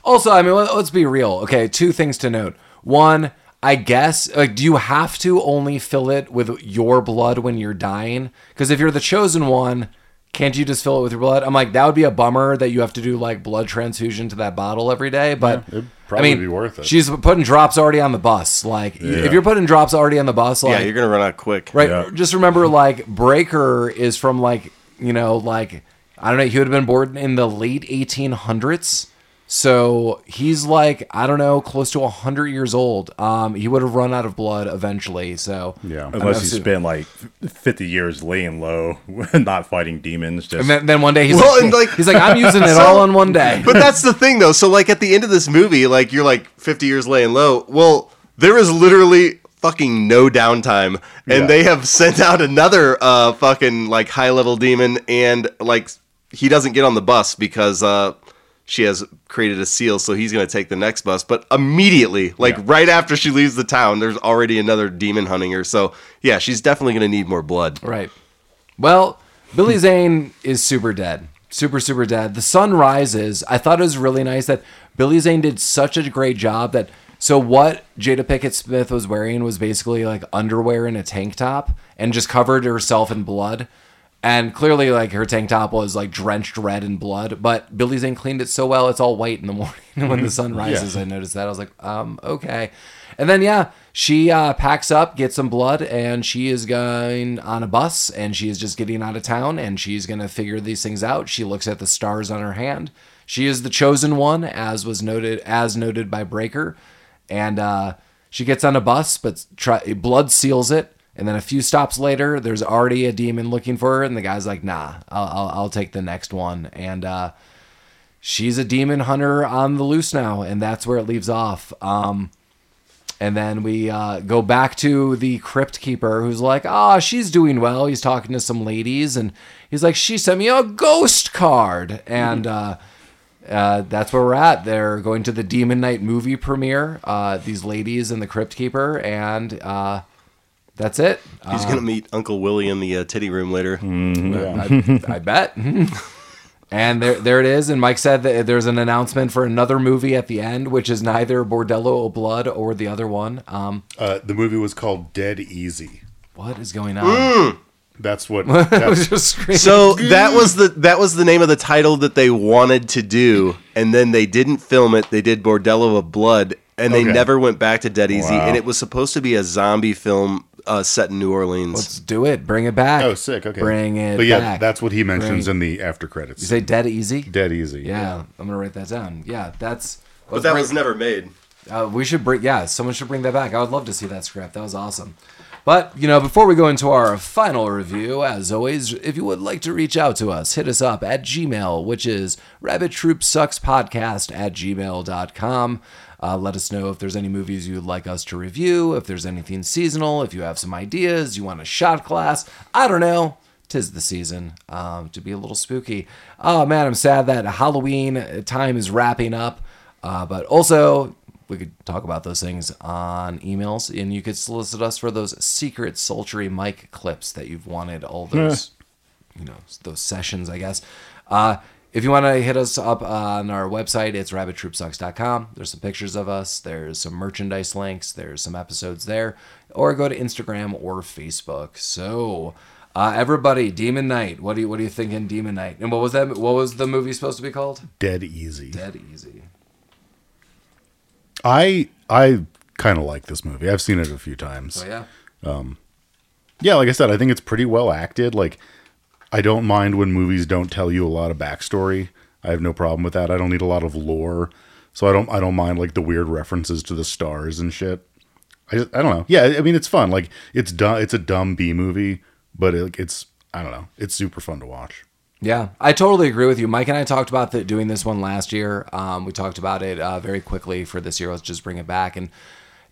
also, 0.04 0.32
I 0.32 0.42
mean, 0.44 0.54
let- 0.54 0.76
let's 0.76 0.92
be 0.92 1.06
real. 1.06 1.32
Okay, 1.44 1.68
two 1.68 1.92
things 1.92 2.18
to 2.20 2.30
note. 2.30 2.56
One, 2.84 3.32
I 3.64 3.76
guess, 3.76 4.34
like, 4.36 4.56
do 4.56 4.64
you 4.64 4.76
have 4.76 5.18
to 5.20 5.42
only 5.42 5.80
fill 5.80 6.10
it 6.10 6.32
with 6.32 6.62
your 6.62 7.02
blood 7.02 7.40
when 7.40 7.58
you're 7.58 7.74
dying? 7.74 8.30
Because 8.50 8.70
if 8.70 8.80
you're 8.80 8.92
the 8.92 9.00
chosen 9.00 9.48
one, 9.48 9.90
can't 10.32 10.56
you 10.56 10.64
just 10.64 10.84
fill 10.84 11.00
it 11.00 11.04
with 11.04 11.12
your 11.12 11.22
blood? 11.22 11.42
I'm 11.44 11.54
like, 11.54 11.72
that 11.74 11.86
would 11.88 11.96
be 11.96 12.04
a 12.04 12.12
bummer 12.12 12.56
that 12.58 12.70
you 12.70 12.82
have 12.82 12.94
to 12.94 13.02
do 13.02 13.18
like 13.18 13.42
blood 13.42 13.68
transfusion 13.68 14.30
to 14.30 14.36
that 14.36 14.56
bottle 14.56 14.92
every 14.92 15.10
day. 15.10 15.34
But 15.34 15.64
it'd 15.70 15.90
I 16.12 16.22
mean, 16.22 16.38
be 16.38 16.48
worth 16.48 16.78
it. 16.78 16.86
She's 16.86 17.10
putting 17.10 17.44
drops 17.44 17.78
already 17.80 18.00
on 18.00 18.12
the 18.12 18.20
bus. 18.20 18.64
Like, 18.64 18.98
if 19.02 19.34
you're 19.34 19.42
putting 19.42 19.66
drops 19.66 19.94
already 19.96 20.20
on 20.20 20.28
the 20.28 20.34
bus, 20.34 20.62
like, 20.62 20.74
Yeah, 20.80 20.86
you're 20.86 20.94
gonna 20.94 21.08
run 21.10 21.22
out 21.22 21.38
quick. 21.38 21.72
right? 21.74 21.90
Yeah. 21.90 22.10
Just 22.14 22.36
remember, 22.36 22.68
like, 22.68 23.08
Brayker 23.08 23.92
is 23.92 24.16
from 24.18 24.40
like, 24.40 24.72
you 25.00 25.14
know, 25.14 25.38
like 25.38 25.84
I 26.20 26.30
don't 26.30 26.38
know. 26.38 26.46
He 26.46 26.58
would 26.60 26.68
have 26.68 26.72
been 26.72 26.86
born 26.86 27.18
in 27.18 27.36
the 27.36 27.48
late 27.50 27.84
1800s. 27.90 29.08
So 29.50 30.22
he's 30.26 30.66
like, 30.66 31.08
I 31.12 31.26
don't 31.26 31.38
know, 31.38 31.62
close 31.62 31.92
to 31.92 32.00
100 32.00 32.48
years 32.48 32.74
old. 32.74 33.12
Um, 33.18 33.56
he 33.56 33.70
would 33.70 33.82
have 33.82 33.96
run 33.96 34.14
out 34.14 34.26
of 34.26 34.36
blood 34.36 34.68
eventually. 34.68 35.38
So 35.38 35.76
Yeah. 35.84 36.10
Unless 36.14 36.38
I'm 36.54 36.60
he 36.60 36.60
assu- 36.60 36.64
been 36.64 36.84
like 36.84 37.06
50 37.06 37.88
years 37.88 38.22
laying 38.22 38.60
low, 38.60 38.98
not 39.34 39.66
fighting 39.68 40.02
demons. 40.02 40.48
Just 40.48 40.62
And 40.62 40.70
then, 40.70 40.86
then 40.86 41.02
one 41.02 41.14
day 41.14 41.28
he's 41.28 41.38
Well, 41.38 41.54
like, 41.56 41.64
and, 41.64 41.74
like- 41.74 41.94
he's 41.96 42.08
like, 42.08 42.18
I'm 42.18 42.38
using 42.38 42.62
it 42.64 42.70
all 42.78 43.04
in 43.06 43.14
one 43.14 43.32
day. 43.32 43.62
But 43.66 43.74
that's 43.74 44.02
the 44.02 44.14
thing, 44.22 44.40
though. 44.40 44.52
So, 44.52 44.68
like 44.68 44.90
at 44.90 45.00
the 45.00 45.16
end 45.16 45.24
of 45.24 45.30
this 45.30 45.48
movie, 45.48 45.88
like 45.88 46.12
you're 46.12 46.26
like 46.26 46.48
50 46.60 46.86
years 46.86 47.08
laying 47.08 47.32
low. 47.34 47.64
Well, 47.70 48.12
there 48.38 48.58
is 48.58 48.70
literally 48.70 49.40
fucking 49.62 50.08
no 50.10 50.28
downtime, 50.30 51.02
and 51.26 51.42
Yeah. 51.44 51.48
they 51.48 51.64
have 51.64 51.88
sent 51.88 52.20
out 52.20 52.42
another 52.42 52.98
uh 53.02 53.32
fucking 53.34 53.88
like 53.88 54.10
high 54.10 54.30
level 54.30 54.58
demon, 54.58 55.00
and 55.08 55.50
like 55.62 55.90
he 56.32 56.48
doesn't 56.50 56.74
get 56.74 56.84
on 56.84 56.94
the 56.96 57.02
bus 57.02 57.34
because 57.34 57.82
uh 57.82 58.14
she 58.68 58.84
has 58.84 59.04
created 59.30 59.60
a 59.60 59.66
seal, 59.66 59.98
so 59.98 60.14
he's 60.14 60.34
gonna 60.34 60.46
take 60.46 60.68
the 60.68 60.76
next 60.76 61.02
bus. 61.02 61.24
But 61.24 61.46
immediately, 61.50 62.34
like 62.38 62.58
Yeah. 62.58 62.64
right 62.66 62.90
after 62.90 63.16
she 63.16 63.32
leaves 63.32 63.56
the 63.56 63.64
town, 63.64 64.00
there's 64.00 64.18
already 64.18 64.60
another 64.60 64.90
demon 64.90 65.26
hunting 65.26 65.52
her. 65.54 65.64
So 65.64 65.94
yeah, 66.22 66.38
she's 66.38 66.60
definitely 66.62 66.94
gonna 66.94 67.08
need 67.08 67.28
more 67.28 67.42
blood. 67.42 67.80
Right. 67.82 68.12
Well, 68.78 69.20
Billy 69.56 69.76
hmm. 69.76 69.80
Zane 69.80 70.34
is 70.44 70.62
super 70.62 70.94
dead. 70.94 71.30
Super, 71.50 71.80
super 71.80 72.06
dead. 72.06 72.36
The 72.36 72.42
sun 72.42 72.74
rises. 72.74 73.42
I 73.48 73.58
thought 73.58 73.80
it 73.80 73.84
was 73.84 73.98
really 73.98 74.24
nice 74.24 74.48
that 74.48 74.62
Billy 74.98 75.20
Zane 75.20 75.40
did 75.42 75.60
such 75.60 75.96
a 75.96 76.10
great 76.10 76.38
job 76.38 76.74
that. 76.74 76.90
So, 77.20 77.40
what 77.40 77.84
Jada 77.98 78.22
Pinkett 78.22 78.54
Smith 78.54 78.92
was 78.92 79.08
wearing 79.08 79.44
was 79.44 79.58
basically 79.58 80.06
like 80.06 80.24
underwear 80.32 80.86
and 80.86 80.96
a 80.96 81.02
tank 81.02 81.36
top 81.36 81.72
and 81.98 82.14
just 82.14 82.30
covered 82.30 82.64
herself 82.64 83.10
in 83.10 83.24
blood. 83.24 83.68
And 84.24 84.54
clearly, 84.54 84.90
like 84.90 85.12
her 85.12 85.26
tank 85.26 85.50
top 85.50 85.72
was 85.72 85.96
like 85.96 86.10
drenched 86.10 86.58
red 86.58 86.84
in 86.84 86.98
blood, 86.98 87.42
but 87.42 87.78
Billy 87.78 87.98
Zane 87.98 88.16
cleaned 88.16 88.42
it 88.42 88.50
so 88.50 88.66
well, 88.66 88.90
it's 88.90 89.00
all 89.00 89.16
white 89.16 89.40
in 89.40 89.48
the 89.48 89.54
morning 89.54 89.74
when 89.96 90.22
the 90.22 90.32
sun 90.32 90.56
rises. 90.56 90.98
I 90.98 91.04
noticed 91.04 91.36
that. 91.36 91.46
I 91.46 91.50
was 91.50 91.60
like, 91.60 91.72
um, 91.84 92.20
okay. 92.24 92.72
And 93.18 93.30
then, 93.30 93.42
yeah, 93.42 93.72
she 93.94 94.30
uh, 94.30 94.54
packs 94.54 94.92
up, 94.92 95.16
gets 95.16 95.36
some 95.36 95.50
blood, 95.50 95.82
and 95.82 96.26
she 96.26 96.50
is 96.50 96.66
going 96.66 97.40
on 97.40 97.64
a 97.64 97.68
bus 97.68 98.10
and 98.10 98.36
she 98.36 98.50
is 98.50 98.60
just 98.60 98.78
getting 98.78 99.02
out 99.02 99.16
of 99.16 99.24
town 99.24 99.58
and 99.58 99.80
she's 99.80 100.06
going 100.06 100.20
to 100.20 100.28
figure 100.28 100.60
these 100.60 100.84
things 100.84 101.04
out. 101.04 101.30
She 101.30 101.44
looks 101.44 101.68
at 101.68 101.80
the 101.80 101.88
stars 101.88 102.30
on 102.30 102.42
her 102.42 102.54
hand. 102.54 102.92
She 103.26 103.46
is 103.46 103.64
the 103.64 103.70
chosen 103.70 104.18
one, 104.18 104.44
as 104.44 104.86
was 104.86 105.02
noted, 105.02 105.40
as 105.40 105.76
noted 105.76 106.12
by 106.12 106.24
Brayker. 106.24 106.76
And 107.30 107.60
uh, 107.60 107.96
she 108.30 108.46
gets 108.46 108.64
on 108.64 108.76
a 108.76 108.82
bus, 108.82 109.18
but 109.18 109.46
try, 109.56 109.82
blood 109.94 110.32
seals 110.32 110.72
it. 110.72 110.96
And 111.18 111.28
then 111.28 111.36
a 111.36 111.42
few 111.42 111.62
stops 111.62 111.98
later, 111.98 112.40
there's 112.40 112.62
already 112.62 113.06
a 113.06 113.12
demon 113.12 113.50
looking 113.50 113.76
for 113.76 113.98
her, 113.98 114.04
and 114.04 114.16
the 114.16 114.22
guy's 114.22 114.46
like, 114.46 114.64
"Nah, 114.64 114.98
I'll, 115.10 115.28
I'll, 115.28 115.50
I'll 115.50 115.70
take 115.70 115.92
the 115.92 116.02
next 116.02 116.32
one." 116.32 116.70
And 116.74 117.04
uh, 117.04 117.32
she's 118.22 118.58
a 118.58 118.64
demon 118.64 119.02
hunter 119.02 119.44
on 119.44 119.78
the 119.78 119.84
loose 119.84 120.14
now, 120.14 120.44
and 120.44 120.62
that's 120.62 120.86
where 120.86 121.00
it 121.00 121.08
leaves 121.08 121.28
off. 121.28 121.74
Um, 121.82 122.30
and 123.20 123.36
then 123.36 123.64
we 123.64 123.90
uh, 123.90 124.20
go 124.20 124.42
back 124.42 124.76
to 124.78 125.16
the 125.16 125.40
crypt 125.40 125.80
keeper 125.80 126.22
who's 126.22 126.40
like, 126.40 126.66
ah, 126.66 127.00
she's 127.00 127.32
doing 127.32 127.60
well. 127.60 127.88
He's 127.88 128.02
talking 128.02 128.32
to 128.34 128.40
some 128.40 128.64
ladies, 128.64 129.18
and 129.18 129.34
he's 129.72 129.84
like, 129.84 129.96
she 129.96 130.18
sent 130.20 130.38
me 130.38 130.50
a 130.50 130.62
ghost 130.62 131.34
card. 131.34 132.04
And 132.06 132.46
uh, 132.46 132.78
uh, 133.50 133.82
that's 133.82 134.14
where 134.14 134.22
we're 134.22 134.36
at. 134.36 134.66
They're 134.66 135.00
going 135.00 135.24
to 135.24 135.32
the 135.32 135.44
Demon 135.44 135.80
Knight 135.80 136.02
movie 136.04 136.36
premiere. 136.36 137.00
Uh, 137.04 137.38
these 137.38 137.64
ladies 137.64 138.12
and 138.12 138.22
the 138.22 138.28
Crypt 138.28 138.56
Keeper, 138.56 139.00
and 139.00 139.60
uh, 139.64 140.02
that's 140.78 141.00
it. 141.00 141.20
He's 141.52 141.66
gonna 141.66 141.82
meet 141.82 142.08
Uncle 142.14 142.40
Willy 142.40 142.68
in 142.70 142.80
the 142.80 142.98
uh, 142.98 143.04
titty 143.04 143.30
room 143.30 143.52
later. 143.52 143.80
I, 143.84 145.02
I 145.08 145.20
bet. 145.20 145.58
and 146.72 147.02
there, 147.02 147.16
there 147.16 147.40
it 147.40 147.46
is. 147.46 147.70
And 147.70 147.80
Mike 147.80 147.98
said 147.98 148.24
that 148.24 148.46
there's 148.46 148.66
an 148.66 148.78
announcement 148.78 149.32
for 149.32 149.46
another 149.46 149.80
movie 149.80 150.16
at 150.16 150.28
the 150.28 150.42
end, 150.42 150.70
which 150.70 150.90
is 150.90 151.02
neither 151.02 151.44
Bordello 151.46 152.06
of 152.06 152.14
Blood 152.14 152.48
or 152.48 152.74
the 152.74 152.88
other 152.88 153.08
one. 153.08 153.44
Um, 153.48 153.84
Uh, 153.98 154.20
the 154.24 154.34
movie 154.34 154.58
was 154.58 154.74
called 154.74 155.14
Dead 155.14 155.40
Easy. 155.40 156.02
what 156.36 156.60
is 156.60 156.72
going 156.74 156.98
on? 156.98 157.60
That's 158.00 158.30
what. 158.30 158.48
I 158.50 158.58
was 158.62 158.70
That's, 158.70 159.08
just 159.08 159.28
screaming. 159.30 159.58
So 159.58 159.94
that 159.96 160.34
was 160.34 160.56
the 160.56 160.68
that 160.70 161.00
was 161.00 161.16
the 161.16 161.26
name 161.26 161.42
of 161.42 161.48
the 161.48 161.56
title 161.56 161.98
that 161.98 162.14
they 162.14 162.30
wanted 162.30 162.90
to 162.90 163.02
do, 163.02 163.56
and 163.76 163.92
then 163.94 164.12
they 164.12 164.26
didn't 164.28 164.58
film 164.58 164.94
it. 164.94 165.10
They 165.10 165.22
did 165.24 165.42
Bordello 165.42 165.98
of 165.98 166.12
Blood, 166.12 166.54
and 166.78 166.94
they 166.94 167.02
Okay. 167.02 167.12
never 167.12 167.40
went 167.40 167.58
back 167.58 167.82
to 167.82 167.90
Dead 167.90 168.12
Easy. 168.12 168.36
Wow. 168.36 168.46
And 168.48 168.56
it 168.56 168.66
was 168.66 168.78
supposed 168.78 169.14
to 169.16 169.22
be 169.22 169.34
a 169.34 169.42
zombie 169.44 169.94
film 169.94 170.46
uh, 170.68 170.84
set 170.84 171.10
in 171.10 171.18
New 171.20 171.32
Orleans. 171.34 171.74
Let's 171.76 172.00
do 172.00 172.26
it. 172.26 172.46
Bring 172.46 172.66
it 172.66 172.76
back. 172.76 173.04
oh, 173.04 173.14
sick. 173.16 173.46
Okay. 173.46 173.60
Bring 173.60 173.98
it 173.98 174.18
But 174.18 174.26
yeah, 174.28 174.40
back. 174.40 174.60
that's 174.60 174.82
what 174.82 174.92
he 174.92 175.04
mentions 175.04 175.46
Bring- 175.46 175.56
in 175.56 175.60
the 175.60 175.82
after 175.82 176.08
credits. 176.08 176.42
You 176.42 176.48
say 176.48 176.60
dead 176.60 176.86
easy? 176.88 177.22
Dead 177.24 177.52
Easy. 177.52 177.82
Yeah, 177.82 178.24
I'm 178.38 178.46
gonna 178.48 178.58
write 178.58 178.74
that 178.74 178.90
down. 178.90 179.24
Yeah, 179.26 179.54
that's. 179.58 180.00
but 180.30 180.44
that 180.44 180.54
was 180.54 180.72
never 180.72 180.94
made. 180.94 181.30
Uh, 181.70 181.90
we 181.92 182.06
should 182.06 182.24
bring. 182.24 182.42
Yeah, 182.44 182.66
someone 182.66 182.94
should 182.94 183.08
bring 183.08 183.24
that 183.24 183.34
back. 183.34 183.54
I 183.54 183.60
would 183.62 183.72
love 183.72 183.86
to 183.86 183.94
see 183.94 184.06
that 184.08 184.24
script. 184.26 184.54
That 184.54 184.62
was 184.62 184.76
awesome. 184.76 185.16
But 185.66 185.92
you 185.98 186.08
know, 186.08 186.22
before 186.22 186.46
we 186.46 186.56
go 186.56 186.70
into 186.70 186.88
our 186.90 187.18
final 187.18 187.70
review, 187.70 188.24
as 188.24 188.54
always, 188.54 188.94
if 188.94 189.18
you 189.18 189.26
would 189.26 189.42
like 189.42 189.60
to 189.64 189.74
reach 189.74 189.98
out 189.98 190.16
to 190.16 190.32
us, 190.32 190.56
hit 190.56 190.66
us 190.66 190.82
up 190.82 191.04
at 191.04 191.24
Gmail, 191.24 191.84
which 191.84 192.06
is 192.06 192.38
Rabbit 192.62 192.92
Troop 192.94 193.22
Sucks 193.22 193.60
Podcast 193.60 194.34
at 194.34 194.54
gmail.com. 194.54 195.82
Uh, 196.22 196.38
let 196.38 196.56
us 196.56 196.72
know 196.72 196.90
if 196.90 196.98
there's 196.98 197.16
any 197.16 197.28
movies 197.28 197.68
you'd 197.68 197.84
like 197.84 198.08
us 198.08 198.24
to 198.26 198.38
review, 198.38 198.96
if 198.96 199.06
there's 199.06 199.26
anything 199.26 199.64
seasonal, 199.64 200.24
if 200.24 200.34
you 200.34 200.42
have 200.42 200.58
some 200.58 200.74
ideas, 200.74 201.38
you 201.38 201.44
want 201.44 201.62
a 201.62 201.66
shot 201.66 202.04
glass. 202.04 202.50
I 202.74 202.88
don't 202.88 203.02
know. 203.02 203.38
Tis 203.70 203.92
the 203.92 204.02
season 204.02 204.54
um, 204.70 205.10
to 205.10 205.20
be 205.20 205.32
a 205.32 205.38
little 205.38 205.56
spooky. 205.56 206.08
Oh 206.40 206.66
man, 206.66 206.88
I'm 206.88 206.94
sad 206.94 207.28
that 207.28 207.46
Halloween 207.46 208.44
time 208.46 208.78
is 208.78 208.90
wrapping 208.90 209.34
up. 209.34 209.62
Uh, 210.02 210.26
but 210.26 210.46
also, 210.46 211.16
we 211.50 211.58
could 211.58 211.72
talk 211.86 212.04
about 212.04 212.24
those 212.24 212.42
things 212.42 212.72
on 212.80 213.40
emails, 213.40 213.90
and 213.90 214.14
you 214.14 214.22
could 214.22 214.38
solicit 214.38 214.82
us 214.82 214.98
for 214.98 215.12
those 215.12 215.44
secret 215.44 215.98
sultry 215.98 216.50
mic 216.50 216.90
clips 216.92 217.32
that 217.34 217.48
you've 217.48 217.68
wanted 217.68 218.04
all 218.04 218.26
those, 218.26 218.72
you 219.38 219.46
know, 219.46 219.58
those 219.84 220.00
sessions, 220.00 220.50
I 220.50 220.60
guess. 220.60 220.82
Uh, 221.28 221.58
if 221.98 222.04
you 222.04 222.12
want 222.12 222.28
to 222.28 222.34
hit 222.44 222.56
us 222.56 222.78
up 222.78 223.02
on 223.02 223.50
our 223.50 223.68
website, 223.68 224.14
it's 224.14 224.30
rabbittroopsucks.com. 224.30 225.48
There's 225.56 225.72
some 225.72 225.80
pictures 225.80 226.16
of 226.16 226.30
us. 226.30 226.60
There's 226.60 227.00
some 227.00 227.16
merchandise 227.16 227.76
links. 227.76 228.12
There's 228.12 228.44
some 228.44 228.54
episodes 228.54 229.08
there. 229.08 229.36
Or 229.72 229.96
go 229.96 230.08
to 230.08 230.16
Instagram 230.16 230.78
or 230.80 231.02
Facebook. 231.02 231.76
So, 231.78 232.54
uh, 232.96 233.14
everybody, 233.16 233.72
Demon 233.72 234.08
Knight. 234.08 234.40
What 234.40 234.54
do 234.58 234.62
you 234.62 234.70
what 234.70 234.80
are 234.80 234.84
you 234.84 234.90
thinking, 234.90 235.26
Demon 235.26 235.56
Knight? 235.56 235.80
And 235.80 235.92
what 235.92 236.02
was 236.02 236.12
that? 236.12 236.38
What 236.38 236.54
was 236.54 236.76
the 236.76 236.86
movie 236.86 237.14
supposed 237.14 237.38
to 237.38 237.44
be 237.44 237.50
called? 237.50 237.82
Dead 237.98 238.24
Easy. 238.24 238.70
Dead 238.70 239.00
Easy. 239.12 239.42
I 241.44 241.90
I 242.12 242.46
kind 242.78 243.00
of 243.00 243.06
like 243.06 243.26
this 243.26 243.44
movie. 243.44 243.72
I've 243.72 243.82
seen 243.82 243.98
it 243.98 244.12
a 244.12 244.20
few 244.20 244.36
times. 244.36 244.76
So 244.76 244.86
yeah. 244.86 245.04
Um, 245.44 245.80
Yeah, 246.62 246.76
like 246.76 246.90
I 246.90 246.92
said, 246.92 247.10
I 247.10 247.18
think 247.18 247.32
it's 247.32 247.42
pretty 247.42 247.66
well 247.66 247.92
acted. 247.92 248.36
Like, 248.36 248.60
I 249.32 249.42
don't 249.42 249.66
mind 249.66 249.96
when 249.96 250.14
movies 250.14 250.46
don't 250.46 250.72
tell 250.72 250.92
you 250.92 251.06
a 251.06 251.10
lot 251.10 251.32
of 251.32 251.38
backstory. 251.38 252.10
I 252.44 252.52
have 252.52 252.62
no 252.62 252.74
problem 252.74 253.04
with 253.04 253.14
that. 253.14 253.30
I 253.30 253.38
don't 253.38 253.50
need 253.50 253.62
a 253.62 253.66
lot 253.66 253.84
of 253.84 253.96
lore, 253.96 254.50
so 254.94 255.08
I 255.08 255.12
don't. 255.12 255.30
I 255.30 255.40
don't 255.40 255.56
mind 255.56 255.80
like 255.80 255.94
the 255.94 256.02
weird 256.02 256.30
references 256.30 256.82
to 256.84 256.96
the 256.96 257.04
stars 257.04 257.60
and 257.60 257.74
shit. 257.74 258.08
I 258.72 258.78
just, 258.78 258.96
I 258.96 259.02
don't 259.02 259.16
know. 259.16 259.26
Yeah, 259.28 259.56
I 259.58 259.62
mean 259.62 259.76
it's 259.76 259.88
fun. 259.88 260.10
Like 260.12 260.30
it's 260.54 260.72
dumb. 260.72 260.98
It's 260.98 261.14
a 261.14 261.20
dumb 261.20 261.56
B 261.56 261.74
movie, 261.74 262.24
but 262.58 262.74
it, 262.74 263.00
it's 263.00 263.26
I 263.54 263.64
don't 263.64 263.72
know. 263.72 263.88
It's 263.98 264.16
super 264.16 264.40
fun 264.40 264.60
to 264.60 264.66
watch. 264.66 265.04
Yeah, 265.40 265.70
I 265.80 265.94
totally 265.94 266.28
agree 266.28 266.48
with 266.48 266.58
you. 266.58 266.68
Mike 266.68 266.88
and 266.88 266.98
I 266.98 267.04
talked 267.04 267.30
about 267.30 267.52
the, 267.52 267.64
doing 267.64 267.88
this 267.88 268.04
one 268.04 268.22
last 268.22 268.52
year. 268.52 268.88
Um, 268.92 269.24
we 269.24 269.32
talked 269.32 269.60
about 269.60 269.84
it 269.84 270.00
uh, 270.00 270.20
very 270.20 270.42
quickly 270.42 270.84
for 270.84 271.00
this 271.00 271.20
year. 271.20 271.30
Let's 271.30 271.44
just 271.44 271.64
bring 271.64 271.78
it 271.78 271.86
back. 271.86 272.16
And 272.16 272.30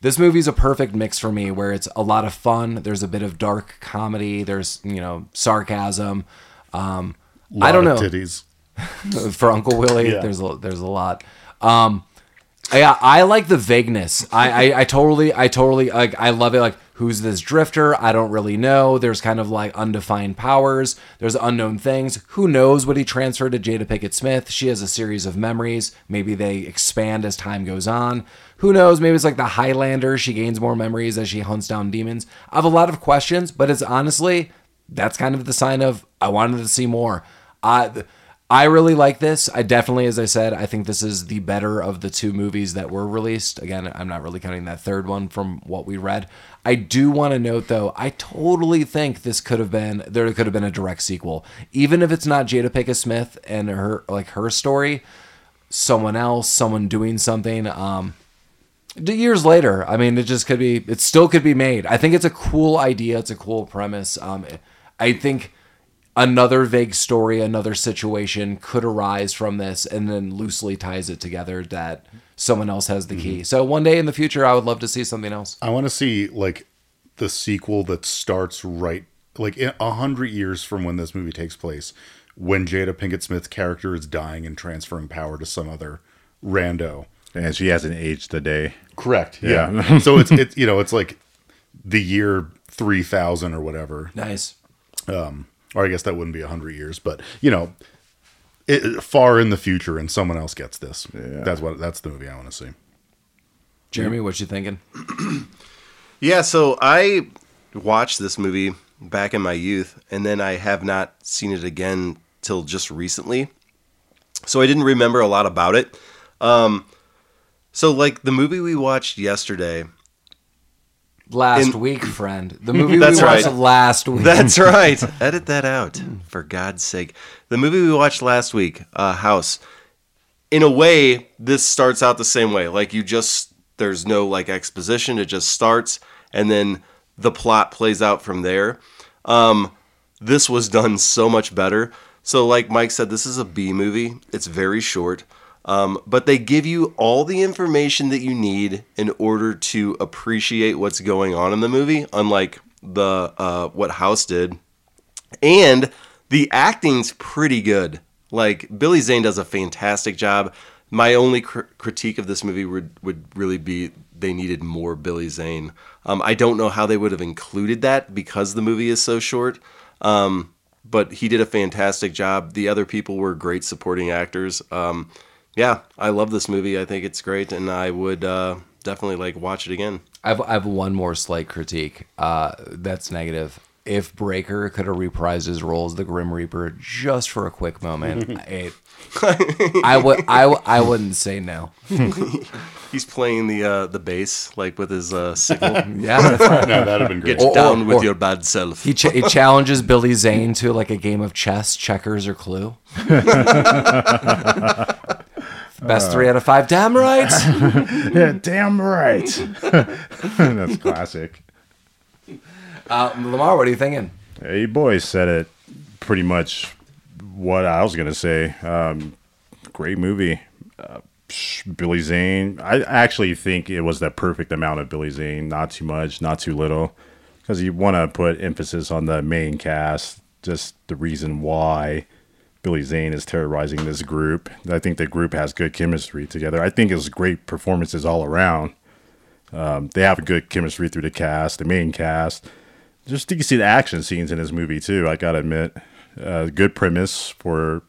this 0.02 0.20
movie's 0.20 0.48
a 0.48 0.54
perfect 0.54 0.94
mix 0.94 1.20
for 1.20 1.32
me 1.32 1.52
where 1.52 1.72
it's 1.72 1.88
a 1.96 2.04
lot 2.04 2.26
of 2.26 2.34
fun. 2.34 2.76
There's 2.76 3.04
a 3.04 3.08
bit 3.08 3.22
of 3.22 3.38
dark 3.38 3.76
comedy. 3.80 4.44
There's, 4.44 4.80
you 4.84 5.02
know, 5.02 5.28
sarcasm. 5.34 6.26
Um, 6.74 7.16
I 7.62 7.72
don't 7.72 7.86
know. 7.86 7.96
Titties. 7.96 8.44
for 9.34 9.52
Uncle 9.52 9.78
Willy. 9.78 10.12
Yeah. 10.12 10.20
There's 10.20 10.42
a, 10.42 10.58
there's 10.58 10.82
a 10.82 10.88
lot. 10.88 11.24
Um, 11.62 12.04
yeah, 12.74 12.98
I 13.00 13.22
like 13.24 13.48
the 13.48 13.58
vagueness. 13.58 14.28
I, 14.34 14.72
I, 14.72 14.80
I 14.82 14.84
totally, 14.84 15.34
I 15.34 15.48
totally 15.48 15.90
like. 15.90 16.20
I 16.20 16.32
love 16.32 16.56
it. 16.56 16.62
Like, 16.62 16.76
who's 16.96 17.22
this 17.22 17.42
drifter? 17.42 18.00
I 18.02 18.12
don't 18.12 18.32
really 18.32 18.58
know. 18.58 18.98
There's 18.98 19.20
kind 19.22 19.40
of 19.40 19.50
like 19.50 19.76
undefined 19.76 20.38
powers. 20.38 20.96
There's 21.20 21.36
unknown 21.36 21.78
things. 21.78 22.24
Who 22.30 22.48
knows 22.48 22.86
what 22.86 22.98
he 22.98 23.04
transferred 23.04 23.52
to 23.52 23.60
Jada 23.60 23.86
Pinkett 23.86 24.14
Smith? 24.14 24.50
She 24.50 24.68
has 24.68 24.82
a 24.82 24.88
series 24.88 25.26
of 25.26 25.36
memories. 25.36 25.94
Maybe 26.08 26.36
they 26.36 26.60
expand 26.60 27.26
as 27.26 27.36
time 27.36 27.66
goes 27.66 27.88
on. 27.88 28.26
Who 28.58 28.72
knows? 28.72 29.02
Maybe 29.02 29.16
it's 29.16 29.26
like 29.26 29.38
the 29.38 29.46
Highlander. 29.46 30.18
She 30.18 30.34
gains 30.34 30.62
more 30.62 30.76
memories 30.76 31.18
as 31.18 31.28
she 31.28 31.42
hunts 31.42 31.68
down 31.68 31.92
demons. 31.92 32.26
I 32.50 32.56
have 32.56 32.66
a 32.66 32.70
lot 32.70 32.90
of 32.90 33.02
questions, 33.02 33.52
but 33.52 33.70
it's 33.70 33.82
honestly 33.82 34.52
that's 34.88 35.18
kind 35.18 35.36
of 35.36 35.46
the 35.46 35.54
sign 35.54 35.82
of 35.82 36.06
I 36.22 36.30
wanted 36.30 36.58
to 36.58 36.68
see 36.68 36.86
more. 36.86 37.24
I 37.62 38.04
I 38.48 38.66
really 38.66 38.94
like 38.94 39.18
this. 39.18 39.50
I 39.56 39.64
definitely, 39.64 40.06
as 40.06 40.20
I 40.20 40.26
said, 40.26 40.54
I 40.54 40.68
think 40.68 40.86
this 40.86 41.02
is 41.02 41.26
the 41.26 41.40
better 41.40 41.82
of 41.82 42.02
the 42.02 42.12
two 42.12 42.32
movies 42.32 42.76
that 42.76 42.92
were 42.92 43.08
released. 43.08 43.60
Again, 43.60 43.92
I'm 43.96 44.08
not 44.08 44.22
really 44.22 44.40
counting 44.40 44.66
that 44.66 44.82
third 44.82 45.08
one 45.08 45.30
from 45.30 45.62
what 45.66 45.88
we 45.88 45.98
read. 45.98 46.28
I 46.64 46.76
do 46.76 47.10
want 47.10 47.34
to 47.34 47.40
note 47.40 47.70
though, 47.70 47.92
I 47.96 48.12
totally 48.12 48.84
think 48.84 49.24
this 49.24 49.42
could 49.42 49.58
have 49.58 49.72
been 49.72 50.04
there 50.08 50.32
could 50.32 50.46
have 50.46 50.54
been 50.54 50.64
a 50.64 50.70
direct 50.70 51.02
sequel, 51.02 51.44
even 51.72 52.04
if 52.04 52.12
it's 52.12 52.28
not 52.28 52.46
Jada 52.46 52.70
Pinkett 52.70 52.98
Smith 52.98 53.40
and 53.48 53.68
her 53.70 54.04
like 54.08 54.28
her 54.30 54.52
story, 54.52 55.02
someone 55.72 56.16
else, 56.16 56.48
someone 56.48 56.88
doing 56.88 57.18
something. 57.18 57.66
Um, 57.66 58.14
years 58.98 59.46
later 59.46 59.86
i 59.90 59.98
mean 59.98 60.18
it 60.18 60.24
just 60.24 60.48
could 60.48 60.58
be 60.58 60.78
it 60.88 61.02
still 61.02 61.28
could 61.28 61.44
be 61.44 61.54
made 61.54 61.86
i 61.88 61.98
think 61.98 62.14
it's 62.14 62.24
a 62.24 62.30
cool 62.30 62.78
idea 62.78 63.20
it's 63.20 63.30
a 63.30 63.36
cool 63.36 63.66
premise 63.66 64.18
um 64.22 64.46
i 65.02 65.12
think 65.12 65.52
another 66.16 66.64
vague 66.64 66.96
story 66.96 67.42
another 67.42 67.76
situation 67.76 68.58
could 68.58 68.86
arise 68.86 69.34
from 69.34 69.58
this 69.58 69.86
and 69.86 70.10
then 70.10 70.34
loosely 70.34 70.78
ties 70.78 71.10
it 71.10 71.20
together 71.20 71.64
that 71.64 72.06
someone 72.36 72.70
else 72.70 72.88
has 72.88 73.08
the 73.08 73.16
key 73.16 73.38
mm-hmm. 73.38 73.44
so 73.44 73.64
one 73.64 73.84
day 73.84 73.98
in 73.98 74.06
the 74.06 74.14
future 74.14 74.46
i 74.46 74.54
would 74.54 74.66
love 74.66 74.80
to 74.80 74.88
see 74.88 75.04
something 75.04 75.34
else 75.34 75.58
I 75.62 75.70
want 75.70 75.86
to 75.86 75.90
see 75.90 76.28
like 76.28 76.68
the 77.18 77.30
sequel 77.30 77.84
that 77.86 78.06
starts 78.06 78.64
right 78.66 79.06
like 79.38 79.58
a 79.58 79.92
hundred 79.92 80.32
years 80.32 80.64
from 80.64 80.84
when 80.84 80.96
this 80.96 81.14
movie 81.14 81.32
takes 81.32 81.56
place, 81.56 81.94
when 82.36 82.66
Jada 82.66 82.94
Pinkett 82.94 83.22
Smith's 83.22 83.48
character 83.48 83.94
is 83.94 84.06
dying 84.06 84.46
and 84.46 84.58
transferring 84.58 85.08
power 85.08 85.38
to 85.38 85.46
some 85.46 85.70
other 85.70 86.02
rando. 86.44 87.06
And 87.34 87.56
she 87.56 87.68
hasn't 87.68 87.96
aged 87.96 88.34
a 88.34 88.40
day. 88.40 88.76
Correct. 88.96 89.44
Yeah. 89.44 89.72
Yeah. 89.72 89.98
so 90.00 90.18
it's 90.20 90.32
it's 90.32 90.56
you 90.58 90.66
know 90.66 90.80
it's 90.80 90.94
like 90.94 91.20
the 91.84 92.02
year 92.02 92.48
three 92.68 93.04
thousand 93.04 93.54
or 93.54 93.62
whatever, 93.62 94.12
nice 94.16 94.56
um, 95.08 95.48
or 95.74 95.86
I 95.86 95.90
guess 95.90 96.04
that 96.04 96.16
wouldn't 96.16 96.34
be 96.34 96.42
a 96.42 96.48
hundred 96.48 96.76
years, 96.76 97.00
but 97.00 97.22
you 97.42 97.50
know, 97.52 97.74
it, 98.68 99.02
far 99.04 99.40
in 99.40 99.50
the 99.50 99.58
future, 99.58 99.98
and 99.98 100.10
someone 100.10 100.38
else 100.38 100.54
gets 100.54 100.78
this. 100.78 101.08
That's 101.14 101.62
what 101.62 101.80
that's 101.80 102.02
the 102.02 102.10
movie 102.10 102.28
I 102.28 102.36
want 102.36 102.52
to 102.52 102.56
see. 102.56 102.70
jeremy 103.92 104.20
what 104.20 104.40
you 104.40 104.46
thinking 104.46 104.80
Yeah, 106.20 106.42
so 106.42 106.78
I 106.82 107.28
watched 107.74 108.20
this 108.20 108.38
movie 108.38 108.74
back 109.02 109.34
in 109.34 109.42
my 109.42 109.54
youth, 109.54 110.02
and 110.10 110.26
then 110.26 110.40
I 110.42 110.54
have 110.54 110.84
not 110.84 111.14
seen 111.24 111.52
it 111.52 111.64
again 111.64 112.18
till 112.42 112.64
just 112.64 112.90
recently. 112.90 113.50
So 114.46 114.62
I 114.62 114.68
didn't 114.68 114.84
remember 114.84 115.20
a 115.20 115.28
lot 115.28 115.46
about 115.46 115.76
it. 115.76 116.00
Um, 116.40 116.86
so 117.72 117.92
like 117.92 118.22
the 118.22 118.32
movie 118.32 118.60
we 118.60 118.76
watched 118.76 119.18
yesterday, 119.18 119.86
last 121.30 121.74
In- 121.74 121.80
week 121.80 122.04
friend 122.04 122.58
the 122.62 122.74
movie 122.74 122.94
we 122.94 123.00
watched 123.00 123.22
right. 123.22 123.54
last 123.54 124.08
week 124.08 124.24
That's 124.24 124.60
right. 124.60 125.02
Edit 125.22 125.46
that 125.48 125.66
out, 125.66 126.02
for 126.28 126.44
God's 126.44 126.84
sake. 126.84 127.14
The 127.50 127.58
movie 127.58 127.82
we 127.82 127.94
watched 127.94 128.22
last 128.22 128.54
week, 128.54 128.84
uh, 128.94 129.14
House. 129.14 129.60
In 130.52 130.62
a 130.64 130.70
way, 130.70 131.30
this 131.40 131.66
starts 131.66 132.04
out 132.04 132.18
the 132.18 132.26
same 132.26 132.54
way. 132.54 132.68
Like 132.68 132.94
you 132.94 133.04
just 133.04 133.54
there's 133.78 134.06
no 134.06 134.28
like 134.28 134.50
exposition. 134.50 135.20
It 135.20 135.26
just 135.26 135.50
starts, 135.50 136.00
and 136.32 136.50
then 136.50 136.84
the 137.18 137.32
plot 137.32 137.72
plays 137.72 138.02
out 138.02 138.22
from 138.22 138.42
there. 138.42 138.80
Um, 139.26 139.72
this 140.22 140.50
was 140.50 140.70
done 140.70 140.98
so 140.98 141.30
much 141.30 141.54
better. 141.54 141.92
So, 142.24 142.48
like 142.48 142.70
Mike 142.70 142.92
said, 142.92 143.10
this 143.10 143.26
is 143.26 143.38
a 143.38 143.46
B 143.46 143.74
movie. 143.74 144.16
It's 144.32 144.48
very 144.48 144.82
short. 144.82 145.24
Um, 145.66 146.00
but 146.06 146.28
they 146.28 146.38
give 146.38 146.66
you 146.66 146.94
all 146.96 147.26
the 147.26 147.42
information 147.42 148.10
that 148.10 148.22
you 148.22 148.36
need 148.36 148.84
in 148.96 149.12
order 149.18 149.54
to 149.56 149.98
appreciate 150.00 150.76
what's 150.76 151.00
going 151.00 151.34
on 151.34 151.54
in 151.54 151.60
the 151.60 151.70
movie, 151.70 152.06
unlike 152.14 152.60
the 152.84 153.34
uh, 153.38 153.70
what 153.70 153.92
House 153.92 154.26
did. 154.26 154.60
And 155.42 155.92
the 156.30 156.50
acting's 156.52 157.14
pretty 157.14 157.62
good. 157.62 158.00
Like 158.32 158.78
Billy 158.78 159.02
Zane 159.02 159.24
does 159.24 159.40
a 159.40 159.46
fantastic 159.46 160.18
job. 160.18 160.54
My 160.92 161.16
only 161.16 161.42
cr- 161.42 161.62
critique 161.80 162.20
of 162.20 162.28
this 162.28 162.44
movie 162.44 162.66
would 162.66 162.92
would 163.02 163.26
really 163.36 163.58
be 163.58 163.92
they 164.18 164.34
needed 164.34 164.64
more 164.64 164.96
Billy 164.96 165.30
Zane. 165.30 165.74
Um, 166.06 166.22
I 166.24 166.36
don't 166.36 166.58
know 166.58 166.70
how 166.70 166.86
they 166.86 166.98
would 166.98 167.12
have 167.12 167.22
included 167.22 167.82
that 167.82 168.14
because 168.14 168.54
the 168.54 168.62
movie 168.62 168.90
is 168.90 169.02
so 169.02 169.20
short. 169.20 169.60
Um, 170.02 170.54
but 170.84 171.14
he 171.14 171.28
did 171.28 171.42
a 171.42 171.46
fantastic 171.46 172.14
job. 172.14 172.54
The 172.54 172.70
other 172.70 172.86
people 172.86 173.18
were 173.18 173.34
great 173.34 173.64
supporting 173.64 174.12
actors. 174.12 174.62
Um, 174.72 175.10
yeah, 175.56 175.82
I 175.98 176.10
love 176.10 176.32
this 176.32 176.48
movie. 176.50 176.80
I 176.80 176.86
think 176.86 177.06
it's 177.06 177.22
great, 177.22 177.52
and 177.52 177.70
I 177.70 177.92
would 177.92 178.24
uh, 178.24 178.58
definitely 178.84 179.16
like 179.18 179.36
watch 179.36 179.68
it 179.68 179.74
again. 179.74 180.02
I've, 180.24 180.42
I 180.42 180.54
have 180.54 180.66
one 180.66 180.94
more 180.96 181.16
slight 181.16 181.48
critique. 181.48 182.08
Uh, 182.18 182.52
that's 182.68 183.12
negative. 183.12 183.60
If 183.86 184.16
Brayker 184.16 184.74
could 184.74 184.88
have 184.88 184.96
reprised 184.96 185.46
his 185.46 185.62
role 185.62 185.86
as 185.86 185.94
the 185.94 186.04
Grim 186.04 186.34
Reaper 186.34 186.72
just 186.80 187.30
for 187.30 187.46
a 187.46 187.52
quick 187.52 187.84
moment, 187.84 188.30
it, 188.48 188.74
I 189.84 190.02
would 190.04 190.26
I, 190.28 190.42
w- 190.42 190.62
I 190.66 190.82
wouldn't 190.82 191.16
say 191.16 191.40
no. 191.40 191.70
He's 192.92 193.06
playing 193.06 193.46
the 193.48 193.64
uh, 193.64 193.86
the 193.88 194.00
bass 194.00 194.56
like 194.58 194.80
with 194.80 194.90
his 194.90 195.14
uh, 195.14 195.36
sickle. 195.36 195.70
Yeah, 195.70 196.20
that's 196.22 196.42
right. 196.42 196.68
No, 196.68 196.84
that'd 196.86 197.02
have 197.02 197.10
been 197.10 197.20
great. 197.20 197.38
Get 197.38 197.46
Or- 197.48 197.54
down 197.54 197.82
or- 197.82 197.86
with 197.86 197.98
or- 197.98 198.04
your 198.06 198.14
bad 198.16 198.44
self. 198.46 198.84
He, 198.84 198.94
ch- 198.96 199.12
he 199.12 199.22
challenges 199.24 199.84
Billy 199.84 200.14
Zane 200.16 200.54
to 200.56 200.74
like 200.74 200.90
a 200.90 200.98
game 200.98 201.22
of 201.22 201.34
chess, 201.34 201.76
checkers, 201.76 202.28
or 202.28 202.34
Clue. 202.34 202.76
Best 205.88 206.12
three 206.12 206.28
out 206.28 206.36
of 206.36 206.44
five. 206.44 206.68
Damn 206.68 206.96
right. 206.96 207.32
Yeah, 208.14 208.34
damn 208.34 208.82
right. 208.82 209.26
That's 209.62 210.78
classic. 210.78 211.42
Uh, 212.90 213.12
La-Mar, 213.18 213.58
what 213.58 213.68
are 213.68 213.70
you 213.70 213.76
thinking? 213.76 214.12
Hey, 214.40 214.66
boys 214.66 215.04
said 215.04 215.28
it 215.28 215.48
pretty 216.00 216.24
much 216.24 216.74
what 217.34 217.66
I 217.66 217.84
was 217.84 217.96
going 217.96 218.08
to 218.08 218.14
say. 218.14 218.56
Um, 218.62 219.16
great 219.74 219.98
movie. 219.98 220.40
Uh, 220.78 221.02
Billy 221.76 222.00
Zane. 222.02 222.60
I 222.60 222.82
actually 222.84 223.34
think 223.36 223.70
it 223.70 223.82
was 223.82 224.00
the 224.00 224.12
perfect 224.12 224.52
amount 224.52 224.80
of 224.80 224.90
Billy 224.90 225.10
Zane. 225.10 225.50
Not 225.50 225.72
too 225.72 225.86
much, 225.86 226.22
not 226.22 226.40
too 226.40 226.56
little. 226.56 226.96
Because 227.42 227.62
you 227.62 227.74
want 227.74 227.96
to 227.96 228.08
put 228.08 228.42
emphasis 228.42 228.92
on 228.92 229.06
the 229.06 229.22
main 229.22 229.58
cast, 229.58 230.22
just 230.42 230.76
the 230.88 230.96
reason 230.96 231.42
why 231.42 232.06
Billy 232.66 232.84
Zane 232.84 233.14
is 233.14 233.26
terrorizing 233.26 233.86
this 233.86 234.02
group. 234.02 234.50
I 234.70 234.80
think 234.80 234.98
the 234.98 235.08
group 235.08 235.34
has 235.34 235.54
good 235.54 235.72
chemistry 235.72 236.28
together. 236.28 236.62
I 236.62 236.70
think 236.70 236.92
it 236.92 236.96
was 236.96 237.08
great 237.08 237.46
performances 237.46 238.06
all 238.06 238.26
around. 238.26 238.74
Um, 239.54 239.90
they 239.94 240.02
have 240.02 240.26
good 240.26 240.50
chemistry 240.50 240.90
through 240.90 241.04
the 241.04 241.12
cast, 241.12 241.60
the 241.60 241.66
main 241.66 241.92
cast 241.92 242.46
just 243.08 243.30
you 243.30 243.38
can 243.38 243.44
see 243.44 243.58
the 243.58 243.64
action 243.64 244.04
scenes 244.04 244.32
in 244.32 244.38
this 244.38 244.52
movie 244.52 244.80
too. 244.80 245.08
I 245.08 245.16
gotta 245.16 245.40
admit, 245.40 245.78
uh, 246.22 246.46
good 246.48 246.76
premise 246.76 247.30
for, 247.30 247.84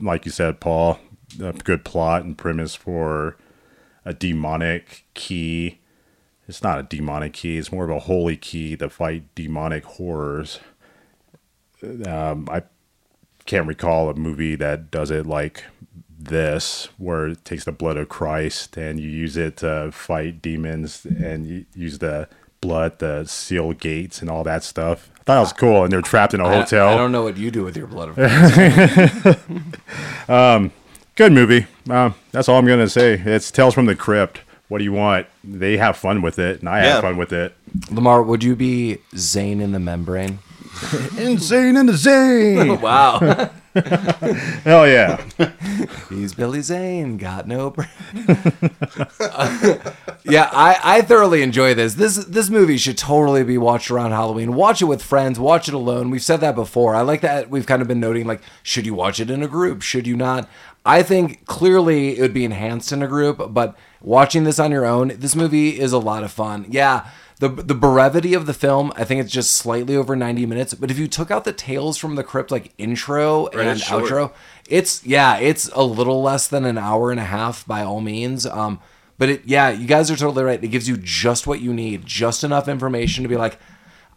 like 0.00 0.24
you 0.24 0.32
said, 0.32 0.60
Paul. 0.60 0.98
A 1.40 1.52
good 1.52 1.84
plot 1.84 2.24
and 2.24 2.38
premise 2.38 2.74
for 2.74 3.36
a 4.04 4.14
demonic 4.14 5.04
key. 5.14 5.78
It's 6.48 6.62
not 6.62 6.78
a 6.78 6.82
demonic 6.82 7.34
key. 7.34 7.58
It's 7.58 7.70
more 7.70 7.84
of 7.84 7.90
a 7.90 8.00
holy 8.00 8.36
key 8.36 8.76
to 8.78 8.88
fight 8.88 9.34
demonic 9.34 9.84
horrors. 9.84 10.58
Um, 11.82 12.48
I 12.50 12.62
can't 13.48 13.66
recall 13.66 14.10
a 14.10 14.14
movie 14.14 14.54
that 14.56 14.90
does 14.90 15.10
it 15.10 15.26
like 15.26 15.64
this, 16.18 16.88
where 16.98 17.28
it 17.28 17.44
takes 17.46 17.64
the 17.64 17.72
blood 17.72 17.96
of 17.96 18.08
Christ 18.10 18.76
and 18.76 19.00
you 19.00 19.08
use 19.08 19.36
it 19.38 19.56
to 19.58 19.90
fight 19.90 20.42
demons 20.42 21.06
and 21.06 21.46
you 21.46 21.64
use 21.74 21.98
the 21.98 22.28
blood 22.60 22.98
to 22.98 23.26
seal 23.26 23.72
gates 23.72 24.20
and 24.20 24.28
all 24.30 24.44
that 24.44 24.62
stuff. 24.62 25.08
I 25.20 25.22
thought 25.24 25.36
it 25.38 25.40
was 25.40 25.52
cool, 25.54 25.84
and 25.84 25.92
they're 25.92 26.02
trapped 26.02 26.34
in 26.34 26.40
a 26.40 26.46
I- 26.46 26.60
hotel. 26.60 26.88
I, 26.88 26.96
don't 26.96 27.12
know 27.12 27.22
what 27.22 27.36
you 27.38 27.50
do 27.50 27.64
with 27.64 27.76
your 27.76 27.86
blood. 27.86 28.10
Of 28.10 28.16
course. 30.28 30.70
Good 31.16 31.32
movie. 31.32 31.66
Um, 31.90 32.14
that's 32.32 32.48
all 32.48 32.58
I'm 32.58 32.66
gonna 32.66 32.88
say. 32.88 33.14
It's 33.24 33.50
Tales 33.50 33.74
from 33.74 33.86
the 33.86 33.96
Crypt. 33.96 34.40
What 34.68 34.78
do 34.78 34.84
you 34.84 34.92
want? 34.92 35.26
They 35.42 35.76
have 35.78 35.96
fun 35.96 36.20
with 36.22 36.38
it, 36.38 36.60
and 36.60 36.68
I 36.68 36.82
Yeah. 36.82 36.92
have 36.94 37.00
fun 37.02 37.16
with 37.16 37.32
it. 37.32 37.54
La-Mar, 37.90 38.22
would 38.22 38.44
you 38.44 38.54
be 38.54 38.98
Zane 39.16 39.60
in 39.60 39.72
the 39.72 39.80
membrane? 39.80 40.38
Insane 41.18 41.76
in 41.76 41.86
the 41.86 41.96
Zane. 41.96 42.80
Wow. 42.80 43.18
Hell 44.64 44.88
yeah. 44.88 45.22
He's 46.08 46.34
Billy 46.34 46.62
Zane, 46.62 47.16
got 47.16 47.46
no 47.46 47.70
brain. 47.70 47.88
yeah, 50.24 50.50
I, 50.52 50.78
I 50.82 51.02
thoroughly 51.02 51.42
enjoy 51.42 51.74
this. 51.74 51.94
This 51.94 52.16
this 52.24 52.50
movie 52.50 52.76
should 52.76 52.98
totally 52.98 53.44
be 53.44 53.58
watched 53.58 53.90
around 53.90 54.10
Halloween. 54.10 54.54
Watch 54.54 54.82
it 54.82 54.86
with 54.86 55.02
friends, 55.02 55.38
watch 55.38 55.68
it 55.68 55.74
alone. 55.74 56.10
We've 56.10 56.22
said 56.22 56.40
that 56.40 56.54
before. 56.54 56.94
I 56.94 57.02
like 57.02 57.20
that 57.20 57.50
we've 57.50 57.66
kind 57.66 57.82
of 57.82 57.88
been 57.88 58.00
noting 58.00 58.26
like, 58.26 58.42
should 58.62 58.86
you 58.86 58.94
watch 58.94 59.20
it 59.20 59.30
in 59.30 59.42
a 59.42 59.48
group? 59.48 59.82
Should 59.82 60.06
you 60.06 60.16
not? 60.16 60.48
I 60.84 61.02
think 61.02 61.44
clearly 61.46 62.18
it 62.18 62.22
would 62.22 62.34
be 62.34 62.44
enhanced 62.44 62.92
in 62.92 63.02
a 63.02 63.08
group, 63.08 63.52
but 63.52 63.76
watching 64.00 64.44
this 64.44 64.58
on 64.58 64.70
your 64.70 64.86
own, 64.86 65.08
this 65.16 65.36
movie 65.36 65.78
is 65.78 65.92
a 65.92 65.98
lot 65.98 66.24
of 66.24 66.32
fun. 66.32 66.66
Yeah. 66.68 67.08
The, 67.40 67.48
the 67.48 67.74
brevity 67.74 68.34
of 68.34 68.46
the 68.46 68.54
film, 68.54 68.92
I 68.96 69.04
think 69.04 69.20
it's 69.20 69.32
just 69.32 69.52
slightly 69.52 69.94
over 69.94 70.16
90 70.16 70.44
minutes. 70.44 70.74
But 70.74 70.90
if 70.90 70.98
you 70.98 71.06
took 71.06 71.30
out 71.30 71.44
the 71.44 71.52
Tales 71.52 71.96
from 71.96 72.16
the 72.16 72.24
Crypt 72.24 72.50
like 72.50 72.72
intro 72.78 73.46
and 73.46 73.68
it's 73.68 73.88
outro, 73.88 74.32
it's 74.68 75.06
yeah, 75.06 75.38
it's 75.38 75.68
a 75.72 75.84
little 75.84 76.20
less 76.20 76.48
than 76.48 76.64
an 76.64 76.76
hour 76.78 77.12
and 77.12 77.20
a 77.20 77.24
half 77.24 77.64
by 77.64 77.82
all 77.82 78.00
means. 78.00 78.44
Um, 78.44 78.80
but 79.18 79.28
it 79.28 79.42
yeah, 79.44 79.70
you 79.70 79.86
guys 79.86 80.10
are 80.10 80.16
totally 80.16 80.42
right. 80.42 80.62
It 80.62 80.68
gives 80.68 80.88
you 80.88 80.96
just 80.96 81.46
what 81.46 81.60
you 81.60 81.72
need, 81.72 82.04
just 82.04 82.42
enough 82.42 82.66
information 82.66 83.22
to 83.22 83.28
be 83.28 83.36
like, 83.36 83.58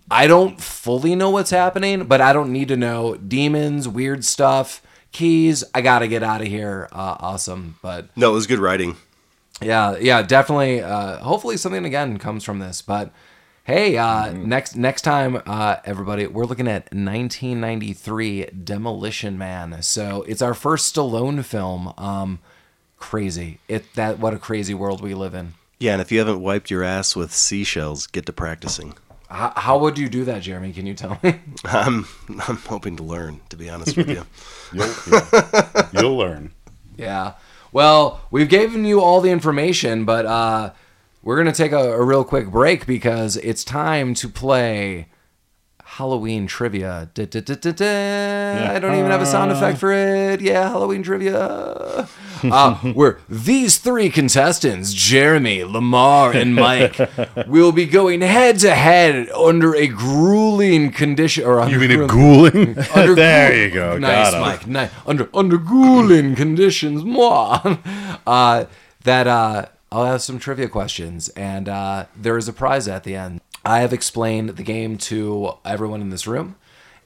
I 0.10 0.26
don't 0.26 0.60
fully 0.60 1.16
know 1.16 1.30
what's 1.30 1.52
happening, 1.52 2.06
but 2.06 2.22
I 2.22 2.34
don't 2.34 2.52
need 2.52 2.70
to 2.70 2.78
know 2.78 3.16
demons, 3.16 3.88
weird 3.88 4.26
stuff, 4.26 4.82
keys. 5.12 5.64
I 5.76 5.82
gotta 5.82 6.08
get 6.08 6.24
out 6.24 6.42
of 6.42 6.48
here. 6.48 6.90
Uh, 6.92 7.18
awesome, 7.20 7.78
but 7.84 8.10
No, 8.16 8.32
it 8.32 8.34
was 8.34 8.48
good 8.48 8.60
writing. 8.60 8.96
Yeah, 9.62 9.98
yeah, 9.98 10.22
definitely. 10.22 10.82
Uh, 10.82 11.18
hopefully, 11.18 11.58
something 11.58 11.86
again 11.86 12.18
comes 12.18 12.44
from 12.44 12.60
this. 12.60 12.82
But 12.82 13.12
hey, 13.64 13.98
uh, 13.98 14.32
next 14.32 14.76
next 14.76 15.02
time, 15.02 15.42
uh, 15.46 15.78
everybody, 15.86 16.28
we're 16.28 16.46
looking 16.46 16.68
at 16.68 16.94
1993 16.94 18.46
Demolition 18.64 19.38
Man. 19.38 19.82
So 19.82 20.24
it's 20.24 20.42
our 20.42 20.54
first 20.54 20.94
Stallone 20.96 21.44
film. 21.44 21.94
Um, 21.98 22.40
crazy! 22.98 23.60
It 23.68 23.94
that 23.96 24.20
what 24.20 24.34
a 24.34 24.40
crazy 24.40 24.74
world 24.74 25.02
we 25.02 25.14
live 25.14 25.34
in. 25.34 25.54
Yeah, 25.80 25.94
and 25.94 26.02
if 26.02 26.12
you 26.12 26.20
haven't 26.20 26.42
wiped 26.42 26.70
your 26.70 26.84
ass 26.84 27.16
with 27.16 27.34
seashells, 27.34 28.06
get 28.06 28.28
to 28.28 28.34
practicing. 28.34 28.94
How, 29.32 29.54
how 29.56 29.78
would 29.80 29.98
you 29.98 30.10
do 30.10 30.26
that, 30.26 30.42
Jeremy? 30.42 30.74
Can 30.74 30.86
you 30.86 30.94
tell 30.94 31.18
me? 31.24 31.40
I'm 31.64 32.06
I'm 32.48 32.58
hoping 32.58 32.98
to 32.98 33.04
learn, 33.04 33.40
to 33.50 33.56
be 33.56 33.70
honest 33.70 33.96
with 33.98 34.10
you. 34.10 34.26
You'll, 34.74 34.94
yeah. 35.12 35.90
You'll 35.94 36.18
learn. 36.18 36.52
Yeah. 36.98 37.34
Well, 37.72 38.22
we've 38.32 38.50
given 38.50 38.86
you 38.86 39.00
all 39.02 39.22
the 39.22 39.30
information, 39.32 40.04
but 40.06 40.26
uh, 40.26 40.74
we're 41.24 41.38
gonna 41.38 41.54
take 41.54 41.72
a, 41.72 41.94
a 41.94 42.04
real 42.04 42.24
quick 42.24 42.50
break 42.50 42.86
because 42.86 43.38
it's 43.38 43.64
time 43.64 44.14
to 44.16 44.28
play 44.28 45.08
Halloween 45.84 46.48
trivia. 46.48 47.10
Da, 47.14 47.26
da, 47.26 47.42
da, 47.42 47.72
da. 47.72 48.76
I 48.76 48.80
don't 48.80 48.96
even 48.96 49.12
have 49.12 49.22
a 49.22 49.26
sound 49.26 49.52
effect 49.52 49.78
for 49.78 49.92
it. 49.92 50.42
Yeah, 50.42 50.70
Halloween 50.70 51.04
trivia. 51.04 52.08
Uh, 52.52 52.76
where 52.94 53.20
these 53.30 53.78
three 53.78 54.10
contestants, 54.10 54.94
Jeremy, 54.94 55.64
La-Mar, 55.64 56.32
and 56.34 56.56
Mike, 56.56 56.98
will 57.48 57.72
be 57.72 57.86
going 57.86 58.22
head 58.22 58.60
to 58.60 58.74
head 58.76 59.30
under 59.30 59.76
a 59.76 59.88
grueling 59.88 60.92
condition. 60.92 61.44
Or 61.46 61.58
You 61.60 61.76
under 61.76 61.80
mean 61.80 61.92
a 62.02 62.08
grueling- 62.08 62.74
ghouling? 62.74 62.86
under 62.96 63.16
there 63.16 63.56
you 63.66 63.72
go. 63.74 63.98
Nice, 63.98 64.32
Got. 64.32 64.42
Mike. 64.42 64.68
Nice. 64.68 64.92
Under 65.06 65.30
under 65.34 65.58
grueling 65.58 66.36
conditions, 66.36 67.04
moi. 67.04 67.78
Uh, 68.28 68.66
that 69.04 69.28
uh, 69.28 69.66
I'll 69.92 70.06
have 70.06 70.22
some 70.22 70.40
trivia 70.40 70.68
questions, 70.68 71.30
and 71.30 71.68
uh, 71.70 72.06
there 72.16 72.38
is 72.38 72.48
a 72.48 72.54
prize 72.54 72.88
at 72.88 73.04
the 73.04 73.16
end. 73.16 73.42
I 73.64 73.80
have 73.82 73.94
explained 73.94 74.50
the 74.50 74.64
game 74.64 74.98
to 74.98 75.54
everyone 75.66 76.02
in 76.02 76.10
this 76.10 76.26
room, 76.28 76.56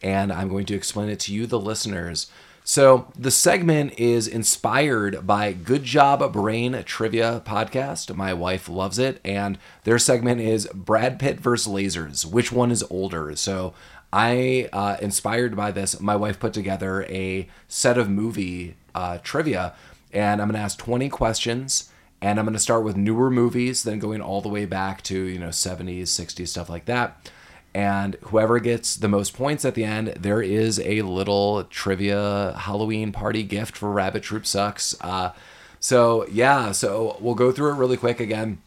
and 0.01 0.31
I'm 0.31 0.49
going 0.49 0.65
to 0.67 0.75
explain 0.75 1.09
it 1.09 1.19
to 1.21 1.33
you, 1.33 1.45
the 1.47 1.59
listeners. 1.59 2.29
So 2.67 3.11
the 3.15 3.29
segment 3.29 3.93
is 3.99 4.27
inspired 4.27 5.27
by 5.27 5.53
Good 5.53 5.83
Job 5.83 6.33
Brain 6.33 6.81
Trivia 6.83 7.43
podcast. 7.45 8.15
My 8.15 8.33
wife 8.33 8.67
loves 8.67 8.97
it, 8.97 9.21
and 9.23 9.59
their 9.83 9.99
segment 9.99 10.41
is 10.41 10.67
Brad 10.73 11.19
Pitt 11.19 11.39
versus 11.39 11.71
lasers. 11.71 12.25
Which 12.25 12.51
one 12.51 12.71
is 12.71 12.81
older? 12.89 13.35
So 13.35 13.75
I, 14.11 14.67
uh, 14.73 14.97
inspired 14.99 15.55
by 15.55 15.69
this, 15.69 15.99
my 16.01 16.15
wife 16.15 16.39
put 16.39 16.53
together 16.53 17.03
a 17.03 17.47
set 17.67 17.99
of 17.99 18.09
movie 18.09 18.77
uh, 18.95 19.19
trivia, 19.21 19.75
and 20.11 20.41
I'm 20.41 20.47
going 20.47 20.57
to 20.57 20.65
ask 20.65 20.79
20 20.79 21.07
questions, 21.09 21.91
and 22.19 22.39
I'm 22.39 22.45
going 22.45 22.53
to 22.53 22.59
start 22.59 22.83
with 22.83 22.97
newer 22.97 23.29
movies, 23.29 23.83
then 23.83 23.99
going 23.99 24.21
all 24.21 24.41
the 24.41 24.49
way 24.49 24.65
back 24.65 25.03
to 25.03 25.15
you 25.15 25.37
know 25.37 25.49
70s, 25.49 26.05
60s, 26.05 26.47
stuff 26.47 26.69
like 26.71 26.85
that. 26.85 27.29
And 27.75 28.15
whoever 28.21 28.59
gets 28.59 28.95
the 28.95 29.09
most 29.09 29.33
points 29.33 29.65
at 29.65 29.75
the 29.75 29.83
end, 29.83 30.07
there 30.17 30.41
is 30.41 30.79
a 30.79 31.01
little 31.01 31.65
trivia 31.65 32.55
Halloween 32.57 33.11
party 33.11 33.43
gift 33.43 33.75
for 33.75 33.91
Rabbit 33.91 34.23
Troop 34.23 34.45
Sucks. 34.45 34.95
Uh, 35.01 35.33
so 35.81 36.25
yeah, 36.31 36.71
so 36.71 37.17
we'll 37.19 37.35
go 37.35 37.51
through 37.51 37.71
it 37.73 37.77
really 37.77 37.97
quick 37.97 38.21
again. 38.21 38.61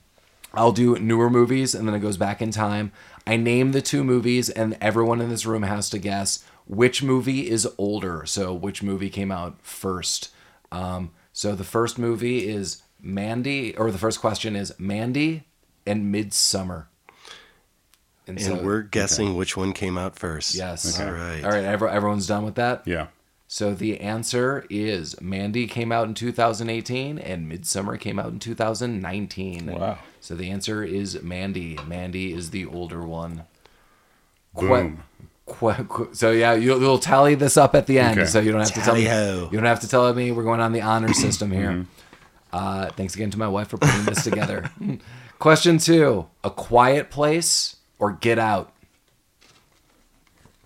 I'll 0.52 0.72
do 0.72 0.98
newer 0.98 1.30
movies 1.30 1.74
and 1.74 1.88
then 1.88 1.94
it 1.94 2.00
goes 2.00 2.18
back 2.18 2.42
in 2.42 2.50
time. 2.50 2.92
I 3.26 3.38
name 3.38 3.72
the 3.72 3.80
two 3.80 4.04
movies 4.04 4.50
and 4.50 4.76
everyone 4.78 5.22
in 5.22 5.30
this 5.30 5.46
room 5.46 5.62
has 5.62 5.88
to 5.88 5.98
guess 5.98 6.44
which 6.66 7.02
movie 7.02 7.48
is 7.48 7.66
older? 7.78 8.26
So 8.26 8.52
which 8.52 8.82
movie 8.82 9.08
came 9.08 9.32
out 9.32 9.56
first? 9.62 10.28
Um, 10.70 11.12
so 11.32 11.54
the 11.54 11.64
first 11.64 11.98
movie 11.98 12.46
is 12.46 12.82
Mandy, 13.00 13.74
or 13.74 13.90
the 13.90 13.96
first 13.96 14.20
question 14.20 14.54
is 14.54 14.78
Mandy 14.78 15.44
and 15.86 16.14
Midsommar. 16.14 16.88
And 18.28 18.40
so- 18.40 18.62
we're 18.62 18.82
guessing 18.82 19.36
which 19.36 19.56
one 19.56 19.72
came 19.72 19.96
out 19.98 20.16
first. 20.18 20.54
yes. 20.54 21.00
All 21.00 21.10
right. 21.10 21.42
All 21.42 21.50
right. 21.50 21.64
everyone's 21.64 22.26
done 22.26 22.44
with 22.44 22.54
that. 22.56 22.82
Yeah. 22.86 23.06
So 23.50 23.72
the 23.72 24.00
answer 24.00 24.66
is 24.68 25.18
Mandy 25.22 25.66
came 25.66 25.90
out 25.90 26.06
in 26.06 26.12
2018 26.12 27.18
and 27.18 27.50
Midsommar 27.50 27.98
came 27.98 28.18
out 28.18 28.26
in 28.30 28.38
2019. 28.38 29.72
Wow. 29.72 29.98
So 30.20 30.34
the 30.34 30.50
answer 30.50 30.84
is 30.84 31.22
Mandy. 31.22 31.78
Mandy 31.86 32.34
is 32.34 32.50
the 32.50 32.66
older 32.66 33.02
one. 33.06 33.44
Boom. 34.54 35.02
Qu- 35.46 35.72
qu- 35.84 36.10
so 36.12 36.30
yeah, 36.30 36.52
you'll, 36.52 36.78
you'll 36.80 36.98
tally 36.98 37.34
this 37.34 37.56
up 37.56 37.74
at 37.74 37.86
the 37.86 37.98
end, 37.98 38.18
Okay. 38.18 38.28
so 38.28 38.38
you 38.38 38.50
don't 38.52 38.60
have 38.60 38.74
to 38.74 38.80
tell 38.82 38.94
me. 38.94 39.04
Tally-ho. 39.04 39.48
You 39.50 39.56
don't 39.56 39.64
have 39.66 39.80
to 39.80 39.88
tell 39.88 40.12
me. 40.12 40.30
We're 40.30 40.42
going 40.42 40.60
on 40.60 40.72
the 40.72 40.82
honor 40.82 41.12
system 41.14 41.50
here. 41.50 41.86
Uh, 42.52 42.88
thanks 42.90 43.14
again 43.14 43.30
to 43.30 43.38
my 43.38 43.48
wife 43.48 43.68
for 43.68 43.78
putting 43.78 44.04
this 44.04 44.24
together. 44.24 44.70
Question 45.38 45.78
two: 45.78 46.26
A 46.44 46.50
Quiet 46.50 47.08
Place 47.10 47.76
or 47.98 48.12
Get 48.12 48.38
Out? 48.38 48.72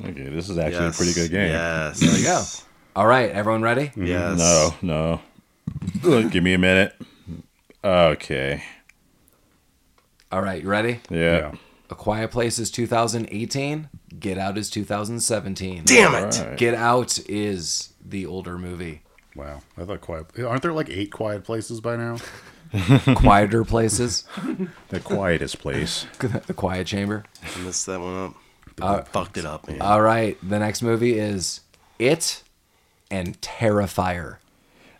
Okay, 0.05 0.29
this 0.29 0.49
is 0.49 0.59
actually 0.59 0.85
Yes. 0.87 0.95
a 0.95 0.99
pretty 0.99 1.13
good 1.15 1.31
game. 1.31 1.51
Yes. 1.51 2.01
There 2.01 2.17
you 2.19 2.25
go. 2.25 2.43
All 2.97 3.07
right, 3.07 3.31
everyone 3.31 3.63
ready? 3.63 3.91
Yes. 3.97 4.41
Mm-hmm. 4.41 4.87
No, 4.87 5.21
no. 6.03 6.11
Look, 6.23 6.33
Give 6.33 6.43
me 6.43 6.55
a 6.55 6.59
minute. 6.59 6.95
Okay. 7.85 8.63
All 10.31 10.43
right, 10.43 10.63
you 10.63 10.69
ready? 10.69 11.01
Yeah. 11.11 11.19
Yeah. 11.39 11.53
A 11.91 11.95
Quiet 11.95 12.31
Place 12.31 12.59
is 12.59 12.71
2018. 12.71 13.89
Get 14.19 14.39
Out 14.39 14.57
is 14.59 14.71
2017. 14.71 15.85
Damn 15.85 16.15
it. 16.15 16.39
All 16.41 16.47
right. 16.49 16.59
Get 16.59 16.75
Out 16.75 17.19
is 17.29 17.93
the 18.05 18.27
older 18.27 18.57
movie. 18.59 19.03
Wow. 19.37 19.61
I 19.79 19.85
thought 19.85 20.01
quiet. 20.01 20.27
Aren't 20.39 20.63
there 20.63 20.73
like 20.73 20.89
eight 20.91 21.13
quiet 21.13 21.45
places 21.45 21.81
by 21.81 21.97
now? 21.97 22.17
Quieter 23.17 23.65
places. 23.65 24.25
The 24.89 25.01
quietest 25.01 25.59
place. 25.59 26.07
the 26.19 26.55
Quiet 26.55 26.87
Chamber. 26.87 27.25
I 27.43 27.59
messed 27.61 27.87
that 27.87 28.01
one 28.01 28.17
up. 28.27 28.35
Uh, 28.81 29.03
Fucked 29.03 29.37
it 29.37 29.45
up, 29.45 29.69
man. 29.69 29.81
All 29.83 30.01
right, 30.01 30.37
the 30.43 30.59
next 30.59 30.83
movie 30.83 31.19
is 31.19 31.61
It 31.99 32.43
and 33.11 33.39
Terrifier. 33.41 34.37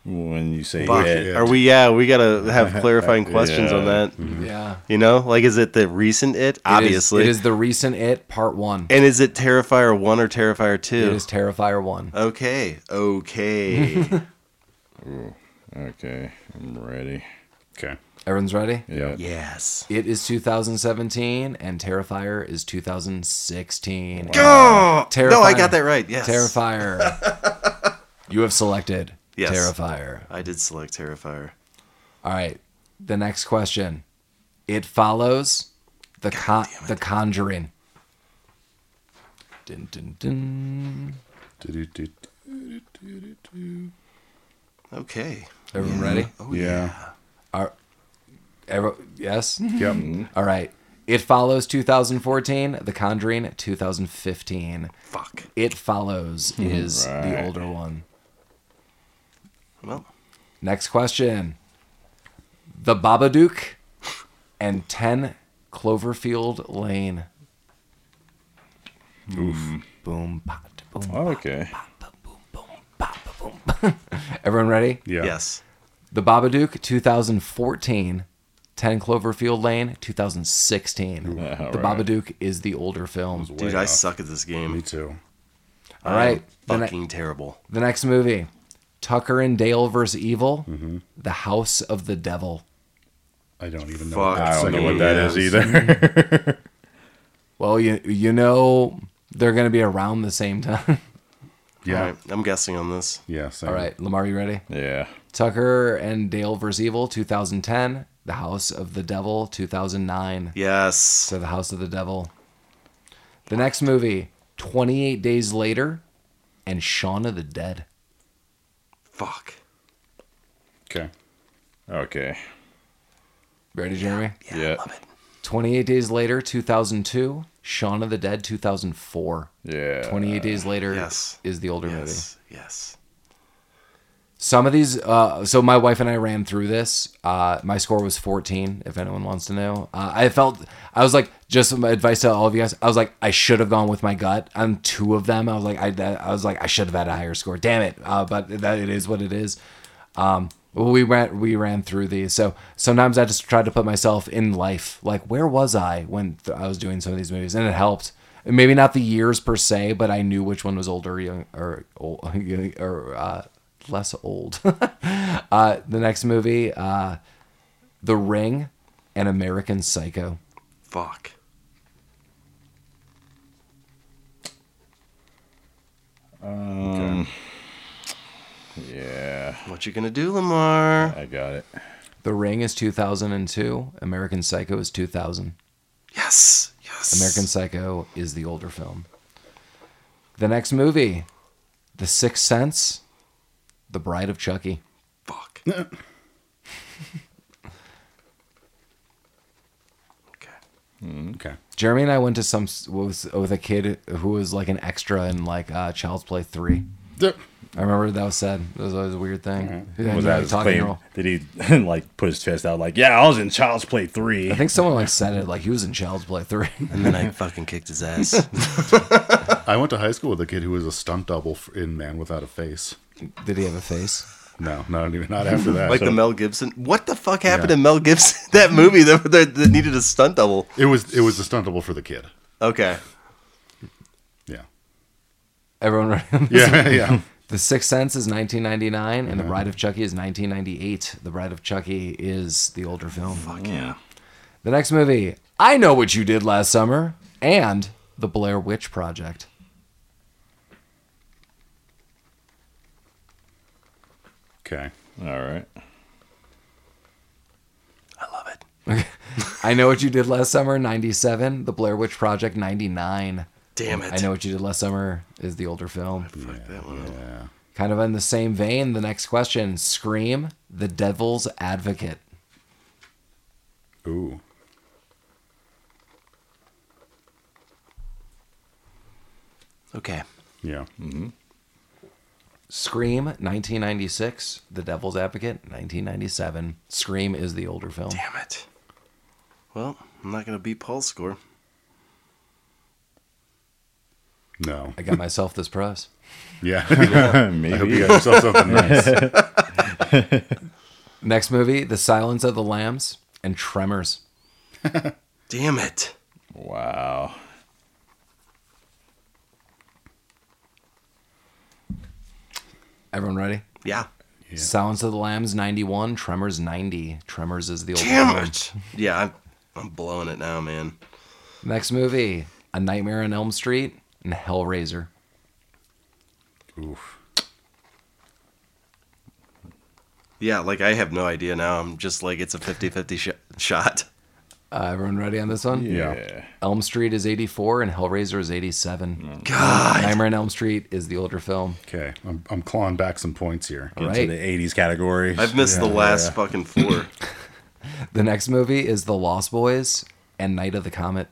When 0.05 0.51
you 0.53 0.65
say 0.65 0.85
Fuck. 0.85 1.07
it, 1.07 1.33
Are 1.33 1.47
we? 1.47 1.59
Yeah, 1.65 1.89
we 1.91 2.05
gotta 2.07 2.51
have 2.51 2.73
clarifying 2.81 3.23
questions 3.23 3.71
on 3.71 3.85
Yeah. 3.85 4.09
that. 4.17 4.19
Yeah. 4.45 4.75
You 4.89 4.97
know, 4.97 5.19
like, 5.19 5.45
is 5.45 5.57
it 5.57 5.71
the 5.73 5.87
recent 5.87 6.35
It? 6.35 6.39
It 6.41 6.55
is- 6.57 6.61
Obviously. 6.65 7.23
it 7.23 7.29
is 7.29 7.41
the 7.41 7.53
recent 7.53 7.95
It 7.95 8.27
Part 8.27 8.55
One. 8.55 8.85
And 8.89 9.05
is 9.05 9.19
it 9.21 9.33
Terrifier 9.33 9.97
one 9.97 10.19
or 10.19 10.27
Terrifier 10.27 10.79
two? 10.81 11.11
is 11.11 11.25
Terrifier 11.25 11.81
One. 11.81 12.11
Okay. 12.13 12.79
Okay. 12.89 14.05
okay, 15.75 16.31
I'm 16.53 16.77
ready. 16.77 17.23
Okay. 17.77 17.97
Everyone's 18.25 18.53
ready? 18.53 18.83
Yeah. 18.87 19.15
yes. 19.17 19.85
It 19.89 20.07
is 20.07 20.25
2017 20.27 21.57
and 21.59 21.79
Terrifier 21.79 22.47
is 22.47 22.63
2016. 22.63 24.29
Oh 24.35 25.05
Terrifier. 25.09 25.29
no, 25.29 25.41
I 25.41 25.53
got 25.53 25.71
that 25.71 25.79
right. 25.79 26.07
Yes. 26.09 26.27
Terrifier. 26.29 27.97
you 28.29 28.41
have 28.41 28.53
selected 28.53 29.13
Yes. 29.35 29.51
Terrifier. 29.51 30.21
I 30.29 30.41
did 30.41 30.59
select 30.61 30.97
Terrifier. 30.97 31.51
All 32.23 32.31
right. 32.33 32.59
The 32.99 33.17
next 33.17 33.45
question. 33.45 34.03
It 34.67 34.85
follows 34.85 35.71
the 36.21 36.31
con- 36.31 36.67
the 36.87 36.95
Conjuring. 36.95 37.71
Dun, 39.65 39.87
dun, 39.91 40.15
dun. 40.19 41.13
Okay. 44.93 45.47
Everyone 45.73 46.01
ready? 46.01 46.27
Oh 46.39 46.53
Yeah. 46.53 47.09
Are, 47.53 47.73
every, 48.67 48.91
yes. 49.15 49.59
Yep. 49.63 49.71
Mm-hmm. 49.71 50.23
All 50.35 50.43
right. 50.43 50.71
It 51.05 51.19
follows 51.19 51.67
2014. 51.67 52.79
The 52.81 52.93
Conjuring 52.93 53.51
2015. 53.57 54.89
Fuck. 55.01 55.43
It 55.55 55.73
follows 55.73 56.51
hmm. 56.55 56.63
is 56.63 57.05
the 57.05 57.43
older 57.45 57.67
one. 57.67 58.03
Well, 59.83 60.05
Next 60.63 60.87
question. 60.87 61.55
The 62.81 62.95
Babadook 62.95 63.73
and 64.57 64.87
10 64.87 65.35
Cloverfield 65.73 66.73
Lane. 66.73 67.25
Oof. 69.37 69.55
Hmm. 69.55 69.77
Boom, 70.05 70.41
pot, 70.45 70.81
boom, 70.93 71.09
oh, 71.13 71.27
Okay. 71.29 71.69
Everyone 74.45 74.69
ready? 74.69 74.99
Yeah. 75.05 75.25
yes. 75.25 75.63
The 76.13 76.21
Babadook 76.21 76.79
2014, 76.81 78.25
10 78.75 78.99
Cloverfield 78.99 79.63
Lane 79.63 79.97
2016. 79.99 81.27
All 81.27 81.33
the 81.33 81.41
right. 81.41 81.71
Babadook 81.71 82.35
is 82.39 82.61
the 82.61 82.75
older 82.75 83.07
film. 83.07 83.45
Dude, 83.45 83.61
Way 83.61 83.73
I 83.75 83.83
off. 83.83 83.89
suck 83.89 84.19
at 84.19 84.27
this 84.27 84.45
game. 84.45 84.73
Me 84.73 84.81
too. 84.81 85.15
All 86.05 86.13
right. 86.15 86.43
The, 86.67 86.77
ne- 86.77 86.85
Fucking 86.85 87.07
terrible. 87.07 87.57
the 87.69 87.79
next 87.79 88.05
movie 88.05 88.45
Tucker 89.01 89.41
and 89.41 89.57
Dale 89.57 89.87
vs. 89.87 90.15
Evil, 90.21 90.65
mm-hmm. 90.69 90.97
The 91.17 91.31
House 91.31 91.81
of 91.81 92.05
the 92.05 92.15
Devil. 92.15 92.63
I 93.59 93.69
don't 93.69 93.89
even 93.89 94.09
know. 94.11 94.17
Fuck. 94.17 94.37
what 94.37 94.41
I 94.47 94.61
don't 94.61 94.71
know 94.71 94.83
what 94.83 94.97
that 94.99 95.15
is 95.25 95.35
is. 95.37 95.55
either. 95.55 96.57
Well, 97.59 97.79
you 97.79 98.01
you 98.03 98.33
know 98.33 98.99
they're 99.31 99.53
going 99.53 99.65
to 99.67 99.69
be 99.69 99.81
around 99.81 100.21
the 100.23 100.31
same 100.31 100.61
time. 100.61 100.99
Yeah. 101.85 101.99
All 101.99 102.05
right, 102.05 102.15
I'm 102.29 102.43
guessing 102.43 102.77
on 102.77 102.89
this. 102.91 103.19
Yeah. 103.27 103.49
Same. 103.49 103.67
All 103.67 103.75
right, 103.75 103.97
La-Mar, 103.99 104.25
you 104.25 104.37
ready? 104.37 104.61
yeah. 104.69 105.05
Tucker 105.33 105.95
and 105.95 106.29
Dale 106.31 106.55
vs. 106.55 106.79
Evil, 106.81 107.07
2010. 107.07 108.05
The 108.25 108.33
House 108.33 108.71
of 108.71 108.93
the 108.93 109.03
Devil, 109.03 109.47
2009. 109.47 110.53
Yes. 110.55 110.95
So 110.95 111.37
The 111.39 111.47
House 111.47 111.73
of 111.73 111.79
the 111.79 111.87
Devil. 111.89 112.31
The 113.47 113.57
next 113.57 113.81
movie, 113.81 114.29
28 114.55 115.21
Days 115.21 115.51
Later, 115.51 116.01
and 116.65 116.81
Shaun 116.81 117.25
of 117.25 117.35
the 117.35 117.43
Dead. 117.43 117.83
Fuck. 119.11 119.55
Okay. 120.89 121.09
Okay. 121.89 122.37
Ready, 123.75 123.97
Jeremy? 123.97 124.31
Yeah, 124.51 124.57
Yeah. 124.57 124.73
I 124.73 124.75
love 124.75 124.91
it. 124.93 124.99
28 125.41 125.85
Days 125.85 126.09
Later, 126.09 126.41
2002. 126.41 127.43
Shaun 127.61 128.03
of 128.03 128.09
the 128.09 128.17
Dead, 128.17 128.43
2004. 128.43 129.49
Yeah. 129.65 130.03
28 130.09 130.41
Days 130.41 130.65
Later 130.65 130.93
yes. 130.93 131.39
is 131.43 131.59
the 131.59 131.69
older 131.69 131.87
movie. 131.87 131.99
Yes. 132.01 132.37
Yes. 132.49 132.97
Some 134.43 134.67
of 134.67 134.73
these, 134.73 134.99
uh, 134.99 135.45
so 135.45 135.61
my 135.61 135.77
wife 135.77 136.01
and 136.01 136.09
I 136.09 136.17
ran 136.17 136.43
through 136.43 136.67
this. 136.67 137.07
Uh, 137.23 137.61
my 137.63 137.77
score 137.77 138.03
was 138.03 138.17
14, 138.17 138.83
if 138.85 138.97
anyone 138.97 139.23
wants 139.23 139.45
to 139.45 139.53
know. 139.53 139.87
Uh, 139.93 140.11
I 140.13 140.27
felt, 140.27 140.59
I 140.93 141.01
was 141.01 141.13
like, 141.13 141.31
just 141.47 141.77
my 141.77 141.91
advice 141.91 142.19
to 142.21 142.29
all 142.33 142.45
of 142.45 142.53
you 142.53 142.59
guys, 142.59 142.75
I 142.81 142.87
was 142.87 142.97
like, 142.97 143.13
I 143.21 143.31
should 143.31 143.61
have 143.61 143.69
gone 143.69 143.87
with 143.87 144.03
my 144.03 144.15
gut 144.15 144.49
on 144.53 144.81
two 144.81 145.15
of 145.15 145.27
them. 145.27 145.47
I 145.47 145.55
was 145.55 145.63
like, 145.63 145.79
I, 145.79 146.15
I 146.15 146.33
was 146.33 146.43
like, 146.43 146.61
I 146.61 146.67
should 146.67 146.87
have 146.87 146.93
had 146.93 147.07
a 147.07 147.15
higher 147.15 147.33
score. 147.35 147.57
Damn 147.57 147.83
it. 147.83 147.97
Uh, 148.03 148.25
but 148.25 148.49
that 148.49 148.79
it 148.79 148.89
is 148.89 149.07
what 149.07 149.21
it 149.21 149.31
is. 149.31 149.61
Um, 150.17 150.49
we 150.73 151.03
ran, 151.03 151.39
we 151.39 151.55
ran 151.55 151.81
through 151.81 152.09
these. 152.09 152.33
So 152.33 152.53
sometimes 152.75 153.17
I 153.17 153.23
just 153.23 153.47
tried 153.47 153.63
to 153.63 153.71
put 153.71 153.85
myself 153.85 154.27
in 154.27 154.51
life. 154.51 154.99
Like, 155.03 155.23
where 155.27 155.47
was 155.47 155.73
I 155.73 156.03
when 156.03 156.35
th- 156.43 156.57
I 156.57 156.67
was 156.67 156.77
doing 156.77 156.99
some 156.99 157.13
of 157.13 157.17
these 157.17 157.31
movies? 157.31 157.55
And 157.55 157.65
it 157.65 157.75
helped. 157.75 158.11
Maybe 158.43 158.73
not 158.73 158.91
the 158.91 158.99
years 158.99 159.39
per 159.39 159.55
se, 159.55 159.93
but 159.93 160.11
I 160.11 160.21
knew 160.21 160.43
which 160.43 160.65
one 160.65 160.75
was 160.75 160.89
older, 160.89 161.17
young, 161.17 161.45
or, 161.53 161.85
old, 161.95 162.19
or, 162.77 163.15
uh, 163.15 163.43
less 163.89 164.15
old. 164.23 164.59
uh, 164.63 165.77
the 165.87 165.99
next 165.99 166.23
movie, 166.23 166.73
uh, 166.73 167.17
The 168.01 168.15
Ring 168.15 168.69
and 169.15 169.27
American 169.27 169.81
Psycho. 169.81 170.37
Fuck. 170.83 171.31
Um. 176.41 177.27
Yeah. 178.75 179.55
What 179.67 179.85
you 179.85 179.91
gonna 179.91 180.09
do, 180.09 180.31
La-Mar? 180.31 181.15
I 181.15 181.25
got 181.25 181.53
it. 181.53 181.65
The 182.23 182.33
Ring 182.33 182.61
is 182.61 182.75
2002. 182.75 183.93
American 184.01 184.41
Psycho 184.43 184.77
is 184.77 184.89
2000. 184.89 185.53
Yes. 186.15 186.73
Yes. 186.83 187.13
American 187.19 187.47
Psycho 187.47 188.07
is 188.15 188.33
the 188.33 188.45
older 188.45 188.69
film. 188.69 189.05
The 190.37 190.47
next 190.47 190.73
movie, 190.73 191.25
The 191.95 192.07
Sixth 192.07 192.43
Sense, 192.43 193.01
The 193.93 193.99
Bride 193.99 194.29
of 194.29 194.37
Chucky. 194.37 194.81
Fuck. 195.23 195.61
okay. 195.67 195.87
Okay. 201.35 201.53
Jeremy 201.75 202.03
and 202.03 202.11
I 202.11 202.17
went 202.17 202.35
to 202.37 202.43
some 202.43 202.67
with, 202.89 203.33
with 203.33 203.51
a 203.51 203.57
kid 203.57 203.99
who 204.09 204.29
was 204.29 204.53
like 204.53 204.67
an 204.67 204.79
extra 204.81 205.27
in 205.27 205.45
like 205.45 205.71
uh, 205.71 205.91
Child's 205.91 206.23
Play 206.23 206.43
three. 206.43 206.83
Yep. 207.19 207.37
I 207.75 207.81
remember 207.81 208.11
that 208.11 208.23
was 208.23 208.35
sad. 208.35 208.61
That 208.75 208.83
was 208.83 208.93
always 208.93 209.15
a 209.15 209.17
weird 209.17 209.41
thing. 209.41 209.91
Yeah, 209.97 210.15
Was 210.15 210.25
that 210.25 210.41
his 210.41 210.51
talking 210.51 210.79
claim? 210.83 210.97
Did 211.15 211.25
he 211.25 211.77
like 211.79 212.17
put 212.17 212.27
his 212.27 212.39
chest 212.39 212.67
out 212.67 212.77
like, 212.77 212.97
yeah, 212.97 213.19
I 213.19 213.27
was 213.27 213.39
in 213.39 213.49
Child's 213.49 213.85
Play 213.85 214.05
three? 214.05 214.51
I 214.51 214.55
think 214.55 214.69
someone 214.69 214.93
like 214.93 215.09
said 215.09 215.33
it 215.33 215.47
like 215.47 215.61
he 215.61 215.71
was 215.71 215.83
in 215.83 215.91
Child's 215.93 216.25
Play 216.25 216.43
three. 216.43 216.69
And 216.91 217.03
then 217.05 217.15
I 217.15 217.29
fucking 217.29 217.65
kicked 217.65 217.87
his 217.87 218.03
ass. 218.03 218.47
I 219.67 219.75
went 219.77 219.89
to 219.89 219.97
high 219.97 220.11
school 220.11 220.31
with 220.31 220.41
a 220.41 220.45
kid 220.45 220.61
who 220.61 220.69
was 220.71 220.85
a 220.85 220.91
stunt 220.91 221.27
double 221.27 221.57
in 221.73 221.97
Man 221.97 222.17
Without 222.17 222.43
a 222.43 222.47
Face. 222.47 222.95
Did 223.45 223.57
he 223.57 223.65
have 223.65 223.75
a 223.75 223.81
face? 223.81 224.25
No, 224.59 224.85
not 224.87 225.13
even 225.13 225.27
not 225.29 225.47
after 225.47 225.71
that. 225.73 225.89
Like 225.89 225.99
So 225.99 226.05
the 226.05 226.11
Mel 226.11 226.31
Gibson. 226.33 226.71
What 226.75 227.05
the 227.05 227.15
fuck 227.15 227.43
happened 227.43 227.69
Yeah. 227.69 227.75
in 227.75 227.81
Mel 227.81 227.99
Gibson? 227.99 228.39
That 228.51 228.71
movie 228.71 229.03
that, 229.03 229.23
that, 229.31 229.55
that 229.55 229.69
needed 229.71 229.95
a 229.95 230.01
stunt 230.01 230.35
double. 230.35 230.67
it 230.77 230.85
was 230.85 231.13
it 231.13 231.21
was 231.21 231.39
a 231.39 231.43
stunt 231.43 231.65
double 231.65 231.81
for 231.81 231.93
the 231.93 232.01
kid. 232.03 232.25
Okay. 232.61 232.97
Yeah, 234.45 234.61
Everyone 235.81 236.09
ready? 236.09 236.23
on 236.31 236.45
this? 236.47 236.69
yeah, 236.69 236.89
yeah. 237.01 237.19
The 237.49 237.57
Sixth 237.57 237.89
Sense 237.89 238.15
is 238.15 238.27
1999, 238.27 239.27
and 239.27 239.39
The 239.39 239.43
uh-huh. 239.43 239.49
Bride 239.49 239.67
of 239.67 239.75
Chucky 239.75 240.01
is 240.01 240.13
1998. 240.15 241.15
The 241.23 241.29
Bride 241.31 241.51
of 241.51 241.61
Chucky 241.61 242.09
is 242.11 242.69
the 242.71 242.85
older 242.85 243.09
film. 243.09 243.35
Fuck 243.35 243.59
mm. 243.59 243.67
Yeah. 243.67 243.95
The 244.63 244.71
next 244.71 244.91
movie, 244.91 245.35
I 245.59 245.77
Know 245.77 245.93
What 245.93 246.15
You 246.15 246.23
Did 246.23 246.41
Last 246.43 246.71
Summer, 246.71 247.15
and 247.41 247.89
The 248.17 248.27
Blair 248.29 248.59
Witch 248.59 248.91
Project. 248.91 249.47
Okay. 254.73 254.89
All 255.21 255.39
right. 255.39 255.65
I 258.19 258.31
love 258.31 258.47
it. 258.47 259.05
I 259.63 259.73
Know 259.73 259.87
What 259.87 260.01
You 260.01 260.09
Did 260.09 260.27
Last 260.27 260.51
Summer, 260.51 260.79
97. 260.79 261.65
The 261.65 261.71
Blair 261.71 261.95
Witch 261.95 262.11
Project, 262.17 262.55
99. 262.55 263.45
Damn 263.75 264.01
it. 264.01 264.13
I 264.13 264.17
Know 264.17 264.31
What 264.31 264.43
You 264.43 264.51
Did 264.51 264.61
Last 264.61 264.79
Summer 264.79 265.23
is 265.39 265.55
the 265.57 265.67
older 265.67 265.87
film. 265.87 266.25
Fuck 266.25 266.67
that 266.67 266.85
one. 266.85 267.01
up. 267.01 267.07
Yeah. 267.07 267.47
Kind 267.75 267.91
of 267.91 267.99
in 267.99 268.13
the 268.13 268.21
same 268.21 268.53
vein, 268.53 268.93
the 268.93 269.01
next 269.01 269.27
question 269.27 269.77
Scream, 269.77 270.49
The 270.69 270.87
Devil's 270.87 271.47
Advocate. 271.59 272.19
Ooh. 274.07 274.39
Okay. 279.95 280.23
Yeah. 280.61 280.85
Mm-hmm. 280.99 281.27
Scream, 282.75 283.25
1996. 283.25 284.61
The 284.71 284.81
Devil's 284.81 285.15
Advocate, 285.15 285.57
1997. 285.69 286.75
Scream 286.89 287.35
is 287.35 287.53
the 287.53 287.67
older 287.67 287.91
film. 287.91 288.09
Damn 288.09 288.35
it. 288.41 288.65
Well, 289.75 289.95
I'm 290.23 290.31
not 290.31 290.47
going 290.47 290.57
to 290.57 290.61
beat 290.61 290.79
Paul's 290.79 291.05
score. 291.05 291.37
No. 294.59 294.95
I 294.97 295.03
got 295.03 295.19
myself 295.19 295.53
this 295.53 295.69
prize. 295.69 296.07
Yeah. 296.63 296.83
I 296.89 297.49
Maybe. 297.51 297.77
hope 297.77 297.89
you 297.89 298.07
got 298.07 298.25
yourself 298.25 298.41
something 298.41 298.73
nice. 300.11 300.43
Next 301.21 301.51
movie, 301.51 301.83
The 301.83 301.97
Silence 301.97 302.43
of 302.43 302.55
the 302.55 302.63
Lambs 302.63 303.19
and 303.43 303.55
Tremors. 303.55 304.21
Damn 305.49 305.77
it. 305.77 306.15
Wow. 306.55 307.35
Everyone 313.13 313.35
ready? 313.37 313.61
Yeah. 313.85 314.07
Silence 314.55 315.01
of 315.01 315.11
the 315.11 315.17
Lambs 315.17 315.55
91, 315.55 316.15
Tremors 316.15 316.59
90. 316.59 317.19
Tremors 317.25 317.69
is 317.71 317.85
the 317.85 317.93
old 317.93 318.03
Damn 318.03 318.33
film. 318.35 318.45
it. 318.45 318.73
Yeah, 318.95 319.17
I'm, 319.19 319.33
I'm 319.75 319.89
blowing 319.89 320.27
it 320.27 320.37
now, 320.37 320.61
man. 320.61 320.97
Next 321.63 321.91
movie, 321.91 322.45
A 322.73 322.79
Nightmare 322.79 323.23
on 323.23 323.33
Elm 323.33 323.51
Street 323.51 323.97
and 324.23 324.33
Hellraiser. 324.33 325.07
Oof. 326.79 327.17
Yeah, 330.39 330.59
like 330.59 330.81
I 330.81 330.93
have 330.93 331.11
no 331.13 331.25
idea 331.25 331.55
now. 331.55 331.79
I'm 331.79 331.97
just 331.97 332.21
like, 332.21 332.39
it's 332.39 332.53
a 332.53 332.59
50 332.59 332.89
50 332.89 333.17
sh- 333.17 333.29
shot. 333.57 334.03
Uh, 334.73 334.89
everyone 334.91 335.17
ready 335.17 335.39
on 335.39 335.47
this 335.47 335.65
one? 335.65 335.85
Yeah. 335.85 336.43
Elm 336.63 336.81
Street 336.81 337.13
is 337.13 337.27
84 337.27 337.83
and 337.83 337.91
Hellraiser 337.91 338.39
is 338.39 338.49
87. 338.49 339.41
God. 339.43 340.01
Nightmare 340.01 340.25
on 340.25 340.33
Elm 340.33 340.49
Street 340.49 340.87
is 340.89 341.07
the 341.07 341.17
older 341.17 341.37
film. 341.37 341.75
Okay. 341.87 342.11
I'm, 342.25 342.43
I'm 342.49 342.63
clawing 342.63 342.95
back 342.95 343.19
some 343.19 343.35
points 343.35 343.67
here. 343.67 343.91
All 343.95 344.07
Into 344.07 344.25
the 344.25 344.33
80s 344.33 344.73
category. 344.73 345.37
I've 345.37 345.55
missed 345.55 345.79
the 345.79 345.85
last 345.85 346.25
yeah. 346.25 346.31
fucking 346.31 346.65
four. 346.65 347.05
The 348.13 348.23
next 348.23 348.47
movie 348.47 348.87
is 348.87 349.03
The 349.03 349.13
Lost 349.13 349.51
Boys 349.51 350.05
and 350.39 350.55
Night 350.55 350.73
of 350.73 350.85
the 350.85 350.89
Comet. 350.89 351.27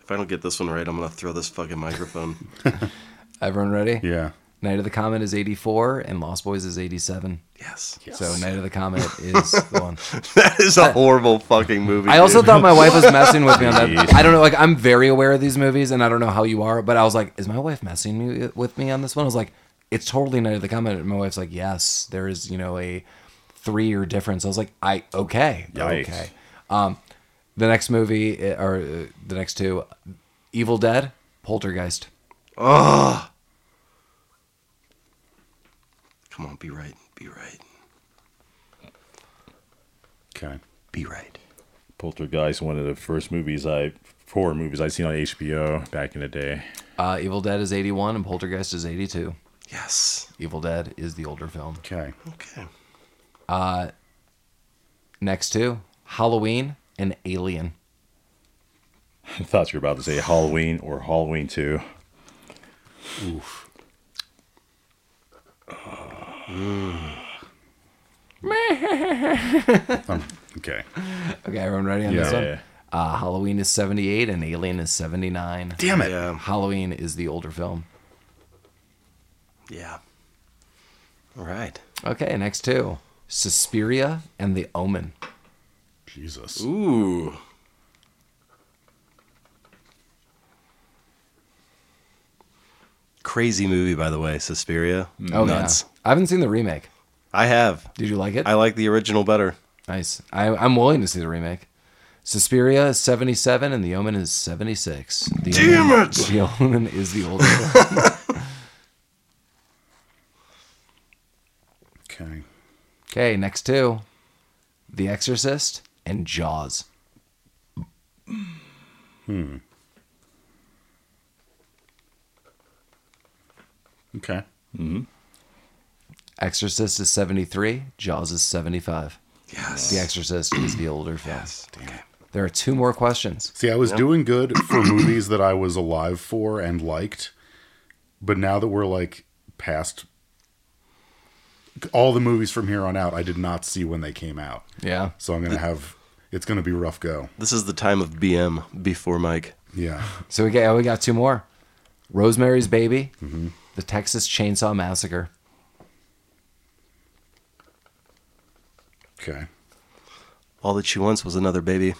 if 0.00 0.10
I 0.10 0.16
don't 0.16 0.30
get 0.30 0.40
this 0.40 0.58
one 0.58 0.70
right, 0.70 0.88
I'm 0.88 0.96
going 0.96 1.10
to 1.10 1.14
throw 1.14 1.32
this 1.34 1.50
fucking 1.50 1.78
microphone. 1.78 2.36
Everyone 3.42 3.70
ready? 3.70 4.00
Yeah. 4.02 4.30
Night 4.62 4.78
of 4.78 4.84
the 4.84 4.90
Comet 4.90 5.22
is 5.22 5.34
84 5.34 6.00
and 6.00 6.20
Lost 6.20 6.44
Boys 6.44 6.64
is 6.64 6.78
87. 6.78 7.40
yes. 7.60 7.98
So 8.12 8.34
Night 8.36 8.56
of 8.56 8.62
the 8.62 8.70
Comet 8.70 9.00
is 9.18 9.50
the 9.50 9.80
one. 9.80 9.98
That 10.36 10.56
is 10.60 10.78
a 10.78 10.92
horrible 10.92 11.40
fucking 11.40 11.82
movie. 11.82 12.08
I 12.08 12.18
also 12.18 12.38
dude. 12.38 12.46
thought 12.46 12.62
my 12.62 12.72
wife 12.72 12.94
was 12.94 13.02
messing 13.12 13.44
with 13.44 13.60
me 13.60 13.66
on 13.66 13.74
that. 13.74 14.14
I 14.14 14.22
don't 14.22 14.32
know, 14.32 14.40
like 14.40 14.58
I'm 14.58 14.76
very 14.76 15.08
aware 15.08 15.32
of 15.32 15.40
these 15.40 15.58
movies, 15.58 15.90
and 15.90 16.02
I 16.02 16.08
don't 16.08 16.20
know 16.20 16.30
how 16.30 16.44
you 16.44 16.62
are, 16.62 16.80
but 16.80 16.96
I 16.96 17.02
was 17.02 17.14
like, 17.14 17.32
is 17.38 17.48
my 17.48 17.58
wife 17.58 17.82
messing 17.82 18.18
me 18.18 18.48
with 18.54 18.78
me 18.78 18.90
on 18.90 19.02
this 19.02 19.16
one? 19.16 19.24
I 19.24 19.26
was 19.26 19.34
like, 19.34 19.52
it's 19.90 20.06
totally 20.06 20.40
Night 20.40 20.54
of 20.54 20.62
the 20.62 20.68
Comet. 20.68 20.96
And 20.96 21.06
my 21.06 21.16
wife's 21.16 21.36
like, 21.36 21.52
yes, 21.52 22.06
there 22.10 22.28
is, 22.28 22.50
you 22.50 22.56
know, 22.56 22.78
a 22.78 23.04
three 23.56 23.88
year 23.88 24.06
difference. 24.06 24.44
I 24.44 24.48
was 24.48 24.58
like, 24.58 24.70
I 24.82 25.02
okay, 25.12 25.66
Yikes. 25.74 26.02
okay. 26.02 26.30
Um, 26.70 26.98
the 27.56 27.66
next 27.66 27.90
movie 27.90 28.50
uh, 28.52 28.62
or 28.62 28.76
uh, 28.76 29.06
the 29.26 29.34
next 29.34 29.54
two, 29.54 29.84
Evil 30.52 30.78
Dead, 30.78 31.10
Poltergeist. 31.42 32.06
Oh. 32.56 33.28
Come 36.32 36.46
on, 36.46 36.56
be 36.56 36.70
right. 36.70 36.94
Be 37.14 37.28
right. 37.28 37.58
Okay. 40.36 40.58
Be 40.90 41.04
right. 41.04 41.38
Poltergeist, 41.98 42.62
one 42.62 42.78
of 42.78 42.86
the 42.86 42.96
first 42.96 43.30
movies 43.30 43.66
I, 43.66 43.92
horror 44.32 44.54
movies 44.54 44.80
I'd 44.80 44.92
seen 44.92 45.06
on 45.06 45.14
HBO 45.14 45.88
back 45.90 46.14
in 46.14 46.20
the 46.20 46.28
day. 46.28 46.62
Uh, 46.98 47.18
Evil 47.20 47.40
Dead 47.40 47.60
is 47.60 47.72
81 47.72 48.16
and 48.16 48.24
Poltergeist 48.24 48.74
is 48.74 48.84
82. 48.86 49.34
Yes. 49.70 50.32
Evil 50.38 50.60
Dead 50.60 50.94
is 50.96 51.14
the 51.14 51.24
older 51.26 51.48
film. 51.48 51.76
Okay. 51.78 52.12
Okay. 52.28 52.66
Uh 53.48 53.90
Next 55.20 55.50
two, 55.50 55.80
Halloween 56.04 56.74
and 56.98 57.14
Alien. 57.24 57.74
I 59.38 59.44
thought 59.44 59.72
you 59.72 59.78
were 59.78 59.86
about 59.86 59.98
to 59.98 60.02
say 60.02 60.16
Halloween 60.16 60.80
or 60.80 60.98
Halloween 61.00 61.46
2. 61.46 61.80
Oof. 63.26 63.61
Um, 66.52 67.10
okay. 70.58 70.82
Okay, 71.48 71.58
everyone 71.58 71.86
ready 71.86 72.06
on 72.06 72.14
this 72.14 72.30
Yeah. 72.30 72.34
one? 72.38 72.44
Yeah. 72.44 72.58
Uh, 72.92 73.16
Halloween 73.16 73.58
is 73.58 73.68
78 73.70 74.28
and 74.28 74.44
Alien 74.44 74.78
is 74.80 74.90
79. 74.92 75.74
Damn 75.78 76.02
it. 76.02 76.10
Yeah. 76.10 76.36
Halloween 76.38 76.92
is 76.92 77.16
the 77.16 77.26
older 77.28 77.50
film. 77.50 77.84
Yeah. 79.70 79.98
All 81.38 81.44
right. 81.44 81.80
Okay, 82.04 82.36
next 82.36 82.62
two. 82.64 82.98
Suspiria 83.28 84.20
and 84.38 84.54
The 84.54 84.68
Omen. 84.74 85.12
Jesus. 86.06 86.60
Ooh. 86.62 87.38
Crazy 93.22 93.66
movie, 93.66 93.94
by 93.94 94.10
the 94.10 94.18
way, 94.18 94.38
Suspiria. 94.38 95.08
Oh, 95.32 95.44
Nuts. 95.44 95.84
Yeah. 96.04 96.08
I 96.08 96.10
haven't 96.10 96.26
seen 96.28 96.40
the 96.40 96.48
remake. 96.48 96.88
I 97.32 97.46
have. 97.46 97.92
Did 97.94 98.08
you 98.08 98.16
like 98.16 98.34
it? 98.34 98.46
I 98.46 98.54
like 98.54 98.74
the 98.74 98.88
original 98.88 99.24
better. 99.24 99.56
nice. 99.88 100.20
I, 100.32 100.48
I'm 100.48 100.76
willing 100.76 101.00
to 101.00 101.06
see 101.08 101.20
the 101.20 101.28
remake. 101.28 101.68
Suspiria 102.24 102.88
is 102.88 103.00
77 103.00 103.72
and 103.72 103.82
The 103.82 103.94
Omen 103.96 104.14
is 104.14 104.30
76. 104.30 105.24
The 105.42 105.50
Damn 105.50 105.90
Omen, 105.90 106.08
it! 106.08 106.14
The 106.28 106.40
Omen 106.60 106.86
is 106.86 107.12
the 107.12 107.28
older 107.28 107.44
film. 107.44 108.08
Okay. 112.10 112.42
Okay, 113.10 113.36
next 113.36 113.62
two. 113.62 114.00
The 114.88 115.08
Exorcist 115.08 115.82
and 116.04 116.26
Jaws. 116.26 116.84
Hmm. 119.26 119.56
Okay. 124.18 124.42
Exorcist 126.42 126.98
is 127.00 127.08
73. 127.10 127.84
Jaws 127.96 128.32
is 128.32 128.42
75. 128.42 129.18
Yes. 129.52 129.90
The 129.90 129.98
Exorcist 129.98 130.54
is 130.56 130.76
the 130.76 130.88
older 130.88 131.16
film. 131.16 131.36
Yes. 131.36 131.68
Okay. 131.80 132.00
There 132.32 132.44
are 132.44 132.48
two 132.48 132.74
more 132.74 132.92
questions. 132.92 133.52
See, 133.54 133.70
I 133.70 133.76
was 133.76 133.92
doing 133.92 134.24
good 134.24 134.56
for 134.58 134.82
movies 134.82 135.28
that 135.28 135.40
I 135.40 135.52
was 135.52 135.76
alive 135.76 136.18
for 136.20 136.60
and 136.60 136.80
liked, 136.80 137.32
but 138.20 138.38
now 138.38 138.58
that 138.58 138.68
we're 138.68 138.86
like 138.86 139.24
past 139.58 140.06
all 141.92 142.12
the 142.12 142.20
movies 142.20 142.50
from 142.50 142.68
here 142.68 142.84
on 142.84 142.96
out, 142.96 143.14
I 143.14 143.22
did 143.22 143.36
not 143.36 143.64
see 143.64 143.84
when 143.84 144.00
they 144.00 144.12
came 144.12 144.38
out. 144.38 144.64
Yeah. 144.82 145.10
So 145.18 145.34
I'm 145.34 145.44
gonna 145.44 145.58
have 145.58 145.94
it's 146.30 146.46
gonna 146.46 146.62
be 146.62 146.72
rough 146.72 146.98
go. 146.98 147.28
This 147.38 147.52
is 147.52 147.66
the 147.66 147.72
time 147.74 148.00
of 148.00 148.14
BM 148.14 148.82
before 148.82 149.18
Mike. 149.18 149.54
Yeah. 149.74 150.02
So 150.28 150.44
we 150.44 150.50
got 150.50 150.74
we 150.76 150.82
got 150.82 151.02
two 151.02 151.12
more. 151.12 151.44
Rosemary's 152.10 152.66
Baby, 152.66 153.12
mm-hmm. 153.22 153.48
The 153.74 153.82
Texas 153.82 154.28
Chainsaw 154.28 154.74
Massacre. 154.74 155.30
Okay. 159.22 159.46
All 160.62 160.74
that 160.74 160.86
she 160.86 160.98
wants 160.98 161.24
was 161.24 161.36
another 161.36 161.60
baby. 161.60 161.94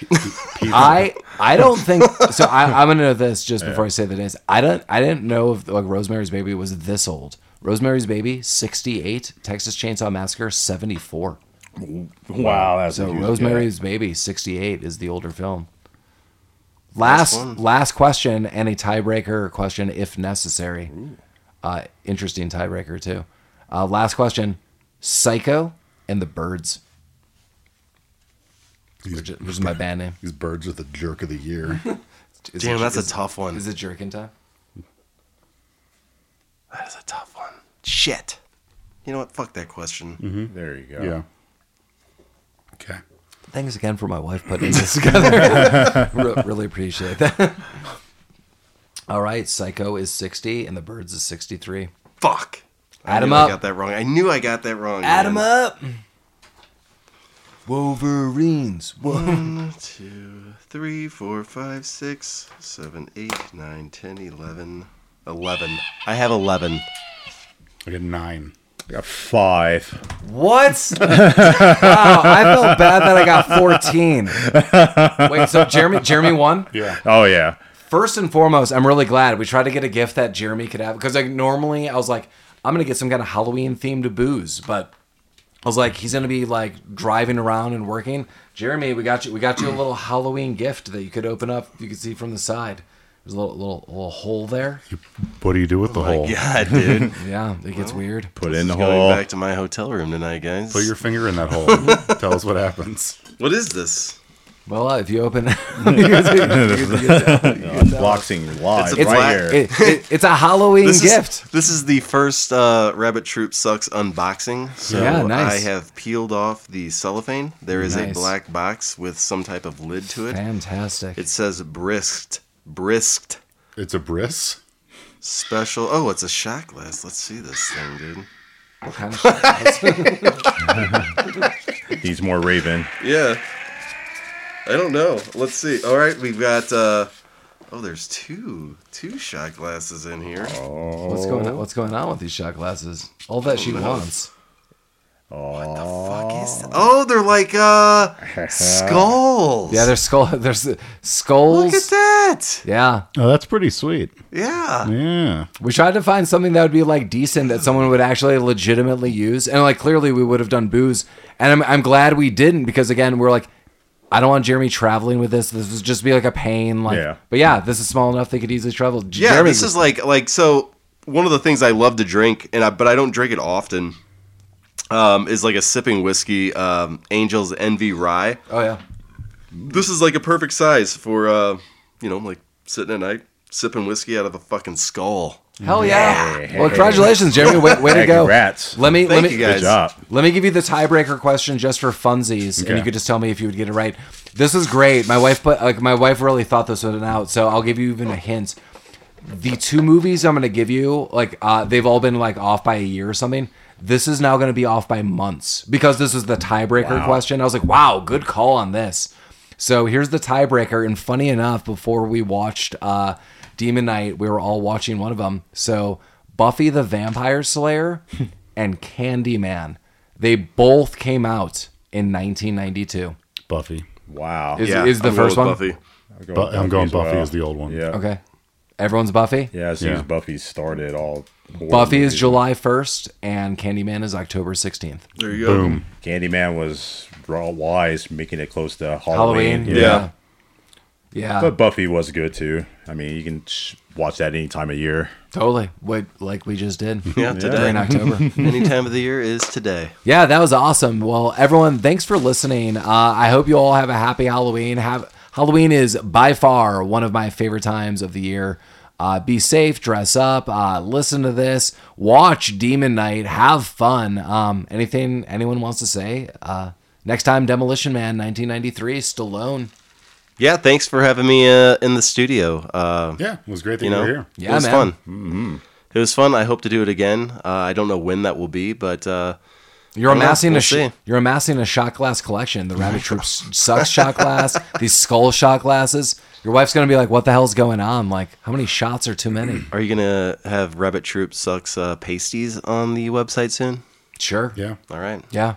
I 0.62 1.14
I 1.38 1.56
don't 1.56 1.78
think 1.78 2.04
so. 2.32 2.44
I, 2.44 2.64
I'm 2.82 2.88
gonna 2.88 3.02
know 3.02 3.14
this 3.14 3.44
just 3.44 3.64
before 3.64 3.84
I 3.84 3.88
say 3.88 4.06
the 4.06 4.16
names. 4.16 4.36
I 4.48 4.60
don't. 4.60 4.82
I 4.88 5.00
didn't 5.00 5.22
know 5.22 5.52
if 5.52 5.68
like 5.68 5.84
Rosemary's 5.84 6.30
Baby 6.30 6.54
was 6.54 6.78
this 6.80 7.06
old. 7.06 7.36
Rosemary's 7.60 8.06
Baby, 8.06 8.42
68. 8.42 9.32
Texas 9.42 9.76
Chainsaw 9.76 10.12
Massacre, 10.12 10.50
74. 10.50 11.38
Wow, 12.28 12.76
that's 12.76 12.98
a 12.98 13.02
So 13.02 13.12
huge 13.12 13.22
Rosemary's 13.22 13.80
Baby, 13.80 14.14
68 14.14 14.84
is 14.84 14.98
the 14.98 15.08
older 15.08 15.30
film. 15.30 15.68
Last 16.94 17.58
last 17.58 17.92
question 17.92 18.46
and 18.46 18.68
a 18.68 18.74
tiebreaker 18.74 19.50
question 19.50 19.90
if 19.90 20.16
necessary. 20.16 20.90
Uh, 21.62 21.84
interesting 22.04 22.48
tiebreaker 22.48 23.00
too. 23.00 23.24
Uh, 23.70 23.86
last 23.86 24.14
question: 24.14 24.58
Psycho 25.00 25.74
and 26.08 26.20
the 26.22 26.26
Birds. 26.26 26.80
Which 29.04 29.30
is, 29.30 29.38
which 29.38 29.48
is 29.50 29.60
my 29.60 29.72
band 29.72 30.00
name. 30.00 30.14
These 30.20 30.32
birds 30.32 30.66
are 30.66 30.72
the 30.72 30.84
jerk 30.84 31.22
of 31.22 31.28
the 31.28 31.36
year. 31.36 31.80
Is 32.52 32.62
Damn, 32.62 32.76
it- 32.76 32.78
that's 32.80 32.96
a 32.96 33.06
tough 33.08 33.38
one. 33.38 33.56
Is 33.56 33.66
it 33.68 33.74
jerkin 33.76 34.10
time? 34.10 34.30
That 36.72 36.88
is 36.88 36.96
a 36.96 37.04
tough 37.04 37.34
one. 37.36 37.52
Shit. 37.84 38.38
You 39.04 39.12
know 39.12 39.20
what? 39.20 39.30
Fuck 39.32 39.52
that 39.52 39.68
question. 39.68 40.16
game. 40.20 40.50
There 40.54 40.74
you 40.76 40.82
go. 40.84 41.02
yeah. 41.02 41.22
Okay. 42.74 42.98
Thanks 43.52 43.76
again 43.76 43.96
for 43.96 44.08
my 44.08 44.18
wife 44.18 44.44
putting 44.44 44.70
this 44.72 44.94
together. 44.94 46.10
Re- 46.12 46.42
really 46.44 46.66
appreciate 46.66 47.18
that. 47.18 47.54
All 49.08 49.22
right, 49.22 49.48
Psycho 49.48 49.94
is 49.94 50.10
60 50.10 50.66
and 50.66 50.76
the 50.76 50.82
Birds 50.82 51.12
is 51.12 51.22
63. 51.22 51.88
Fuck. 52.16 52.62
I 53.06 53.16
Add 53.16 53.22
'em 53.22 53.32
up. 53.32 53.46
I 53.46 53.52
got 53.52 53.62
that 53.62 53.74
wrong. 53.74 53.90
I 53.92 54.02
knew 54.02 54.30
I 54.30 54.40
got 54.40 54.62
that 54.64 54.76
wrong. 54.76 55.04
Add 55.04 55.26
'em 55.26 55.34
man. 55.34 55.44
up. 55.66 55.80
Wolverines. 57.66 58.94
Whoa. 59.00 59.14
One, 59.14 59.72
two, 59.80 60.54
three, 60.68 61.08
four, 61.08 61.42
five, 61.44 61.84
six, 61.84 62.48
seven, 62.60 63.08
eight, 63.16 63.52
nine, 63.54 63.90
ten, 63.90 64.18
eleven. 64.18 64.86
Eleven. 65.26 65.70
I 66.06 66.14
have 66.14 66.30
eleven. 66.30 66.80
I 67.86 67.90
got 67.90 68.00
nine. 68.00 68.52
I 68.88 68.92
got 68.92 69.04
five. 69.04 69.88
What? 70.30 70.92
wow, 71.00 71.06
I 72.24 72.42
felt 72.44 72.78
bad 72.78 73.00
that 73.02 73.16
I 73.16 73.24
got 73.24 73.48
14. 73.58 75.30
Wait, 75.30 75.48
so 75.48 75.64
Jeremy 75.64 75.98
Jeremy 76.00 76.32
won? 76.32 76.68
Yeah. 76.72 76.98
Oh 77.04 77.24
yeah. 77.24 77.56
First 77.74 78.16
and 78.16 78.30
foremost, 78.30 78.72
I'm 78.72 78.86
really 78.86 79.04
glad 79.04 79.38
we 79.40 79.44
tried 79.44 79.64
to 79.64 79.70
get 79.72 79.82
a 79.82 79.88
gift 79.88 80.14
that 80.16 80.32
Jeremy 80.32 80.68
could 80.68 80.80
have 80.80 80.96
because 80.96 81.16
like 81.16 81.26
normally 81.26 81.88
I 81.88 81.96
was 81.96 82.08
like, 82.08 82.28
I'm 82.66 82.74
gonna 82.74 82.84
get 82.84 82.96
some 82.96 83.08
kind 83.08 83.22
of 83.22 83.28
Halloween 83.28 83.76
themed 83.76 84.12
booze, 84.16 84.60
but 84.60 84.92
I 85.64 85.68
was 85.68 85.76
like, 85.76 85.94
he's 85.96 86.12
gonna 86.12 86.26
be 86.26 86.44
like 86.44 86.94
driving 86.96 87.38
around 87.38 87.74
and 87.74 87.86
working. 87.86 88.26
Jeremy, 88.54 88.92
we 88.92 89.04
got 89.04 89.24
you. 89.24 89.32
We 89.32 89.38
got 89.38 89.60
you 89.60 89.68
a 89.68 89.70
little 89.70 89.94
Halloween 89.94 90.54
gift 90.56 90.90
that 90.90 91.02
you 91.02 91.10
could 91.10 91.26
open 91.26 91.48
up. 91.48 91.68
You 91.80 91.88
could 91.88 91.96
see 91.98 92.12
from 92.14 92.32
the 92.32 92.38
side. 92.38 92.82
There's 93.24 93.34
a 93.34 93.38
little 93.40 93.54
little, 93.56 93.84
little 93.86 94.10
hole 94.10 94.46
there. 94.48 94.80
What 95.42 95.52
do 95.52 95.60
you 95.60 95.66
do 95.68 95.78
with 95.78 95.94
the 95.94 96.00
oh 96.00 96.04
hole? 96.04 96.26
Yeah, 96.28 96.64
dude. 96.64 97.12
Yeah, 97.26 97.56
it 97.64 97.76
gets 97.76 97.92
weird. 97.92 98.28
Put 98.34 98.52
it 98.52 98.58
in 98.58 98.66
the 98.66 98.74
Going 98.74 98.90
hole. 98.98 99.10
back 99.10 99.28
to 99.28 99.36
my 99.36 99.54
hotel 99.54 99.92
room 99.92 100.10
tonight, 100.10 100.40
guys. 100.40 100.72
Put 100.72 100.84
your 100.84 100.94
finger 100.96 101.28
in 101.28 101.36
that 101.36 101.52
hole. 101.52 101.66
Tell 102.18 102.34
us 102.34 102.44
what 102.44 102.56
happens. 102.56 103.20
What 103.38 103.52
is 103.52 103.68
this? 103.68 104.18
Well, 104.68 104.88
uh, 104.90 104.98
if 104.98 105.08
you 105.10 105.20
open, 105.20 105.44
Unboxing 107.46 108.60
live 108.62 108.92
It's 108.92 108.98
a 109.00 109.04
right 109.04 109.14
black- 109.14 109.36
here. 109.36 109.46
it, 109.62 109.70
it, 109.80 110.12
it's 110.12 110.24
a 110.24 110.34
Halloween 110.34 110.86
This 110.86 111.02
gift. 111.02 111.44
is 111.44 111.50
this 111.50 111.68
is 111.68 111.84
the 111.84 112.00
first 112.00 112.52
uh, 112.52 112.92
Rabbit 112.94 113.24
Troop 113.24 113.54
Sucks 113.54 113.88
unboxing. 113.90 114.74
So 114.76 115.00
Yeah, 115.02 115.22
nice. 115.22 115.64
I 115.64 115.70
have 115.70 115.94
peeled 115.94 116.32
off 116.32 116.66
the 116.68 116.90
cellophane. 116.90 117.52
There 117.62 117.82
is 117.82 117.96
a 117.96 118.12
black 118.12 118.52
box 118.52 118.98
with 118.98 119.18
some 119.18 119.44
type 119.44 119.66
of 119.66 119.80
lid 119.80 120.04
to 120.10 120.26
it. 120.28 120.34
Fantastic. 120.34 121.16
It 121.18 121.28
says 121.28 121.62
brisked, 121.62 122.40
brisked 122.66 123.40
It's 123.76 123.94
a 123.94 123.98
bris. 124.00 124.60
special. 125.20 125.88
Oh, 125.90 126.10
it's 126.10 126.22
a 126.22 126.28
shot 126.28 126.66
glass. 126.66 127.04
Let's 127.04 127.18
see 127.18 127.38
this 127.38 127.70
thing, 127.70 127.98
dude. 127.98 128.24
What 128.82 128.94
kind 128.94 129.14
of 129.14 129.20
shit? 131.90 131.98
He's 132.00 132.20
more 132.20 132.40
Raven. 132.40 132.84
Yeah. 133.02 133.40
I 134.66 134.72
don't 134.72 134.92
know. 134.92 135.20
Let's 135.34 135.54
see. 135.54 135.82
All 135.84 135.96
right, 135.96 136.16
we've 136.18 136.38
got. 136.40 136.72
uh 136.72 137.06
Oh, 137.72 137.80
there's 137.80 138.06
two 138.08 138.76
two 138.92 139.18
shot 139.18 139.56
glasses 139.56 140.06
in 140.06 140.20
here. 140.20 140.44
What's 140.46 141.26
going 141.26 141.46
on? 141.48 141.58
What's 141.58 141.74
going 141.74 141.92
on 141.94 142.08
with 142.10 142.20
these 142.20 142.30
shot 142.32 142.54
glasses? 142.54 143.10
All 143.28 143.40
that 143.42 143.58
she 143.58 143.72
wants. 143.72 144.30
Oh. 145.28 145.50
What 145.50 145.74
the 145.74 145.82
fuck 146.30 146.44
is 146.44 146.62
that? 146.62 146.70
Oh, 146.72 147.04
they're 147.04 147.22
like 147.22 147.52
uh 147.54 148.14
skulls. 148.48 149.72
Yeah, 149.72 149.84
there's 149.84 150.00
skull. 150.00 150.26
There's 150.32 150.68
skulls. 151.02 151.64
Look 151.64 151.74
at 151.74 151.90
that. 151.90 152.62
Yeah, 152.64 153.02
Oh, 153.18 153.26
that's 153.28 153.44
pretty 153.46 153.70
sweet. 153.70 154.10
Yeah. 154.30 154.88
Yeah. 154.88 155.46
we 155.60 155.72
tried 155.72 155.94
to 155.94 156.02
find 156.02 156.28
something 156.28 156.52
that 156.52 156.62
would 156.62 156.70
be 156.72 156.84
like 156.84 157.10
decent 157.10 157.48
that 157.48 157.62
someone 157.62 157.88
would 157.88 158.00
actually 158.00 158.38
legitimately 158.38 159.10
use, 159.10 159.48
and 159.48 159.62
like 159.62 159.78
clearly 159.78 160.12
we 160.12 160.22
would 160.22 160.38
have 160.38 160.48
done 160.48 160.68
booze, 160.68 161.04
and 161.40 161.50
I'm 161.50 161.62
I'm 161.64 161.82
glad 161.82 162.16
we 162.16 162.30
didn't 162.30 162.64
because 162.64 162.90
again 162.90 163.18
we're 163.18 163.30
like. 163.32 163.48
I 164.10 164.20
don't 164.20 164.28
want 164.30 164.44
Jeremy 164.44 164.68
traveling 164.68 165.18
with 165.18 165.30
this. 165.30 165.50
This 165.50 165.72
would 165.72 165.82
just 165.84 166.04
be 166.04 166.12
like 166.12 166.24
a 166.24 166.32
pain. 166.32 166.84
Like, 166.84 166.96
Yeah. 166.96 167.16
but 167.28 167.38
yeah, 167.38 167.60
this 167.60 167.80
is 167.80 167.88
small 167.88 168.12
enough 168.12 168.30
they 168.30 168.38
could 168.38 168.50
easily 168.52 168.72
travel. 168.72 169.02
Yeah, 169.10 169.30
Jeremy, 169.30 169.50
this 169.50 169.62
is 169.62 169.76
like 169.76 170.04
like 170.04 170.28
so. 170.28 170.70
One 171.06 171.24
of 171.24 171.30
the 171.30 171.38
things 171.38 171.62
I 171.62 171.70
love 171.70 171.96
to 171.96 172.04
drink, 172.04 172.48
and 172.52 172.64
I, 172.64 172.70
but 172.70 172.88
I 172.88 172.96
don't 172.96 173.12
drink 173.12 173.32
it 173.32 173.38
often, 173.38 173.94
um, 174.90 175.28
is 175.28 175.44
like 175.44 175.54
a 175.54 175.62
sipping 175.62 176.02
whiskey, 176.02 176.52
um, 176.54 177.00
Angel's 177.12 177.52
Envy 177.52 177.92
Rye. 177.92 178.38
Oh 178.50 178.60
yeah, 178.60 178.78
This 179.52 179.88
is 179.88 180.02
like 180.02 180.14
a 180.16 180.20
perfect 180.20 180.52
size 180.52 180.96
for 180.96 181.28
uh, 181.28 181.58
you 182.00 182.08
know, 182.08 182.18
like 182.18 182.38
sitting 182.66 182.92
at 182.94 183.00
night 183.00 183.22
sipping 183.50 183.86
whiskey 183.86 184.18
out 184.18 184.26
of 184.26 184.34
a 184.34 184.38
fucking 184.38 184.76
skull. 184.76 185.45
Hell 185.62 185.84
yeah! 185.84 186.40
Yeah. 186.40 186.60
Well, 186.60 186.68
congratulations, 186.68 187.34
Jeremy. 187.34 187.58
Way, 187.58 187.80
way 187.80 187.94
to 187.94 188.06
go. 188.06 188.22
congrats. 188.22 188.76
Let 188.78 188.92
me 188.92 189.06
Thank 189.06 189.22
let 189.22 189.30
me 189.30 189.36
you 189.36 189.44
guys. 189.44 189.56
Good 189.56 189.62
job. 189.62 189.92
Let 190.10 190.24
me 190.24 190.30
give 190.30 190.44
you 190.44 190.50
the 190.50 190.60
tiebreaker 190.60 191.18
question 191.18 191.58
just 191.58 191.80
for 191.80 191.90
funsies, 191.90 192.66
and 192.66 192.76
you 192.76 192.84
could 192.84 192.92
just 192.92 193.06
tell 193.06 193.18
me 193.18 193.30
if 193.30 193.40
you 193.40 193.48
would 193.48 193.56
get 193.56 193.68
it 193.68 193.72
right. 193.72 193.96
This 194.34 194.54
is 194.54 194.66
great. 194.66 195.08
My 195.08 195.18
wife 195.18 195.42
put 195.42 195.62
like 195.62 195.80
my 195.80 195.94
wife 195.94 196.20
really 196.20 196.44
thought 196.44 196.66
this 196.66 196.84
one 196.84 197.02
out, 197.02 197.30
so 197.30 197.48
I'll 197.48 197.62
give 197.62 197.78
you 197.78 197.90
even 197.90 198.08
a 198.08 198.16
hint. 198.16 198.54
The 199.26 199.56
two 199.56 199.82
movies 199.82 200.24
I'm 200.24 200.34
going 200.34 200.42
to 200.42 200.48
give 200.48 200.70
you, 200.70 201.08
like 201.10 201.36
uh, 201.42 201.64
they've 201.64 201.86
all 201.86 202.00
been 202.00 202.16
like 202.16 202.36
off 202.36 202.62
by 202.62 202.76
a 202.76 202.82
year 202.82 203.08
or 203.08 203.14
something. 203.14 203.48
This 203.80 204.08
is 204.08 204.20
now 204.20 204.36
going 204.36 204.48
to 204.48 204.54
be 204.54 204.64
off 204.64 204.88
by 204.88 205.02
months 205.02 205.64
because 205.64 205.98
this 205.98 206.14
is 206.14 206.24
the 206.24 206.36
tiebreaker 206.36 207.04
question. 207.04 207.40
I 207.40 207.44
was 207.44 207.52
like, 207.52 207.64
wow, 207.64 208.00
good 208.00 208.24
call 208.24 208.54
on 208.54 208.72
this. 208.72 209.14
So 209.58 209.86
here's 209.86 210.10
the 210.10 210.18
tiebreaker. 210.18 210.84
And 210.84 210.98
funny 210.98 211.28
enough, 211.28 211.64
before 211.64 212.04
we 212.04 212.22
watched 212.22 212.74
uh, 212.80 213.16
Demon 213.56 213.86
Knight, 213.86 214.18
we 214.18 214.28
were 214.28 214.40
all 214.40 214.60
watching 214.60 214.98
one 214.98 215.12
of 215.12 215.18
them. 215.18 215.42
So 215.52 215.98
Buffy 216.36 216.68
the 216.70 216.82
Vampire 216.82 217.42
Slayer 217.42 218.02
and 218.56 218.80
Candyman, 218.80 219.76
they 220.18 220.34
both 220.36 220.98
came 220.98 221.24
out 221.26 221.68
in 221.92 222.12
1992. 222.12 223.16
Buffy. 223.48 223.84
Wow. 224.08 224.56
Is, 224.58 224.70
is 224.70 225.00
the 225.00 225.08
I'm 225.08 225.14
first 225.14 225.36
one? 225.36 225.46
Buffy. 225.48 225.76
I'm 226.18 226.34
Bu- 226.34 226.40
I'm 226.42 226.68
going 226.68 226.88
Buffy 226.88 227.12
well. 227.12 227.22
as 227.22 227.30
the 227.30 227.40
old 227.40 227.56
one. 227.56 227.72
Yeah. 227.72 227.88
Okay. 227.96 228.20
Everyone's 228.78 229.10
Buffy? 229.12 229.48
Yeah, 229.52 229.68
as 229.70 229.78
soon 229.80 229.96
Yeah. 229.96 230.02
Buffy 230.02 230.36
started 230.38 230.94
all. 230.94 231.24
horror 231.58 231.70
Buffy 231.70 232.02
is. 232.02 232.14
July 232.14 232.52
1st 232.52 233.08
and 233.22 233.56
Candyman 233.56 234.02
is 234.04 234.14
October 234.14 234.52
16th. 234.52 235.00
There 235.16 235.30
you 235.34 235.46
go. 235.46 235.56
Boom. 235.56 235.84
Candyman 236.02 236.56
was 236.56 237.08
raw 237.26 237.48
wise, 237.48 238.10
making 238.10 238.38
it 238.40 238.50
close 238.50 238.76
to 238.76 238.98
Halloween. 238.98 239.64
Halloween. 239.64 239.66
Yeah. 239.76 239.82
Yeah. 239.82 240.08
But 241.20 241.56
Buffy 241.56 241.86
was 241.86 242.10
good 242.12 242.34
too. 242.34 242.66
I 242.86 242.94
mean, 242.94 243.16
you 243.16 243.22
can 243.24 243.42
watch 243.96 244.18
that 244.18 244.34
any 244.34 244.48
time 244.48 244.70
of 244.70 244.76
year. 244.76 245.08
totally. 245.32 245.70
What 245.80 246.04
like 246.20 246.46
we 246.46 246.56
just 246.56 246.78
did. 246.78 247.04
Yeah, 247.16 247.32
During 247.32 247.38
today. 247.38 247.70
October. 247.76 248.16
Any 248.40 248.62
time 248.62 248.86
of 248.86 248.92
the 248.92 249.00
year 249.00 249.20
is 249.20 249.40
today. 249.42 249.90
Yeah, 250.04 250.26
that 250.26 250.38
was 250.38 250.52
awesome. 250.52 251.00
Well, 251.00 251.34
everyone, 251.36 251.78
thanks 251.78 252.04
for 252.04 252.18
listening. 252.18 252.76
Uh, 252.76 252.82
I 252.86 253.30
hope 253.30 253.48
you 253.48 253.56
all 253.56 253.74
have 253.74 253.88
a 253.88 253.94
happy 253.94 254.26
Halloween. 254.26 254.76
Have 254.78 255.10
Halloween 255.32 255.72
is 255.72 255.96
by 256.02 256.32
far 256.34 256.82
one 256.84 257.02
of 257.02 257.12
my 257.12 257.30
favorite 257.30 257.62
times 257.62 258.02
of 258.02 258.12
the 258.12 258.20
year. 258.20 258.58
Uh, 258.98 259.20
be 259.20 259.38
safe, 259.38 259.78
dress 259.80 260.16
up, 260.16 260.48
uh, 260.48 260.80
listen 260.80 261.22
to 261.22 261.30
this, 261.30 261.76
watch 261.98 262.58
Demon 262.58 262.94
Knight, 262.94 263.26
have 263.26 263.66
fun. 263.66 264.16
Um, 264.16 264.66
anything 264.70 265.22
anyone 265.26 265.60
wants 265.60 265.80
to 265.80 265.86
say? 265.86 266.30
Uh, 266.40 266.70
next 267.04 267.24
time, 267.24 267.44
Demolition 267.44 267.92
Man, 267.92 268.16
1993, 268.16 269.00
Stallone. 269.00 269.68
Yeah, 270.38 270.56
thanks 270.56 270.86
for 270.86 271.02
having 271.02 271.26
me 271.26 271.48
uh, 271.48 271.76
in 271.80 271.94
the 271.94 272.02
studio. 272.02 272.58
Uh, 272.74 273.16
Yeah, 273.18 273.34
it 273.46 273.48
was 273.50 273.62
great 273.62 273.78
that 273.78 273.84
you 273.86 273.90
you, 273.90 273.96
know, 273.96 274.02
were 274.02 274.06
here. 274.06 274.26
Yeah, 274.36 274.50
it 274.52 274.54
was 274.54 274.64
man. 274.64 274.72
fun. 274.72 274.92
Mm-hmm. 275.08 275.56
It 275.94 275.98
was 275.98 276.12
fun. 276.12 276.34
I 276.34 276.44
hope 276.44 276.60
to 276.62 276.68
do 276.68 276.82
it 276.82 276.88
again. 276.88 277.30
Uh, 277.44 277.48
I 277.48 277.72
don't 277.72 277.88
know 277.88 277.96
when 277.98 278.22
that 278.22 278.36
will 278.36 278.48
be, 278.48 278.74
but 278.74 279.06
uh, 279.06 279.36
You're 279.94 280.10
I 280.10 280.14
know. 280.14 280.20
amassing 280.20 280.52
We'll 280.52 280.58
a 280.58 280.60
sh- 280.60 280.68
see. 280.74 280.92
you're 281.06 281.16
amassing 281.16 281.58
a 281.58 281.64
shot 281.64 281.94
glass 281.94 282.20
collection. 282.20 282.68
The 282.68 282.76
Rabbit 282.76 283.00
Troop 283.06 283.24
sucks 283.24 283.88
shot 283.88 284.16
glass. 284.16 284.58
These 284.78 284.92
skull 284.92 285.30
shot 285.32 285.62
glasses. 285.62 286.20
Your 286.44 286.52
wife's 286.52 286.74
gonna 286.74 286.86
be 286.86 286.96
like, 286.96 287.08
"What 287.08 287.24
the 287.24 287.32
hell's 287.32 287.54
going 287.54 287.80
on? 287.80 288.10
Like, 288.10 288.28
how 288.42 288.52
many 288.52 288.66
shots 288.66 289.08
are 289.08 289.14
too 289.14 289.30
many?" 289.30 289.64
are 289.72 289.80
you 289.80 289.88
gonna 289.88 290.36
have 290.44 290.74
Rabbit 290.74 291.02
Troop 291.02 291.32
Sucks 291.32 291.78
uh, 291.78 291.96
pasties 291.96 292.58
on 292.60 292.92
the 292.94 293.08
website 293.08 293.50
soon? 293.52 293.82
Sure. 294.18 294.52
Yeah. 294.54 294.76
All 294.90 295.00
right. 295.00 295.24
Yeah. 295.30 295.56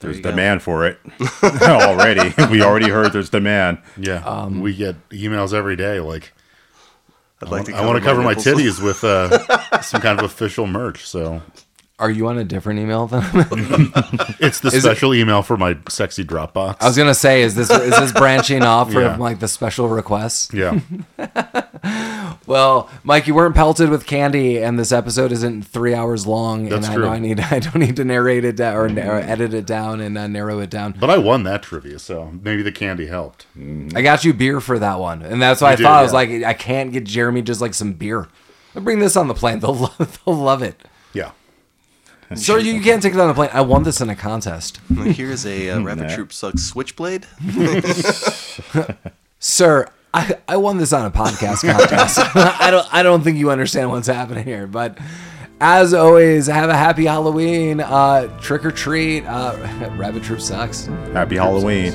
There's 0.00 0.18
you 0.18 0.22
go. 0.22 0.30
demand 0.30 0.62
for 0.62 0.86
it 0.86 0.98
already. 1.42 2.34
we 2.50 2.62
already 2.62 2.88
heard 2.90 3.12
there's 3.12 3.30
demand. 3.30 3.78
Yeah, 3.96 4.22
Um, 4.24 4.60
we 4.60 4.74
get 4.74 4.96
emails 5.10 5.54
every 5.54 5.76
day. 5.76 6.00
Like, 6.00 6.32
I'd 7.40 7.48
I 7.48 7.50
like 7.50 7.58
want, 7.60 7.66
to 7.68 7.74
I 7.76 7.86
want 7.86 7.98
to 7.98 8.04
cover 8.04 8.22
my 8.22 8.34
titties 8.34 8.82
with 8.82 9.02
uh, 9.04 9.80
some 9.80 10.00
kind 10.00 10.18
of 10.18 10.24
official 10.24 10.66
merch. 10.66 11.06
So 11.06 11.42
Are 11.98 12.10
you 12.10 12.26
on 12.26 12.36
a 12.38 12.42
different 12.44 12.80
email 12.80 13.06
than 13.06 13.22
it's 14.40 14.58
the 14.60 14.70
Is 14.72 14.82
special 14.82 15.14
email 15.14 15.42
for 15.42 15.56
my 15.56 15.76
sexy 15.88 16.24
Dropbox. 16.24 16.78
I 16.80 16.86
was 16.88 16.96
gonna 16.96 17.14
say, 17.14 17.42
is 17.42 17.54
this 17.54 17.70
is 17.70 17.90
this 17.90 18.12
branching 18.12 18.62
off 18.62 18.90
from 18.92 19.02
Yeah. 19.02 19.16
like 19.16 19.38
the 19.38 19.46
special 19.46 19.88
requests? 19.88 20.52
yeah, 20.52 20.80
Well, 22.46 22.90
Mike, 23.04 23.26
you 23.28 23.34
weren't 23.34 23.54
pelted 23.54 23.88
with 23.88 24.04
candy, 24.04 24.58
and 24.60 24.76
this 24.78 24.90
episode 24.90 25.30
isn't 25.32 25.62
three 25.62 25.94
hours 25.94 26.26
long. 26.26 26.68
That's 26.68 26.86
and 26.86 26.92
I 26.92 26.96
true. 26.96 27.04
know 27.04 27.12
I 27.12 27.18
need 27.20 27.38
I 27.52 27.60
don't 27.60 27.76
need 27.76 27.96
to 27.96 28.04
narrate 28.04 28.44
it 28.44 28.56
down 28.56 28.98
or, 28.98 29.12
or 29.12 29.18
edit 29.20 29.54
it 29.54 29.64
down 29.66 30.00
and 30.00 30.18
uh, 30.18 30.26
narrow 30.26 30.58
it 30.58 30.70
down. 30.70 30.96
but 30.98 31.08
I 31.08 31.18
won 31.18 31.44
that 31.44 31.62
trivia, 31.62 31.98
so 32.00 32.32
maybe 32.42 32.62
the 32.62 32.72
candy 32.72 33.06
helped. 33.06 33.46
I 33.94 34.02
got 34.02 34.24
you 34.24 34.32
beer 34.34 34.60
for 34.60 34.78
that 34.78 34.98
one, 34.98 35.22
and 35.22 35.40
that's 35.40 35.60
why 35.60 35.68
I 35.68 35.70
You 35.72 35.76
did, 35.78 35.82
thought 35.84 35.98
I 36.00 36.02
was 36.02 36.12
yeah. 36.12 36.16
like, 36.16 36.30
I 36.44 36.54
can't 36.54 36.92
get 36.92 37.04
Jeremy 37.04 37.42
just 37.42 37.60
like 37.60 37.74
some 37.74 37.92
beer. 37.92 38.28
I'll 38.74 38.82
bring 38.82 38.98
this 38.98 39.16
on 39.16 39.28
the 39.28 39.34
plane. 39.34 39.60
They'll 39.60 39.74
love, 39.76 40.18
they'll 40.26 40.34
love 40.34 40.62
it. 40.62 40.82
Yeah, 41.12 41.30
Sir, 42.36 42.58
you 42.58 42.80
can't 42.80 43.02
take 43.02 43.14
it 43.14 43.20
on 43.20 43.28
the 43.28 43.34
plane. 43.34 43.50
I 43.52 43.60
won 43.62 43.82
this 43.82 44.00
in 44.00 44.08
a 44.10 44.16
contest. 44.16 44.80
Here's 44.94 45.44
a 45.46 45.70
uh, 45.70 45.80
Rabbit 45.82 46.08
Nah. 46.08 46.14
Troop 46.14 46.32
Sucks 46.32 46.62
switchblade. 46.62 47.26
Sir, 49.38 49.88
I, 50.14 50.36
I 50.46 50.56
won 50.56 50.76
this 50.78 50.92
on 50.92 51.04
a 51.06 51.10
podcast 51.10 51.62
contest. 51.70 52.18
I 52.36 52.70
don't 52.70 52.86
I 52.94 53.02
don't 53.02 53.22
think 53.22 53.38
you 53.38 53.50
understand 53.50 53.90
what's 53.90 54.06
happening 54.06 54.44
here. 54.44 54.66
But 54.66 54.98
as 55.60 55.94
always, 55.94 56.46
have 56.46 56.70
a 56.70 56.76
happy 56.76 57.06
Halloween. 57.06 57.80
Uh, 57.80 58.28
trick 58.40 58.64
or 58.64 58.70
treat. 58.70 59.24
Uh, 59.24 59.56
Rabbit 59.96 60.22
Troop 60.22 60.40
sucks. 60.40 60.86
Happy 61.12 61.36
Halloween. 61.36 61.92